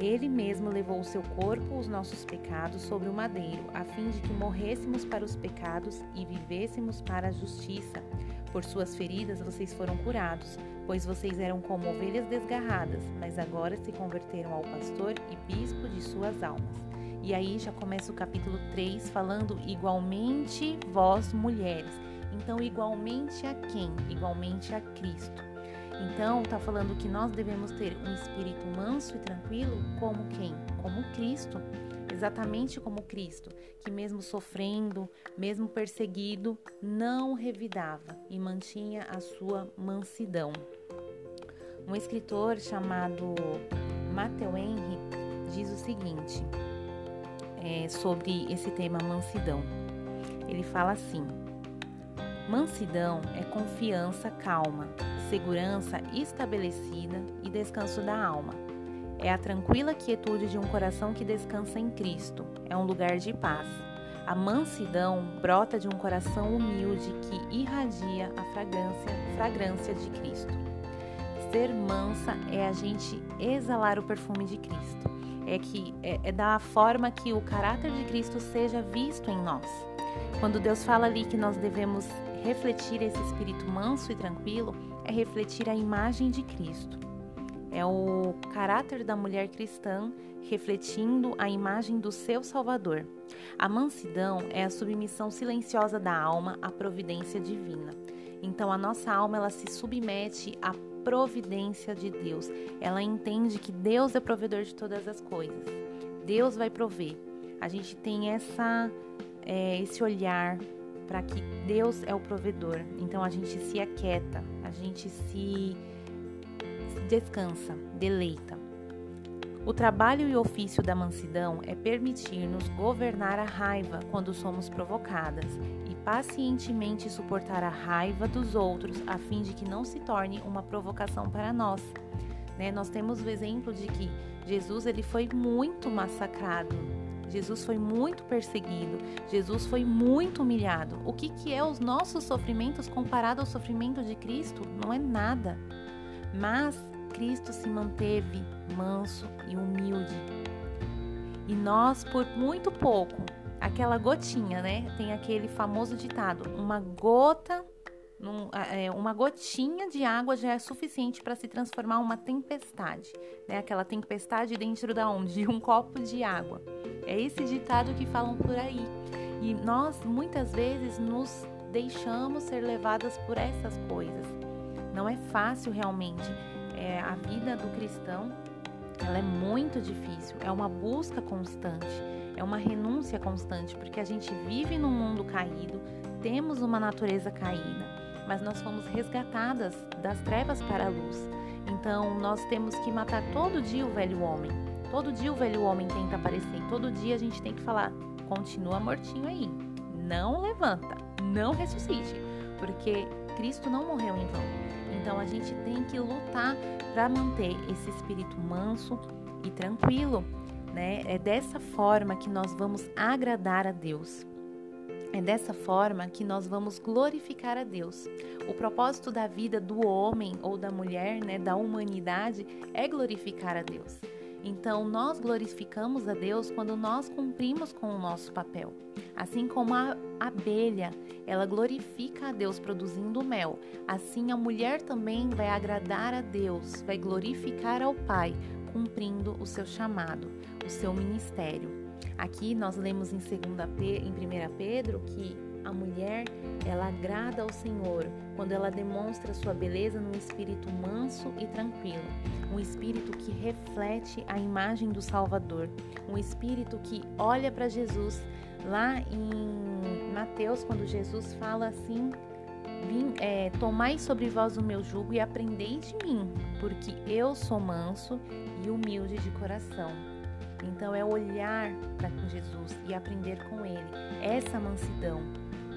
Ele 0.00 0.28
mesmo 0.28 0.68
levou 0.68 0.98
o 0.98 1.04
seu 1.04 1.22
corpo, 1.22 1.78
os 1.78 1.86
nossos 1.86 2.24
pecados, 2.24 2.82
sobre 2.82 3.08
o 3.08 3.12
madeiro, 3.12 3.62
a 3.72 3.84
fim 3.84 4.10
de 4.10 4.20
que 4.20 4.32
morrêssemos 4.32 5.04
para 5.04 5.24
os 5.24 5.36
pecados 5.36 6.02
e 6.16 6.24
vivêssemos 6.24 7.00
para 7.00 7.28
a 7.28 7.32
justiça. 7.32 8.02
Por 8.50 8.64
suas 8.64 8.96
feridas 8.96 9.40
vocês 9.40 9.72
foram 9.72 9.96
curados, 9.98 10.58
pois 10.88 11.06
vocês 11.06 11.38
eram 11.38 11.60
como 11.60 11.88
ovelhas 11.88 12.26
desgarradas, 12.26 13.04
mas 13.20 13.38
agora 13.38 13.76
se 13.76 13.92
converteram 13.92 14.52
ao 14.52 14.62
pastor 14.62 15.14
e 15.30 15.52
bispo 15.52 15.88
de 15.88 16.02
suas 16.02 16.42
almas. 16.42 16.91
E 17.22 17.32
aí 17.32 17.56
já 17.56 17.70
começa 17.70 18.10
o 18.10 18.14
capítulo 18.14 18.58
3 18.72 19.08
falando 19.10 19.56
igualmente 19.64 20.76
vós 20.88 21.32
mulheres. 21.32 21.92
Então, 22.32 22.58
igualmente 22.60 23.46
a 23.46 23.54
quem? 23.54 23.92
Igualmente 24.10 24.74
a 24.74 24.80
Cristo. 24.80 25.40
Então, 26.10 26.42
está 26.42 26.58
falando 26.58 26.96
que 26.98 27.08
nós 27.08 27.30
devemos 27.30 27.70
ter 27.72 27.96
um 27.96 28.12
espírito 28.12 28.66
manso 28.76 29.14
e 29.14 29.20
tranquilo, 29.20 29.76
como 30.00 30.26
quem? 30.30 30.52
Como 30.82 31.04
Cristo. 31.12 31.60
Exatamente 32.12 32.80
como 32.80 33.02
Cristo, 33.02 33.50
que 33.84 33.90
mesmo 33.90 34.20
sofrendo, 34.20 35.08
mesmo 35.38 35.68
perseguido, 35.68 36.58
não 36.82 37.34
revidava 37.34 38.18
e 38.28 38.38
mantinha 38.38 39.06
a 39.08 39.20
sua 39.20 39.72
mansidão. 39.76 40.52
Um 41.86 41.94
escritor 41.94 42.58
chamado 42.58 43.34
Matthew 44.12 44.56
Henry 44.56 44.98
diz 45.52 45.70
o 45.70 45.76
seguinte 45.76 46.44
é, 47.62 47.88
sobre 47.88 48.46
esse 48.52 48.70
tema 48.70 48.98
mansidão. 49.02 49.62
Ele 50.48 50.62
fala 50.62 50.92
assim: 50.92 51.26
mansidão 52.48 53.20
é 53.38 53.44
confiança 53.44 54.30
calma, 54.30 54.88
segurança 55.30 56.00
estabelecida 56.12 57.22
e 57.42 57.48
descanso 57.48 58.02
da 58.02 58.22
alma. 58.22 58.52
É 59.18 59.32
a 59.32 59.38
tranquila 59.38 59.94
quietude 59.94 60.48
de 60.48 60.58
um 60.58 60.62
coração 60.62 61.14
que 61.14 61.24
descansa 61.24 61.78
em 61.78 61.88
Cristo. 61.90 62.44
É 62.68 62.76
um 62.76 62.82
lugar 62.82 63.18
de 63.18 63.32
paz. 63.32 63.68
A 64.26 64.34
mansidão 64.34 65.24
brota 65.40 65.78
de 65.78 65.86
um 65.86 65.92
coração 65.92 66.56
humilde 66.56 67.12
que 67.22 67.56
irradia 67.56 68.32
a 68.36 68.44
fragrância, 68.52 69.08
fragrância 69.36 69.94
de 69.94 70.10
Cristo. 70.10 70.52
Ser 71.52 71.68
mansa 71.72 72.36
é 72.50 72.66
a 72.66 72.72
gente 72.72 73.22
exalar 73.38 73.98
o 73.98 74.02
perfume 74.02 74.44
de 74.44 74.56
Cristo. 74.56 75.11
É 75.46 75.58
que 75.58 75.94
é, 76.02 76.20
é 76.24 76.32
da 76.32 76.58
forma 76.58 77.10
que 77.10 77.32
o 77.32 77.40
caráter 77.40 77.90
de 77.90 78.04
Cristo 78.04 78.40
seja 78.40 78.82
visto 78.82 79.30
em 79.30 79.38
nós. 79.42 79.66
Quando 80.40 80.60
Deus 80.60 80.84
fala 80.84 81.06
ali 81.06 81.24
que 81.24 81.36
nós 81.36 81.56
devemos 81.56 82.06
refletir 82.44 83.02
esse 83.02 83.20
espírito 83.22 83.64
manso 83.66 84.10
e 84.12 84.16
tranquilo, 84.16 84.74
é 85.04 85.12
refletir 85.12 85.68
a 85.68 85.74
imagem 85.74 86.30
de 86.30 86.42
Cristo. 86.42 86.98
É 87.70 87.84
o 87.84 88.34
caráter 88.52 89.04
da 89.04 89.16
mulher 89.16 89.48
cristã 89.48 90.12
refletindo 90.48 91.34
a 91.38 91.48
imagem 91.48 91.98
do 91.98 92.10
seu 92.10 92.42
Salvador. 92.42 93.06
A 93.58 93.68
mansidão 93.68 94.40
é 94.50 94.64
a 94.64 94.70
submissão 94.70 95.30
silenciosa 95.30 95.98
da 95.98 96.14
alma 96.14 96.58
à 96.60 96.70
providência 96.70 97.40
divina. 97.40 97.92
Então 98.42 98.72
a 98.72 98.76
nossa 98.76 99.12
alma 99.12 99.36
ela 99.36 99.50
se 99.50 99.72
submete 99.72 100.58
à 100.60 100.74
providência 101.02 101.94
de 101.94 102.10
Deus. 102.10 102.50
Ela 102.80 103.02
entende 103.02 103.58
que 103.58 103.72
Deus 103.72 104.14
é 104.14 104.20
provedor 104.20 104.62
de 104.62 104.74
todas 104.74 105.06
as 105.06 105.20
coisas. 105.20 105.64
Deus 106.24 106.56
vai 106.56 106.70
prover. 106.70 107.16
A 107.60 107.68
gente 107.68 107.96
tem 107.96 108.30
essa 108.30 108.90
é, 109.44 109.80
esse 109.80 110.02
olhar 110.02 110.58
para 111.06 111.22
que 111.22 111.40
Deus 111.66 112.02
é 112.04 112.14
o 112.14 112.20
provedor. 112.20 112.80
Então 112.98 113.22
a 113.22 113.28
gente 113.28 113.58
se 113.60 113.80
aquieta, 113.80 114.42
a 114.64 114.70
gente 114.70 115.08
se 115.08 115.76
descansa, 117.08 117.76
deleita. 117.98 118.58
O 119.64 119.72
trabalho 119.72 120.28
e 120.28 120.34
ofício 120.34 120.82
da 120.82 120.94
mansidão 120.94 121.60
é 121.64 121.74
permitir-nos 121.74 122.68
governar 122.70 123.38
a 123.38 123.44
raiva 123.44 124.00
quando 124.10 124.34
somos 124.34 124.68
provocadas 124.68 125.46
pacientemente 126.04 127.10
suportar 127.10 127.62
a 127.62 127.68
raiva 127.68 128.26
dos 128.26 128.54
outros 128.54 129.02
a 129.06 129.18
fim 129.18 129.42
de 129.42 129.54
que 129.54 129.68
não 129.68 129.84
se 129.84 130.00
torne 130.00 130.40
uma 130.40 130.62
provocação 130.62 131.30
para 131.30 131.52
nós. 131.52 131.82
Né? 132.58 132.70
Nós 132.70 132.88
temos 132.88 133.22
o 133.22 133.28
exemplo 133.28 133.72
de 133.72 133.86
que 133.86 134.10
Jesus 134.46 134.86
ele 134.86 135.02
foi 135.02 135.28
muito 135.32 135.90
massacrado 135.90 136.76
Jesus 137.32 137.64
foi 137.64 137.78
muito 137.78 138.22
perseguido, 138.24 138.98
Jesus 139.30 139.64
foi 139.64 139.86
muito 139.86 140.42
humilhado. 140.42 141.00
O 141.02 141.14
que, 141.14 141.30
que 141.30 141.50
é 141.50 141.64
os 141.64 141.80
nossos 141.80 142.24
sofrimentos 142.24 142.88
comparado 142.88 143.40
ao 143.40 143.46
sofrimento 143.46 144.02
de 144.02 144.14
Cristo? 144.14 144.62
Não 144.84 144.92
é 144.92 144.98
nada. 144.98 145.58
Mas 146.38 146.86
Cristo 147.14 147.50
se 147.50 147.66
manteve 147.70 148.44
manso 148.76 149.26
e 149.48 149.56
humilde. 149.56 150.14
E 151.48 151.54
nós, 151.54 152.04
por 152.04 152.26
muito 152.36 152.70
pouco, 152.70 153.22
aquela 153.62 153.96
gotinha, 153.96 154.60
né? 154.60 154.92
Tem 154.96 155.12
aquele 155.12 155.48
famoso 155.48 155.96
ditado: 155.96 156.50
uma 156.56 156.80
gota 156.80 157.64
num, 158.18 158.48
é, 158.70 158.90
uma 158.90 159.12
gotinha 159.12 159.88
de 159.88 160.04
água 160.04 160.36
já 160.36 160.52
é 160.52 160.58
suficiente 160.58 161.22
para 161.22 161.34
se 161.34 161.48
transformar 161.48 161.98
uma 161.98 162.16
tempestade, 162.16 163.12
né? 163.48 163.58
Aquela 163.58 163.84
tempestade 163.84 164.56
dentro 164.56 164.92
da 164.92 165.08
onde? 165.08 165.34
De 165.34 165.48
um 165.48 165.60
copo 165.60 166.00
de 166.00 166.22
água. 166.22 166.60
É 167.06 167.20
esse 167.20 167.44
ditado 167.44 167.94
que 167.94 168.06
falam 168.06 168.36
por 168.36 168.56
aí. 168.56 168.84
E 169.40 169.54
nós 169.54 170.04
muitas 170.04 170.52
vezes 170.52 170.98
nos 170.98 171.46
deixamos 171.72 172.44
ser 172.44 172.60
levadas 172.60 173.16
por 173.26 173.36
essas 173.36 173.76
coisas. 173.88 174.26
Não 174.94 175.08
é 175.08 175.16
fácil 175.16 175.72
realmente. 175.72 176.30
É, 176.76 177.00
a 177.00 177.14
vida 177.14 177.56
do 177.56 177.68
cristão 177.74 178.30
ela 179.04 179.18
é 179.18 179.22
muito 179.22 179.80
difícil. 179.80 180.36
É 180.40 180.50
uma 180.50 180.68
busca 180.68 181.20
constante. 181.20 182.21
É 182.42 182.44
uma 182.44 182.58
renúncia 182.58 183.20
constante, 183.20 183.76
porque 183.76 184.00
a 184.00 184.04
gente 184.04 184.34
vive 184.46 184.76
num 184.76 184.90
mundo 184.90 185.22
caído, 185.22 185.80
temos 186.20 186.60
uma 186.60 186.80
natureza 186.80 187.30
caída 187.30 188.02
mas 188.26 188.40
nós 188.40 188.60
fomos 188.62 188.86
resgatadas 188.86 189.74
das 190.00 190.18
trevas 190.20 190.62
para 190.62 190.86
a 190.86 190.88
luz. 190.88 191.18
Então 191.66 192.18
nós 192.18 192.44
temos 192.46 192.74
que 192.76 192.90
matar 192.90 193.22
todo 193.32 193.62
dia 193.62 193.86
o 193.86 193.90
velho 193.90 194.20
homem. 194.22 194.50
Todo 194.90 195.12
dia 195.12 195.32
o 195.32 195.36
velho 195.36 195.62
homem 195.62 195.88
tenta 195.88 196.16
aparecer. 196.16 196.62
Todo 196.68 196.90
dia 196.90 197.14
a 197.14 197.18
gente 197.18 197.40
tem 197.42 197.54
que 197.54 197.62
falar: 197.62 197.92
continua 198.28 198.80
mortinho 198.80 199.28
aí. 199.28 199.50
não 199.94 200.40
levanta, 200.40 200.96
não 201.22 201.52
ressuscite, 201.52 202.14
porque 202.58 203.06
Cristo 203.36 203.70
não 203.70 203.86
morreu 203.86 204.16
em 204.16 204.26
vão. 204.26 204.42
Então 205.00 205.18
a 205.18 205.24
gente 205.24 205.54
tem 205.64 205.84
que 205.84 205.98
lutar 205.98 206.56
para 206.92 207.08
manter 207.08 207.56
esse 207.70 207.90
espírito 207.90 208.38
manso 208.38 208.98
e 209.42 209.50
tranquilo, 209.50 210.24
né? 210.72 211.02
É 211.06 211.18
dessa 211.18 211.60
forma 211.60 212.16
que 212.16 212.28
nós 212.28 212.54
vamos 212.54 212.88
agradar 212.96 213.66
a 213.66 213.72
Deus. 213.72 214.26
É 215.12 215.20
dessa 215.20 215.52
forma 215.52 216.08
que 216.08 216.24
nós 216.24 216.46
vamos 216.46 216.78
glorificar 216.78 217.58
a 217.58 217.64
Deus. 217.64 218.06
O 218.48 218.54
propósito 218.54 219.12
da 219.12 219.26
vida 219.26 219.60
do 219.60 219.86
homem 219.86 220.32
ou 220.42 220.56
da 220.56 220.70
mulher, 220.70 221.22
né, 221.22 221.38
da 221.38 221.54
humanidade, 221.54 222.46
é 222.72 222.88
glorificar 222.88 223.56
a 223.56 223.62
Deus. 223.62 224.00
Então, 224.44 224.88
nós 224.88 225.20
glorificamos 225.20 226.08
a 226.08 226.14
Deus 226.14 226.50
quando 226.50 226.76
nós 226.76 227.08
cumprimos 227.08 227.72
com 227.72 227.88
o 227.94 227.98
nosso 227.98 228.32
papel. 228.32 228.72
Assim 229.14 229.46
como 229.46 229.74
a 229.74 229.96
abelha, 230.18 230.90
ela 231.26 231.46
glorifica 231.46 232.28
a 232.28 232.32
Deus 232.32 232.58
produzindo 232.58 233.22
mel, 233.22 233.58
assim 233.86 234.32
a 234.32 234.36
mulher 234.36 234.82
também 234.82 235.28
vai 235.30 235.48
agradar 235.48 236.14
a 236.14 236.20
Deus, 236.20 236.82
vai 236.82 236.98
glorificar 236.98 237.82
ao 237.82 237.94
Pai, 237.94 238.34
cumprindo 238.72 239.36
o 239.40 239.46
seu 239.46 239.66
chamado, 239.66 240.28
o 240.64 240.70
seu 240.70 240.92
ministério. 240.92 241.70
Aqui 242.18 242.54
nós 242.54 242.76
lemos 242.76 243.12
em 243.12 243.18
2 243.18 243.32
em 244.02 244.10
1 244.10 244.56
Pedro 244.56 245.00
que 245.06 245.36
a 245.64 245.72
mulher, 245.72 246.24
ela 246.66 246.88
agrada 246.88 247.42
ao 247.42 247.52
Senhor 247.52 248.04
quando 248.36 248.52
ela 248.52 248.70
demonstra 248.70 249.32
sua 249.32 249.54
beleza 249.54 250.00
num 250.00 250.10
espírito 250.12 250.68
manso 250.70 251.32
e 251.38 251.46
tranquilo, 251.46 252.02
um 252.52 252.58
espírito 252.58 253.16
que 253.16 253.30
reflete 253.30 254.24
a 254.26 254.38
imagem 254.38 254.90
do 254.90 255.00
Salvador, 255.00 255.68
um 256.08 256.18
espírito 256.18 256.78
que 256.82 257.02
olha 257.18 257.50
para 257.50 257.68
Jesus. 257.68 258.22
Lá 258.66 259.00
em 259.10 260.12
Mateus, 260.12 260.62
quando 260.62 260.86
Jesus 260.86 261.34
fala 261.34 261.68
assim, 261.68 262.10
Vim, 262.86 263.14
é, 263.20 263.50
tomai 263.60 263.98
sobre 263.98 264.28
vós 264.28 264.56
o 264.56 264.62
meu 264.62 264.82
jugo 264.82 265.12
e 265.12 265.20
aprendei 265.20 265.78
de 265.78 265.94
mim, 266.04 266.32
porque 266.58 266.92
eu 267.06 267.34
sou 267.34 267.60
manso 267.60 268.20
e 268.62 268.70
humilde 268.70 269.16
de 269.18 269.30
coração. 269.32 269.90
Então 270.62 270.94
é 270.94 271.04
olhar 271.04 271.70
para 271.98 272.08
Jesus 272.28 272.76
e 272.86 272.94
aprender 272.94 273.42
com 273.48 273.66
Ele 273.66 273.84
essa 274.22 274.58
mansidão, 274.58 275.20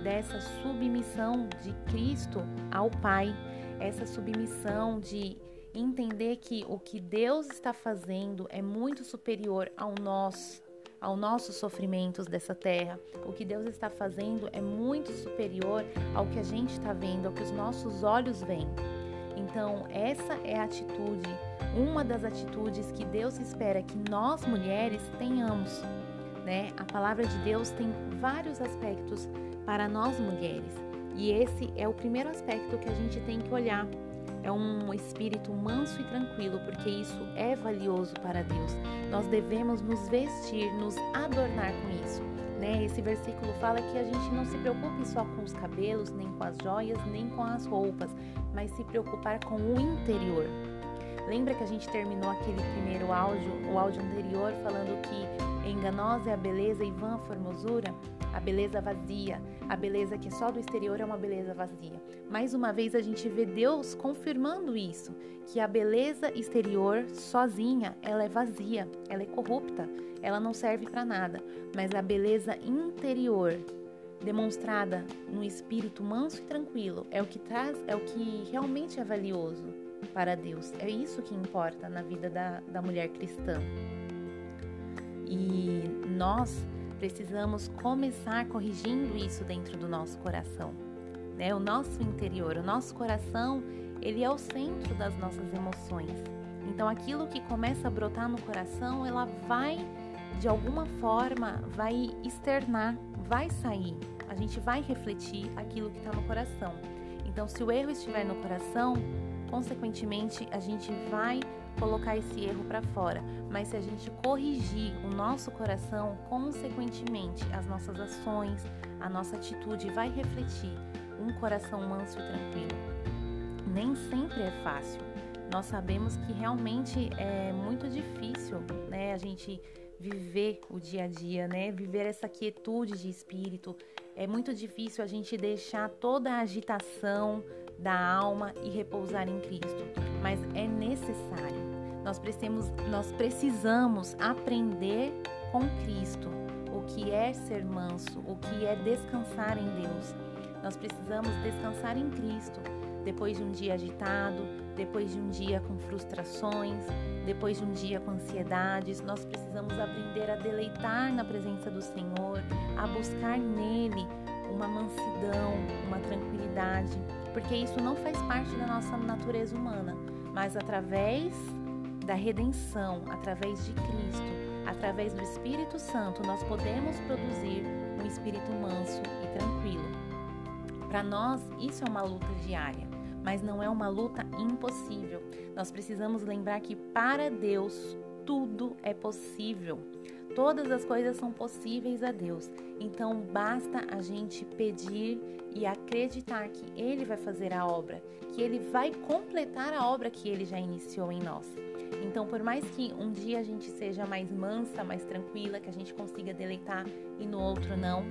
dessa 0.04 0.40
submissão 0.62 1.50
de 1.64 1.74
Cristo 1.92 2.42
ao 2.72 2.90
Pai, 2.90 3.36
essa 3.80 4.06
submissão 4.06 5.00
de 5.00 5.38
entender 5.74 6.38
que 6.38 6.66
o 6.70 6.80
que 6.80 7.00
Deus 7.00 7.48
está 7.48 7.74
fazendo 7.74 8.48
é 8.50 8.62
muito 8.62 9.04
superior 9.04 9.72
ao 9.76 9.94
nosso, 10.02 10.62
ao 11.02 11.18
nossos 11.18 11.56
sofrimentos 11.56 12.26
dessa 12.26 12.56
terra. 12.56 13.00
O 13.26 13.34
que 13.34 13.44
Deus 13.44 13.68
está 13.68 13.90
fazendo 13.90 14.48
é 14.54 14.62
muito 14.62 15.12
superior 15.12 15.84
ao 16.14 16.28
que 16.28 16.40
a 16.40 16.44
gente 16.44 16.74
está 16.74 16.94
vendo, 16.94 17.28
ao 17.28 17.34
que 17.34 17.44
os 17.44 17.52
nossos 17.52 18.04
olhos 18.04 18.42
veem. 18.42 18.68
Então, 19.36 19.86
essa 19.90 20.34
é 20.46 20.58
a 20.58 20.64
atitude, 20.64 21.30
uma 21.76 22.04
das 22.04 22.24
atitudes 22.24 22.92
que 22.94 23.06
Deus 23.06 23.38
espera 23.38 23.82
que 23.82 23.98
nós 24.10 24.46
mulheres 24.46 25.02
tenhamos. 25.18 25.82
Né? 26.46 26.70
A 26.78 26.84
palavra 26.86 27.26
de 27.26 27.38
Deus 27.40 27.70
tem 27.72 27.92
vários 28.20 28.62
aspectos 28.62 29.28
para 29.66 29.90
nós 29.90 30.18
mulheres. 30.20 30.74
E 31.16 31.32
esse 31.32 31.72
é 31.76 31.88
o 31.88 31.94
primeiro 31.94 32.30
aspecto 32.30 32.78
que 32.78 32.90
a 32.90 32.94
gente 32.94 33.20
tem 33.22 33.40
que 33.40 33.54
olhar. 33.54 33.88
É 34.44 34.52
um 34.52 34.94
espírito 34.94 35.52
manso 35.52 36.00
e 36.00 36.04
tranquilo, 36.04 36.60
porque 36.66 36.90
isso 36.90 37.18
é 37.36 37.56
valioso 37.56 38.14
para 38.22 38.44
Deus. 38.44 38.78
Nós 39.10 39.26
devemos 39.28 39.82
nos 39.82 40.08
vestir, 40.08 40.72
nos 40.76 40.96
adornar 41.14 41.74
com 41.82 42.06
isso. 42.06 42.22
Né? 42.60 42.86
Esse 42.86 43.02
versículo 43.02 43.52
fala 43.60 43.82
que 43.82 43.98
a 43.98 44.04
gente 44.04 44.30
não 44.32 44.46
se 44.46 44.58
preocupe 44.60 45.08
só 45.08 45.26
com 45.26 45.44
os 45.44 45.54
cabelos, 45.54 46.12
nem 46.12 46.32
com 46.34 46.44
as 46.44 46.58
joias, 46.58 47.04
nem 47.08 47.28
com 47.30 47.44
as 47.44 47.66
roupas, 47.66 48.16
mas 48.54 48.72
se 48.72 48.84
preocupar 48.84 49.44
com 49.44 49.56
o 49.56 49.80
interior. 49.80 50.46
Lembra 51.28 51.54
que 51.54 51.64
a 51.64 51.68
gente 51.68 51.90
terminou 51.90 52.30
aquele 52.30 52.62
primeiro 52.74 53.12
áudio, 53.12 53.52
o 53.72 53.80
áudio 53.80 54.02
anterior, 54.02 54.54
falando 54.64 55.02
que 55.02 55.70
enganosa 55.70 56.30
é 56.30 56.34
a 56.34 56.38
beleza 56.38 56.84
e 56.84 56.92
vã 56.92 57.16
a 57.16 57.20
formosura? 57.20 57.94
a 58.36 58.40
beleza 58.42 58.82
vazia, 58.82 59.42
a 59.70 59.78
beleza 59.78 60.18
que 60.18 60.28
é 60.28 60.32
só 60.32 60.52
do 60.52 60.60
exterior 60.60 61.00
é 61.00 61.06
uma 61.06 61.16
beleza 61.16 61.54
vazia. 61.54 62.02
Mais 62.30 62.54
uma 62.54 62.74
vez 62.74 62.94
a 62.94 63.00
gente 63.00 63.30
vê 63.30 63.46
Deus 63.46 63.96
confirmando 63.96 64.76
isso, 64.76 65.16
que 65.48 65.58
a 65.58 65.68
beleza 65.68 66.30
exterior 66.38 67.06
sozinha, 67.12 67.98
ela 68.02 68.26
é 68.26 68.28
vazia, 68.28 68.90
ela 69.08 69.24
é 69.24 69.26
corrupta, 69.26 69.88
ela 70.22 70.38
não 70.38 70.54
serve 70.54 70.86
para 70.86 71.06
nada, 71.06 71.42
mas 71.74 71.96
a 71.96 72.02
beleza 72.02 72.58
interior 72.58 73.58
demonstrada 74.22 75.06
no 75.32 75.42
espírito 75.42 76.04
manso 76.04 76.42
e 76.42 76.46
tranquilo 76.46 77.08
é 77.12 77.22
o 77.22 77.26
que 77.26 77.40
traz, 77.40 77.82
é 77.88 77.96
o 77.96 78.02
que 78.02 78.44
realmente 78.52 79.00
é 79.00 79.04
valioso 79.04 79.85
para 80.14 80.36
Deus. 80.36 80.74
É 80.80 80.90
isso 80.90 81.22
que 81.22 81.34
importa 81.34 81.90
na 81.90 82.02
vida 82.02 82.30
da, 82.30 82.62
da 82.68 82.82
mulher 82.82 83.10
cristã. 83.10 83.60
E 85.28 85.84
nós 86.08 86.66
precisamos 87.00 87.68
começar 87.68 88.46
corrigindo 88.48 89.18
isso 89.18 89.44
dentro 89.44 89.78
do 89.78 89.88
nosso 89.88 90.18
coração, 90.20 90.74
né? 91.38 91.54
O 91.54 91.60
nosso 91.60 92.02
interior, 92.02 92.58
o 92.58 92.64
nosso 92.64 92.96
coração, 92.96 93.64
ele 94.02 94.24
é 94.24 94.30
o 94.30 94.38
centro 94.38 94.94
das 94.96 95.18
nossas 95.18 95.54
emoções. 95.54 96.12
Então, 96.68 96.88
aquilo 96.88 97.28
que 97.28 97.42
começa 97.42 97.88
a 97.88 97.92
brotar 97.92 98.30
no 98.30 98.42
coração, 98.42 99.06
ela 99.06 99.26
vai, 99.48 99.78
de 100.40 100.48
alguma 100.48 100.86
forma, 101.00 101.62
vai 101.70 102.10
externar, 102.24 102.98
vai 103.28 103.50
sair. 103.50 103.96
A 104.28 104.36
gente 104.36 104.60
vai 104.60 104.82
refletir 104.82 105.52
aquilo 105.56 105.90
que 105.90 106.00
está 106.00 106.12
no 106.12 106.24
coração. 106.24 106.74
Então, 107.26 107.48
se 107.48 107.64
o 107.64 107.72
erro 107.72 107.92
estiver 107.92 108.24
no 108.24 108.36
coração, 108.36 108.96
consequentemente, 109.50 110.48
a 110.52 110.60
gente 110.60 110.92
vai 111.10 111.40
colocar 111.80 112.18
esse 112.18 112.46
erro 112.46 112.64
para 112.64 112.82
fora, 112.82 113.22
mas 113.50 113.70
se 113.70 113.78
a 113.78 113.82
gente 113.82 114.10
corrigir 114.24 114.94
o 115.06 115.10
nosso 115.16 115.52
coração, 115.52 116.18
consequentemente, 116.30 117.44
as 117.54 117.66
nossas 117.68 118.00
ações, 118.00 118.64
a 119.00 119.10
nossa 119.10 119.36
atitude 119.36 119.90
vai 119.92 120.10
refletir 120.10 120.72
um 121.20 121.34
coração 121.40 121.88
manso 121.88 122.18
e 122.20 122.22
tranquilo. 122.22 122.78
Nem 123.68 123.96
sempre 123.96 124.42
é 124.42 124.52
fácil. 124.64 125.02
Nós 125.52 125.66
sabemos 125.66 126.16
que 126.18 126.34
realmente 126.34 127.10
é 127.18 127.52
muito 127.52 127.88
difícil, 127.90 128.60
né, 128.90 129.14
a 129.14 129.18
gente 129.18 129.62
viver 130.00 130.60
o 130.70 130.80
dia 130.80 131.06
a 131.06 131.08
dia, 131.08 131.48
né? 131.48 131.72
Viver 131.72 132.06
essa 132.06 132.28
quietude 132.28 132.98
de 132.98 133.10
espírito. 133.10 133.76
É 134.16 134.28
muito 134.28 134.54
difícil 134.54 135.04
a 135.04 135.08
gente 135.08 135.38
deixar 135.38 135.90
toda 135.90 136.32
a 136.32 136.40
agitação 136.40 137.44
da 137.80 138.18
alma 138.18 138.54
e 138.64 138.70
repousar 138.70 139.28
em 139.28 139.40
Cristo, 139.42 139.84
mas 140.22 140.40
é 140.54 140.68
necessário. 140.68 141.76
Nós 142.04 142.20
precisamos, 142.20 142.72
nós 142.90 143.12
precisamos 143.14 144.16
aprender 144.20 145.12
com 145.52 145.62
Cristo 145.84 146.30
o 146.72 146.84
que 146.84 147.12
é 147.12 147.34
ser 147.34 147.64
manso, 147.64 148.20
o 148.20 148.36
que 148.36 148.66
é 148.66 148.76
descansar 148.76 149.58
em 149.58 149.82
Deus. 149.82 150.14
Nós 150.62 150.76
precisamos 150.76 151.32
descansar 151.44 151.98
em 151.98 152.10
Cristo 152.10 152.60
depois 153.04 153.38
de 153.38 153.44
um 153.44 153.52
dia 153.52 153.76
agitado, 153.76 154.42
depois 154.76 155.14
de 155.14 155.20
um 155.20 155.30
dia 155.30 155.62
com 155.62 155.78
frustrações, 155.78 156.84
depois 157.26 157.60
de 157.60 157.64
um 157.64 157.72
dia 157.72 158.00
com 158.00 158.12
ansiedades. 158.12 159.00
Nós 159.02 159.24
precisamos 159.24 159.74
aprender 159.80 160.30
a 160.30 160.36
deleitar 160.36 161.14
na 161.14 161.24
presença 161.24 161.70
do 161.70 161.82
Senhor, 161.82 162.42
a 162.78 162.88
buscar 162.88 163.38
nele 163.38 164.06
uma 164.52 164.68
mansidão, 164.68 165.54
uma 165.88 166.00
tranquilidade, 166.00 166.98
porque 167.36 167.54
isso 167.54 167.82
não 167.82 167.98
faz 167.98 168.18
parte 168.22 168.50
da 168.56 168.66
nossa 168.66 168.96
natureza 168.96 169.58
humana, 169.58 169.94
mas 170.34 170.56
através 170.56 171.36
da 172.06 172.14
redenção, 172.14 173.04
através 173.10 173.66
de 173.66 173.74
Cristo, 173.74 174.24
através 174.66 175.12
do 175.14 175.22
Espírito 175.22 175.78
Santo, 175.78 176.26
nós 176.26 176.42
podemos 176.44 176.98
produzir 177.02 177.66
um 178.02 178.08
espírito 178.08 178.50
manso 178.54 179.02
e 179.22 179.38
tranquilo. 179.38 179.84
Para 180.88 181.04
nós, 181.04 181.42
isso 181.60 181.84
é 181.84 181.90
uma 181.90 182.04
luta 182.04 182.34
diária, 182.46 182.88
mas 183.22 183.42
não 183.42 183.62
é 183.62 183.68
uma 183.68 183.90
luta 183.90 184.26
impossível. 184.40 185.22
Nós 185.54 185.70
precisamos 185.70 186.24
lembrar 186.24 186.62
que 186.62 186.74
para 186.74 187.30
Deus 187.30 187.98
tudo 188.26 188.78
é 188.82 188.94
possível. 188.94 189.78
Todas 190.36 190.70
as 190.70 190.84
coisas 190.84 191.16
são 191.16 191.32
possíveis 191.32 192.04
a 192.04 192.12
Deus. 192.12 192.52
Então 192.80 193.22
basta 193.22 193.86
a 193.90 194.02
gente 194.02 194.44
pedir 194.44 195.18
e 195.56 195.66
acreditar 195.66 196.50
que 196.50 196.66
Ele 196.80 197.06
vai 197.06 197.16
fazer 197.16 197.54
a 197.54 197.66
obra, 197.66 198.04
que 198.34 198.42
Ele 198.42 198.60
vai 198.60 198.92
completar 198.92 199.74
a 199.74 199.88
obra 199.88 200.10
que 200.10 200.28
Ele 200.28 200.44
já 200.44 200.60
iniciou 200.60 201.10
em 201.10 201.24
nós. 201.24 201.48
Então, 202.06 202.28
por 202.28 202.44
mais 202.44 202.64
que 202.72 202.94
um 203.00 203.12
dia 203.12 203.40
a 203.40 203.44
gente 203.44 203.70
seja 203.72 204.06
mais 204.06 204.30
mansa, 204.30 204.84
mais 204.84 205.06
tranquila, 205.06 205.60
que 205.60 205.70
a 205.70 205.74
gente 205.74 205.94
consiga 205.94 206.34
deleitar 206.34 206.86
e 207.18 207.26
no 207.26 207.40
outro 207.40 207.78
não, 207.78 208.04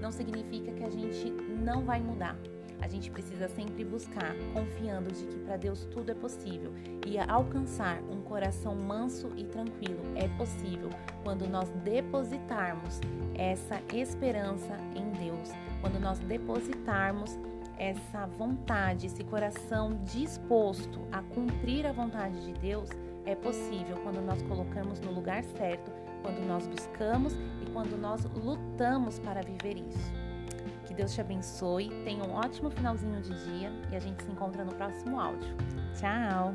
não 0.00 0.10
significa 0.10 0.72
que 0.72 0.82
a 0.82 0.90
gente 0.90 1.30
não 1.30 1.84
vai 1.84 2.00
mudar. 2.00 2.36
A 2.80 2.88
gente 2.88 3.10
precisa 3.10 3.48
sempre 3.48 3.84
buscar, 3.84 4.34
confiando 4.52 5.12
de 5.12 5.26
que 5.26 5.38
para 5.40 5.56
Deus 5.56 5.86
tudo 5.90 6.10
é 6.10 6.14
possível 6.14 6.72
e 7.06 7.18
alcançar 7.18 8.02
um 8.10 8.22
coração 8.22 8.74
manso 8.74 9.30
e 9.36 9.44
tranquilo 9.44 10.00
é 10.14 10.28
possível 10.36 10.90
quando 11.22 11.46
nós 11.46 11.68
depositarmos 11.84 13.00
essa 13.34 13.80
esperança 13.92 14.76
em 14.94 15.10
Deus, 15.24 15.50
quando 15.80 16.00
nós 16.00 16.18
depositarmos 16.20 17.38
essa 17.78 18.26
vontade, 18.26 19.06
esse 19.06 19.24
coração 19.24 19.98
disposto 20.04 21.00
a 21.10 21.22
cumprir 21.22 21.86
a 21.86 21.92
vontade 21.92 22.44
de 22.44 22.52
Deus, 22.60 22.90
é 23.24 23.34
possível 23.34 23.96
quando 24.02 24.20
nós 24.20 24.42
colocamos 24.42 25.00
no 25.00 25.12
lugar 25.12 25.42
certo, 25.44 25.90
quando 26.22 26.46
nós 26.46 26.66
buscamos 26.66 27.32
e 27.34 27.70
quando 27.72 27.96
nós 27.96 28.24
lutamos 28.24 29.18
para 29.18 29.42
viver 29.42 29.78
isso. 29.78 30.19
Deus 31.00 31.14
te 31.14 31.20
abençoe, 31.22 31.88
tenha 32.04 32.22
um 32.22 32.34
ótimo 32.34 32.68
finalzinho 32.68 33.22
de 33.22 33.32
dia 33.46 33.72
e 33.90 33.96
a 33.96 33.98
gente 33.98 34.22
se 34.22 34.30
encontra 34.30 34.62
no 34.62 34.74
próximo 34.74 35.18
áudio. 35.18 35.56
Tchau! 35.94 36.54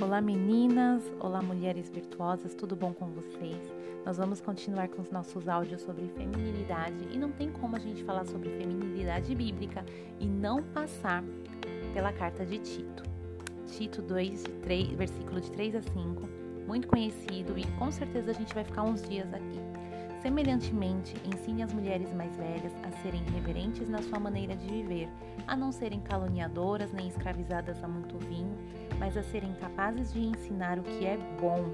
Olá 0.00 0.22
meninas, 0.22 1.02
olá 1.20 1.42
mulheres 1.42 1.90
virtuosas, 1.90 2.54
tudo 2.54 2.74
bom 2.74 2.94
com 2.94 3.08
vocês? 3.10 3.60
Nós 4.06 4.16
vamos 4.16 4.40
continuar 4.40 4.88
com 4.88 5.02
os 5.02 5.10
nossos 5.10 5.46
áudios 5.46 5.82
sobre 5.82 6.08
feminilidade 6.08 7.06
e 7.12 7.18
não 7.18 7.30
tem 7.30 7.52
como 7.52 7.76
a 7.76 7.78
gente 7.78 8.02
falar 8.04 8.24
sobre 8.24 8.48
feminilidade 8.56 9.34
bíblica 9.34 9.84
e 10.18 10.26
não 10.26 10.62
passar 10.62 11.22
pela 11.92 12.10
carta 12.10 12.46
de 12.46 12.58
Tito. 12.58 13.09
Tito 13.70 14.02
2, 14.02 14.44
3, 14.62 14.88
versículo 14.90 15.40
de 15.40 15.50
3 15.52 15.76
a 15.76 15.82
5, 15.82 16.28
muito 16.66 16.88
conhecido 16.88 17.58
e 17.58 17.64
com 17.78 17.90
certeza 17.90 18.30
a 18.30 18.34
gente 18.34 18.54
vai 18.54 18.64
ficar 18.64 18.82
uns 18.82 19.02
dias 19.02 19.32
aqui. 19.32 19.60
Semelhantemente, 20.20 21.14
ensine 21.24 21.62
as 21.62 21.72
mulheres 21.72 22.12
mais 22.12 22.36
velhas 22.36 22.72
a 22.82 22.90
serem 23.02 23.22
reverentes 23.32 23.88
na 23.88 24.02
sua 24.02 24.18
maneira 24.18 24.54
de 24.54 24.66
viver, 24.66 25.08
a 25.46 25.56
não 25.56 25.72
serem 25.72 26.00
caluniadoras 26.00 26.92
nem 26.92 27.08
escravizadas 27.08 27.82
a 27.82 27.88
muito 27.88 28.18
vinho, 28.18 28.54
mas 28.98 29.16
a 29.16 29.22
serem 29.22 29.54
capazes 29.54 30.12
de 30.12 30.20
ensinar 30.20 30.78
o 30.78 30.82
que 30.82 31.06
é 31.06 31.16
bom. 31.40 31.70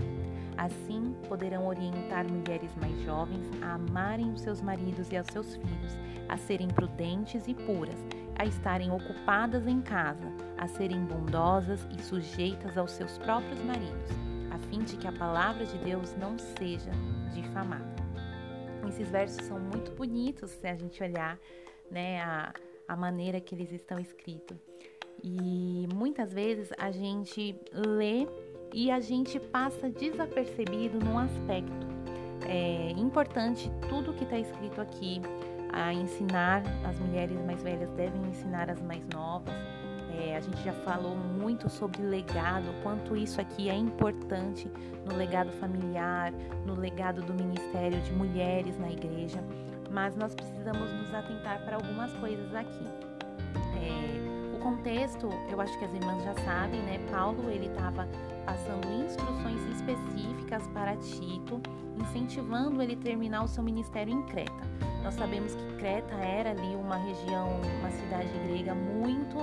Assim, 0.56 1.14
poderão 1.28 1.66
orientar 1.66 2.24
mulheres 2.30 2.70
mais 2.76 2.98
jovens 3.02 3.50
a 3.60 3.74
amarem 3.74 4.30
os 4.32 4.42
seus 4.42 4.62
maridos 4.62 5.10
e 5.10 5.16
aos 5.16 5.26
seus 5.26 5.56
filhos, 5.56 5.98
a 6.28 6.36
serem 6.36 6.68
prudentes 6.68 7.48
e 7.48 7.54
puras, 7.54 7.98
a 8.38 8.46
estarem 8.46 8.92
ocupadas 8.92 9.66
em 9.66 9.80
casa, 9.80 10.32
a 10.58 10.66
serem 10.66 11.04
bondosas 11.04 11.86
e 11.96 12.02
sujeitas 12.02 12.76
aos 12.76 12.92
seus 12.92 13.18
próprios 13.18 13.60
maridos, 13.62 14.10
a 14.50 14.58
fim 14.70 14.80
de 14.80 14.96
que 14.96 15.06
a 15.06 15.12
palavra 15.12 15.64
de 15.64 15.76
Deus 15.78 16.14
não 16.16 16.38
seja 16.38 16.90
difamada. 17.32 17.96
Esses 18.88 19.08
versos 19.10 19.44
são 19.46 19.58
muito 19.58 19.90
bonitos 19.92 20.50
se 20.50 20.66
a 20.66 20.74
gente 20.74 21.02
olhar 21.02 21.38
né, 21.90 22.20
a, 22.20 22.52
a 22.86 22.96
maneira 22.96 23.40
que 23.40 23.54
eles 23.54 23.72
estão 23.72 23.98
escritos. 23.98 24.56
E 25.22 25.88
muitas 25.94 26.32
vezes 26.32 26.70
a 26.78 26.90
gente 26.90 27.58
lê 27.72 28.26
e 28.72 28.90
a 28.90 29.00
gente 29.00 29.40
passa 29.40 29.90
desapercebido 29.90 30.98
num 30.98 31.18
aspecto. 31.18 31.86
É 32.48 32.90
importante 32.92 33.70
tudo 33.88 34.12
que 34.12 34.24
está 34.24 34.38
escrito 34.38 34.80
aqui, 34.80 35.20
a 35.72 35.92
ensinar, 35.92 36.62
as 36.88 36.98
mulheres 36.98 37.36
mais 37.44 37.62
velhas 37.62 37.90
devem 37.90 38.22
ensinar 38.28 38.70
as 38.70 38.80
mais 38.80 39.04
novas. 39.08 39.54
É, 40.18 40.34
a 40.36 40.40
gente 40.40 40.62
já 40.62 40.72
falou 40.72 41.14
muito 41.14 41.68
sobre 41.68 42.02
legado, 42.02 42.64
quanto 42.82 43.14
isso 43.14 43.38
aqui 43.40 43.68
é 43.68 43.74
importante 43.74 44.70
no 45.04 45.14
legado 45.14 45.52
familiar, 45.52 46.32
no 46.64 46.74
legado 46.74 47.20
do 47.20 47.34
ministério 47.34 48.00
de 48.00 48.12
mulheres 48.12 48.78
na 48.78 48.90
igreja, 48.90 49.44
mas 49.90 50.16
nós 50.16 50.34
precisamos 50.34 50.90
nos 50.92 51.12
atentar 51.12 51.62
para 51.64 51.76
algumas 51.76 52.10
coisas 52.14 52.54
aqui. 52.54 52.84
É, 53.76 54.56
o 54.56 54.58
contexto, 54.58 55.28
eu 55.50 55.60
acho 55.60 55.78
que 55.78 55.84
as 55.84 55.92
irmãs 55.92 56.24
já 56.24 56.34
sabem, 56.44 56.80
né? 56.80 56.98
Paulo 57.10 57.50
ele 57.50 57.66
estava 57.66 58.08
passando 58.46 58.88
instruções 59.04 59.60
específicas 59.76 60.66
para 60.68 60.96
Tito, 60.96 61.60
incentivando 62.00 62.82
ele 62.82 62.96
terminar 62.96 63.44
o 63.44 63.48
seu 63.48 63.62
ministério 63.62 64.14
em 64.14 64.22
Creta. 64.22 64.66
Nós 65.02 65.14
sabemos 65.14 65.54
que 65.54 65.76
Creta 65.76 66.14
era 66.14 66.50
ali 66.50 66.74
uma 66.74 66.96
região, 66.96 67.60
uma 67.80 67.90
cidade 67.90 68.30
grega 68.48 68.74
muito 68.74 69.36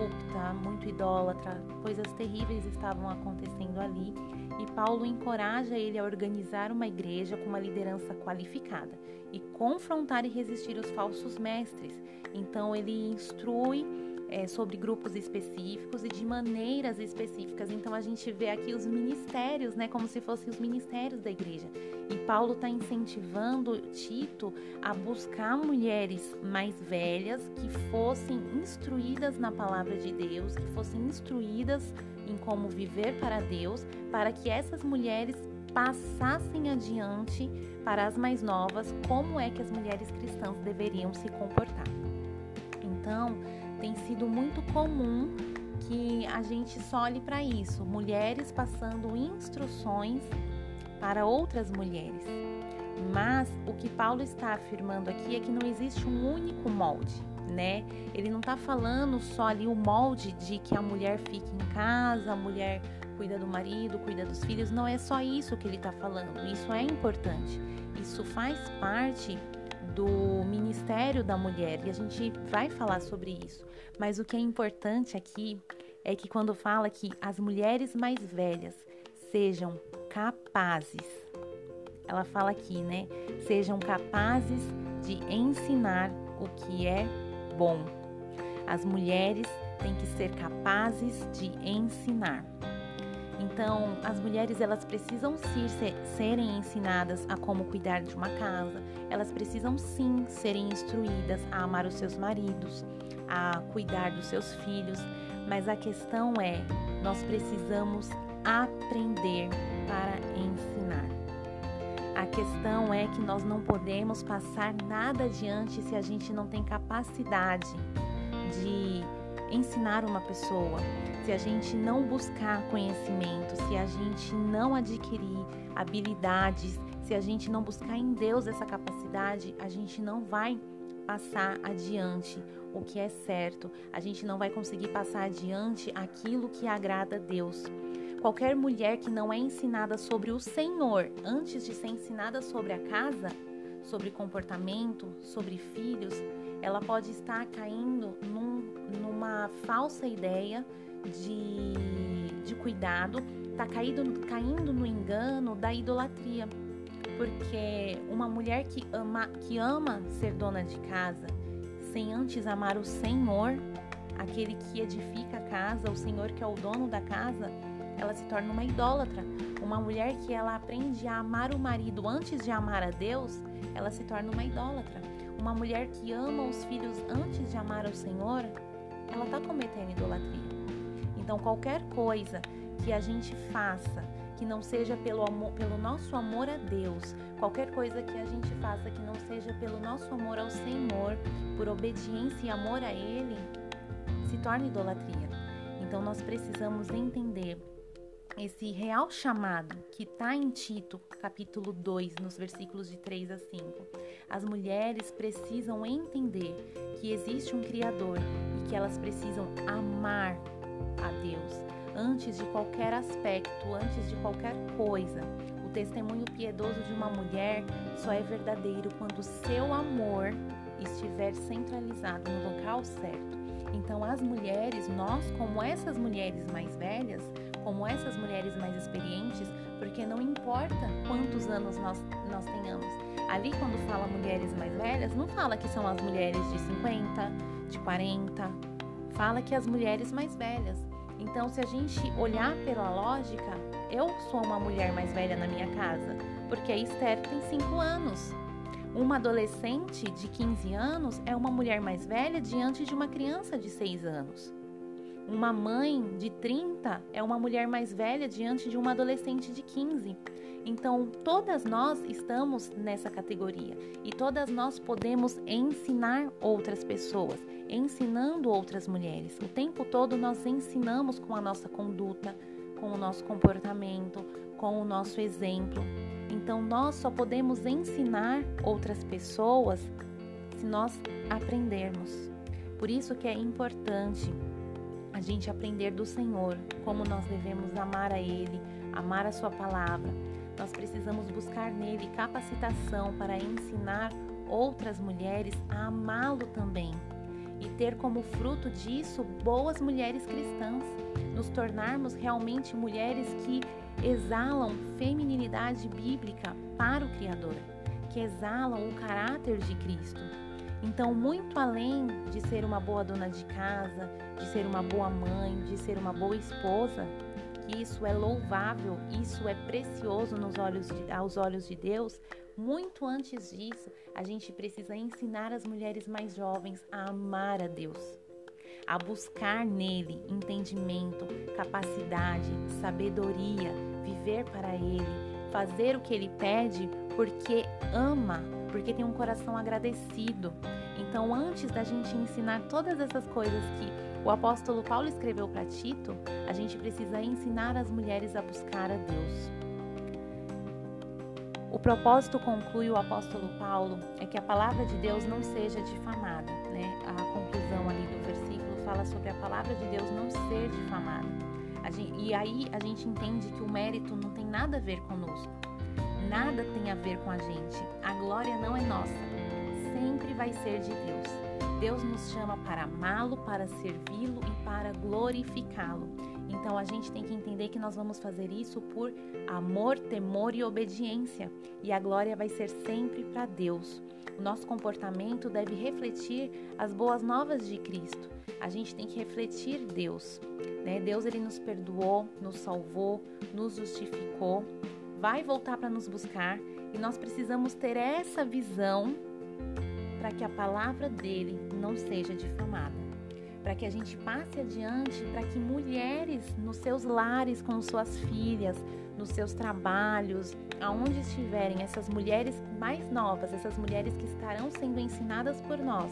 corrupta, 0.00 0.54
muito 0.64 0.88
idólatra, 0.88 1.62
coisas 1.82 2.10
terríveis 2.14 2.64
estavam 2.64 3.10
acontecendo 3.10 3.78
ali. 3.78 4.14
E 4.58 4.72
Paulo 4.72 5.04
encoraja 5.04 5.76
ele 5.76 5.98
a 5.98 6.04
organizar 6.04 6.72
uma 6.72 6.86
igreja 6.86 7.36
com 7.36 7.46
uma 7.46 7.60
liderança 7.60 8.14
qualificada 8.14 8.98
e 9.30 9.40
confrontar 9.40 10.24
e 10.24 10.28
resistir 10.28 10.78
os 10.78 10.90
falsos 10.90 11.38
mestres. 11.38 12.00
Então 12.32 12.74
ele 12.74 13.10
instrui 13.12 13.84
é, 14.30 14.46
sobre 14.46 14.76
grupos 14.76 15.16
específicos 15.16 16.04
e 16.04 16.08
de 16.08 16.24
maneiras 16.24 16.98
específicas. 16.98 17.70
Então 17.70 17.92
a 17.92 18.00
gente 18.00 18.30
vê 18.30 18.50
aqui 18.50 18.72
os 18.72 18.86
ministérios, 18.86 19.74
né, 19.74 19.88
como 19.88 20.06
se 20.06 20.20
fossem 20.20 20.48
os 20.48 20.58
ministérios 20.58 21.20
da 21.20 21.30
igreja. 21.30 21.66
E 22.08 22.16
Paulo 22.26 22.54
está 22.54 22.68
incentivando 22.68 23.78
Tito 23.92 24.52
a 24.80 24.94
buscar 24.94 25.56
mulheres 25.56 26.36
mais 26.42 26.80
velhas 26.80 27.42
que 27.56 27.68
fossem 27.90 28.40
instruídas 28.54 29.38
na 29.38 29.50
palavra 29.50 29.96
de 29.96 30.12
Deus, 30.12 30.54
que 30.54 30.66
fossem 30.68 31.00
instruídas 31.02 31.92
em 32.28 32.36
como 32.36 32.68
viver 32.68 33.18
para 33.18 33.40
Deus, 33.40 33.84
para 34.10 34.32
que 34.32 34.48
essas 34.48 34.82
mulheres 34.82 35.36
passassem 35.72 36.70
adiante 36.70 37.48
para 37.84 38.06
as 38.06 38.16
mais 38.16 38.42
novas 38.42 38.94
como 39.06 39.38
é 39.38 39.50
que 39.50 39.62
as 39.62 39.70
mulheres 39.70 40.10
cristãs 40.10 40.56
deveriam 40.58 41.14
se 41.14 41.28
comportar. 41.28 41.86
Então, 42.82 43.36
tem 43.80 43.94
sido 43.94 44.28
muito 44.28 44.62
comum 44.72 45.34
que 45.88 46.26
a 46.26 46.42
gente 46.42 46.78
só 46.82 47.02
olhe 47.02 47.20
para 47.20 47.42
isso, 47.42 47.84
mulheres 47.84 48.52
passando 48.52 49.16
instruções 49.16 50.22
para 51.00 51.24
outras 51.24 51.70
mulheres. 51.70 52.22
Mas 53.12 53.48
o 53.66 53.72
que 53.72 53.88
Paulo 53.88 54.22
está 54.22 54.54
afirmando 54.54 55.08
aqui 55.08 55.34
é 55.34 55.40
que 55.40 55.50
não 55.50 55.66
existe 55.66 56.06
um 56.06 56.34
único 56.34 56.68
molde, 56.68 57.14
né? 57.48 57.84
Ele 58.14 58.28
não 58.28 58.40
está 58.40 58.56
falando 58.56 59.18
só 59.20 59.48
ali 59.48 59.66
o 59.66 59.74
molde 59.74 60.32
de 60.32 60.58
que 60.58 60.76
a 60.76 60.82
mulher 60.82 61.18
fique 61.18 61.50
em 61.50 61.74
casa, 61.74 62.32
a 62.32 62.36
mulher 62.36 62.82
cuida 63.16 63.38
do 63.38 63.46
marido, 63.46 63.98
cuida 64.00 64.24
dos 64.26 64.44
filhos. 64.44 64.70
Não 64.70 64.86
é 64.86 64.98
só 64.98 65.20
isso 65.20 65.56
que 65.56 65.66
ele 65.66 65.76
está 65.76 65.92
falando. 65.92 66.46
Isso 66.52 66.70
é 66.72 66.82
importante. 66.82 67.60
Isso 68.00 68.22
faz 68.24 68.58
parte 68.80 69.38
do 69.94 70.44
Ministério 70.44 71.22
da 71.22 71.36
Mulher 71.36 71.80
e 71.84 71.90
a 71.90 71.92
gente 71.92 72.32
vai 72.48 72.68
falar 72.68 73.00
sobre 73.00 73.38
isso. 73.44 73.64
Mas 73.98 74.18
o 74.18 74.24
que 74.24 74.36
é 74.36 74.40
importante 74.40 75.16
aqui 75.16 75.60
é 76.04 76.14
que 76.14 76.28
quando 76.28 76.54
fala 76.54 76.88
que 76.88 77.10
as 77.20 77.38
mulheres 77.38 77.94
mais 77.94 78.18
velhas 78.18 78.74
sejam 79.30 79.78
capazes, 80.08 81.06
ela 82.08 82.24
fala 82.24 82.50
aqui, 82.50 82.82
né? 82.82 83.06
Sejam 83.46 83.78
capazes 83.78 84.60
de 85.02 85.14
ensinar 85.32 86.10
o 86.40 86.48
que 86.48 86.86
é 86.86 87.06
bom. 87.56 87.84
As 88.66 88.84
mulheres 88.84 89.46
têm 89.80 89.94
que 89.94 90.06
ser 90.06 90.30
capazes 90.34 91.26
de 91.38 91.46
ensinar. 91.68 92.44
Então, 93.40 93.96
as 94.04 94.20
mulheres 94.20 94.60
elas 94.60 94.84
precisam 94.84 95.36
sim 95.36 95.68
ser, 95.68 95.94
serem 96.16 96.58
ensinadas 96.58 97.26
a 97.28 97.36
como 97.36 97.64
cuidar 97.64 98.02
de 98.02 98.14
uma 98.14 98.28
casa. 98.28 98.82
Elas 99.08 99.32
precisam 99.32 99.78
sim 99.78 100.26
serem 100.28 100.68
instruídas 100.68 101.40
a 101.50 101.62
amar 101.62 101.86
os 101.86 101.94
seus 101.94 102.16
maridos, 102.16 102.84
a 103.28 103.60
cuidar 103.72 104.10
dos 104.10 104.26
seus 104.26 104.54
filhos. 104.56 104.98
Mas 105.48 105.68
a 105.68 105.76
questão 105.76 106.34
é, 106.40 106.62
nós 107.02 107.22
precisamos 107.22 108.10
aprender 108.44 109.48
para 109.86 110.18
ensinar. 110.38 111.08
A 112.14 112.26
questão 112.26 112.92
é 112.92 113.06
que 113.06 113.20
nós 113.20 113.42
não 113.42 113.62
podemos 113.62 114.22
passar 114.22 114.74
nada 114.86 115.24
adiante 115.24 115.80
se 115.80 115.96
a 115.96 116.02
gente 116.02 116.32
não 116.32 116.46
tem 116.46 116.62
capacidade 116.62 117.66
de 118.60 119.02
ensinar 119.50 120.04
uma 120.04 120.20
pessoa, 120.20 120.78
se 121.24 121.32
a 121.32 121.38
gente 121.38 121.76
não 121.76 122.02
buscar 122.02 122.62
conhecimento, 122.70 123.56
se 123.68 123.76
a 123.76 123.86
gente 123.86 124.34
não 124.34 124.74
adquirir 124.74 125.44
habilidades, 125.74 126.78
se 127.02 127.14
a 127.14 127.20
gente 127.20 127.50
não 127.50 127.62
buscar 127.62 127.96
em 127.96 128.12
Deus 128.12 128.46
essa 128.46 128.64
capacidade, 128.64 129.54
a 129.58 129.68
gente 129.68 130.00
não 130.00 130.24
vai 130.24 130.60
passar 131.06 131.58
adiante 131.62 132.42
o 132.72 132.82
que 132.82 132.98
é 132.98 133.08
certo, 133.08 133.70
a 133.92 133.98
gente 133.98 134.24
não 134.24 134.38
vai 134.38 134.48
conseguir 134.48 134.88
passar 134.88 135.24
adiante 135.24 135.90
aquilo 135.94 136.48
que 136.48 136.68
agrada 136.68 137.16
a 137.16 137.18
Deus. 137.18 137.64
Qualquer 138.20 138.54
mulher 138.54 138.98
que 138.98 139.10
não 139.10 139.32
é 139.32 139.38
ensinada 139.38 139.96
sobre 139.96 140.30
o 140.30 140.38
Senhor 140.38 141.10
antes 141.24 141.64
de 141.64 141.74
ser 141.74 141.88
ensinada 141.88 142.40
sobre 142.42 142.72
a 142.72 142.78
casa, 142.78 143.28
sobre 143.82 144.10
comportamento, 144.10 145.08
sobre 145.22 145.56
filhos, 145.56 146.14
ela 146.62 146.80
pode 146.80 147.10
estar 147.10 147.46
caindo 147.46 148.16
num, 148.22 148.62
numa 149.00 149.50
falsa 149.64 150.06
ideia 150.06 150.64
de, 151.04 152.28
de 152.44 152.54
cuidado 152.54 153.22
está 153.60 153.66
caindo, 153.66 154.26
caindo 154.26 154.72
no 154.72 154.86
engano 154.86 155.54
da 155.54 155.72
idolatria. 155.72 156.48
Porque 157.16 157.98
uma 158.08 158.26
mulher 158.26 158.64
que 158.64 158.86
ama, 158.92 159.26
que 159.26 159.58
ama 159.58 160.00
ser 160.08 160.32
dona 160.32 160.64
de 160.64 160.78
casa, 160.80 161.26
sem 161.92 162.14
antes 162.14 162.46
amar 162.46 162.78
o 162.78 162.84
Senhor, 162.84 163.58
aquele 164.18 164.54
que 164.54 164.80
edifica 164.80 165.36
a 165.36 165.40
casa, 165.42 165.90
o 165.90 165.96
Senhor 165.96 166.30
que 166.32 166.42
é 166.42 166.46
o 166.46 166.54
dono 166.54 166.88
da 166.88 167.00
casa, 167.02 167.50
ela 167.98 168.14
se 168.14 168.24
torna 168.24 168.50
uma 168.50 168.64
idólatra. 168.64 169.22
Uma 169.62 169.78
mulher 169.78 170.16
que 170.20 170.32
ela 170.32 170.56
aprende 170.56 171.06
a 171.06 171.18
amar 171.18 171.54
o 171.54 171.58
marido 171.58 172.08
antes 172.08 172.42
de 172.42 172.50
amar 172.50 172.82
a 172.82 172.90
Deus, 172.90 173.42
ela 173.74 173.90
se 173.90 174.02
torna 174.04 174.32
uma 174.32 174.42
idólatra. 174.42 175.00
Uma 175.40 175.54
mulher 175.54 175.86
que 175.86 176.12
ama 176.12 176.42
os 176.42 176.64
filhos 176.66 177.02
antes 177.08 177.50
de 177.50 177.56
amar 177.56 177.86
o 177.86 177.94
Senhor, 177.94 178.44
ela 179.10 179.24
está 179.24 179.40
cometendo 179.40 179.90
idolatria. 179.90 180.50
Então, 181.16 181.38
qualquer 181.38 181.82
coisa 181.94 182.42
que 182.84 182.92
a 182.92 183.00
gente 183.00 183.34
faça 183.50 184.04
que 184.36 184.44
não 184.44 184.62
seja 184.62 184.98
pelo, 184.98 185.26
amor, 185.26 185.52
pelo 185.52 185.78
nosso 185.78 186.14
amor 186.14 186.48
a 186.50 186.58
Deus, 186.58 187.14
qualquer 187.38 187.70
coisa 187.70 188.02
que 188.02 188.18
a 188.18 188.26
gente 188.26 188.48
faça 188.56 188.90
que 188.90 189.00
não 189.00 189.14
seja 189.28 189.54
pelo 189.54 189.80
nosso 189.80 190.12
amor 190.12 190.38
ao 190.38 190.50
Senhor, 190.50 191.16
por 191.56 191.68
obediência 191.68 192.46
e 192.46 192.50
amor 192.50 192.84
a 192.84 192.92
Ele, 192.92 193.36
se 194.28 194.36
torna 194.38 194.66
idolatria. 194.66 195.28
Então, 195.80 196.02
nós 196.02 196.20
precisamos 196.20 196.90
entender 196.90 197.58
esse 198.44 198.72
real 198.72 199.10
chamado 199.10 199.76
que 199.92 200.04
está 200.04 200.34
em 200.34 200.48
Tito, 200.48 200.98
capítulo 201.20 201.74
2, 201.74 202.14
nos 202.22 202.38
versículos 202.38 202.88
de 202.88 202.96
3 202.96 203.32
a 203.32 203.38
5. 203.38 203.86
As 204.30 204.42
mulheres 204.42 205.10
precisam 205.10 205.84
entender 205.84 206.54
que 206.98 207.12
existe 207.12 207.54
um 207.54 207.60
Criador 207.60 208.16
e 208.56 208.68
que 208.68 208.74
elas 208.74 208.96
precisam 208.96 209.46
amar 209.66 210.38
a 211.02 211.08
Deus 211.22 211.52
antes 211.94 212.38
de 212.38 212.44
qualquer 212.46 212.94
aspecto, 212.94 213.74
antes 213.74 214.08
de 214.08 214.16
qualquer 214.22 214.54
coisa. 214.74 215.20
O 215.66 215.68
testemunho 215.68 216.24
piedoso 216.24 216.82
de 216.82 216.94
uma 216.94 217.10
mulher 217.10 217.62
só 217.98 218.10
é 218.10 218.22
verdadeiro 218.22 218.88
quando 218.96 219.22
seu 219.22 219.72
amor 219.74 220.32
estiver 220.80 221.34
centralizado 221.34 222.30
no 222.30 222.56
local 222.56 222.82
certo. 222.84 223.38
Então, 223.74 224.02
as 224.02 224.20
mulheres, 224.20 224.88
nós, 224.88 225.30
como 225.32 225.62
essas 225.62 225.96
mulheres 225.96 226.44
mais 226.50 226.74
velhas, 226.76 227.22
como 227.64 227.86
essas 227.86 228.16
mulheres 228.16 228.56
mais 228.56 228.74
experientes, 228.76 229.48
porque 229.78 230.04
não 230.04 230.20
importa 230.20 230.74
quantos 231.06 231.46
anos 231.48 231.76
nós, 231.78 232.02
nós 232.30 232.44
tenhamos. 232.44 232.86
Ali, 233.30 233.50
quando 233.52 233.78
fala 233.86 234.06
mulheres 234.06 234.52
mais 234.56 234.76
velhas, 234.76 235.14
não 235.14 235.28
fala 235.28 235.56
que 235.56 235.68
são 235.68 235.86
as 235.86 236.00
mulheres 236.02 236.42
de 236.52 236.58
50, 236.58 237.32
de 237.70 237.78
40, 237.78 238.50
fala 239.12 239.40
que 239.40 239.54
as 239.54 239.66
mulheres 239.66 240.12
mais 240.12 240.36
velhas. 240.36 240.78
Então, 241.18 241.48
se 241.48 241.60
a 241.60 241.66
gente 241.66 242.00
olhar 242.18 242.54
pela 242.64 242.90
lógica, 242.90 243.52
eu 243.90 244.08
sou 244.30 244.42
uma 244.42 244.58
mulher 244.58 244.92
mais 244.92 245.12
velha 245.12 245.36
na 245.36 245.46
minha 245.46 245.66
casa, 245.76 246.16
porque 246.48 246.72
a 246.72 246.76
Esther 246.76 247.20
tem 247.20 247.40
5 247.58 247.74
anos. 247.78 248.32
Uma 248.94 249.16
adolescente 249.16 250.10
de 250.10 250.28
15 250.28 250.74
anos 250.74 251.20
é 251.24 251.36
uma 251.36 251.50
mulher 251.50 251.80
mais 251.80 252.04
velha 252.04 252.40
diante 252.40 252.84
de 252.84 252.92
uma 252.92 253.06
criança 253.06 253.56
de 253.56 253.70
6 253.70 254.04
anos. 254.04 254.59
Uma 255.30 255.52
mãe 255.52 256.16
de 256.18 256.28
30 256.28 257.00
é 257.12 257.22
uma 257.22 257.38
mulher 257.38 257.68
mais 257.68 257.92
velha 257.92 258.28
diante 258.28 258.68
de 258.68 258.76
uma 258.76 258.90
adolescente 258.90 259.52
de 259.52 259.62
15. 259.62 260.16
Então, 260.66 261.06
todas 261.22 261.64
nós 261.64 262.02
estamos 262.08 262.68
nessa 262.70 263.08
categoria 263.08 263.78
e 264.02 264.10
todas 264.10 264.50
nós 264.50 264.80
podemos 264.80 265.40
ensinar 265.46 266.32
outras 266.40 266.82
pessoas, 266.82 267.38
ensinando 267.68 268.50
outras 268.50 268.88
mulheres. 268.88 269.38
O 269.40 269.46
tempo 269.46 269.84
todo 269.84 270.16
nós 270.16 270.44
ensinamos 270.44 271.20
com 271.20 271.36
a 271.36 271.40
nossa 271.40 271.68
conduta, 271.68 272.34
com 272.80 272.90
o 272.90 272.96
nosso 272.96 273.22
comportamento, 273.22 274.24
com 274.56 274.82
o 274.82 274.84
nosso 274.84 275.20
exemplo. 275.20 275.84
Então, 276.28 276.60
nós 276.60 276.96
só 276.96 277.08
podemos 277.08 277.64
ensinar 277.64 278.42
outras 278.64 279.04
pessoas 279.04 279.80
se 280.56 280.66
nós 280.66 281.00
aprendermos. 281.30 282.32
Por 282.80 282.90
isso 282.90 283.14
que 283.14 283.28
é 283.28 283.32
importante 283.32 284.28
a 285.20 285.22
gente 285.22 285.50
aprender 285.50 285.90
do 285.90 286.06
Senhor 286.06 286.56
como 286.82 287.04
nós 287.04 287.22
devemos 287.26 287.76
amar 287.76 288.10
a 288.10 288.18
Ele, 288.18 288.58
amar 288.94 289.26
a 289.26 289.32
Sua 289.32 289.50
palavra. 289.50 290.10
Nós 290.58 290.72
precisamos 290.72 291.30
buscar 291.30 291.70
nele 291.70 292.06
capacitação 292.16 293.12
para 293.18 293.36
ensinar 293.36 294.10
outras 294.48 294.98
mulheres 294.98 295.52
a 295.68 295.88
amá-lo 295.88 296.46
também 296.46 296.90
e 297.60 297.68
ter 297.76 297.96
como 297.96 298.22
fruto 298.22 298.70
disso 298.70 299.22
boas 299.44 299.78
mulheres 299.78 300.24
cristãs, 300.24 300.82
nos 301.34 301.50
tornarmos 301.50 302.14
realmente 302.14 302.74
mulheres 302.74 303.28
que 303.44 303.60
exalam 304.02 304.72
feminilidade 304.96 305.86
bíblica 305.86 306.56
para 306.78 307.04
o 307.04 307.08
Criador, 307.18 307.56
que 308.08 308.20
exalam 308.20 308.88
o 308.88 308.94
caráter 308.94 309.58
de 309.58 309.74
Cristo. 309.74 310.20
Então, 310.82 311.14
muito 311.14 311.58
além 311.58 312.06
de 312.30 312.40
ser 312.48 312.64
uma 312.64 312.80
boa 312.80 313.04
dona 313.04 313.28
de 313.28 313.44
casa, 313.44 314.10
de 314.38 314.46
ser 314.46 314.64
uma 314.64 314.82
boa 314.82 315.10
mãe, 315.10 315.62
de 315.64 315.76
ser 315.76 315.98
uma 315.98 316.12
boa 316.12 316.34
esposa, 316.34 317.06
que 317.66 317.82
isso 317.82 318.06
é 318.06 318.12
louvável, 318.12 318.98
isso 319.20 319.46
é 319.46 319.54
precioso 319.66 320.36
nos 320.36 320.58
olhos 320.58 320.88
de, 320.88 321.12
aos 321.12 321.36
olhos 321.36 321.68
de 321.68 321.76
Deus, 321.76 322.18
muito 322.56 323.06
antes 323.06 323.50
disso, 323.50 323.90
a 324.14 324.22
gente 324.22 324.52
precisa 324.52 324.96
ensinar 324.96 325.52
as 325.52 325.64
mulheres 325.64 326.08
mais 326.08 326.34
jovens 326.34 326.84
a 326.90 327.10
amar 327.10 327.62
a 327.62 327.66
Deus, 327.66 328.18
a 328.86 328.98
buscar 328.98 329.64
nele 329.64 330.20
entendimento, 330.28 331.26
capacidade, 331.56 332.50
sabedoria, 332.80 333.72
viver 334.02 334.44
para 334.50 334.74
ele, 334.74 335.06
fazer 335.52 335.96
o 335.96 336.00
que 336.00 336.14
ele 336.14 336.30
pede 336.38 336.88
porque 337.16 337.64
ama 337.92 338.42
porque 338.70 338.92
tem 338.92 339.04
um 339.04 339.12
coração 339.12 339.56
agradecido. 339.56 340.52
Então, 340.98 341.34
antes 341.34 341.70
da 341.70 341.84
gente 341.84 342.14
ensinar 342.16 342.60
todas 342.68 343.00
essas 343.00 343.26
coisas 343.28 343.64
que 343.78 343.90
o 344.24 344.30
apóstolo 344.30 344.82
Paulo 344.82 345.08
escreveu 345.08 345.48
para 345.48 345.64
Tito, 345.64 346.16
a 346.48 346.52
gente 346.52 346.76
precisa 346.76 347.20
ensinar 347.20 347.76
as 347.76 347.90
mulheres 347.90 348.36
a 348.36 348.42
buscar 348.42 348.90
a 348.90 348.96
Deus. 348.96 349.50
O 351.70 351.78
propósito, 351.78 352.38
conclui 352.40 352.90
o 352.90 352.96
apóstolo 352.96 353.48
Paulo, 353.58 353.98
é 354.18 354.26
que 354.26 354.36
a 354.36 354.42
palavra 354.42 354.84
de 354.84 354.96
Deus 354.96 355.24
não 355.26 355.42
seja 355.42 355.80
difamada. 355.82 356.50
Né? 356.70 356.82
A 357.06 357.22
conclusão 357.32 357.88
ali 357.88 358.06
do 358.06 358.26
versículo 358.26 358.84
fala 358.84 359.04
sobre 359.04 359.30
a 359.30 359.34
palavra 359.34 359.74
de 359.74 359.84
Deus 359.86 360.10
não 360.10 360.28
ser 360.30 360.68
difamada. 360.68 361.50
Gente, 361.92 362.20
e 362.20 362.32
aí 362.32 362.68
a 362.72 362.78
gente 362.78 363.08
entende 363.08 363.48
que 363.48 363.62
o 363.62 363.68
mérito 363.68 364.14
não 364.14 364.30
tem 364.30 364.44
nada 364.44 364.76
a 364.76 364.80
ver 364.80 365.00
conosco 365.02 365.50
nada 366.30 366.64
tem 366.72 366.92
a 366.92 366.94
ver 366.94 367.18
com 367.18 367.30
a 367.32 367.38
gente. 367.38 367.84
A 368.04 368.14
glória 368.14 368.56
não 368.58 368.76
é 368.76 368.80
nossa, 368.82 369.12
sempre 369.92 370.32
vai 370.32 370.52
ser 370.52 370.78
de 370.78 370.90
Deus. 370.90 371.26
Deus 371.80 372.04
nos 372.04 372.30
chama 372.30 372.56
para 372.58 372.84
amá-lo, 372.84 373.36
para 373.38 373.66
servi-lo 373.66 374.40
e 374.46 374.64
para 374.64 374.92
glorificá-lo. 374.92 376.08
Então 376.48 376.78
a 376.78 376.84
gente 376.84 377.10
tem 377.10 377.24
que 377.24 377.34
entender 377.34 377.68
que 377.68 377.80
nós 377.80 377.96
vamos 377.96 378.20
fazer 378.20 378.52
isso 378.52 378.80
por 378.80 379.12
amor, 379.48 379.98
temor 379.98 380.54
e 380.54 380.62
obediência, 380.62 381.50
e 381.82 381.90
a 381.90 381.98
glória 381.98 382.36
vai 382.36 382.48
ser 382.48 382.68
sempre 382.68 383.24
para 383.24 383.46
Deus. 383.46 384.00
O 384.38 384.42
nosso 384.42 384.64
comportamento 384.66 385.50
deve 385.50 385.74
refletir 385.74 386.50
as 386.78 386.92
boas 386.92 387.22
novas 387.22 387.66
de 387.66 387.76
Cristo. 387.78 388.30
A 388.60 388.68
gente 388.68 388.94
tem 388.94 389.06
que 389.06 389.18
refletir 389.18 389.80
Deus. 389.80 390.40
Né? 390.84 391.00
Deus 391.00 391.24
ele 391.24 391.40
nos 391.40 391.58
perdoou, 391.58 392.28
nos 392.40 392.56
salvou, 392.58 393.20
nos 393.52 393.76
justificou 393.76 394.64
vai 395.20 395.42
voltar 395.42 395.76
para 395.76 395.90
nos 395.90 396.08
buscar 396.08 396.58
e 396.94 396.98
nós 396.98 397.18
precisamos 397.18 397.74
ter 397.74 397.96
essa 397.96 398.44
visão 398.44 399.14
para 400.18 400.30
que 400.30 400.42
a 400.42 400.48
palavra 400.48 401.08
dele 401.08 401.60
não 401.74 401.96
seja 401.96 402.34
difamada. 402.34 402.98
Para 403.62 403.74
que 403.74 403.84
a 403.84 403.90
gente 403.90 404.16
passe 404.16 404.58
adiante, 404.58 405.22
para 405.32 405.46
que 405.46 405.58
mulheres 405.58 406.42
nos 406.56 406.78
seus 406.78 407.04
lares 407.04 407.60
com 407.60 407.82
suas 407.82 408.18
filhas, 408.20 408.76
nos 409.18 409.28
seus 409.28 409.52
trabalhos, 409.52 410.56
aonde 410.80 411.20
estiverem 411.20 411.82
essas 411.82 412.08
mulheres 412.08 412.54
mais 412.78 413.10
novas, 413.12 413.52
essas 413.52 413.76
mulheres 413.76 414.14
que 414.14 414.24
estarão 414.24 414.70
sendo 414.70 414.98
ensinadas 414.98 415.60
por 415.60 415.76
nós, 415.76 416.10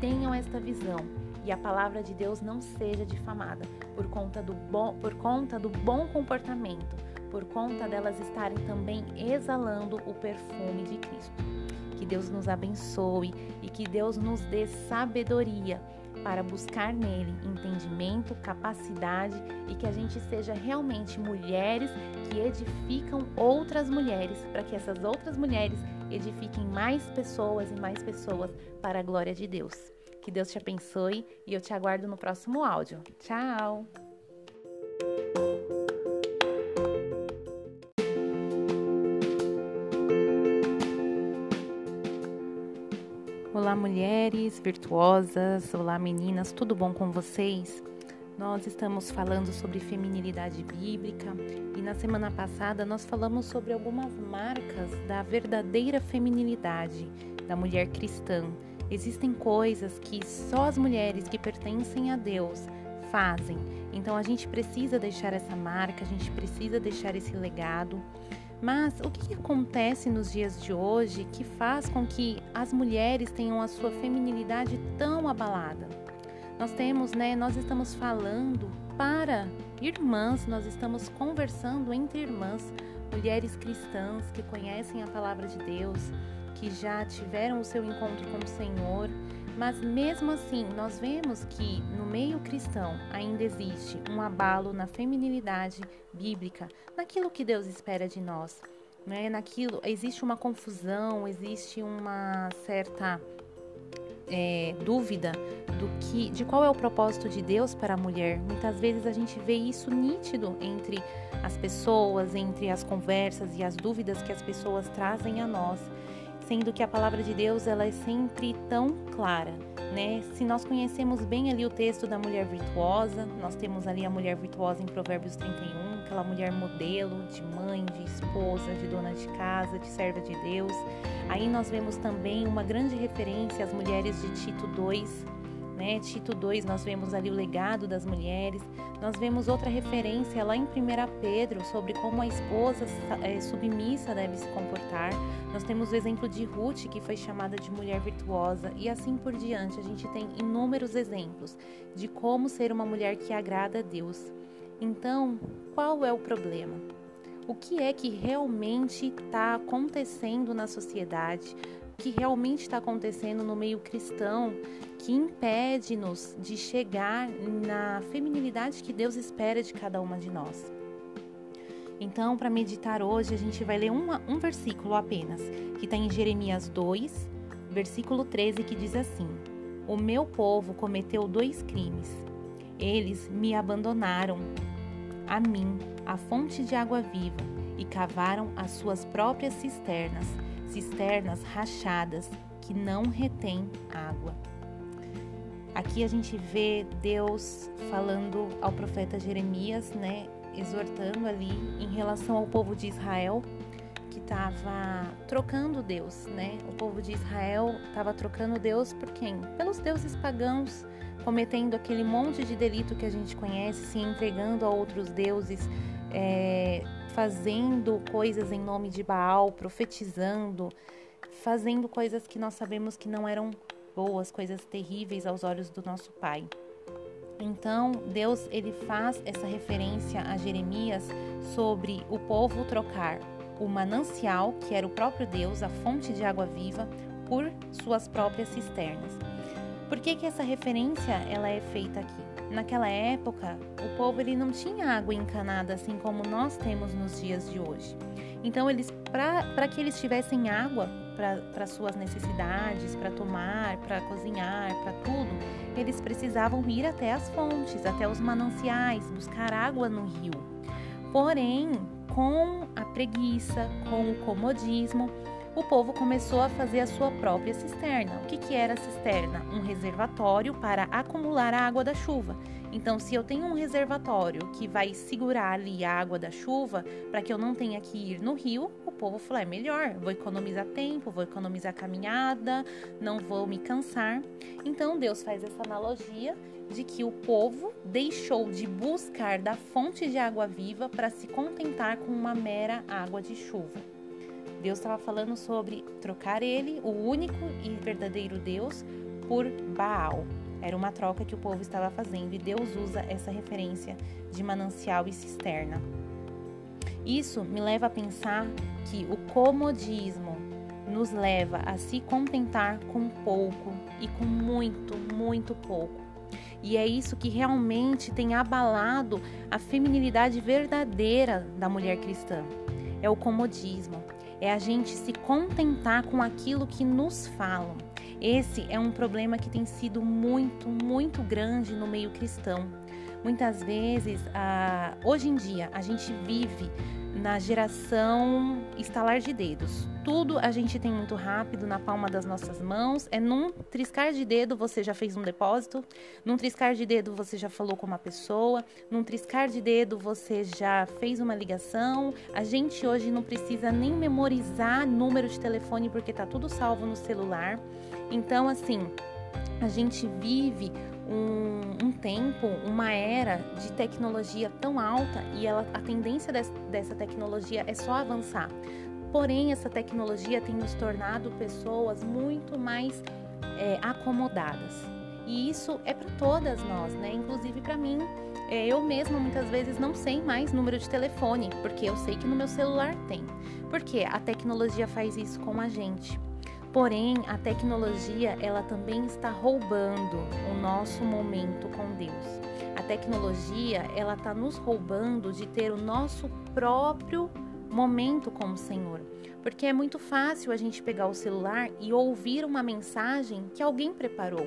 tenham 0.00 0.34
esta 0.34 0.60
visão 0.60 0.98
e 1.44 1.50
a 1.50 1.56
palavra 1.56 2.02
de 2.02 2.12
Deus 2.12 2.42
não 2.42 2.60
seja 2.60 3.06
difamada 3.06 3.64
por 3.96 4.06
conta 4.08 4.42
do 4.42 4.52
bom, 4.52 4.94
por 5.00 5.14
conta 5.14 5.58
do 5.58 5.70
bom 5.70 6.06
comportamento, 6.08 6.94
por 7.30 7.44
conta 7.44 7.88
delas 7.88 8.18
estarem 8.20 8.58
também 8.66 9.04
exalando 9.16 9.96
o 10.06 10.14
perfume 10.14 10.82
de 10.84 10.98
Cristo. 10.98 11.32
Que 11.96 12.06
Deus 12.06 12.30
nos 12.30 12.48
abençoe 12.48 13.32
e 13.62 13.68
que 13.68 13.84
Deus 13.84 14.16
nos 14.16 14.40
dê 14.42 14.66
sabedoria 14.66 15.80
para 16.24 16.42
buscar 16.42 16.92
nele 16.92 17.32
entendimento, 17.44 18.34
capacidade 18.36 19.36
e 19.68 19.74
que 19.74 19.86
a 19.86 19.92
gente 19.92 20.20
seja 20.20 20.52
realmente 20.52 21.18
mulheres 21.18 21.90
que 22.28 22.38
edificam 22.38 23.26
outras 23.36 23.88
mulheres, 23.88 24.38
para 24.52 24.62
que 24.62 24.76
essas 24.76 25.02
outras 25.02 25.36
mulheres 25.36 25.78
edifiquem 26.10 26.64
mais 26.66 27.02
pessoas 27.10 27.70
e 27.70 27.74
mais 27.74 28.02
pessoas 28.02 28.50
para 28.80 29.00
a 29.00 29.02
glória 29.02 29.34
de 29.34 29.46
Deus. 29.46 29.92
Que 30.22 30.30
Deus 30.30 30.50
te 30.50 30.58
abençoe 30.58 31.26
e 31.46 31.54
eu 31.54 31.60
te 31.60 31.72
aguardo 31.72 32.06
no 32.06 32.16
próximo 32.16 32.62
áudio. 32.62 33.02
Tchau! 33.20 33.86
Olá, 43.70 43.76
mulheres 43.76 44.58
virtuosas, 44.58 45.72
olá, 45.72 45.96
meninas, 45.96 46.50
tudo 46.50 46.74
bom 46.74 46.92
com 46.92 47.12
vocês? 47.12 47.80
Nós 48.36 48.66
estamos 48.66 49.12
falando 49.12 49.52
sobre 49.52 49.78
feminilidade 49.78 50.64
bíblica 50.64 51.32
e 51.76 51.80
na 51.80 51.94
semana 51.94 52.32
passada 52.32 52.84
nós 52.84 53.04
falamos 53.04 53.46
sobre 53.46 53.72
algumas 53.72 54.12
marcas 54.18 54.90
da 55.06 55.22
verdadeira 55.22 56.00
feminilidade 56.00 57.08
da 57.46 57.54
mulher 57.54 57.86
cristã. 57.90 58.42
Existem 58.90 59.32
coisas 59.32 60.00
que 60.00 60.26
só 60.26 60.64
as 60.64 60.76
mulheres 60.76 61.28
que 61.28 61.38
pertencem 61.38 62.10
a 62.10 62.16
Deus 62.16 62.66
fazem. 63.12 63.56
Então 63.92 64.16
a 64.16 64.22
gente 64.24 64.48
precisa 64.48 64.98
deixar 64.98 65.32
essa 65.32 65.54
marca, 65.54 66.04
a 66.04 66.08
gente 66.08 66.28
precisa 66.32 66.80
deixar 66.80 67.14
esse 67.14 67.36
legado. 67.36 68.02
Mas 68.62 69.00
o 69.00 69.10
que, 69.10 69.34
acontece 69.34 70.10
nos 70.10 70.32
dias 70.32 70.62
de 70.62 70.72
hoje 70.72 71.26
que 71.32 71.42
faz 71.42 71.88
com 71.88 72.06
que 72.06 72.42
as 72.54 72.72
mulheres 72.72 73.30
tenham 73.30 73.62
a 73.62 73.66
sua 73.66 73.90
feminilidade 73.90 74.78
tão 74.98 75.26
abalada? 75.26 75.88
Nós 76.58 76.70
temos, 76.72 77.12
né, 77.12 77.34
nós 77.34 77.56
estamos 77.56 77.94
falando 77.94 78.70
para 78.98 79.48
irmãs, 79.80 80.46
nós 80.46 80.66
estamos 80.66 81.08
conversando 81.08 81.92
entre 81.94 82.20
irmãs, 82.20 82.70
mulheres 83.10 83.56
cristãs 83.56 84.30
que 84.34 84.42
conhecem 84.42 85.02
a 85.02 85.06
palavra 85.06 85.48
de 85.48 85.56
Deus, 85.56 86.10
que 86.56 86.70
já 86.70 87.02
tiveram 87.06 87.60
o 87.60 87.64
seu 87.64 87.82
encontro 87.82 88.26
com 88.30 88.44
o 88.44 88.46
Senhor, 88.46 89.08
mas 89.56 89.80
mesmo 89.80 90.32
assim, 90.32 90.64
nós 90.76 90.98
vemos 90.98 91.44
que 91.44 91.80
no 91.96 92.06
meio 92.06 92.38
cristão 92.40 92.98
ainda 93.12 93.42
existe 93.42 93.98
um 94.10 94.20
abalo 94.20 94.72
na 94.72 94.86
feminilidade 94.86 95.80
bíblica, 96.12 96.68
naquilo 96.96 97.30
que 97.30 97.44
Deus 97.44 97.66
espera 97.66 98.08
de 98.08 98.20
nós. 98.20 98.60
Né? 99.06 99.28
Naquilo 99.28 99.80
existe 99.84 100.22
uma 100.22 100.36
confusão, 100.36 101.26
existe 101.26 101.82
uma 101.82 102.48
certa 102.66 103.20
é, 104.28 104.74
dúvida 104.84 105.32
do 105.78 105.88
que, 105.98 106.30
de 106.30 106.44
qual 106.44 106.64
é 106.64 106.70
o 106.70 106.74
propósito 106.74 107.28
de 107.28 107.42
Deus 107.42 107.74
para 107.74 107.94
a 107.94 107.96
mulher. 107.96 108.38
Muitas 108.38 108.78
vezes 108.78 109.06
a 109.06 109.12
gente 109.12 109.38
vê 109.40 109.54
isso 109.54 109.90
nítido 109.90 110.56
entre 110.60 111.02
as 111.42 111.56
pessoas, 111.56 112.34
entre 112.34 112.70
as 112.70 112.84
conversas 112.84 113.56
e 113.56 113.64
as 113.64 113.74
dúvidas 113.74 114.22
que 114.22 114.32
as 114.32 114.42
pessoas 114.42 114.88
trazem 114.90 115.40
a 115.40 115.46
nós 115.46 115.80
sendo 116.50 116.72
que 116.72 116.82
a 116.82 116.88
palavra 116.88 117.22
de 117.22 117.32
Deus 117.32 117.68
ela 117.68 117.86
é 117.86 117.92
sempre 117.92 118.56
tão 118.68 118.88
clara, 119.14 119.52
né? 119.94 120.20
Se 120.34 120.44
nós 120.44 120.64
conhecemos 120.64 121.24
bem 121.24 121.48
ali 121.48 121.64
o 121.64 121.70
texto 121.70 122.08
da 122.08 122.18
mulher 122.18 122.44
virtuosa, 122.44 123.24
nós 123.40 123.54
temos 123.54 123.86
ali 123.86 124.04
a 124.04 124.10
mulher 124.10 124.34
virtuosa 124.34 124.82
em 124.82 124.86
Provérbios 124.86 125.36
31, 125.36 126.00
aquela 126.00 126.24
mulher 126.24 126.50
modelo 126.50 127.22
de 127.28 127.40
mãe, 127.40 127.84
de 127.84 128.02
esposa, 128.02 128.74
de 128.80 128.88
dona 128.88 129.14
de 129.14 129.28
casa, 129.38 129.78
de 129.78 129.86
serva 129.86 130.20
de 130.22 130.34
Deus. 130.42 130.72
Aí 131.28 131.48
nós 131.48 131.70
vemos 131.70 131.94
também 131.98 132.48
uma 132.48 132.64
grande 132.64 132.96
referência 132.96 133.64
às 133.64 133.72
mulheres 133.72 134.20
de 134.20 134.30
Tito 134.30 134.66
2, 134.74 135.24
né? 135.80 135.98
Tito 135.98 136.34
2, 136.34 136.66
nós 136.66 136.84
vemos 136.84 137.14
ali 137.14 137.30
o 137.30 137.32
legado 137.32 137.88
das 137.88 138.04
mulheres. 138.04 138.62
Nós 139.00 139.16
vemos 139.16 139.48
outra 139.48 139.70
referência 139.70 140.44
lá 140.44 140.54
em 140.54 140.64
1 140.64 140.66
Pedro 141.22 141.64
sobre 141.64 141.94
como 141.94 142.20
a 142.20 142.26
esposa 142.26 142.84
é, 143.22 143.40
submissa 143.40 144.14
deve 144.14 144.36
se 144.36 144.46
comportar. 144.48 145.10
Nós 145.54 145.64
temos 145.64 145.90
o 145.90 145.96
exemplo 145.96 146.28
de 146.28 146.44
Ruth, 146.44 146.86
que 146.90 147.00
foi 147.00 147.16
chamada 147.16 147.56
de 147.56 147.70
mulher 147.70 147.98
virtuosa, 148.00 148.70
e 148.76 148.90
assim 148.90 149.16
por 149.16 149.32
diante. 149.32 149.80
A 149.80 149.82
gente 149.82 150.06
tem 150.08 150.28
inúmeros 150.38 150.94
exemplos 150.94 151.56
de 151.96 152.06
como 152.06 152.50
ser 152.50 152.70
uma 152.70 152.84
mulher 152.84 153.16
que 153.16 153.32
agrada 153.32 153.78
a 153.78 153.82
Deus. 153.82 154.30
Então, 154.82 155.40
qual 155.74 156.04
é 156.04 156.12
o 156.12 156.18
problema? 156.18 156.74
O 157.48 157.54
que 157.54 157.82
é 157.82 157.92
que 157.92 158.10
realmente 158.10 159.06
está 159.06 159.54
acontecendo 159.54 160.52
na 160.52 160.66
sociedade? 160.66 161.56
Que 162.00 162.10
realmente 162.10 162.62
está 162.62 162.78
acontecendo 162.78 163.44
no 163.44 163.54
meio 163.54 163.78
cristão 163.78 164.54
que 164.98 165.12
impede-nos 165.12 166.34
de 166.38 166.56
chegar 166.56 167.28
na 167.66 168.00
feminilidade 168.10 168.82
que 168.82 168.92
Deus 168.92 169.16
espera 169.16 169.62
de 169.62 169.72
cada 169.72 170.00
uma 170.00 170.18
de 170.18 170.30
nós. 170.30 170.72
Então, 172.00 172.38
para 172.38 172.48
meditar 172.48 173.02
hoje, 173.02 173.34
a 173.34 173.36
gente 173.36 173.62
vai 173.62 173.76
ler 173.76 173.92
uma, 173.92 174.22
um 174.26 174.38
versículo 174.38 174.94
apenas, 174.94 175.42
que 175.78 175.84
está 175.84 175.96
em 175.96 176.10
Jeremias 176.10 176.70
2, 176.70 177.28
versículo 177.70 178.24
13, 178.24 178.64
que 178.64 178.74
diz 178.74 178.96
assim: 178.96 179.28
O 179.86 179.96
meu 179.96 180.24
povo 180.24 180.72
cometeu 180.72 181.28
dois 181.28 181.62
crimes. 181.62 182.10
Eles 182.78 183.28
me 183.28 183.54
abandonaram, 183.54 184.38
a 185.26 185.38
mim, 185.38 185.78
a 186.06 186.16
fonte 186.16 186.64
de 186.64 186.74
água 186.74 187.02
viva, 187.02 187.36
e 187.76 187.84
cavaram 187.84 188.50
as 188.56 188.70
suas 188.70 189.04
próprias 189.04 189.52
cisternas 189.52 190.26
cisternas 190.70 191.42
rachadas 191.42 192.30
que 192.60 192.72
não 192.72 193.04
retêm 193.04 193.68
água. 193.92 194.34
Aqui 195.74 196.02
a 196.02 196.08
gente 196.08 196.36
vê 196.36 196.86
Deus 197.00 197.70
falando 197.90 198.48
ao 198.60 198.72
profeta 198.72 199.18
Jeremias, 199.18 199.92
né, 199.92 200.26
exortando 200.54 201.26
ali 201.26 201.50
em 201.78 201.88
relação 201.94 202.36
ao 202.36 202.46
povo 202.46 202.74
de 202.74 202.88
Israel 202.88 203.42
que 204.10 204.18
estava 204.18 205.06
trocando 205.28 205.82
Deus, 205.82 206.26
né? 206.34 206.58
O 206.68 206.72
povo 206.72 207.00
de 207.00 207.12
Israel 207.12 207.76
estava 207.88 208.12
trocando 208.12 208.58
Deus 208.58 208.92
por 208.92 209.10
quem? 209.12 209.40
Pelos 209.56 209.78
deuses 209.78 210.16
pagãos, 210.16 210.84
cometendo 211.24 211.74
aquele 211.74 212.02
monte 212.02 212.44
de 212.44 212.56
delito 212.56 212.96
que 212.96 213.06
a 213.06 213.10
gente 213.10 213.36
conhece, 213.36 213.86
se 213.86 213.98
entregando 214.00 214.64
a 214.64 214.68
outros 214.68 215.10
deuses, 215.10 215.68
é, 216.10 216.82
fazendo 217.20 218.02
coisas 218.10 218.50
em 218.50 218.58
nome 218.58 218.88
de 218.88 219.02
Baal, 219.02 219.52
profetizando, 219.52 220.70
fazendo 221.42 221.86
coisas 221.86 222.26
que 222.26 222.38
nós 222.38 222.54
sabemos 222.54 222.96
que 222.96 223.10
não 223.10 223.28
eram 223.28 223.50
boas, 223.94 224.32
coisas 224.32 224.64
terríveis 224.64 225.26
aos 225.26 225.44
olhos 225.44 225.68
do 225.68 225.82
nosso 225.84 226.10
Pai. 226.12 226.48
Então, 227.38 227.92
Deus 228.06 228.48
ele 228.50 228.72
faz 228.72 229.20
essa 229.26 229.46
referência 229.46 230.22
a 230.22 230.38
Jeremias 230.38 231.06
sobre 231.54 232.02
o 232.08 232.18
povo 232.18 232.64
trocar 232.64 233.18
o 233.60 233.68
manancial, 233.68 234.54
que 234.54 234.74
era 234.74 234.86
o 234.86 234.90
próprio 234.90 235.26
Deus, 235.26 235.62
a 235.62 235.68
fonte 235.68 236.14
de 236.14 236.24
água 236.24 236.46
viva, 236.46 236.88
por 237.28 237.52
suas 237.84 238.08
próprias 238.08 238.48
cisternas. 238.48 239.12
Por 239.90 240.00
que, 240.00 240.16
que 240.16 240.24
essa 240.24 240.42
referência 240.42 241.12
ela 241.30 241.50
é 241.50 241.60
feita 241.60 242.00
aqui? 242.00 242.29
Naquela 242.50 242.88
época, 242.88 243.56
o 243.80 243.96
povo 243.96 244.20
ele 244.20 244.34
não 244.34 244.50
tinha 244.50 244.96
água 244.96 245.14
encanada 245.14 245.74
assim 245.74 245.96
como 245.98 246.24
nós 246.28 246.56
temos 246.56 246.92
nos 246.92 247.20
dias 247.20 247.50
de 247.50 247.60
hoje. 247.60 247.96
Então, 248.42 248.68
eles 248.68 248.92
para 249.10 249.68
que 249.68 249.80
eles 249.80 250.00
tivessem 250.00 250.50
água 250.50 250.88
para 251.52 251.66
suas 251.66 251.94
necessidades, 251.94 252.96
para 252.96 253.10
tomar, 253.10 253.76
para 253.78 254.00
cozinhar, 254.02 254.74
para 254.82 254.92
tudo, 255.04 255.30
eles 255.76 256.00
precisavam 256.00 256.66
ir 256.68 256.86
até 256.86 257.12
as 257.12 257.28
fontes, 257.30 257.84
até 257.84 258.08
os 258.08 258.18
mananciais, 258.18 259.08
buscar 259.10 259.52
água 259.52 259.88
no 259.88 260.06
rio. 260.06 260.32
Porém, 261.12 261.72
com 262.14 262.66
a 262.74 262.84
preguiça, 262.86 263.68
com 263.88 264.10
o 264.10 264.14
comodismo, 264.24 265.10
o 265.54 265.64
povo 265.64 265.92
começou 265.92 266.40
a 266.40 266.48
fazer 266.48 266.80
a 266.80 266.86
sua 266.86 267.10
própria 267.10 267.52
cisterna. 267.52 268.20
O 268.22 268.26
que, 268.26 268.38
que 268.38 268.54
era 268.54 268.74
a 268.74 268.76
cisterna? 268.76 269.44
Um 269.52 269.60
reservatório 269.60 270.54
para 270.54 270.84
acumular 270.84 271.52
a 271.52 271.60
água 271.60 271.82
da 271.82 271.94
chuva. 271.94 272.36
Então, 272.72 273.00
se 273.00 273.16
eu 273.16 273.24
tenho 273.24 273.46
um 273.46 273.54
reservatório 273.54 274.46
que 274.52 274.68
vai 274.68 274.94
segurar 274.94 275.54
ali 275.54 275.84
a 275.84 275.92
água 275.92 276.20
da 276.20 276.30
chuva 276.30 276.84
para 277.10 277.20
que 277.20 277.32
eu 277.32 277.38
não 277.38 277.52
tenha 277.52 277.80
que 277.80 277.98
ir 277.98 278.22
no 278.22 278.34
rio, 278.34 278.70
o 278.86 278.92
povo 278.92 279.18
falou: 279.18 279.42
é 279.42 279.44
melhor, 279.44 279.94
vou 279.94 280.12
economizar 280.12 280.64
tempo, 280.66 281.10
vou 281.10 281.24
economizar 281.24 281.74
caminhada, 281.74 282.64
não 283.00 283.18
vou 283.18 283.44
me 283.44 283.58
cansar. 283.58 284.22
Então, 284.64 284.98
Deus 284.98 285.22
faz 285.22 285.42
essa 285.42 285.62
analogia 285.66 286.36
de 286.72 286.84
que 286.84 287.02
o 287.02 287.10
povo 287.10 287.72
deixou 287.84 288.52
de 288.52 288.68
buscar 288.68 289.40
da 289.40 289.56
fonte 289.56 290.08
de 290.08 290.16
água 290.16 290.46
viva 290.46 290.88
para 290.88 291.10
se 291.10 291.26
contentar 291.26 291.96
com 291.96 292.12
uma 292.12 292.36
mera 292.36 292.84
água 292.86 293.20
de 293.20 293.34
chuva. 293.34 293.99
Deus 294.62 294.78
estava 294.78 294.98
falando 294.98 295.36
sobre 295.36 295.82
trocar 296.00 296.42
ele, 296.42 296.80
o 296.84 296.90
único 296.90 297.46
e 297.64 297.70
verdadeiro 297.82 298.38
Deus, 298.38 298.84
por 299.26 299.48
Baal. 299.76 300.26
Era 300.60 300.76
uma 300.76 300.92
troca 300.92 301.24
que 301.24 301.34
o 301.34 301.38
povo 301.38 301.62
estava 301.62 301.90
fazendo 301.90 302.34
e 302.34 302.38
Deus 302.38 302.76
usa 302.76 303.00
essa 303.08 303.30
referência 303.30 303.96
de 304.30 304.42
manancial 304.42 305.08
e 305.08 305.12
cisterna. 305.12 305.80
Isso 307.06 307.42
me 307.42 307.60
leva 307.60 307.86
a 307.86 307.90
pensar 307.90 308.46
que 308.90 309.06
o 309.10 309.16
comodismo 309.32 310.36
nos 310.86 311.10
leva 311.10 311.58
a 311.64 311.78
se 311.78 312.00
contentar 312.00 312.78
com 312.92 313.08
pouco 313.08 313.72
e 314.00 314.08
com 314.08 314.24
muito, 314.24 314.96
muito 315.14 315.54
pouco. 315.54 316.00
E 316.62 316.76
é 316.76 316.86
isso 316.86 317.16
que 317.16 317.28
realmente 317.28 318.12
tem 318.12 318.34
abalado 318.34 319.20
a 319.50 319.58
feminilidade 319.58 320.40
verdadeira 320.40 321.46
da 321.56 321.68
mulher 321.68 321.96
cristã. 321.98 322.44
É 323.00 323.08
o 323.08 323.16
comodismo, 323.16 324.02
é 324.40 324.52
a 324.52 324.58
gente 324.58 324.90
se 324.90 325.12
contentar 325.12 326.04
com 326.04 326.22
aquilo 326.22 326.66
que 326.66 326.84
nos 326.84 327.26
falam. 327.26 327.76
Esse 328.20 328.66
é 328.68 328.78
um 328.78 328.90
problema 328.90 329.38
que 329.38 329.48
tem 329.48 329.64
sido 329.64 330.02
muito, 330.02 330.68
muito 330.68 331.22
grande 331.22 331.74
no 331.74 331.86
meio 331.86 332.10
cristão. 332.10 332.79
Muitas 333.22 333.62
vezes, 333.62 334.20
ah, 334.34 334.94
hoje 335.04 335.28
em 335.28 335.34
dia, 335.34 335.68
a 335.72 335.80
gente 335.80 336.12
vive 336.24 336.70
na 337.14 337.38
geração 337.38 338.62
estalar 338.78 339.20
de 339.20 339.32
dedos. 339.32 339.88
Tudo 340.04 340.38
a 340.38 340.50
gente 340.50 340.78
tem 340.78 340.90
muito 340.90 341.14
rápido 341.14 341.66
na 341.66 341.78
palma 341.78 342.08
das 342.08 342.24
nossas 342.24 342.60
mãos. 342.60 343.08
É 343.10 343.20
num 343.20 343.50
triscar 343.50 344.12
de 344.12 344.24
dedo 344.24 344.56
você 344.56 344.82
já 344.82 344.94
fez 344.94 345.16
um 345.16 345.22
depósito, 345.22 345.84
num 346.24 346.36
triscar 346.36 346.74
de 346.74 346.86
dedo 346.86 347.14
você 347.14 347.36
já 347.36 347.50
falou 347.50 347.76
com 347.76 347.86
uma 347.86 347.98
pessoa, 347.98 348.64
num 348.90 349.04
triscar 349.04 349.48
de 349.48 349.60
dedo 349.60 349.98
você 349.98 350.42
já 350.44 350.86
fez 350.98 351.20
uma 351.20 351.34
ligação. 351.34 352.14
A 352.32 352.42
gente 352.42 352.86
hoje 352.86 353.10
não 353.10 353.22
precisa 353.22 353.70
nem 353.70 353.92
memorizar 353.92 354.86
número 354.86 355.28
de 355.28 355.38
telefone 355.38 355.90
porque 355.90 356.12
tá 356.12 356.24
tudo 356.24 356.48
salvo 356.48 356.86
no 356.86 356.96
celular. 356.96 357.60
Então, 358.10 358.48
assim, 358.48 358.88
a 359.60 359.68
gente 359.68 360.06
vive 360.20 360.72
um, 361.10 361.86
um, 361.86 361.92
tempo, 361.92 362.46
uma 362.64 362.92
era 362.92 363.38
de 363.60 363.72
tecnologia 363.72 364.50
tão 364.60 364.78
alta 364.78 365.22
e 365.34 365.46
ela, 365.46 365.66
a 365.74 365.80
tendência 365.80 366.32
des, 366.32 366.48
dessa 366.70 366.94
tecnologia 366.94 367.64
é 367.66 367.74
só 367.74 367.94
avançar. 367.94 368.48
Porém, 369.10 369.50
essa 369.50 369.68
tecnologia 369.68 370.40
tem 370.40 370.54
nos 370.54 370.72
tornado 370.74 371.32
pessoas 371.32 372.04
muito 372.04 372.56
mais 372.56 373.02
é, 373.58 373.78
acomodadas. 373.82 374.84
E 375.26 375.50
isso 375.50 375.80
é 375.84 375.92
para 375.92 376.08
todas 376.16 376.62
nós, 376.64 376.94
né? 376.94 377.12
Inclusive 377.12 377.60
para 377.60 377.76
mim. 377.76 377.98
É, 378.48 378.66
eu 378.66 378.80
mesma 378.80 379.18
muitas 379.18 379.48
vezes 379.48 379.78
não 379.78 379.94
sei 379.94 380.20
mais 380.20 380.52
número 380.52 380.78
de 380.78 380.88
telefone, 380.88 381.50
porque 381.62 381.88
eu 381.88 381.96
sei 381.96 382.16
que 382.16 382.26
no 382.26 382.34
meu 382.34 382.48
celular 382.48 382.96
tem. 383.06 383.24
Porque 383.68 384.04
a 384.04 384.18
tecnologia 384.18 384.88
faz 384.88 385.16
isso 385.16 385.38
com 385.40 385.60
a 385.60 385.68
gente. 385.68 386.18
Porém, 386.72 387.14
a 387.26 387.36
tecnologia, 387.36 388.38
ela 388.40 388.62
também 388.62 389.04
está 389.04 389.28
roubando 389.28 390.18
o 390.52 390.54
nosso 390.60 391.02
momento 391.02 391.68
com 391.68 391.96
Deus. 391.96 392.40
A 392.76 392.82
tecnologia, 392.84 393.90
ela 393.96 394.14
está 394.14 394.32
nos 394.32 394.56
roubando 394.56 395.32
de 395.32 395.48
ter 395.48 395.72
o 395.72 395.76
nosso 395.76 396.28
próprio 396.54 397.28
momento 397.68 398.30
com 398.30 398.52
o 398.52 398.56
Senhor. 398.56 399.00
Porque 399.42 399.66
é 399.66 399.72
muito 399.72 399.98
fácil 399.98 400.52
a 400.52 400.56
gente 400.56 400.80
pegar 400.80 401.08
o 401.08 401.14
celular 401.14 401.68
e 401.80 401.92
ouvir 401.92 402.44
uma 402.44 402.62
mensagem 402.62 403.50
que 403.52 403.62
alguém 403.62 403.92
preparou. 403.92 404.46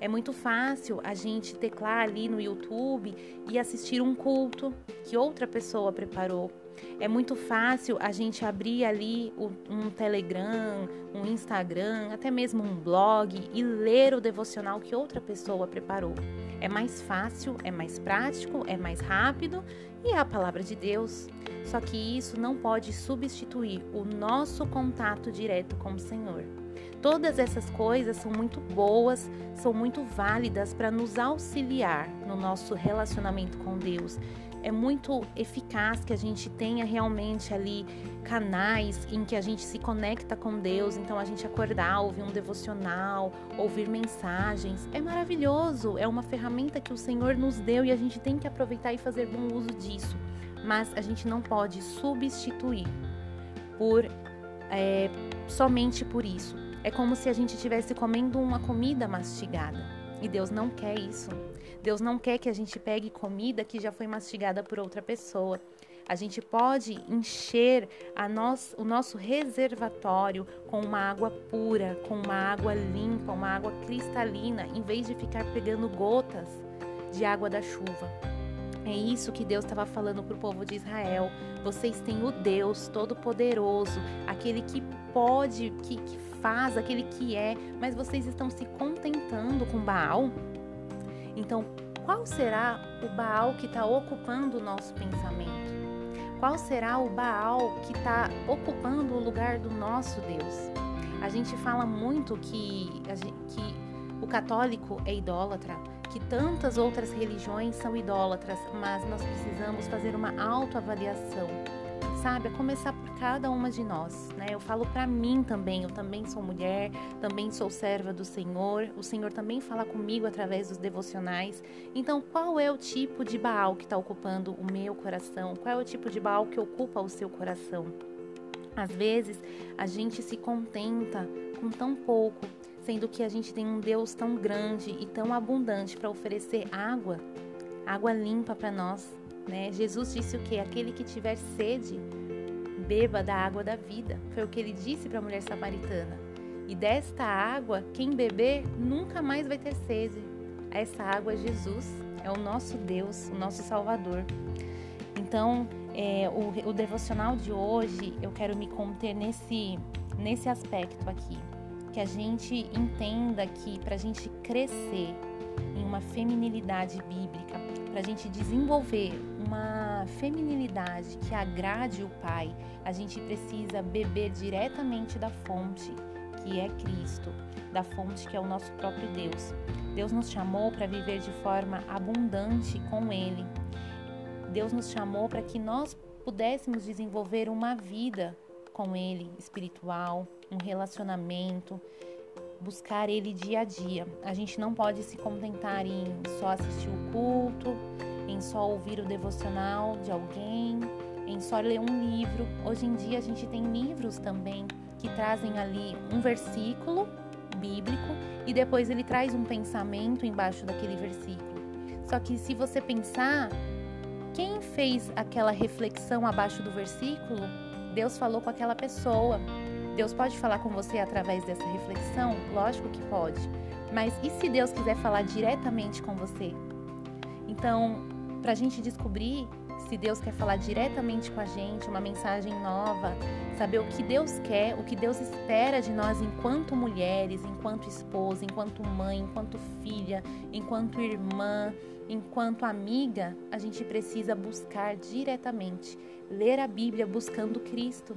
É 0.00 0.06
muito 0.06 0.32
fácil 0.32 1.00
a 1.02 1.12
gente 1.12 1.56
teclar 1.56 2.02
ali 2.04 2.28
no 2.28 2.40
YouTube 2.40 3.16
e 3.50 3.58
assistir 3.58 4.00
um 4.00 4.14
culto 4.14 4.72
que 5.04 5.16
outra 5.16 5.46
pessoa 5.46 5.92
preparou. 5.92 6.52
É 7.00 7.06
muito 7.06 7.36
fácil 7.36 7.96
a 8.00 8.10
gente 8.10 8.44
abrir 8.44 8.84
ali 8.84 9.32
um 9.70 9.88
Telegram, 9.90 10.88
um 11.14 11.24
Instagram, 11.26 12.08
até 12.12 12.30
mesmo 12.30 12.62
um 12.62 12.74
blog 12.74 13.48
e 13.54 13.62
ler 13.62 14.14
o 14.14 14.20
devocional 14.20 14.80
que 14.80 14.94
outra 14.94 15.20
pessoa 15.20 15.66
preparou. 15.66 16.14
É 16.60 16.68
mais 16.68 17.00
fácil, 17.02 17.56
é 17.62 17.70
mais 17.70 17.98
prático, 17.98 18.64
é 18.66 18.76
mais 18.76 19.00
rápido 19.00 19.62
e 20.04 20.10
é 20.10 20.18
a 20.18 20.24
palavra 20.24 20.62
de 20.62 20.74
Deus. 20.74 21.28
Só 21.64 21.80
que 21.80 21.96
isso 21.96 22.40
não 22.40 22.56
pode 22.56 22.92
substituir 22.92 23.82
o 23.92 24.04
nosso 24.04 24.66
contato 24.66 25.30
direto 25.30 25.76
com 25.76 25.92
o 25.92 25.98
Senhor. 25.98 26.44
Todas 27.00 27.38
essas 27.38 27.70
coisas 27.70 28.16
são 28.16 28.32
muito 28.32 28.58
boas, 28.60 29.30
são 29.54 29.72
muito 29.72 30.02
válidas 30.02 30.74
para 30.74 30.90
nos 30.90 31.16
auxiliar 31.16 32.08
no 32.26 32.34
nosso 32.34 32.74
relacionamento 32.74 33.56
com 33.58 33.78
Deus 33.78 34.18
é 34.62 34.70
muito 34.70 35.22
eficaz 35.36 36.04
que 36.04 36.12
a 36.12 36.16
gente 36.16 36.50
tenha 36.50 36.84
realmente 36.84 37.54
ali 37.54 37.86
canais 38.24 39.06
em 39.10 39.24
que 39.24 39.34
a 39.34 39.40
gente 39.40 39.62
se 39.62 39.78
conecta 39.78 40.36
com 40.36 40.58
Deus. 40.58 40.96
Então, 40.96 41.18
a 41.18 41.24
gente 41.24 41.46
acordar, 41.46 42.00
ouvir 42.00 42.22
um 42.22 42.30
devocional, 42.30 43.32
ouvir 43.56 43.88
mensagens. 43.88 44.88
É 44.92 45.00
maravilhoso, 45.00 45.96
é 45.96 46.06
uma 46.06 46.22
ferramenta 46.22 46.80
que 46.80 46.92
o 46.92 46.96
Senhor 46.96 47.36
nos 47.36 47.58
deu 47.58 47.84
e 47.84 47.92
a 47.92 47.96
gente 47.96 48.18
tem 48.20 48.38
que 48.38 48.46
aproveitar 48.46 48.92
e 48.92 48.98
fazer 48.98 49.26
bom 49.26 49.54
uso 49.56 49.68
disso. 49.68 50.16
Mas 50.64 50.92
a 50.96 51.00
gente 51.00 51.26
não 51.26 51.40
pode 51.40 51.80
substituir 51.82 52.86
por 53.78 54.04
é, 54.70 55.08
somente 55.46 56.04
por 56.04 56.24
isso. 56.24 56.56
É 56.84 56.90
como 56.90 57.16
se 57.16 57.28
a 57.28 57.32
gente 57.32 57.54
estivesse 57.54 57.94
comendo 57.94 58.38
uma 58.38 58.58
comida 58.58 59.08
mastigada. 59.08 59.78
E 60.20 60.28
Deus 60.28 60.50
não 60.50 60.68
quer 60.68 60.98
isso. 60.98 61.30
Deus 61.82 62.00
não 62.00 62.18
quer 62.18 62.38
que 62.38 62.48
a 62.48 62.52
gente 62.52 62.78
pegue 62.78 63.10
comida 63.10 63.64
que 63.64 63.80
já 63.80 63.92
foi 63.92 64.06
mastigada 64.06 64.62
por 64.62 64.78
outra 64.78 65.00
pessoa. 65.00 65.60
A 66.08 66.14
gente 66.14 66.40
pode 66.40 66.94
encher 67.06 67.86
nós, 68.30 68.74
o 68.78 68.84
nosso 68.84 69.18
reservatório 69.18 70.46
com 70.66 70.80
uma 70.80 70.98
água 70.98 71.30
pura, 71.30 72.00
com 72.08 72.14
uma 72.14 72.34
água 72.34 72.74
limpa, 72.74 73.32
uma 73.32 73.48
água 73.48 73.72
cristalina, 73.84 74.66
em 74.74 74.80
vez 74.80 75.06
de 75.06 75.14
ficar 75.14 75.44
pegando 75.52 75.86
gotas 75.86 76.48
de 77.12 77.26
água 77.26 77.50
da 77.50 77.60
chuva. 77.60 78.10
É 78.86 78.92
isso 78.96 79.32
que 79.32 79.44
Deus 79.44 79.66
estava 79.66 79.84
falando 79.84 80.22
para 80.22 80.34
o 80.34 80.38
povo 80.38 80.64
de 80.64 80.76
Israel. 80.76 81.30
Vocês 81.62 82.00
têm 82.00 82.24
o 82.24 82.32
Deus 82.32 82.88
Todo-Poderoso, 82.88 84.00
aquele 84.26 84.62
que 84.62 84.82
pode, 85.12 85.70
que, 85.82 85.96
que 85.96 86.18
faz, 86.40 86.78
aquele 86.78 87.02
que 87.02 87.36
é, 87.36 87.54
mas 87.78 87.94
vocês 87.94 88.26
estão 88.26 88.48
se 88.48 88.64
contentando 88.78 89.66
com 89.66 89.78
Baal? 89.78 90.30
Então, 91.38 91.64
qual 92.04 92.26
será 92.26 92.80
o 93.00 93.08
Baal 93.14 93.54
que 93.54 93.66
está 93.66 93.86
ocupando 93.86 94.58
o 94.58 94.60
nosso 94.60 94.92
pensamento? 94.94 95.78
Qual 96.40 96.58
será 96.58 96.98
o 96.98 97.08
Baal 97.08 97.76
que 97.82 97.92
está 97.96 98.28
ocupando 98.48 99.14
o 99.14 99.20
lugar 99.20 99.58
do 99.60 99.70
nosso 99.70 100.20
Deus? 100.22 100.70
A 101.22 101.28
gente 101.28 101.56
fala 101.58 101.86
muito 101.86 102.36
que, 102.38 102.90
que 103.48 103.74
o 104.20 104.26
católico 104.26 105.00
é 105.04 105.14
idólatra, 105.14 105.76
que 106.10 106.18
tantas 106.26 106.76
outras 106.76 107.12
religiões 107.12 107.76
são 107.76 107.96
idólatras, 107.96 108.58
mas 108.80 109.08
nós 109.08 109.22
precisamos 109.22 109.86
fazer 109.86 110.16
uma 110.16 110.30
autoavaliação 110.42 111.46
sabe? 112.22 112.48
A 112.48 112.50
começar 112.50 112.92
por 112.92 113.10
cada 113.18 113.48
uma 113.50 113.70
de 113.70 113.84
nós, 113.84 114.28
né? 114.36 114.46
Eu 114.50 114.58
falo 114.58 114.84
para 114.86 115.06
mim 115.06 115.44
também, 115.44 115.84
eu 115.84 115.90
também 115.90 116.26
sou 116.26 116.42
mulher, 116.42 116.90
também 117.20 117.50
sou 117.50 117.70
serva 117.70 118.12
do 118.12 118.24
Senhor, 118.24 118.90
o 118.96 119.02
Senhor 119.04 119.32
também 119.32 119.60
fala 119.60 119.84
comigo 119.84 120.26
através 120.26 120.68
dos 120.68 120.78
devocionais. 120.78 121.62
Então, 121.94 122.20
qual 122.20 122.58
é 122.58 122.70
o 122.72 122.76
tipo 122.76 123.24
de 123.24 123.38
Baal 123.38 123.76
que 123.76 123.84
está 123.84 123.96
ocupando 123.96 124.52
o 124.52 124.72
meu 124.72 124.96
coração? 124.96 125.54
Qual 125.54 125.78
é 125.78 125.80
o 125.80 125.84
tipo 125.84 126.10
de 126.10 126.18
Baal 126.18 126.46
que 126.46 126.58
ocupa 126.58 127.00
o 127.00 127.08
seu 127.08 127.30
coração? 127.30 127.86
Às 128.74 128.90
vezes, 128.90 129.40
a 129.76 129.86
gente 129.86 130.20
se 130.20 130.36
contenta 130.36 131.28
com 131.60 131.70
tão 131.70 131.94
pouco, 131.94 132.46
sendo 132.80 133.08
que 133.08 133.22
a 133.22 133.28
gente 133.28 133.54
tem 133.54 133.64
um 133.64 133.78
Deus 133.78 134.12
tão 134.12 134.34
grande 134.34 134.90
e 134.90 135.06
tão 135.06 135.32
abundante 135.32 135.96
para 135.96 136.10
oferecer 136.10 136.66
água, 136.72 137.18
água 137.86 138.12
limpa 138.12 138.56
para 138.56 138.72
nós, 138.72 139.17
né? 139.48 139.72
Jesus 139.72 140.14
disse 140.14 140.36
o 140.36 140.40
que? 140.40 140.58
Aquele 140.58 140.92
que 140.92 141.02
tiver 141.02 141.36
sede, 141.56 141.98
beba 142.86 143.22
da 143.22 143.34
água 143.34 143.64
da 143.64 143.76
vida. 143.76 144.18
Foi 144.34 144.44
o 144.44 144.48
que 144.48 144.60
ele 144.60 144.72
disse 144.72 145.08
para 145.08 145.18
a 145.18 145.22
mulher 145.22 145.42
samaritana. 145.42 146.18
E 146.66 146.74
desta 146.74 147.24
água, 147.24 147.82
quem 147.94 148.10
beber 148.10 148.64
nunca 148.78 149.22
mais 149.22 149.48
vai 149.48 149.58
ter 149.58 149.74
sede. 149.74 150.22
Essa 150.70 151.02
água 151.02 151.32
é 151.32 151.36
Jesus, 151.36 151.86
é 152.22 152.30
o 152.30 152.36
nosso 152.36 152.76
Deus, 152.76 153.30
o 153.30 153.34
nosso 153.34 153.62
Salvador. 153.62 154.24
Então, 155.18 155.66
é, 155.94 156.28
o, 156.28 156.68
o 156.68 156.72
devocional 156.72 157.36
de 157.36 157.50
hoje, 157.50 158.14
eu 158.22 158.30
quero 158.30 158.56
me 158.56 158.66
conter 158.68 159.14
nesse, 159.14 159.78
nesse 160.18 160.48
aspecto 160.48 161.08
aqui. 161.08 161.38
Que 161.92 162.00
a 162.00 162.04
gente 162.04 162.54
entenda 162.74 163.46
que 163.46 163.78
para 163.80 163.94
a 163.94 163.98
gente 163.98 164.28
crescer 164.42 165.14
em 165.76 165.84
uma 165.84 166.00
feminilidade 166.00 167.02
bíblica, 167.02 167.58
para 167.90 168.00
a 168.00 168.02
gente 168.02 168.28
desenvolver 168.28 169.12
uma 169.46 170.04
feminilidade 170.18 171.16
que 171.18 171.34
agrade 171.34 172.02
o 172.02 172.08
Pai, 172.20 172.54
a 172.84 172.92
gente 172.92 173.20
precisa 173.20 173.82
beber 173.82 174.30
diretamente 174.30 175.18
da 175.18 175.30
fonte, 175.30 175.92
que 176.42 176.60
é 176.60 176.68
Cristo, 176.68 177.32
da 177.72 177.82
fonte 177.82 178.28
que 178.28 178.36
é 178.36 178.40
o 178.40 178.46
nosso 178.46 178.70
próprio 178.72 179.08
Deus. 179.12 179.54
Deus 179.94 180.12
nos 180.12 180.30
chamou 180.30 180.70
para 180.70 180.86
viver 180.86 181.18
de 181.18 181.32
forma 181.42 181.82
abundante 181.88 182.80
com 182.90 183.12
Ele. 183.12 183.44
Deus 184.52 184.72
nos 184.72 184.90
chamou 184.90 185.28
para 185.28 185.42
que 185.42 185.58
nós 185.58 185.94
pudéssemos 186.24 186.84
desenvolver 186.84 187.48
uma 187.48 187.74
vida 187.74 188.36
com 188.72 188.94
Ele, 188.94 189.30
espiritual, 189.38 190.26
um 190.50 190.64
relacionamento, 190.64 191.80
buscar 192.60 193.08
Ele 193.08 193.32
dia 193.32 193.60
a 193.60 193.64
dia. 193.64 194.06
A 194.22 194.34
gente 194.34 194.58
não 194.60 194.74
pode 194.74 195.02
se 195.02 195.16
contentar 195.16 195.86
em 195.86 196.04
só 196.38 196.48
assistir 196.48 196.88
o 196.88 197.12
culto, 197.12 197.76
em 198.28 198.40
só 198.40 198.68
ouvir 198.68 199.00
o 199.00 199.04
devocional 199.04 199.96
de 199.98 200.10
alguém, 200.10 200.80
em 201.26 201.40
só 201.40 201.60
ler 201.60 201.80
um 201.80 201.86
livro. 201.86 202.46
Hoje 202.64 202.86
em 202.86 202.94
dia 202.94 203.18
a 203.18 203.22
gente 203.22 203.46
tem 203.46 203.64
livros 203.64 204.18
também 204.18 204.66
que 204.98 205.08
trazem 205.10 205.58
ali 205.58 205.96
um 206.12 206.20
versículo 206.20 207.08
bíblico 207.58 208.14
e 208.46 208.52
depois 208.52 208.90
ele 208.90 209.04
traz 209.04 209.34
um 209.34 209.44
pensamento 209.44 210.26
embaixo 210.26 210.64
daquele 210.64 210.96
versículo. 210.96 211.58
Só 212.06 212.18
que 212.18 212.38
se 212.38 212.54
você 212.54 212.80
pensar, 212.80 213.50
quem 214.34 214.60
fez 214.60 215.12
aquela 215.14 215.50
reflexão 215.50 216.26
abaixo 216.26 216.62
do 216.62 216.70
versículo, 216.70 217.42
Deus 217.94 218.16
falou 218.16 218.40
com 218.40 218.50
aquela 218.50 218.74
pessoa. 218.74 219.40
Deus 219.98 220.12
pode 220.12 220.38
falar 220.38 220.60
com 220.60 220.68
você 220.68 221.00
através 221.00 221.42
dessa 221.42 221.66
reflexão? 221.66 222.36
Lógico 222.54 222.88
que 222.88 223.02
pode. 223.06 223.40
Mas 223.92 224.14
e 224.22 224.30
se 224.30 224.48
Deus 224.48 224.70
quiser 224.70 224.94
falar 224.98 225.22
diretamente 225.22 226.00
com 226.00 226.14
você? 226.14 226.54
Então, 227.48 228.06
para 228.40 228.52
a 228.52 228.54
gente 228.54 228.80
descobrir 228.80 229.48
se 229.88 229.96
Deus 229.96 230.20
quer 230.20 230.32
falar 230.34 230.54
diretamente 230.54 231.32
com 231.32 231.40
a 231.40 231.46
gente, 231.46 231.88
uma 231.88 232.00
mensagem 232.00 232.52
nova, 232.60 233.12
saber 233.56 233.80
o 233.80 233.86
que 233.86 234.04
Deus 234.04 234.38
quer, 234.44 234.78
o 234.78 234.84
que 234.84 234.94
Deus 234.94 235.20
espera 235.20 235.80
de 235.80 235.90
nós 235.90 236.20
enquanto 236.20 236.76
mulheres, 236.76 237.42
enquanto 237.44 237.88
esposa, 237.88 238.44
enquanto 238.44 238.84
mãe, 238.84 239.18
enquanto 239.18 239.58
filha, 239.82 240.22
enquanto 240.52 241.00
irmã, 241.00 241.74
enquanto 242.08 242.64
amiga, 242.64 243.36
a 243.50 243.58
gente 243.58 243.82
precisa 243.82 244.34
buscar 244.34 244.94
diretamente, 244.94 245.98
ler 246.30 246.60
a 246.60 246.68
Bíblia 246.68 247.04
buscando 247.04 247.58
Cristo, 247.58 248.16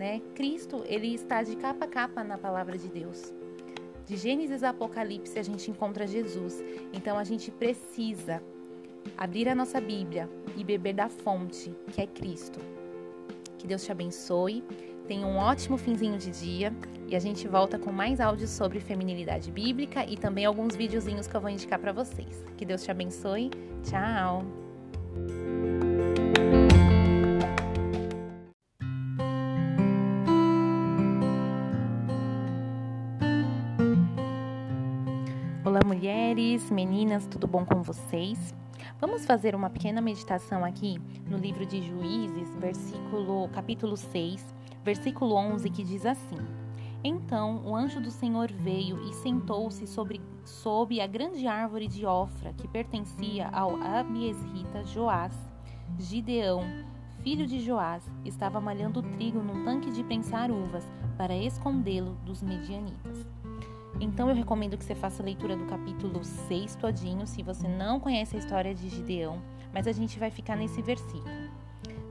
né? 0.00 0.22
Cristo, 0.34 0.82
ele 0.86 1.14
está 1.14 1.42
de 1.42 1.54
capa 1.56 1.84
a 1.84 1.88
capa 1.88 2.24
na 2.24 2.38
palavra 2.38 2.78
de 2.78 2.88
Deus. 2.88 3.34
De 4.06 4.16
Gênesis 4.16 4.64
a 4.64 4.70
Apocalipse 4.70 5.38
a 5.38 5.42
gente 5.42 5.70
encontra 5.70 6.06
Jesus. 6.06 6.64
Então 6.90 7.18
a 7.18 7.22
gente 7.22 7.50
precisa 7.50 8.42
abrir 9.14 9.46
a 9.46 9.54
nossa 9.54 9.78
Bíblia 9.78 10.26
e 10.56 10.64
beber 10.64 10.94
da 10.94 11.10
fonte, 11.10 11.74
que 11.92 12.00
é 12.00 12.06
Cristo. 12.06 12.58
Que 13.58 13.66
Deus 13.66 13.84
te 13.84 13.92
abençoe. 13.92 14.64
Tenha 15.06 15.26
um 15.26 15.36
ótimo 15.36 15.76
finzinho 15.76 16.16
de 16.16 16.30
dia 16.30 16.72
e 17.06 17.14
a 17.14 17.18
gente 17.18 17.46
volta 17.46 17.78
com 17.78 17.92
mais 17.92 18.20
áudios 18.20 18.48
sobre 18.48 18.80
feminilidade 18.80 19.52
bíblica 19.52 20.06
e 20.06 20.16
também 20.16 20.46
alguns 20.46 20.74
videozinhos 20.74 21.26
que 21.26 21.36
eu 21.36 21.40
vou 21.42 21.50
indicar 21.50 21.78
para 21.78 21.92
vocês. 21.92 22.42
Que 22.56 22.64
Deus 22.64 22.82
te 22.82 22.90
abençoe. 22.90 23.50
Tchau. 23.82 24.46
Mulheres, 35.90 36.70
meninas, 36.70 37.26
tudo 37.26 37.48
bom 37.48 37.64
com 37.64 37.82
vocês? 37.82 38.54
Vamos 39.00 39.26
fazer 39.26 39.56
uma 39.56 39.68
pequena 39.68 40.00
meditação 40.00 40.64
aqui 40.64 41.00
no 41.28 41.36
livro 41.36 41.66
de 41.66 41.82
Juízes, 41.82 42.48
versículo 42.60 43.48
capítulo 43.48 43.96
6, 43.96 44.54
versículo 44.84 45.34
11, 45.34 45.68
que 45.68 45.82
diz 45.82 46.06
assim: 46.06 46.38
Então 47.02 47.66
o 47.66 47.74
anjo 47.74 48.00
do 48.00 48.12
Senhor 48.12 48.52
veio 48.52 49.02
e 49.02 49.14
sentou-se 49.14 49.84
sobre 49.88 50.20
sob 50.44 51.00
a 51.00 51.08
grande 51.08 51.48
árvore 51.48 51.88
de 51.88 52.06
Ofra, 52.06 52.52
que 52.52 52.68
pertencia 52.68 53.48
ao 53.48 53.74
Abiesrita 53.82 54.84
Joás. 54.84 55.36
Gideão, 55.98 56.62
filho 57.24 57.48
de 57.48 57.58
Joás, 57.58 58.08
estava 58.24 58.60
malhando 58.60 59.02
trigo 59.02 59.40
num 59.40 59.64
tanque 59.64 59.90
de 59.90 60.04
prensar 60.04 60.52
uvas 60.52 60.84
para 61.18 61.36
escondê-lo 61.36 62.14
dos 62.24 62.44
medianitas. 62.44 63.39
Então 64.00 64.30
eu 64.30 64.34
recomendo 64.34 64.78
que 64.78 64.84
você 64.84 64.94
faça 64.94 65.22
a 65.22 65.26
leitura 65.26 65.54
do 65.54 65.66
capítulo 65.66 66.24
6 66.24 66.74
todinho, 66.76 67.26
se 67.26 67.42
você 67.42 67.68
não 67.68 68.00
conhece 68.00 68.34
a 68.34 68.38
história 68.38 68.74
de 68.74 68.88
Gideão, 68.88 69.42
mas 69.74 69.86
a 69.86 69.92
gente 69.92 70.18
vai 70.18 70.30
ficar 70.30 70.56
nesse 70.56 70.80
versículo. 70.80 71.50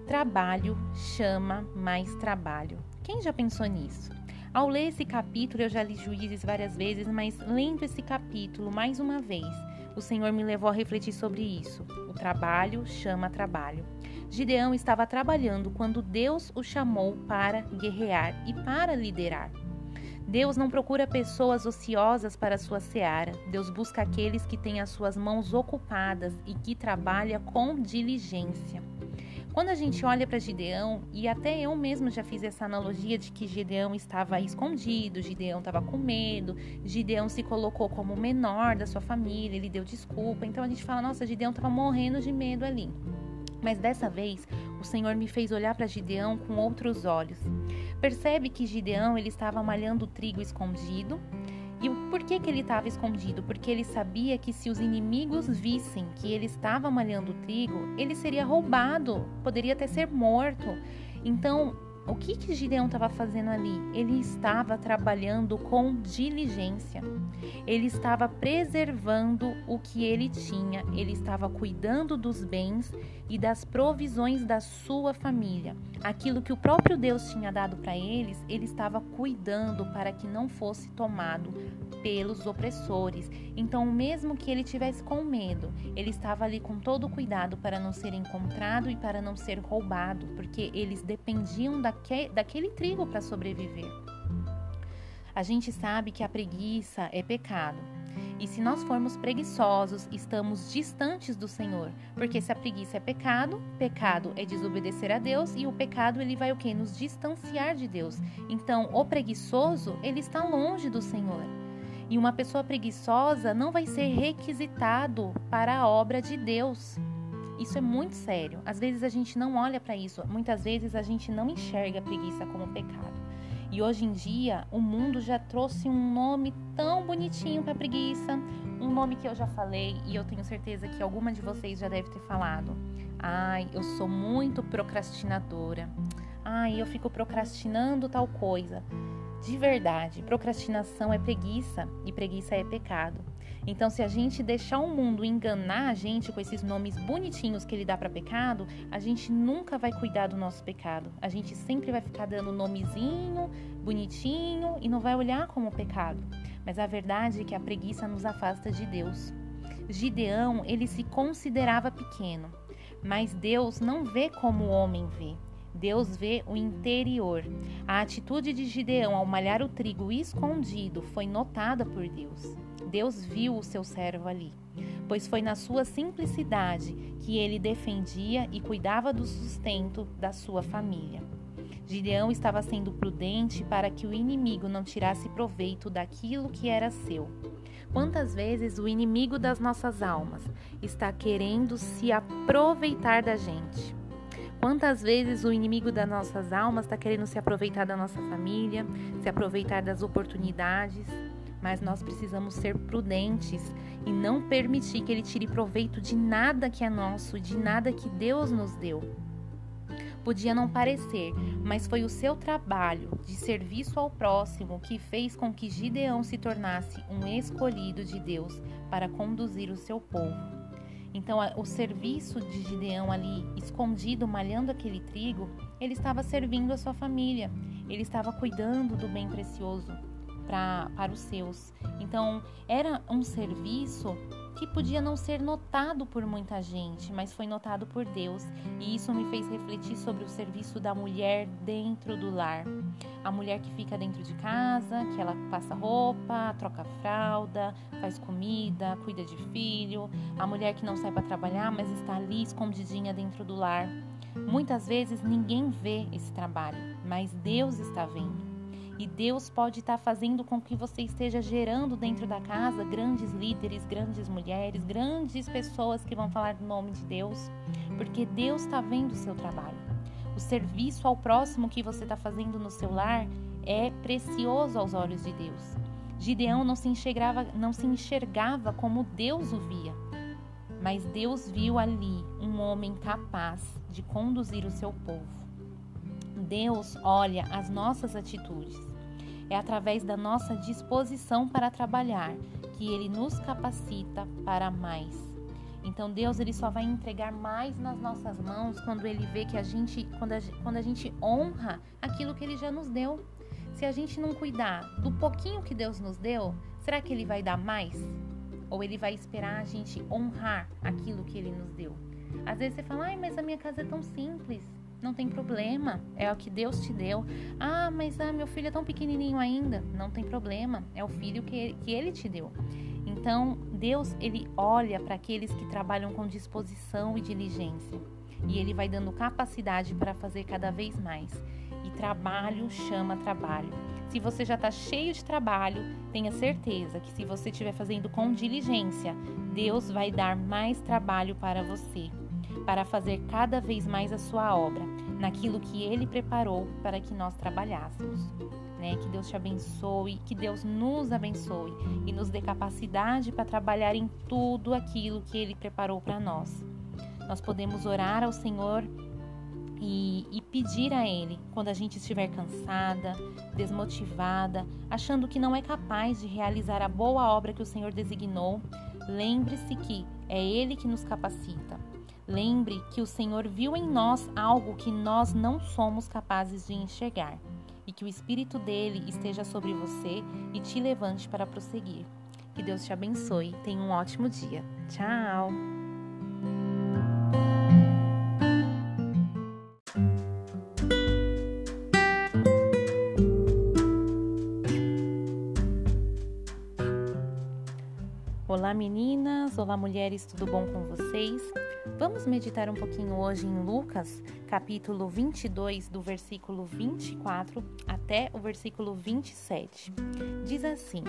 Trabalho 0.05 0.77
chama 0.93 1.65
mais 1.75 2.13
trabalho. 2.15 2.77
Quem 3.03 3.21
já 3.21 3.33
pensou 3.33 3.65
nisso? 3.65 4.11
Ao 4.53 4.67
ler 4.67 4.89
esse 4.89 5.03
capítulo, 5.03 5.63
eu 5.63 5.69
já 5.69 5.81
li 5.81 5.95
Juízes 5.95 6.43
várias 6.43 6.77
vezes, 6.77 7.07
mas 7.07 7.37
lendo 7.39 7.83
esse 7.83 8.01
capítulo 8.01 8.71
mais 8.71 8.99
uma 8.99 9.19
vez, 9.19 9.45
o 9.95 10.01
Senhor 10.01 10.31
me 10.31 10.43
levou 10.43 10.69
a 10.69 10.73
refletir 10.73 11.13
sobre 11.13 11.41
isso. 11.41 11.83
O 12.07 12.13
trabalho 12.13 12.85
chama 12.85 13.29
trabalho. 13.29 13.83
Gideão 14.29 14.73
estava 14.73 15.07
trabalhando 15.07 15.71
quando 15.71 16.01
Deus 16.01 16.51
o 16.55 16.63
chamou 16.63 17.17
para 17.27 17.61
guerrear 17.61 18.33
e 18.47 18.53
para 18.63 18.95
liderar. 18.95 19.51
Deus 20.29 20.55
não 20.55 20.69
procura 20.69 21.07
pessoas 21.07 21.65
ociosas 21.65 22.35
para 22.35 22.55
sua 22.55 22.79
seara. 22.79 23.31
Deus 23.49 23.71
busca 23.71 24.03
aqueles 24.03 24.45
que 24.45 24.55
têm 24.55 24.79
as 24.79 24.91
suas 24.91 25.17
mãos 25.17 25.55
ocupadas 25.55 26.37
e 26.45 26.53
que 26.53 26.75
trabalham 26.75 27.41
com 27.41 27.73
diligência. 27.81 28.83
Quando 29.51 29.69
a 29.69 29.73
gente 29.73 30.05
olha 30.05 30.27
para 30.27 30.37
Gideão, 30.37 31.01
e 31.11 31.27
até 31.27 31.59
eu 31.59 31.75
mesmo 31.75 32.11
já 32.11 32.23
fiz 32.23 32.43
essa 32.43 32.65
analogia 32.65 33.17
de 33.17 33.31
que 33.31 33.47
Gideão 33.47 33.95
estava 33.95 34.39
escondido, 34.39 35.19
Gideão 35.19 35.57
estava 35.57 35.81
com 35.81 35.97
medo, 35.97 36.55
Gideão 36.85 37.27
se 37.27 37.41
colocou 37.41 37.89
como 37.89 38.13
o 38.13 38.19
menor 38.19 38.75
da 38.75 38.85
sua 38.85 39.01
família, 39.01 39.57
ele 39.57 39.67
deu 39.67 39.83
desculpa. 39.83 40.45
Então 40.45 40.63
a 40.63 40.67
gente 40.67 40.83
fala, 40.83 41.01
nossa, 41.01 41.25
Gideão 41.25 41.49
estava 41.49 41.71
morrendo 41.71 42.21
de 42.21 42.31
medo 42.31 42.63
ali. 42.63 42.93
Mas 43.63 43.79
dessa 43.79 44.07
vez, 44.07 44.47
o 44.79 44.83
Senhor 44.83 45.15
me 45.15 45.27
fez 45.27 45.51
olhar 45.51 45.75
para 45.75 45.87
Gideão 45.87 46.37
com 46.37 46.55
outros 46.55 47.05
olhos. 47.05 47.37
Percebe 47.99 48.49
que 48.49 48.65
Gideão 48.65 49.17
ele 49.17 49.29
estava 49.29 49.61
malhando 49.61 50.07
trigo 50.07 50.41
escondido. 50.41 51.19
E 51.81 51.89
por 52.09 52.23
que, 52.23 52.39
que 52.39 52.49
ele 52.49 52.59
estava 52.59 52.87
escondido? 52.87 53.41
Porque 53.43 53.71
ele 53.71 53.85
sabia 53.85 54.37
que 54.37 54.51
se 54.51 54.69
os 54.69 54.79
inimigos 54.79 55.47
vissem 55.47 56.05
que 56.15 56.31
ele 56.31 56.45
estava 56.45 56.91
malhando 56.91 57.33
trigo, 57.35 57.79
ele 57.97 58.15
seria 58.15 58.43
roubado, 58.43 59.25
poderia 59.43 59.73
até 59.73 59.87
ser 59.87 60.07
morto. 60.07 60.77
Então, 61.23 61.75
o 62.09 62.15
que, 62.15 62.35
que 62.35 62.55
Gideão 62.55 62.87
estava 62.87 63.07
fazendo 63.07 63.49
ali? 63.49 63.79
Ele 63.93 64.19
estava 64.19 64.77
trabalhando 64.77 65.57
com 65.57 66.01
diligência. 66.01 67.03
Ele 67.67 67.85
estava 67.85 68.27
preservando 68.27 69.53
o 69.67 69.77
que 69.77 70.03
ele 70.03 70.27
tinha. 70.27 70.83
Ele 70.93 71.11
estava 71.11 71.47
cuidando 71.47 72.17
dos 72.17 72.43
bens 72.43 72.91
e 73.29 73.37
das 73.37 73.63
provisões 73.63 74.43
da 74.43 74.59
sua 74.59 75.13
família. 75.13 75.77
Aquilo 76.03 76.41
que 76.41 76.51
o 76.51 76.57
próprio 76.57 76.97
Deus 76.97 77.29
tinha 77.31 77.51
dado 77.51 77.77
para 77.77 77.95
eles, 77.95 78.43
ele 78.49 78.65
estava 78.65 78.99
cuidando 78.99 79.85
para 79.93 80.11
que 80.11 80.25
não 80.25 80.49
fosse 80.49 80.89
tomado 80.91 81.53
pelos 82.01 82.45
opressores. 82.47 83.29
Então, 83.55 83.85
mesmo 83.85 84.35
que 84.35 84.49
ele 84.49 84.63
tivesse 84.63 85.03
com 85.03 85.23
medo, 85.23 85.71
ele 85.95 86.09
estava 86.09 86.45
ali 86.45 86.59
com 86.59 86.79
todo 86.79 87.05
o 87.05 87.09
cuidado 87.09 87.57
para 87.57 87.79
não 87.79 87.91
ser 87.91 88.13
encontrado 88.13 88.89
e 88.89 88.95
para 88.95 89.21
não 89.21 89.35
ser 89.35 89.59
roubado, 89.59 90.25
porque 90.35 90.71
eles 90.73 91.03
dependiam 91.03 91.81
daque, 91.99 92.29
daquele 92.29 92.69
trigo 92.69 93.05
para 93.05 93.21
sobreviver. 93.21 93.89
A 95.35 95.43
gente 95.43 95.71
sabe 95.71 96.11
que 96.11 96.23
a 96.23 96.29
preguiça 96.29 97.09
é 97.11 97.21
pecado. 97.21 97.77
E 98.39 98.47
se 98.47 98.61
nós 98.61 98.83
formos 98.83 99.15
preguiçosos, 99.15 100.07
estamos 100.11 100.71
distantes 100.73 101.35
do 101.35 101.47
Senhor, 101.47 101.91
porque 102.15 102.41
se 102.41 102.51
a 102.51 102.55
preguiça 102.55 102.97
é 102.97 102.99
pecado, 102.99 103.61
pecado 103.77 104.33
é 104.35 104.45
desobedecer 104.45 105.11
a 105.11 105.19
Deus 105.19 105.53
e 105.55 105.67
o 105.67 105.71
pecado 105.71 106.21
ele 106.21 106.35
vai 106.35 106.51
o 106.51 106.57
que 106.57 106.73
nos 106.73 106.97
distanciar 106.97 107.75
de 107.75 107.87
Deus. 107.87 108.17
Então, 108.49 108.89
o 108.93 109.05
preguiçoso, 109.05 109.97
ele 110.01 110.19
está 110.19 110.43
longe 110.43 110.89
do 110.89 111.01
Senhor. 111.01 111.43
E 112.09 112.17
uma 112.17 112.33
pessoa 112.33 112.63
preguiçosa 112.63 113.53
não 113.53 113.71
vai 113.71 113.85
ser 113.85 114.07
requisitado 114.07 115.33
para 115.49 115.77
a 115.77 115.87
obra 115.87 116.21
de 116.21 116.35
Deus. 116.35 116.97
Isso 117.59 117.77
é 117.77 117.81
muito 117.81 118.15
sério. 118.15 118.61
Às 118.65 118.79
vezes 118.79 119.03
a 119.03 119.09
gente 119.09 119.37
não 119.37 119.57
olha 119.57 119.79
para 119.79 119.95
isso, 119.95 120.25
muitas 120.27 120.63
vezes 120.63 120.95
a 120.95 121.01
gente 121.01 121.29
não 121.31 121.49
enxerga 121.49 121.99
a 121.99 122.01
preguiça 122.01 122.45
como 122.45 122.67
pecado. 122.69 123.19
E 123.71 123.81
hoje 123.81 124.05
em 124.05 124.13
dia, 124.13 124.65
o 124.71 124.79
mundo 124.79 125.21
já 125.21 125.37
trouxe 125.37 125.87
um 125.87 126.13
nome 126.13 126.53
tão 126.75 127.05
bonitinho 127.05 127.61
para 127.61 127.75
preguiça, 127.75 128.39
um 128.81 128.89
nome 128.89 129.15
que 129.15 129.27
eu 129.27 129.35
já 129.35 129.45
falei 129.45 129.97
e 130.07 130.15
eu 130.15 130.23
tenho 130.23 130.43
certeza 130.43 130.87
que 130.87 131.03
alguma 131.03 131.31
de 131.31 131.41
vocês 131.41 131.77
já 131.77 131.87
deve 131.87 132.09
ter 132.09 132.19
falado. 132.21 132.75
Ai, 133.19 133.67
eu 133.73 133.83
sou 133.83 134.07
muito 134.07 134.63
procrastinadora. 134.63 135.89
Ai, 136.43 136.81
eu 136.81 136.85
fico 136.87 137.09
procrastinando 137.09 138.09
tal 138.09 138.27
coisa. 138.27 138.81
De 139.45 139.55
verdade, 139.57 140.23
procrastinação 140.23 141.13
é 141.13 141.19
preguiça 141.19 141.87
e 142.05 142.11
preguiça 142.11 142.55
é 142.55 142.63
pecado. 142.63 143.28
Então, 143.69 143.87
se 143.87 144.01
a 144.01 144.07
gente 144.07 144.41
deixar 144.41 144.79
o 144.79 144.87
mundo 144.87 145.23
enganar 145.23 145.89
a 145.89 145.93
gente 145.93 146.31
com 146.31 146.41
esses 146.41 146.63
nomes 146.63 146.97
bonitinhos 146.97 147.63
que 147.63 147.75
ele 147.75 147.85
dá 147.85 147.95
para 147.95 148.09
pecado, 148.09 148.65
a 148.89 148.97
gente 148.97 149.31
nunca 149.31 149.77
vai 149.77 149.91
cuidar 149.91 150.25
do 150.25 150.35
nosso 150.35 150.63
pecado. 150.63 151.11
A 151.21 151.29
gente 151.29 151.55
sempre 151.55 151.91
vai 151.91 152.01
ficar 152.01 152.25
dando 152.25 152.51
nomezinho, 152.51 153.47
bonitinho 153.83 154.77
e 154.81 154.89
não 154.89 154.99
vai 154.99 155.15
olhar 155.15 155.45
como 155.45 155.71
pecado. 155.71 156.19
Mas 156.65 156.79
a 156.79 156.87
verdade 156.87 157.41
é 157.41 157.43
que 157.43 157.53
a 157.53 157.59
preguiça 157.59 158.07
nos 158.07 158.25
afasta 158.25 158.71
de 158.71 158.87
Deus. 158.87 159.31
Gideão, 159.87 160.65
ele 160.65 160.87
se 160.87 161.03
considerava 161.03 161.91
pequeno, 161.91 162.49
mas 163.03 163.35
Deus 163.35 163.79
não 163.79 164.03
vê 164.03 164.31
como 164.31 164.63
o 164.63 164.69
homem 164.69 165.05
vê. 165.19 165.35
Deus 165.75 166.17
vê 166.17 166.43
o 166.47 166.57
interior. 166.57 167.43
A 167.87 168.01
atitude 168.01 168.51
de 168.51 168.65
Gideão 168.65 169.15
ao 169.15 169.27
malhar 169.27 169.61
o 169.61 169.69
trigo 169.69 170.11
escondido 170.11 171.03
foi 171.03 171.27
notada 171.27 171.85
por 171.85 172.09
Deus. 172.09 172.57
Deus 172.89 173.23
viu 173.23 173.55
o 173.55 173.63
seu 173.63 173.83
servo 173.83 174.27
ali, 174.27 174.51
pois 175.07 175.27
foi 175.27 175.41
na 175.41 175.55
sua 175.55 175.85
simplicidade 175.85 176.93
que 177.19 177.37
ele 177.37 177.59
defendia 177.59 178.49
e 178.51 178.59
cuidava 178.59 179.13
do 179.13 179.25
sustento 179.25 180.05
da 180.19 180.33
sua 180.33 180.63
família. 180.63 181.21
Gideão 181.85 182.31
estava 182.31 182.61
sendo 182.61 182.91
prudente 182.91 183.63
para 183.63 183.89
que 183.89 184.05
o 184.05 184.13
inimigo 184.13 184.67
não 184.67 184.83
tirasse 184.83 185.27
proveito 185.29 185.89
daquilo 185.89 186.49
que 186.49 186.69
era 186.69 186.91
seu. 186.91 187.27
Quantas 187.91 188.35
vezes 188.35 188.77
o 188.77 188.87
inimigo 188.87 189.39
das 189.39 189.59
nossas 189.59 190.03
almas 190.03 190.43
está 190.81 191.11
querendo 191.11 191.77
se 191.77 192.11
aproveitar 192.11 193.23
da 193.23 193.35
gente? 193.35 193.95
Quantas 194.59 195.01
vezes 195.01 195.43
o 195.43 195.51
inimigo 195.51 195.91
das 195.91 196.07
nossas 196.07 196.51
almas 196.51 196.85
está 196.85 196.97
querendo 196.97 197.25
se 197.25 197.39
aproveitar 197.39 197.85
da 197.85 197.95
nossa 197.95 198.21
família, 198.29 198.85
se 199.21 199.29
aproveitar 199.29 199.81
das 199.81 200.03
oportunidades? 200.03 201.07
Mas 201.61 201.81
nós 201.81 202.01
precisamos 202.01 202.53
ser 202.53 202.77
prudentes 202.77 203.73
e 204.05 204.11
não 204.11 204.47
permitir 204.47 205.01
que 205.01 205.11
ele 205.11 205.21
tire 205.21 205.47
proveito 205.47 206.01
de 206.01 206.15
nada 206.15 206.69
que 206.69 206.83
é 206.83 206.89
nosso, 206.89 207.39
de 207.39 207.57
nada 207.57 207.91
que 207.91 208.09
Deus 208.09 208.51
nos 208.51 208.75
deu. 208.75 209.01
Podia 210.23 210.53
não 210.53 210.67
parecer, 210.67 211.33
mas 211.63 211.87
foi 211.87 212.03
o 212.03 212.09
seu 212.09 212.35
trabalho 212.35 213.09
de 213.25 213.33
serviço 213.33 213.99
ao 213.99 214.09
próximo 214.09 214.79
que 214.79 214.99
fez 214.99 215.35
com 215.35 215.53
que 215.53 215.69
Gideão 215.69 216.23
se 216.23 216.37
tornasse 216.37 217.01
um 217.09 217.25
escolhido 217.25 218.03
de 218.03 218.19
Deus 218.19 218.61
para 218.89 219.09
conduzir 219.09 219.71
o 219.71 219.77
seu 219.77 219.99
povo. 219.99 220.59
Então, 221.13 221.39
o 221.57 221.65
serviço 221.65 222.39
de 222.39 222.61
Gideão 222.61 223.11
ali, 223.11 223.43
escondido, 223.55 224.27
malhando 224.27 224.71
aquele 224.71 224.99
trigo, 224.99 225.49
ele 225.81 225.93
estava 225.93 226.21
servindo 226.21 226.71
a 226.71 226.77
sua 226.77 226.93
família, 226.93 227.49
ele 227.89 228.03
estava 228.03 228.31
cuidando 228.31 228.95
do 228.95 229.07
bem 229.07 229.27
precioso 229.27 229.91
pra, 230.49 230.89
para 230.95 231.11
os 231.11 231.19
seus. 231.19 231.71
Então, 231.99 232.41
era 232.67 233.01
um 233.07 233.21
serviço 233.21 234.17
que 234.57 234.65
podia 234.65 234.99
não 234.99 235.15
ser 235.15 235.39
notado 235.39 236.05
por 236.07 236.25
muita 236.25 236.61
gente, 236.61 237.13
mas 237.13 237.31
foi 237.31 237.45
notado 237.45 237.85
por 237.85 238.03
Deus. 238.03 238.43
E 238.79 238.95
isso 238.95 239.13
me 239.13 239.23
fez 239.29 239.47
refletir 239.47 239.95
sobre 239.95 240.23
o 240.23 240.27
serviço 240.27 240.79
da 240.79 240.93
mulher 240.95 241.47
dentro 241.61 242.17
do 242.17 242.31
lar. 242.31 242.65
A 243.23 243.31
mulher 243.31 243.59
que 243.61 243.71
fica 243.73 243.95
dentro 243.95 244.23
de 244.23 244.33
casa, 244.35 245.05
que 245.13 245.21
ela 245.21 245.35
passa 245.51 245.75
roupa, 245.75 246.55
troca 246.57 246.83
fralda, 246.99 247.73
faz 248.01 248.17
comida, 248.17 248.97
cuida 249.05 249.23
de 249.23 249.37
filho. 249.51 250.09
A 250.37 250.47
mulher 250.47 250.73
que 250.73 250.83
não 250.83 250.97
sai 250.97 251.11
para 251.11 251.21
trabalhar, 251.21 251.71
mas 251.71 251.89
está 251.91 252.15
ali 252.15 252.41
escondidinha 252.41 253.13
dentro 253.13 253.45
do 253.45 253.55
lar. 253.55 253.87
Muitas 254.35 254.87
vezes 254.87 255.21
ninguém 255.21 255.69
vê 255.69 256.07
esse 256.11 256.31
trabalho, 256.33 256.97
mas 257.05 257.31
Deus 257.33 257.77
está 257.79 258.05
vendo. 258.05 258.48
E 258.99 259.07
Deus 259.07 259.49
pode 259.49 259.79
estar 259.79 259.97
fazendo 259.97 260.43
com 260.43 260.59
que 260.59 260.75
você 260.75 261.03
esteja 261.03 261.41
gerando 261.41 261.95
dentro 261.95 262.27
da 262.27 262.41
casa 262.41 262.83
grandes 262.83 263.31
líderes, 263.31 263.85
grandes 263.85 264.27
mulheres, 264.27 264.83
grandes 264.83 265.47
pessoas 265.47 266.03
que 266.03 266.13
vão 266.13 266.29
falar 266.29 266.55
do 266.55 266.65
nome 266.65 266.91
de 266.91 267.05
Deus, 267.05 267.49
porque 267.95 268.25
Deus 268.25 268.65
está 268.65 268.81
vendo 268.81 269.13
o 269.13 269.15
seu 269.15 269.33
trabalho. 269.33 269.77
O 270.35 270.39
serviço 270.41 271.07
ao 271.07 271.15
próximo 271.15 271.69
que 271.69 271.81
você 271.81 272.03
está 272.03 272.17
fazendo 272.17 272.59
no 272.59 272.69
seu 272.69 272.93
lar 272.93 273.25
é 273.65 273.89
precioso 274.03 274.77
aos 274.77 274.93
olhos 274.93 275.23
de 275.23 275.31
Deus. 275.31 275.77
Gideão 276.19 276.65
não 276.65 276.75
se 276.75 276.89
enxergava, 276.89 277.47
não 277.55 277.71
se 277.71 277.87
enxergava 277.87 278.73
como 278.73 279.05
Deus 279.15 279.53
o 279.53 279.59
via, 279.61 279.93
mas 280.83 281.05
Deus 281.05 281.49
viu 281.49 281.79
ali 281.79 282.21
um 282.41 282.59
homem 282.59 282.95
capaz 282.95 283.79
de 283.89 284.03
conduzir 284.03 284.65
o 284.65 284.71
seu 284.71 284.91
povo. 285.05 285.39
Deus 286.35 286.97
olha 287.03 287.45
as 287.51 287.69
nossas 287.69 288.15
atitudes. 288.15 288.88
É 289.49 289.55
através 289.55 290.03
da 290.03 290.15
nossa 290.15 290.55
disposição 290.55 291.47
para 291.47 291.71
trabalhar 291.71 292.35
que 292.77 292.87
ele 292.93 293.09
nos 293.09 293.39
capacita 293.39 294.27
para 294.45 294.69
mais. 294.69 295.29
Então 295.83 296.11
Deus 296.11 296.39
ele 296.39 296.53
só 296.53 296.69
vai 296.69 296.83
entregar 296.83 297.31
mais 297.31 297.77
nas 297.79 297.99
nossas 297.99 298.39
mãos 298.39 298.79
quando 298.81 299.05
ele 299.05 299.25
vê 299.27 299.45
que 299.45 299.57
a 299.57 299.63
gente 299.63 300.07
quando 300.17 300.33
a, 300.33 300.39
quando 300.61 300.77
a 300.77 300.81
gente 300.81 301.13
honra 301.21 301.81
aquilo 302.01 302.35
que 302.35 302.43
ele 302.43 302.57
já 302.57 302.71
nos 302.71 302.89
deu. 302.89 303.25
Se 303.73 303.85
a 303.85 303.91
gente 303.91 304.19
não 304.19 304.33
cuidar 304.33 304.81
do 305.01 305.11
pouquinho 305.11 305.63
que 305.63 305.73
Deus 305.73 305.99
nos 305.99 306.17
deu, 306.17 306.53
será 306.79 307.01
que 307.01 307.13
ele 307.13 307.25
vai 307.25 307.41
dar 307.41 307.57
mais? 307.57 307.93
Ou 308.69 308.83
ele 308.83 308.97
vai 308.97 309.13
esperar 309.13 309.61
a 309.61 309.63
gente 309.63 310.05
honrar 310.11 310.69
aquilo 310.81 311.23
que 311.23 311.37
ele 311.37 311.51
nos 311.51 311.71
deu? 311.73 311.95
Às 312.45 312.59
vezes 312.59 312.75
você 312.75 312.83
fala: 312.83 313.05
"Ai, 313.05 313.15
mas 313.15 313.37
a 313.37 313.41
minha 313.41 313.57
casa 313.57 313.81
é 313.81 313.85
tão 313.85 314.01
simples". 314.01 314.63
Não 315.01 315.13
tem 315.13 315.29
problema, 315.29 316.01
é 316.17 316.31
o 316.31 316.35
que 316.35 316.49
Deus 316.49 316.81
te 316.81 316.91
deu. 316.91 317.25
Ah, 317.59 317.89
mas 317.89 318.19
ah, 318.19 318.33
meu 318.33 318.45
filho 318.45 318.67
é 318.67 318.71
tão 318.71 318.83
pequenininho 318.83 319.37
ainda. 319.37 319.81
Não 319.93 320.09
tem 320.09 320.25
problema, 320.25 320.83
é 320.93 321.03
o 321.03 321.07
filho 321.07 321.41
que, 321.41 321.73
que 321.85 321.91
ele 321.91 322.11
te 322.11 322.27
deu. 322.27 322.51
Então, 323.05 323.57
Deus, 323.71 324.15
ele 324.19 324.47
olha 324.57 324.99
para 324.99 325.15
aqueles 325.15 325.51
que 325.53 325.65
trabalham 325.67 326.13
com 326.13 326.27
disposição 326.27 327.17
e 327.17 327.21
diligência. 327.21 327.99
E 328.47 328.57
ele 328.57 328.73
vai 328.73 328.89
dando 328.89 329.11
capacidade 329.11 329.93
para 329.95 330.13
fazer 330.13 330.43
cada 330.43 330.69
vez 330.69 330.99
mais. 330.99 331.31
E 331.85 331.89
trabalho 331.91 332.69
chama 332.69 333.17
trabalho. 333.17 333.69
Se 334.09 334.19
você 334.19 334.43
já 334.43 334.55
está 334.55 334.71
cheio 334.71 335.13
de 335.13 335.23
trabalho, 335.23 335.81
tenha 336.11 336.31
certeza 336.31 336.99
que 336.99 337.11
se 337.11 337.23
você 337.23 337.49
estiver 337.49 337.73
fazendo 337.73 338.09
com 338.09 338.33
diligência, 338.33 339.15
Deus 339.53 339.89
vai 339.89 340.11
dar 340.11 340.35
mais 340.35 340.81
trabalho 340.81 341.35
para 341.35 341.63
você 341.63 342.09
para 342.65 342.85
fazer 342.85 343.21
cada 343.29 343.59
vez 343.59 343.85
mais 343.85 344.11
a 344.11 344.17
sua 344.17 344.55
obra, 344.55 344.83
naquilo 345.19 345.59
que 345.59 345.83
Ele 345.83 346.05
preparou 346.05 346.67
para 346.81 346.99
que 346.99 347.13
nós 347.13 347.35
trabalhássemos. 347.35 348.21
Né? 348.79 348.95
Que 348.95 349.09
Deus 349.09 349.27
te 349.27 349.35
abençoe, 349.35 350.19
que 350.25 350.33
Deus 350.33 350.63
nos 350.63 351.11
abençoe 351.11 351.73
e 352.05 352.13
nos 352.13 352.29
dê 352.29 352.41
capacidade 352.41 353.31
para 353.31 353.43
trabalhar 353.43 353.95
em 353.95 354.07
tudo 354.27 354.73
aquilo 354.73 355.21
que 355.21 355.37
Ele 355.37 355.53
preparou 355.53 355.99
para 355.99 356.19
nós. 356.19 356.63
Nós 357.27 357.41
podemos 357.41 357.85
orar 357.85 358.23
ao 358.23 358.31
Senhor 358.31 358.83
e, 359.81 360.25
e, 360.31 360.41
pedir 360.41 360.93
a 360.93 361.07
Ele 361.07 361.39
quando 361.51 361.69
a 361.69 361.73
gente 361.73 361.97
estiver 361.97 362.27
cansada, 362.27 363.13
desmotivada, 363.55 364.65
achando 364.89 365.27
que 365.27 365.39
não 365.39 365.55
é 365.55 365.61
capaz 365.61 366.19
de 366.19 366.27
realizar 366.27 366.81
a 366.81 366.87
boa 366.87 367.31
obra 367.31 367.53
que 367.53 367.61
o 367.61 367.65
Senhor 367.65 367.93
designou. 367.93 368.61
Lembre-se 369.07 369.75
que 369.75 370.05
é 370.27 370.43
Ele 370.43 370.75
que 370.75 370.87
nos 370.87 371.03
capacita. 371.03 371.79
Lembre 372.29 372.79
que 372.91 373.01
o 373.01 373.07
Senhor 373.07 373.47
viu 373.47 373.75
em 373.75 373.89
nós 373.89 374.29
algo 374.35 374.75
que 374.75 374.91
nós 374.91 375.33
não 375.33 375.59
somos 375.59 376.07
capazes 376.07 376.67
de 376.67 376.75
enxergar 376.75 377.39
e 377.87 377.91
que 377.91 378.05
o 378.05 378.07
Espírito 378.07 378.59
dele 378.59 379.03
esteja 379.09 379.43
sobre 379.43 379.73
você 379.73 380.23
e 380.53 380.59
te 380.59 380.79
levante 380.79 381.27
para 381.27 381.47
prosseguir. 381.47 382.05
Que 382.53 382.61
Deus 382.61 382.85
te 382.85 382.93
abençoe. 382.93 383.55
Tenha 383.63 383.81
um 383.81 383.89
ótimo 383.89 384.29
dia. 384.29 384.63
Tchau! 384.89 385.49
Olá 398.69 398.75
meninas, 398.75 399.57
olá 399.57 399.75
mulheres, 399.75 400.27
tudo 400.27 400.45
bom 400.45 400.67
com 400.67 400.83
vocês? 400.83 401.41
Vamos 401.97 402.27
meditar 402.27 402.69
um 402.69 402.75
pouquinho 402.75 403.15
hoje 403.15 403.47
em 403.47 403.63
Lucas, 403.63 404.21
capítulo 404.45 405.09
22, 405.09 405.89
do 405.89 406.03
versículo 406.03 406.65
24 406.65 407.63
até 407.87 408.29
o 408.31 408.37
versículo 408.37 408.93
27. 408.93 409.91
Diz 410.45 410.63
assim: 410.63 411.03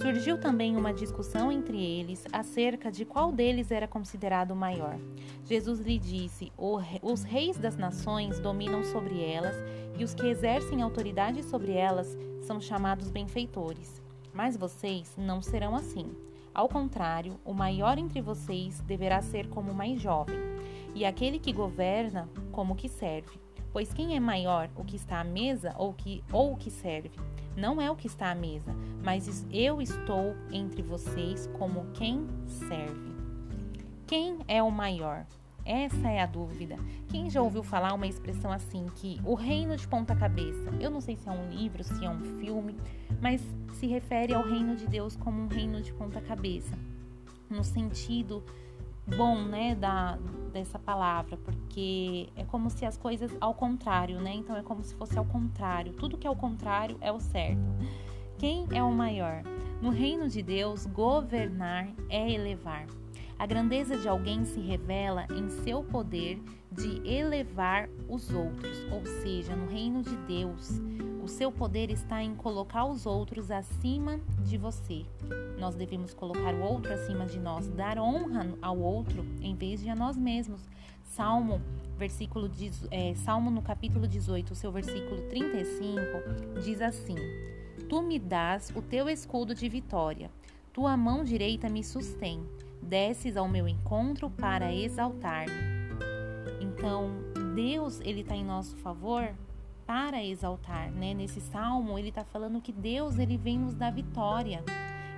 Surgiu 0.00 0.38
também 0.38 0.76
uma 0.76 0.94
discussão 0.94 1.50
entre 1.50 1.84
eles 1.84 2.24
acerca 2.32 2.92
de 2.92 3.04
qual 3.04 3.32
deles 3.32 3.72
era 3.72 3.88
considerado 3.88 4.54
maior. 4.54 4.96
Jesus 5.44 5.80
lhe 5.80 5.98
disse: 5.98 6.52
Os 7.02 7.24
reis 7.24 7.58
das 7.58 7.76
nações 7.76 8.38
dominam 8.38 8.84
sobre 8.84 9.20
elas, 9.20 9.56
e 9.98 10.04
os 10.04 10.14
que 10.14 10.28
exercem 10.28 10.80
autoridade 10.80 11.42
sobre 11.42 11.72
elas 11.72 12.16
são 12.42 12.60
chamados 12.60 13.10
benfeitores. 13.10 14.00
Mas 14.32 14.56
vocês 14.56 15.12
não 15.18 15.42
serão 15.42 15.74
assim. 15.74 16.29
Ao 16.54 16.68
contrário, 16.68 17.38
o 17.44 17.54
maior 17.54 17.96
entre 17.96 18.20
vocês 18.20 18.80
deverá 18.80 19.22
ser 19.22 19.48
como 19.48 19.70
o 19.70 19.74
mais 19.74 20.00
jovem, 20.00 20.36
e 20.94 21.04
aquele 21.04 21.38
que 21.38 21.52
governa 21.52 22.28
como 22.50 22.72
o 22.72 22.76
que 22.76 22.88
serve. 22.88 23.38
Pois 23.72 23.92
quem 23.92 24.16
é 24.16 24.20
maior, 24.20 24.68
o 24.74 24.84
que 24.84 24.96
está 24.96 25.20
à 25.20 25.24
mesa 25.24 25.74
ou, 25.78 25.94
que, 25.94 26.24
ou 26.32 26.52
o 26.52 26.56
que 26.56 26.70
serve? 26.70 27.12
Não 27.56 27.80
é 27.80 27.88
o 27.90 27.94
que 27.94 28.08
está 28.08 28.30
à 28.30 28.34
mesa, 28.34 28.74
mas 29.04 29.46
eu 29.52 29.80
estou 29.80 30.34
entre 30.50 30.82
vocês 30.82 31.46
como 31.58 31.86
quem 31.92 32.26
serve. 32.46 33.14
Quem 34.06 34.38
é 34.48 34.60
o 34.60 34.70
maior? 34.72 35.24
Essa 35.70 36.10
é 36.10 36.20
a 36.20 36.26
dúvida. 36.26 36.74
Quem 37.06 37.30
já 37.30 37.40
ouviu 37.40 37.62
falar 37.62 37.94
uma 37.94 38.08
expressão 38.08 38.50
assim 38.50 38.86
que 38.96 39.20
o 39.24 39.36
reino 39.36 39.76
de 39.76 39.86
ponta 39.86 40.16
cabeça? 40.16 40.68
Eu 40.80 40.90
não 40.90 41.00
sei 41.00 41.14
se 41.14 41.28
é 41.28 41.30
um 41.30 41.48
livro, 41.48 41.84
se 41.84 42.04
é 42.04 42.10
um 42.10 42.18
filme, 42.40 42.76
mas 43.22 43.40
se 43.74 43.86
refere 43.86 44.34
ao 44.34 44.42
reino 44.42 44.74
de 44.74 44.88
Deus 44.88 45.14
como 45.14 45.40
um 45.40 45.46
reino 45.46 45.80
de 45.80 45.92
ponta 45.92 46.20
cabeça, 46.20 46.76
no 47.48 47.62
sentido 47.62 48.42
bom, 49.16 49.44
né, 49.44 49.76
da 49.76 50.18
dessa 50.52 50.76
palavra, 50.76 51.36
porque 51.36 52.28
é 52.34 52.44
como 52.44 52.68
se 52.68 52.84
as 52.84 52.96
coisas 52.96 53.30
ao 53.40 53.54
contrário, 53.54 54.20
né? 54.20 54.34
Então 54.34 54.56
é 54.56 54.64
como 54.64 54.82
se 54.82 54.92
fosse 54.96 55.16
ao 55.16 55.24
contrário. 55.24 55.92
Tudo 55.92 56.18
que 56.18 56.26
é 56.26 56.30
o 56.30 56.34
contrário 56.34 56.98
é 57.00 57.12
o 57.12 57.20
certo. 57.20 57.62
Quem 58.38 58.66
é 58.72 58.82
o 58.82 58.90
maior? 58.90 59.44
No 59.80 59.90
reino 59.90 60.28
de 60.28 60.42
Deus, 60.42 60.84
governar 60.84 61.88
é 62.08 62.28
elevar. 62.28 62.86
A 63.40 63.46
grandeza 63.46 63.96
de 63.96 64.06
alguém 64.06 64.44
se 64.44 64.60
revela 64.60 65.26
em 65.34 65.48
seu 65.48 65.82
poder 65.82 66.38
de 66.70 67.00
elevar 67.08 67.88
os 68.06 68.30
outros, 68.34 68.84
ou 68.92 69.02
seja, 69.22 69.56
no 69.56 69.66
reino 69.66 70.02
de 70.02 70.14
Deus, 70.14 70.78
o 71.22 71.26
seu 71.26 71.50
poder 71.50 71.90
está 71.90 72.22
em 72.22 72.34
colocar 72.34 72.84
os 72.84 73.06
outros 73.06 73.50
acima 73.50 74.20
de 74.44 74.58
você. 74.58 75.06
Nós 75.58 75.74
devemos 75.74 76.12
colocar 76.12 76.54
o 76.54 76.60
outro 76.60 76.92
acima 76.92 77.24
de 77.24 77.40
nós, 77.40 77.66
dar 77.70 77.98
honra 77.98 78.46
ao 78.60 78.78
outro 78.78 79.24
em 79.40 79.54
vez 79.54 79.80
de 79.80 79.88
a 79.88 79.96
nós 79.96 80.18
mesmos. 80.18 80.60
Salmo, 81.02 81.62
versículo 81.96 82.50
é, 82.90 83.14
Salmo 83.14 83.50
no 83.50 83.62
capítulo 83.62 84.06
18, 84.06 84.50
o 84.50 84.54
seu 84.54 84.70
versículo 84.70 85.22
35, 85.30 85.98
diz 86.62 86.82
assim: 86.82 87.16
Tu 87.88 88.02
me 88.02 88.18
dás 88.18 88.70
o 88.76 88.82
teu 88.82 89.08
escudo 89.08 89.54
de 89.54 89.66
vitória. 89.66 90.30
Tua 90.74 90.94
mão 90.94 91.24
direita 91.24 91.70
me 91.70 91.82
sustém. 91.82 92.46
Desces 92.82 93.36
ao 93.36 93.48
meu 93.48 93.68
encontro 93.68 94.30
para 94.30 94.72
exaltar-me. 94.74 95.80
Então, 96.60 97.10
Deus, 97.54 98.00
ele 98.00 98.20
está 98.20 98.34
em 98.34 98.44
nosso 98.44 98.76
favor 98.76 99.34
para 99.86 100.24
exaltar, 100.24 100.90
né? 100.90 101.12
Nesse 101.12 101.40
salmo, 101.40 101.98
ele 101.98 102.10
está 102.10 102.24
falando 102.24 102.60
que 102.60 102.72
Deus, 102.72 103.18
ele 103.18 103.36
vem 103.36 103.58
nos 103.58 103.74
dar 103.74 103.90
vitória. 103.90 104.62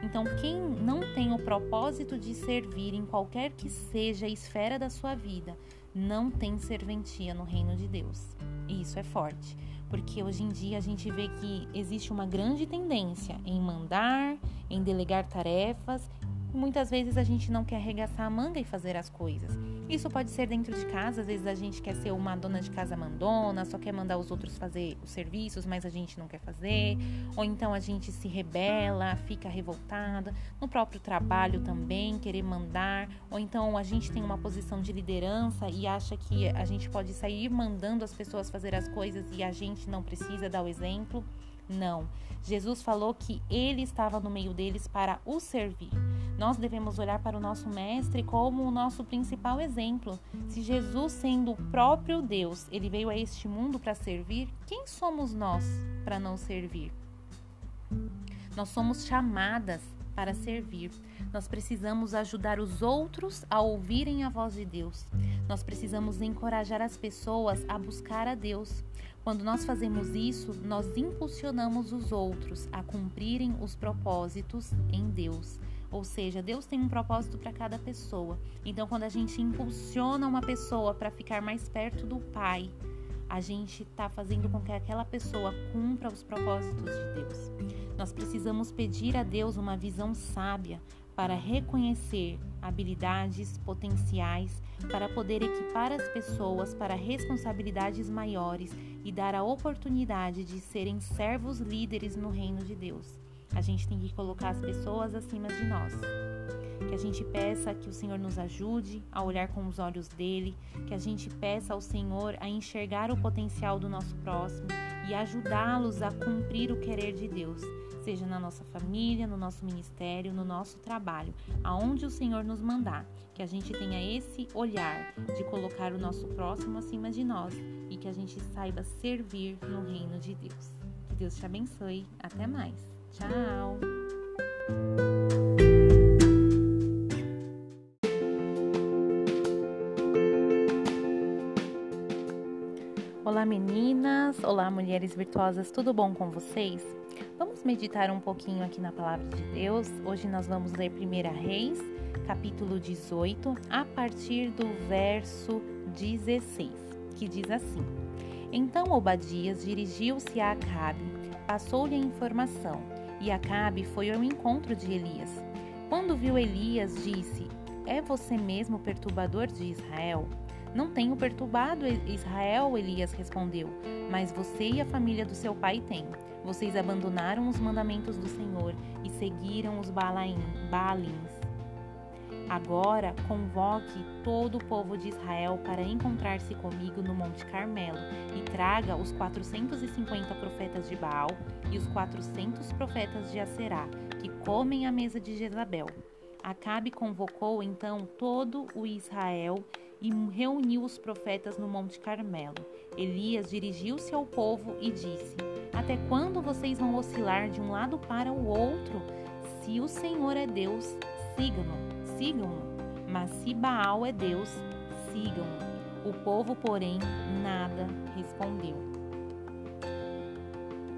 Então, 0.02 0.24
quem 0.40 0.56
não 0.58 1.00
tem 1.14 1.32
o 1.32 1.38
propósito 1.38 2.18
de 2.18 2.34
servir 2.34 2.94
em 2.94 3.06
qualquer 3.06 3.52
que 3.52 3.68
seja 3.68 4.26
a 4.26 4.28
esfera 4.28 4.78
da 4.78 4.90
sua 4.90 5.14
vida, 5.14 5.56
não 5.94 6.30
tem 6.30 6.58
serventia 6.58 7.34
no 7.34 7.44
reino 7.44 7.76
de 7.76 7.86
Deus. 7.86 8.36
E 8.66 8.80
isso 8.80 8.98
é 8.98 9.02
forte, 9.02 9.56
porque 9.88 10.22
hoje 10.22 10.42
em 10.42 10.48
dia 10.48 10.78
a 10.78 10.80
gente 10.80 11.10
vê 11.10 11.28
que 11.28 11.68
existe 11.74 12.10
uma 12.10 12.26
grande 12.26 12.66
tendência 12.66 13.36
em 13.44 13.60
mandar, 13.60 14.36
em 14.70 14.82
delegar 14.82 15.28
tarefas 15.28 16.10
muitas 16.52 16.90
vezes 16.90 17.16
a 17.16 17.22
gente 17.22 17.50
não 17.50 17.64
quer 17.64 17.76
arregaçar 17.76 18.26
a 18.26 18.30
manga 18.30 18.60
e 18.60 18.64
fazer 18.64 18.96
as 18.96 19.08
coisas. 19.08 19.50
Isso 19.88 20.08
pode 20.08 20.30
ser 20.30 20.46
dentro 20.46 20.74
de 20.74 20.86
casa, 20.86 21.20
às 21.20 21.26
vezes 21.26 21.46
a 21.46 21.54
gente 21.54 21.82
quer 21.82 21.94
ser 21.94 22.12
uma 22.12 22.36
dona 22.36 22.60
de 22.60 22.70
casa 22.70 22.96
mandona, 22.96 23.64
só 23.64 23.78
quer 23.78 23.92
mandar 23.92 24.18
os 24.18 24.30
outros 24.30 24.56
fazer 24.56 24.96
os 25.02 25.10
serviços, 25.10 25.66
mas 25.66 25.84
a 25.84 25.90
gente 25.90 26.18
não 26.18 26.28
quer 26.28 26.38
fazer, 26.40 26.96
ou 27.36 27.44
então 27.44 27.74
a 27.74 27.80
gente 27.80 28.10
se 28.12 28.28
rebela, 28.28 29.16
fica 29.16 29.48
revoltada, 29.48 30.34
no 30.60 30.68
próprio 30.68 31.00
trabalho 31.00 31.60
também, 31.60 32.18
querer 32.18 32.42
mandar, 32.42 33.08
ou 33.30 33.38
então 33.38 33.76
a 33.76 33.82
gente 33.82 34.10
tem 34.10 34.22
uma 34.22 34.38
posição 34.38 34.80
de 34.80 34.92
liderança 34.92 35.68
e 35.68 35.86
acha 35.86 36.16
que 36.16 36.48
a 36.48 36.64
gente 36.64 36.88
pode 36.88 37.12
sair 37.12 37.48
mandando 37.48 38.04
as 38.04 38.12
pessoas 38.12 38.50
fazer 38.50 38.74
as 38.74 38.88
coisas 38.88 39.26
e 39.32 39.42
a 39.42 39.52
gente 39.52 39.88
não 39.88 40.02
precisa 40.02 40.48
dar 40.48 40.62
o 40.62 40.68
exemplo. 40.68 41.24
Não. 41.68 42.06
Jesus 42.44 42.82
falou 42.82 43.14
que 43.14 43.40
ele 43.48 43.82
estava 43.82 44.18
no 44.18 44.28
meio 44.28 44.52
deles 44.52 44.88
para 44.88 45.20
o 45.24 45.38
servir. 45.38 45.90
Nós 46.38 46.56
devemos 46.56 46.98
olhar 46.98 47.20
para 47.20 47.36
o 47.36 47.40
nosso 47.40 47.68
mestre 47.68 48.22
como 48.22 48.64
o 48.64 48.70
nosso 48.70 49.04
principal 49.04 49.60
exemplo. 49.60 50.18
Se 50.48 50.60
Jesus, 50.60 51.12
sendo 51.12 51.52
o 51.52 51.56
próprio 51.70 52.20
Deus, 52.20 52.66
ele 52.72 52.90
veio 52.90 53.08
a 53.08 53.16
este 53.16 53.46
mundo 53.46 53.78
para 53.78 53.94
servir, 53.94 54.48
quem 54.66 54.86
somos 54.86 55.32
nós 55.32 55.64
para 56.04 56.18
não 56.18 56.36
servir? 56.36 56.90
Nós 58.56 58.70
somos 58.70 59.06
chamadas 59.06 59.80
para 60.14 60.34
servir. 60.34 60.90
Nós 61.32 61.48
precisamos 61.48 62.14
ajudar 62.14 62.58
os 62.58 62.82
outros 62.82 63.44
a 63.48 63.60
ouvirem 63.60 64.24
a 64.24 64.28
voz 64.28 64.54
de 64.54 64.64
Deus. 64.64 65.06
Nós 65.48 65.62
precisamos 65.62 66.20
encorajar 66.20 66.82
as 66.82 66.96
pessoas 66.96 67.64
a 67.68 67.78
buscar 67.78 68.28
a 68.28 68.34
Deus. 68.34 68.84
Quando 69.24 69.44
nós 69.44 69.64
fazemos 69.64 70.08
isso, 70.16 70.52
nós 70.64 70.96
impulsionamos 70.96 71.92
os 71.92 72.10
outros 72.10 72.68
a 72.72 72.82
cumprirem 72.82 73.54
os 73.60 73.74
propósitos 73.74 74.72
em 74.92 75.08
Deus. 75.10 75.60
Ou 75.92 76.02
seja, 76.02 76.42
Deus 76.42 76.66
tem 76.66 76.80
um 76.80 76.88
propósito 76.88 77.38
para 77.38 77.52
cada 77.52 77.78
pessoa. 77.78 78.38
Então, 78.64 78.88
quando 78.88 79.04
a 79.04 79.08
gente 79.08 79.40
impulsiona 79.40 80.26
uma 80.26 80.40
pessoa 80.40 80.92
para 80.92 81.10
ficar 81.10 81.40
mais 81.40 81.68
perto 81.68 82.04
do 82.04 82.18
Pai, 82.18 82.68
a 83.28 83.40
gente 83.40 83.84
está 83.84 84.08
fazendo 84.08 84.48
com 84.48 84.60
que 84.60 84.72
aquela 84.72 85.04
pessoa 85.04 85.54
cumpra 85.72 86.08
os 86.08 86.22
propósitos 86.22 86.84
de 86.84 87.14
Deus. 87.14 87.50
Nós 87.96 88.12
precisamos 88.12 88.72
pedir 88.72 89.16
a 89.16 89.22
Deus 89.22 89.56
uma 89.56 89.76
visão 89.76 90.14
sábia 90.14 90.80
para 91.14 91.34
reconhecer 91.34 92.40
habilidades 92.60 93.56
potenciais, 93.58 94.62
para 94.84 95.08
poder 95.08 95.42
equipar 95.42 95.92
as 95.92 96.08
pessoas 96.08 96.74
para 96.74 96.94
responsabilidades 96.94 98.08
maiores 98.08 98.70
e 99.04 99.10
dar 99.10 99.34
a 99.34 99.42
oportunidade 99.42 100.44
de 100.44 100.60
serem 100.60 101.00
servos 101.00 101.58
líderes 101.58 102.16
no 102.16 102.30
reino 102.30 102.64
de 102.64 102.74
Deus. 102.74 103.20
A 103.54 103.60
gente 103.60 103.86
tem 103.86 103.98
que 103.98 104.12
colocar 104.12 104.50
as 104.50 104.60
pessoas 104.60 105.14
acima 105.14 105.48
de 105.48 105.64
nós. 105.64 105.92
Que 106.88 106.94
a 106.94 106.98
gente 106.98 107.22
peça 107.24 107.74
que 107.74 107.88
o 107.88 107.92
Senhor 107.92 108.18
nos 108.18 108.38
ajude 108.38 109.02
a 109.10 109.22
olhar 109.22 109.48
com 109.48 109.66
os 109.66 109.78
olhos 109.78 110.08
dele, 110.08 110.56
que 110.86 110.94
a 110.94 110.98
gente 110.98 111.28
peça 111.28 111.74
ao 111.74 111.80
Senhor 111.80 112.36
a 112.40 112.48
enxergar 112.48 113.10
o 113.10 113.16
potencial 113.16 113.78
do 113.78 113.88
nosso 113.88 114.14
próximo 114.16 114.68
e 115.08 115.14
ajudá-los 115.14 116.02
a 116.02 116.10
cumprir 116.10 116.72
o 116.72 116.80
querer 116.80 117.12
de 117.12 117.28
Deus 117.28 117.62
seja 118.02 118.26
na 118.26 118.38
nossa 118.38 118.64
família, 118.64 119.26
no 119.26 119.36
nosso 119.36 119.64
ministério, 119.64 120.32
no 120.32 120.44
nosso 120.44 120.78
trabalho, 120.78 121.32
aonde 121.62 122.04
o 122.04 122.10
Senhor 122.10 122.44
nos 122.44 122.60
mandar, 122.60 123.06
que 123.34 123.42
a 123.42 123.46
gente 123.46 123.72
tenha 123.72 124.16
esse 124.16 124.46
olhar 124.54 125.14
de 125.36 125.44
colocar 125.44 125.92
o 125.92 125.98
nosso 125.98 126.26
próximo 126.28 126.78
acima 126.78 127.10
de 127.10 127.24
nós 127.24 127.54
e 127.88 127.96
que 127.96 128.08
a 128.08 128.12
gente 128.12 128.38
saiba 128.40 128.82
servir 128.82 129.58
no 129.62 129.82
reino 129.82 130.18
de 130.18 130.34
Deus. 130.34 130.72
Que 131.08 131.14
Deus 131.16 131.36
te 131.36 131.46
abençoe. 131.46 132.06
Até 132.18 132.46
mais. 132.46 132.74
Tchau. 133.12 133.78
Olá 143.24 143.46
meninas, 143.46 144.42
olá 144.44 144.70
mulheres 144.70 145.14
virtuosas, 145.14 145.70
tudo 145.70 145.92
bom 145.92 146.14
com 146.14 146.30
vocês? 146.30 146.82
Vamos 147.62 147.78
meditar 147.78 148.10
um 148.10 148.18
pouquinho 148.18 148.64
aqui 148.64 148.80
na 148.80 148.90
palavra 148.90 149.24
de 149.28 149.42
Deus. 149.54 149.88
Hoje 150.04 150.26
nós 150.26 150.48
vamos 150.48 150.72
ler 150.72 150.90
1 150.90 151.42
Reis, 151.42 151.78
capítulo 152.26 152.80
18, 152.80 153.56
a 153.70 153.84
partir 153.84 154.50
do 154.50 154.66
verso 154.88 155.62
16, 155.96 156.70
que 157.14 157.28
diz 157.28 157.48
assim: 157.48 157.84
Então 158.50 158.90
Obadias 158.90 159.64
dirigiu-se 159.64 160.40
a 160.40 160.52
Acabe, 160.52 161.04
passou-lhe 161.46 161.94
a 161.94 161.98
informação, 161.98 162.82
e 163.20 163.30
Acabe 163.30 163.84
foi 163.84 164.10
ao 164.10 164.24
encontro 164.24 164.74
de 164.74 164.92
Elias. 164.92 165.30
Quando 165.88 166.16
viu 166.16 166.36
Elias, 166.36 167.04
disse: 167.04 167.46
É 167.86 168.02
você 168.02 168.36
mesmo 168.36 168.76
o 168.76 168.80
perturbador 168.80 169.46
de 169.46 169.66
Israel? 169.66 170.26
Não 170.74 170.90
tenho 170.90 171.14
perturbado 171.14 171.86
Israel, 171.86 172.76
Elias 172.76 173.12
respondeu, 173.12 173.68
mas 174.10 174.32
você 174.32 174.68
e 174.68 174.80
a 174.80 174.86
família 174.86 175.24
do 175.24 175.34
seu 175.34 175.54
pai 175.54 175.80
têm. 175.80 176.06
Vocês 176.44 176.76
abandonaram 176.76 177.48
os 177.48 177.58
mandamentos 177.58 178.18
do 178.18 178.28
Senhor 178.28 178.74
e 179.04 179.10
seguiram 179.10 179.78
os 179.78 179.90
Baalins. 179.90 181.42
Agora 182.48 183.14
convoque 183.28 184.04
todo 184.22 184.58
o 184.58 184.64
povo 184.64 184.98
de 184.98 185.08
Israel 185.08 185.58
para 185.64 185.82
encontrar-se 185.82 186.54
comigo 186.56 187.00
no 187.00 187.14
Monte 187.14 187.46
Carmelo 187.46 187.98
e 188.36 188.42
traga 188.42 188.96
os 188.96 189.12
450 189.12 190.34
profetas 190.34 190.88
de 190.88 190.96
Baal 190.96 191.28
e 191.70 191.78
os 191.78 191.86
400 191.86 192.72
profetas 192.72 193.30
de 193.30 193.40
Aserá, 193.40 193.88
que 194.20 194.28
comem 194.44 194.86
à 194.86 194.92
mesa 194.92 195.18
de 195.18 195.36
Jezabel. 195.36 195.86
Acabe 196.42 196.90
convocou 196.90 197.62
então 197.62 198.06
todo 198.18 198.66
o 198.74 198.84
Israel 198.84 199.64
e 200.00 200.10
reuniu 200.10 200.82
os 200.82 200.98
profetas 200.98 201.56
no 201.56 201.68
Monte 201.68 202.00
Carmelo. 202.00 202.56
Elias 202.98 203.48
dirigiu-se 203.48 204.12
ao 204.12 204.26
povo 204.26 204.76
e 204.80 204.90
disse: 204.90 205.36
Até 205.72 205.96
quando 206.08 206.42
vocês 206.42 206.78
vão 206.78 206.94
oscilar 206.96 207.48
de 207.48 207.60
um 207.60 207.70
lado 207.70 207.98
para 207.98 208.30
o 208.32 208.46
outro? 208.46 209.02
Se 209.60 209.80
o 209.80 209.88
Senhor 209.88 210.36
é 210.36 210.46
Deus, 210.46 210.96
sigam-no, 211.36 211.76
sigam-no. 212.16 212.72
Mas 213.08 213.30
se 213.30 213.54
Baal 213.54 214.04
é 214.06 214.12
Deus, 214.12 214.48
sigam-no. 215.10 215.72
O 216.08 216.12
povo, 216.12 216.54
porém, 216.56 216.98
nada 217.42 217.86
respondeu. 218.16 218.76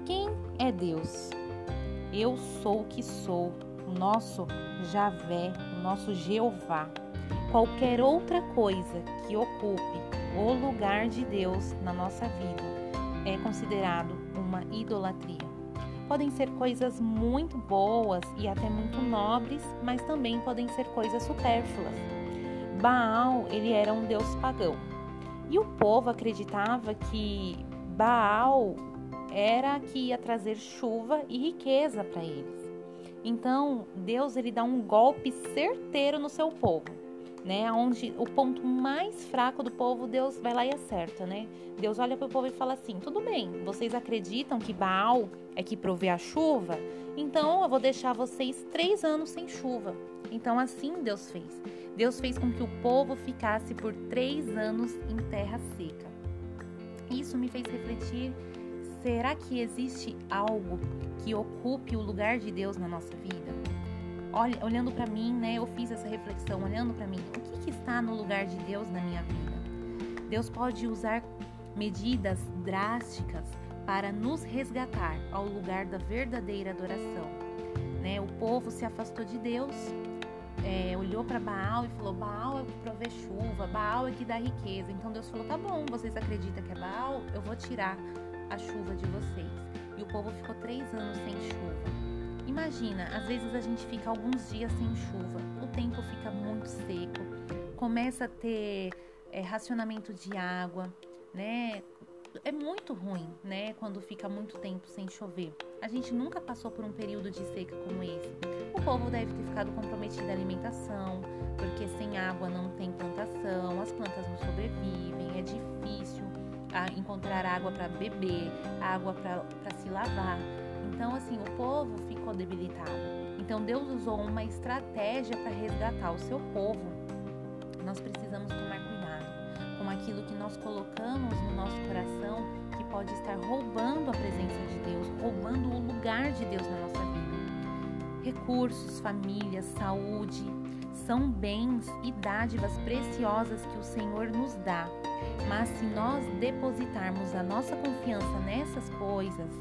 Quem 0.05 0.29
é 0.57 0.71
Deus? 0.71 1.29
Eu 2.11 2.37
sou 2.37 2.81
o 2.81 2.85
que 2.85 3.03
sou, 3.03 3.53
o 3.87 3.97
nosso 3.97 4.47
Javé, 4.91 5.51
o 5.77 5.81
nosso 5.81 6.13
Jeová 6.13 6.89
qualquer 7.55 8.01
outra 8.01 8.41
coisa 8.53 9.01
que 9.25 9.35
ocupe 9.37 9.81
o 10.37 10.53
lugar 10.53 11.07
de 11.07 11.23
Deus 11.23 11.73
na 11.83 11.93
nossa 11.93 12.27
vida 12.27 12.84
é 13.25 13.37
considerado 13.37 14.15
uma 14.35 14.63
idolatria. 14.71 15.55
Podem 16.07 16.29
ser 16.29 16.49
coisas 16.51 17.01
muito 17.01 17.57
boas 17.57 18.21
e 18.37 18.47
até 18.47 18.69
muito 18.69 19.01
nobres, 19.01 19.63
mas 19.83 20.01
também 20.03 20.39
podem 20.41 20.67
ser 20.69 20.85
coisas 20.87 21.23
supérfluas. 21.23 21.93
Baal, 22.79 23.47
ele 23.49 23.71
era 23.71 23.91
um 23.91 24.05
deus 24.05 24.35
pagão. 24.35 24.75
E 25.49 25.57
o 25.57 25.65
povo 25.65 26.09
acreditava 26.09 26.93
que 26.93 27.57
Baal 27.97 28.75
era 29.33 29.79
que 29.79 30.07
ia 30.07 30.17
trazer 30.17 30.55
chuva 30.55 31.23
e 31.27 31.37
riqueza 31.37 32.03
para 32.03 32.23
eles. 32.23 32.63
Então, 33.23 33.87
Deus 33.95 34.37
ele 34.37 34.51
dá 34.51 34.63
um 34.63 34.81
golpe 34.81 35.31
certeiro 35.31 36.19
no 36.19 36.29
seu 36.29 36.49
povo 36.49 36.94
né? 37.45 37.71
Onde 37.71 38.11
o 38.17 38.25
ponto 38.25 38.65
mais 38.65 39.23
fraco 39.25 39.61
do 39.61 39.69
povo, 39.71 40.07
Deus 40.07 40.37
vai 40.39 40.53
lá 40.53 40.65
e 40.65 40.73
acerta, 40.73 41.25
né? 41.25 41.47
Deus 41.79 41.99
olha 41.99 42.17
para 42.17 42.25
o 42.25 42.29
povo 42.29 42.47
e 42.47 42.51
fala 42.51 42.73
assim: 42.73 42.99
tudo 42.99 43.21
bem, 43.21 43.63
vocês 43.63 43.93
acreditam 43.93 44.57
que 44.57 44.73
Baal 44.73 45.29
é 45.55 45.61
que 45.61 45.77
provê 45.77 46.09
a 46.09 46.17
chuva? 46.17 46.77
Então 47.15 47.61
eu 47.61 47.69
vou 47.69 47.79
deixar 47.79 48.13
vocês 48.13 48.65
três 48.71 49.03
anos 49.03 49.29
sem 49.29 49.47
chuva. 49.47 49.95
Então 50.31 50.57
assim 50.57 51.03
Deus 51.03 51.31
fez. 51.31 51.61
Deus 51.95 52.19
fez 52.19 52.37
com 52.37 52.51
que 52.51 52.63
o 52.63 52.67
povo 52.81 53.15
ficasse 53.15 53.73
por 53.73 53.93
três 54.09 54.49
anos 54.57 54.93
em 55.09 55.15
terra 55.29 55.59
seca. 55.77 56.13
Isso 57.09 57.37
me 57.37 57.47
fez 57.47 57.65
refletir 57.67 58.33
será 59.05 59.35
que 59.35 59.59
existe 59.59 60.17
algo 60.31 60.79
que 61.23 61.35
ocupe 61.35 61.95
o 61.95 62.01
lugar 62.01 62.39
de 62.39 62.51
Deus 62.51 62.75
na 62.75 62.87
nossa 62.87 63.15
vida? 63.17 63.64
Olha, 64.37 64.57
olhando 64.61 64.91
para 64.91 65.07
mim, 65.07 65.33
né, 65.33 65.53
eu 65.55 65.65
fiz 65.65 65.89
essa 65.91 66.09
reflexão, 66.09 66.61
olhando 66.61 66.93
para 66.93 67.07
mim, 67.07 67.23
o 67.37 67.39
que, 67.39 67.57
que 67.59 67.69
está 67.69 68.01
no 68.01 68.13
lugar 68.13 68.45
de 68.45 68.57
Deus 68.65 68.91
na 68.91 68.99
minha 68.99 69.23
vida? 69.23 69.53
Deus 70.29 70.49
pode 70.49 70.85
usar 70.85 71.23
medidas 71.73 72.37
drásticas 72.65 73.45
para 73.85 74.11
nos 74.11 74.43
resgatar 74.43 75.15
ao 75.31 75.45
lugar 75.45 75.85
da 75.85 75.97
verdadeira 75.97 76.71
adoração. 76.71 77.29
Né? 78.01 78.19
O 78.19 78.27
povo 78.37 78.69
se 78.69 78.83
afastou 78.83 79.23
de 79.23 79.37
Deus, 79.37 79.73
é, 80.65 80.97
olhou 80.97 81.23
para 81.23 81.39
Baal 81.39 81.85
e 81.85 81.87
falou: 81.89 82.13
Baal 82.13 82.59
é 82.59 82.61
o 82.63 82.65
que 82.65 82.77
provê 82.79 83.09
chuva, 83.09 83.67
Baal 83.67 84.09
é 84.09 84.11
que 84.11 84.25
dá 84.25 84.35
riqueza. 84.35 84.91
Então 84.91 85.13
Deus 85.13 85.29
falou: 85.29 85.47
tá 85.47 85.57
bom, 85.57 85.85
vocês 85.89 86.15
acreditam 86.17 86.61
que 86.61 86.73
é 86.73 86.75
Baal? 86.75 87.21
Eu 87.33 87.41
vou 87.41 87.55
tirar 87.55 87.97
a 88.49 88.57
chuva 88.57 88.95
de 88.95 89.05
vocês. 89.05 89.51
E 89.97 90.01
o 90.01 90.05
povo 90.07 90.29
ficou 90.31 90.55
três 90.55 90.93
anos 90.93 91.17
sem 91.19 91.35
chuva. 91.49 92.04
Imagina, 92.47 93.05
às 93.15 93.27
vezes 93.27 93.53
a 93.55 93.59
gente 93.59 93.85
fica 93.87 94.09
alguns 94.09 94.49
dias 94.49 94.71
sem 94.73 94.95
chuva, 94.95 95.39
o 95.63 95.67
tempo 95.67 96.01
fica 96.03 96.29
muito 96.29 96.67
seco, 96.67 97.75
começa 97.75 98.25
a 98.25 98.27
ter 98.27 98.91
é, 99.31 99.41
racionamento 99.41 100.13
de 100.13 100.37
água, 100.37 100.93
né? 101.33 101.81
É 102.43 102.51
muito 102.51 102.93
ruim, 102.93 103.27
né? 103.43 103.73
Quando 103.73 104.01
fica 104.01 104.27
muito 104.27 104.57
tempo 104.57 104.87
sem 104.87 105.07
chover. 105.09 105.55
A 105.81 105.87
gente 105.87 106.13
nunca 106.13 106.41
passou 106.41 106.69
por 106.69 106.83
um 106.83 106.91
período 106.91 107.31
de 107.31 107.39
seca 107.53 107.75
como 107.77 108.03
esse. 108.03 108.29
O 108.73 108.81
povo 108.81 109.09
deve 109.09 109.33
ter 109.33 109.43
ficado 109.43 109.71
comprometido 109.71 110.27
à 110.29 110.33
alimentação, 110.33 111.21
porque 111.57 111.87
sem 111.97 112.17
água 112.17 112.49
não 112.49 112.69
tem 112.71 112.91
plantação, 112.91 113.81
as 113.81 113.91
plantas 113.91 114.27
não 114.29 114.37
sobrevivem, 114.37 115.39
é 115.39 115.41
difícil 115.41 116.25
ah, 116.73 116.87
encontrar 116.97 117.45
água 117.45 117.71
para 117.71 117.87
beber, 117.87 118.51
água 118.81 119.13
para 119.13 119.77
se 119.77 119.89
lavar. 119.89 120.37
Então, 120.93 121.15
assim, 121.15 121.37
o 121.37 121.51
povo 121.57 121.95
ficou. 122.33 123.35
Então, 123.39 123.63
Deus 123.63 123.87
usou 123.89 124.19
uma 124.19 124.43
estratégia 124.43 125.37
para 125.37 125.51
resgatar 125.51 126.11
o 126.11 126.19
seu 126.19 126.39
povo. 126.53 126.81
Nós 127.85 127.99
precisamos 127.99 128.51
tomar 128.51 128.79
cuidado 128.79 129.25
com 129.77 129.89
aquilo 129.89 130.23
que 130.23 130.33
nós 130.33 130.57
colocamos 130.57 131.39
no 131.41 131.55
nosso 131.55 131.77
coração 131.87 132.43
que 132.75 132.83
pode 132.85 133.13
estar 133.13 133.35
roubando 133.35 134.09
a 134.09 134.13
presença 134.13 134.59
de 134.67 134.79
Deus, 134.79 135.07
roubando 135.21 135.69
o 135.69 135.79
lugar 135.79 136.31
de 136.31 136.45
Deus 136.45 136.63
na 136.63 136.79
nossa 136.79 136.99
vida. 136.99 137.35
Recursos, 138.23 138.99
família, 138.99 139.61
saúde 139.61 140.43
são 141.05 141.29
bens 141.29 141.87
e 142.03 142.11
dádivas 142.13 142.75
preciosas 142.79 143.63
que 143.63 143.77
o 143.77 143.83
Senhor 143.83 144.29
nos 144.29 144.55
dá. 144.65 144.87
Mas 145.47 145.69
se 145.69 145.85
nós 145.85 146.25
depositarmos 146.39 147.35
a 147.35 147.43
nossa 147.43 147.75
confiança 147.75 148.39
nessas 148.39 148.89
coisas, 148.91 149.51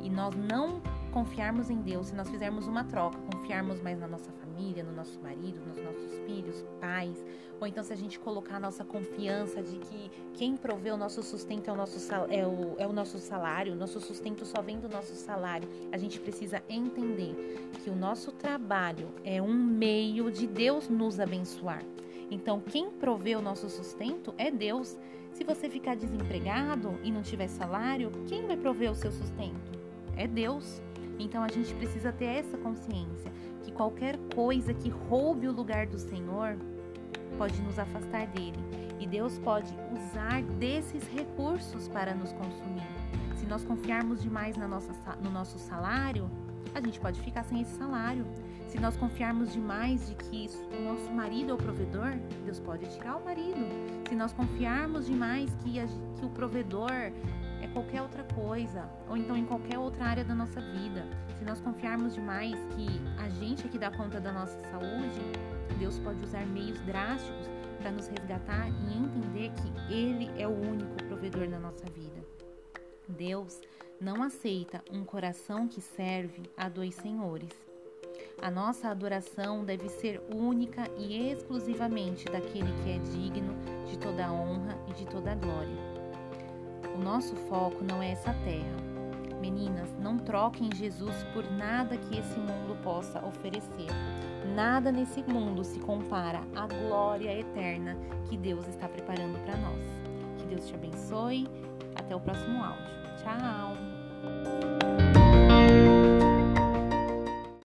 e 0.00 0.08
nós 0.08 0.34
não 0.34 0.80
confiarmos 1.08 1.70
em 1.70 1.80
Deus, 1.80 2.08
se 2.08 2.14
nós 2.14 2.28
fizermos 2.28 2.66
uma 2.66 2.84
troca, 2.84 3.18
confiarmos 3.32 3.80
mais 3.80 3.98
na 3.98 4.06
nossa 4.06 4.30
família, 4.32 4.84
no 4.84 4.92
nosso 4.92 5.20
marido, 5.20 5.60
nos 5.66 5.76
nossos 5.82 6.18
filhos, 6.26 6.64
pais, 6.80 7.24
ou 7.60 7.66
então 7.66 7.82
se 7.82 7.92
a 7.92 7.96
gente 7.96 8.18
colocar 8.18 8.56
a 8.56 8.60
nossa 8.60 8.84
confiança 8.84 9.62
de 9.62 9.78
que 9.78 10.10
quem 10.34 10.56
provê 10.56 10.90
o 10.90 10.96
nosso 10.96 11.22
sustento 11.22 11.68
é 11.68 11.72
o 11.72 11.76
nosso, 11.76 11.98
é 12.30 12.46
o, 12.46 12.76
é 12.78 12.86
o 12.86 12.92
nosso 12.92 13.18
salário, 13.18 13.72
o 13.72 13.76
nosso 13.76 14.00
sustento 14.00 14.44
só 14.44 14.62
vem 14.62 14.78
do 14.78 14.88
nosso 14.88 15.14
salário, 15.14 15.68
a 15.90 15.98
gente 15.98 16.20
precisa 16.20 16.62
entender 16.68 17.34
que 17.82 17.90
o 17.90 17.96
nosso 17.96 18.30
trabalho 18.32 19.08
é 19.24 19.42
um 19.42 19.54
meio 19.54 20.30
de 20.30 20.46
Deus 20.46 20.88
nos 20.88 21.18
abençoar. 21.18 21.82
Então, 22.30 22.60
quem 22.60 22.90
provê 22.90 23.34
o 23.34 23.40
nosso 23.40 23.70
sustento 23.70 24.34
é 24.36 24.50
Deus. 24.50 24.98
Se 25.32 25.44
você 25.44 25.68
ficar 25.68 25.96
desempregado 25.96 26.98
e 27.02 27.10
não 27.10 27.22
tiver 27.22 27.48
salário, 27.48 28.12
quem 28.26 28.46
vai 28.46 28.56
prover 28.56 28.90
o 28.90 28.94
seu 28.94 29.10
sustento? 29.10 29.78
é 30.18 30.26
Deus. 30.26 30.82
Então 31.18 31.42
a 31.42 31.48
gente 31.48 31.74
precisa 31.74 32.12
ter 32.12 32.26
essa 32.26 32.56
consciência 32.58 33.30
que 33.62 33.72
qualquer 33.72 34.16
coisa 34.34 34.72
que 34.72 34.88
roube 34.88 35.48
o 35.48 35.52
lugar 35.52 35.86
do 35.86 35.98
Senhor 35.98 36.56
pode 37.36 37.60
nos 37.62 37.78
afastar 37.78 38.26
dele. 38.28 38.58
E 39.00 39.06
Deus 39.06 39.38
pode 39.38 39.72
usar 39.92 40.42
desses 40.58 41.06
recursos 41.08 41.88
para 41.88 42.14
nos 42.14 42.32
consumir. 42.32 42.86
Se 43.36 43.46
nós 43.46 43.64
confiarmos 43.64 44.22
demais 44.22 44.56
na 44.56 44.66
nossa, 44.66 44.92
no 45.22 45.30
nosso 45.30 45.58
salário, 45.58 46.28
a 46.74 46.80
gente 46.80 46.98
pode 47.00 47.20
ficar 47.20 47.44
sem 47.44 47.60
esse 47.62 47.76
salário. 47.76 48.24
Se 48.66 48.78
nós 48.78 48.96
confiarmos 48.96 49.52
demais 49.52 50.08
de 50.08 50.14
que 50.14 50.50
o 50.78 50.82
nosso 50.82 51.10
marido 51.12 51.52
é 51.52 51.54
o 51.54 51.56
provedor, 51.56 52.12
Deus 52.44 52.60
pode 52.60 52.86
tirar 52.94 53.16
o 53.16 53.24
marido. 53.24 53.60
Se 54.08 54.14
nós 54.14 54.32
confiarmos 54.32 55.06
demais 55.06 55.50
que, 55.62 55.74
que 56.18 56.26
o 56.26 56.28
provedor 56.28 57.12
é 57.62 57.66
qualquer 57.68 58.02
outra 58.02 58.24
coisa, 58.34 58.88
ou 59.08 59.16
então 59.16 59.36
em 59.36 59.44
qualquer 59.44 59.78
outra 59.78 60.04
área 60.04 60.24
da 60.24 60.34
nossa 60.34 60.60
vida. 60.60 61.06
Se 61.38 61.44
nós 61.44 61.60
confiarmos 61.60 62.14
demais 62.14 62.54
que 62.74 62.86
a 63.18 63.28
gente 63.28 63.66
é 63.66 63.68
que 63.68 63.78
dá 63.78 63.90
conta 63.90 64.20
da 64.20 64.32
nossa 64.32 64.58
saúde, 64.70 65.20
Deus 65.78 65.98
pode 65.98 66.22
usar 66.24 66.44
meios 66.46 66.80
drásticos 66.80 67.48
para 67.78 67.92
nos 67.92 68.08
resgatar 68.08 68.68
e 68.68 68.96
entender 68.96 69.52
que 69.52 69.92
Ele 69.92 70.30
é 70.40 70.46
o 70.46 70.50
único 70.50 70.94
provedor 71.04 71.48
na 71.48 71.58
nossa 71.58 71.86
vida. 71.86 72.26
Deus 73.08 73.60
não 74.00 74.22
aceita 74.22 74.82
um 74.90 75.04
coração 75.04 75.66
que 75.66 75.80
serve 75.80 76.42
a 76.56 76.68
dois 76.68 76.94
senhores. 76.94 77.50
A 78.40 78.50
nossa 78.50 78.88
adoração 78.88 79.64
deve 79.64 79.88
ser 79.88 80.20
única 80.32 80.88
e 80.96 81.30
exclusivamente 81.30 82.24
daquele 82.26 82.72
que 82.82 82.90
é 82.90 82.98
digno 82.98 83.54
de 83.86 83.98
toda 83.98 84.32
honra 84.32 84.78
e 84.88 84.92
de 84.92 85.06
toda 85.06 85.34
glória. 85.34 85.97
O 86.98 87.00
nosso 87.00 87.36
foco 87.48 87.84
não 87.84 88.02
é 88.02 88.10
essa 88.10 88.34
terra. 88.44 88.76
Meninas, 89.40 89.88
não 90.00 90.18
troquem 90.18 90.68
Jesus 90.74 91.14
por 91.32 91.48
nada 91.52 91.96
que 91.96 92.18
esse 92.18 92.36
mundo 92.40 92.76
possa 92.82 93.24
oferecer. 93.24 93.86
Nada 94.56 94.90
nesse 94.90 95.22
mundo 95.22 95.62
se 95.62 95.78
compara 95.78 96.40
à 96.56 96.66
glória 96.66 97.38
eterna 97.38 97.96
que 98.28 98.36
Deus 98.36 98.66
está 98.66 98.88
preparando 98.88 99.38
para 99.44 99.56
nós. 99.58 99.80
Que 100.38 100.46
Deus 100.46 100.66
te 100.66 100.74
abençoe. 100.74 101.46
Até 101.94 102.16
o 102.16 102.20
próximo 102.20 102.64
áudio. 102.64 102.84
Tchau! 103.22 105.07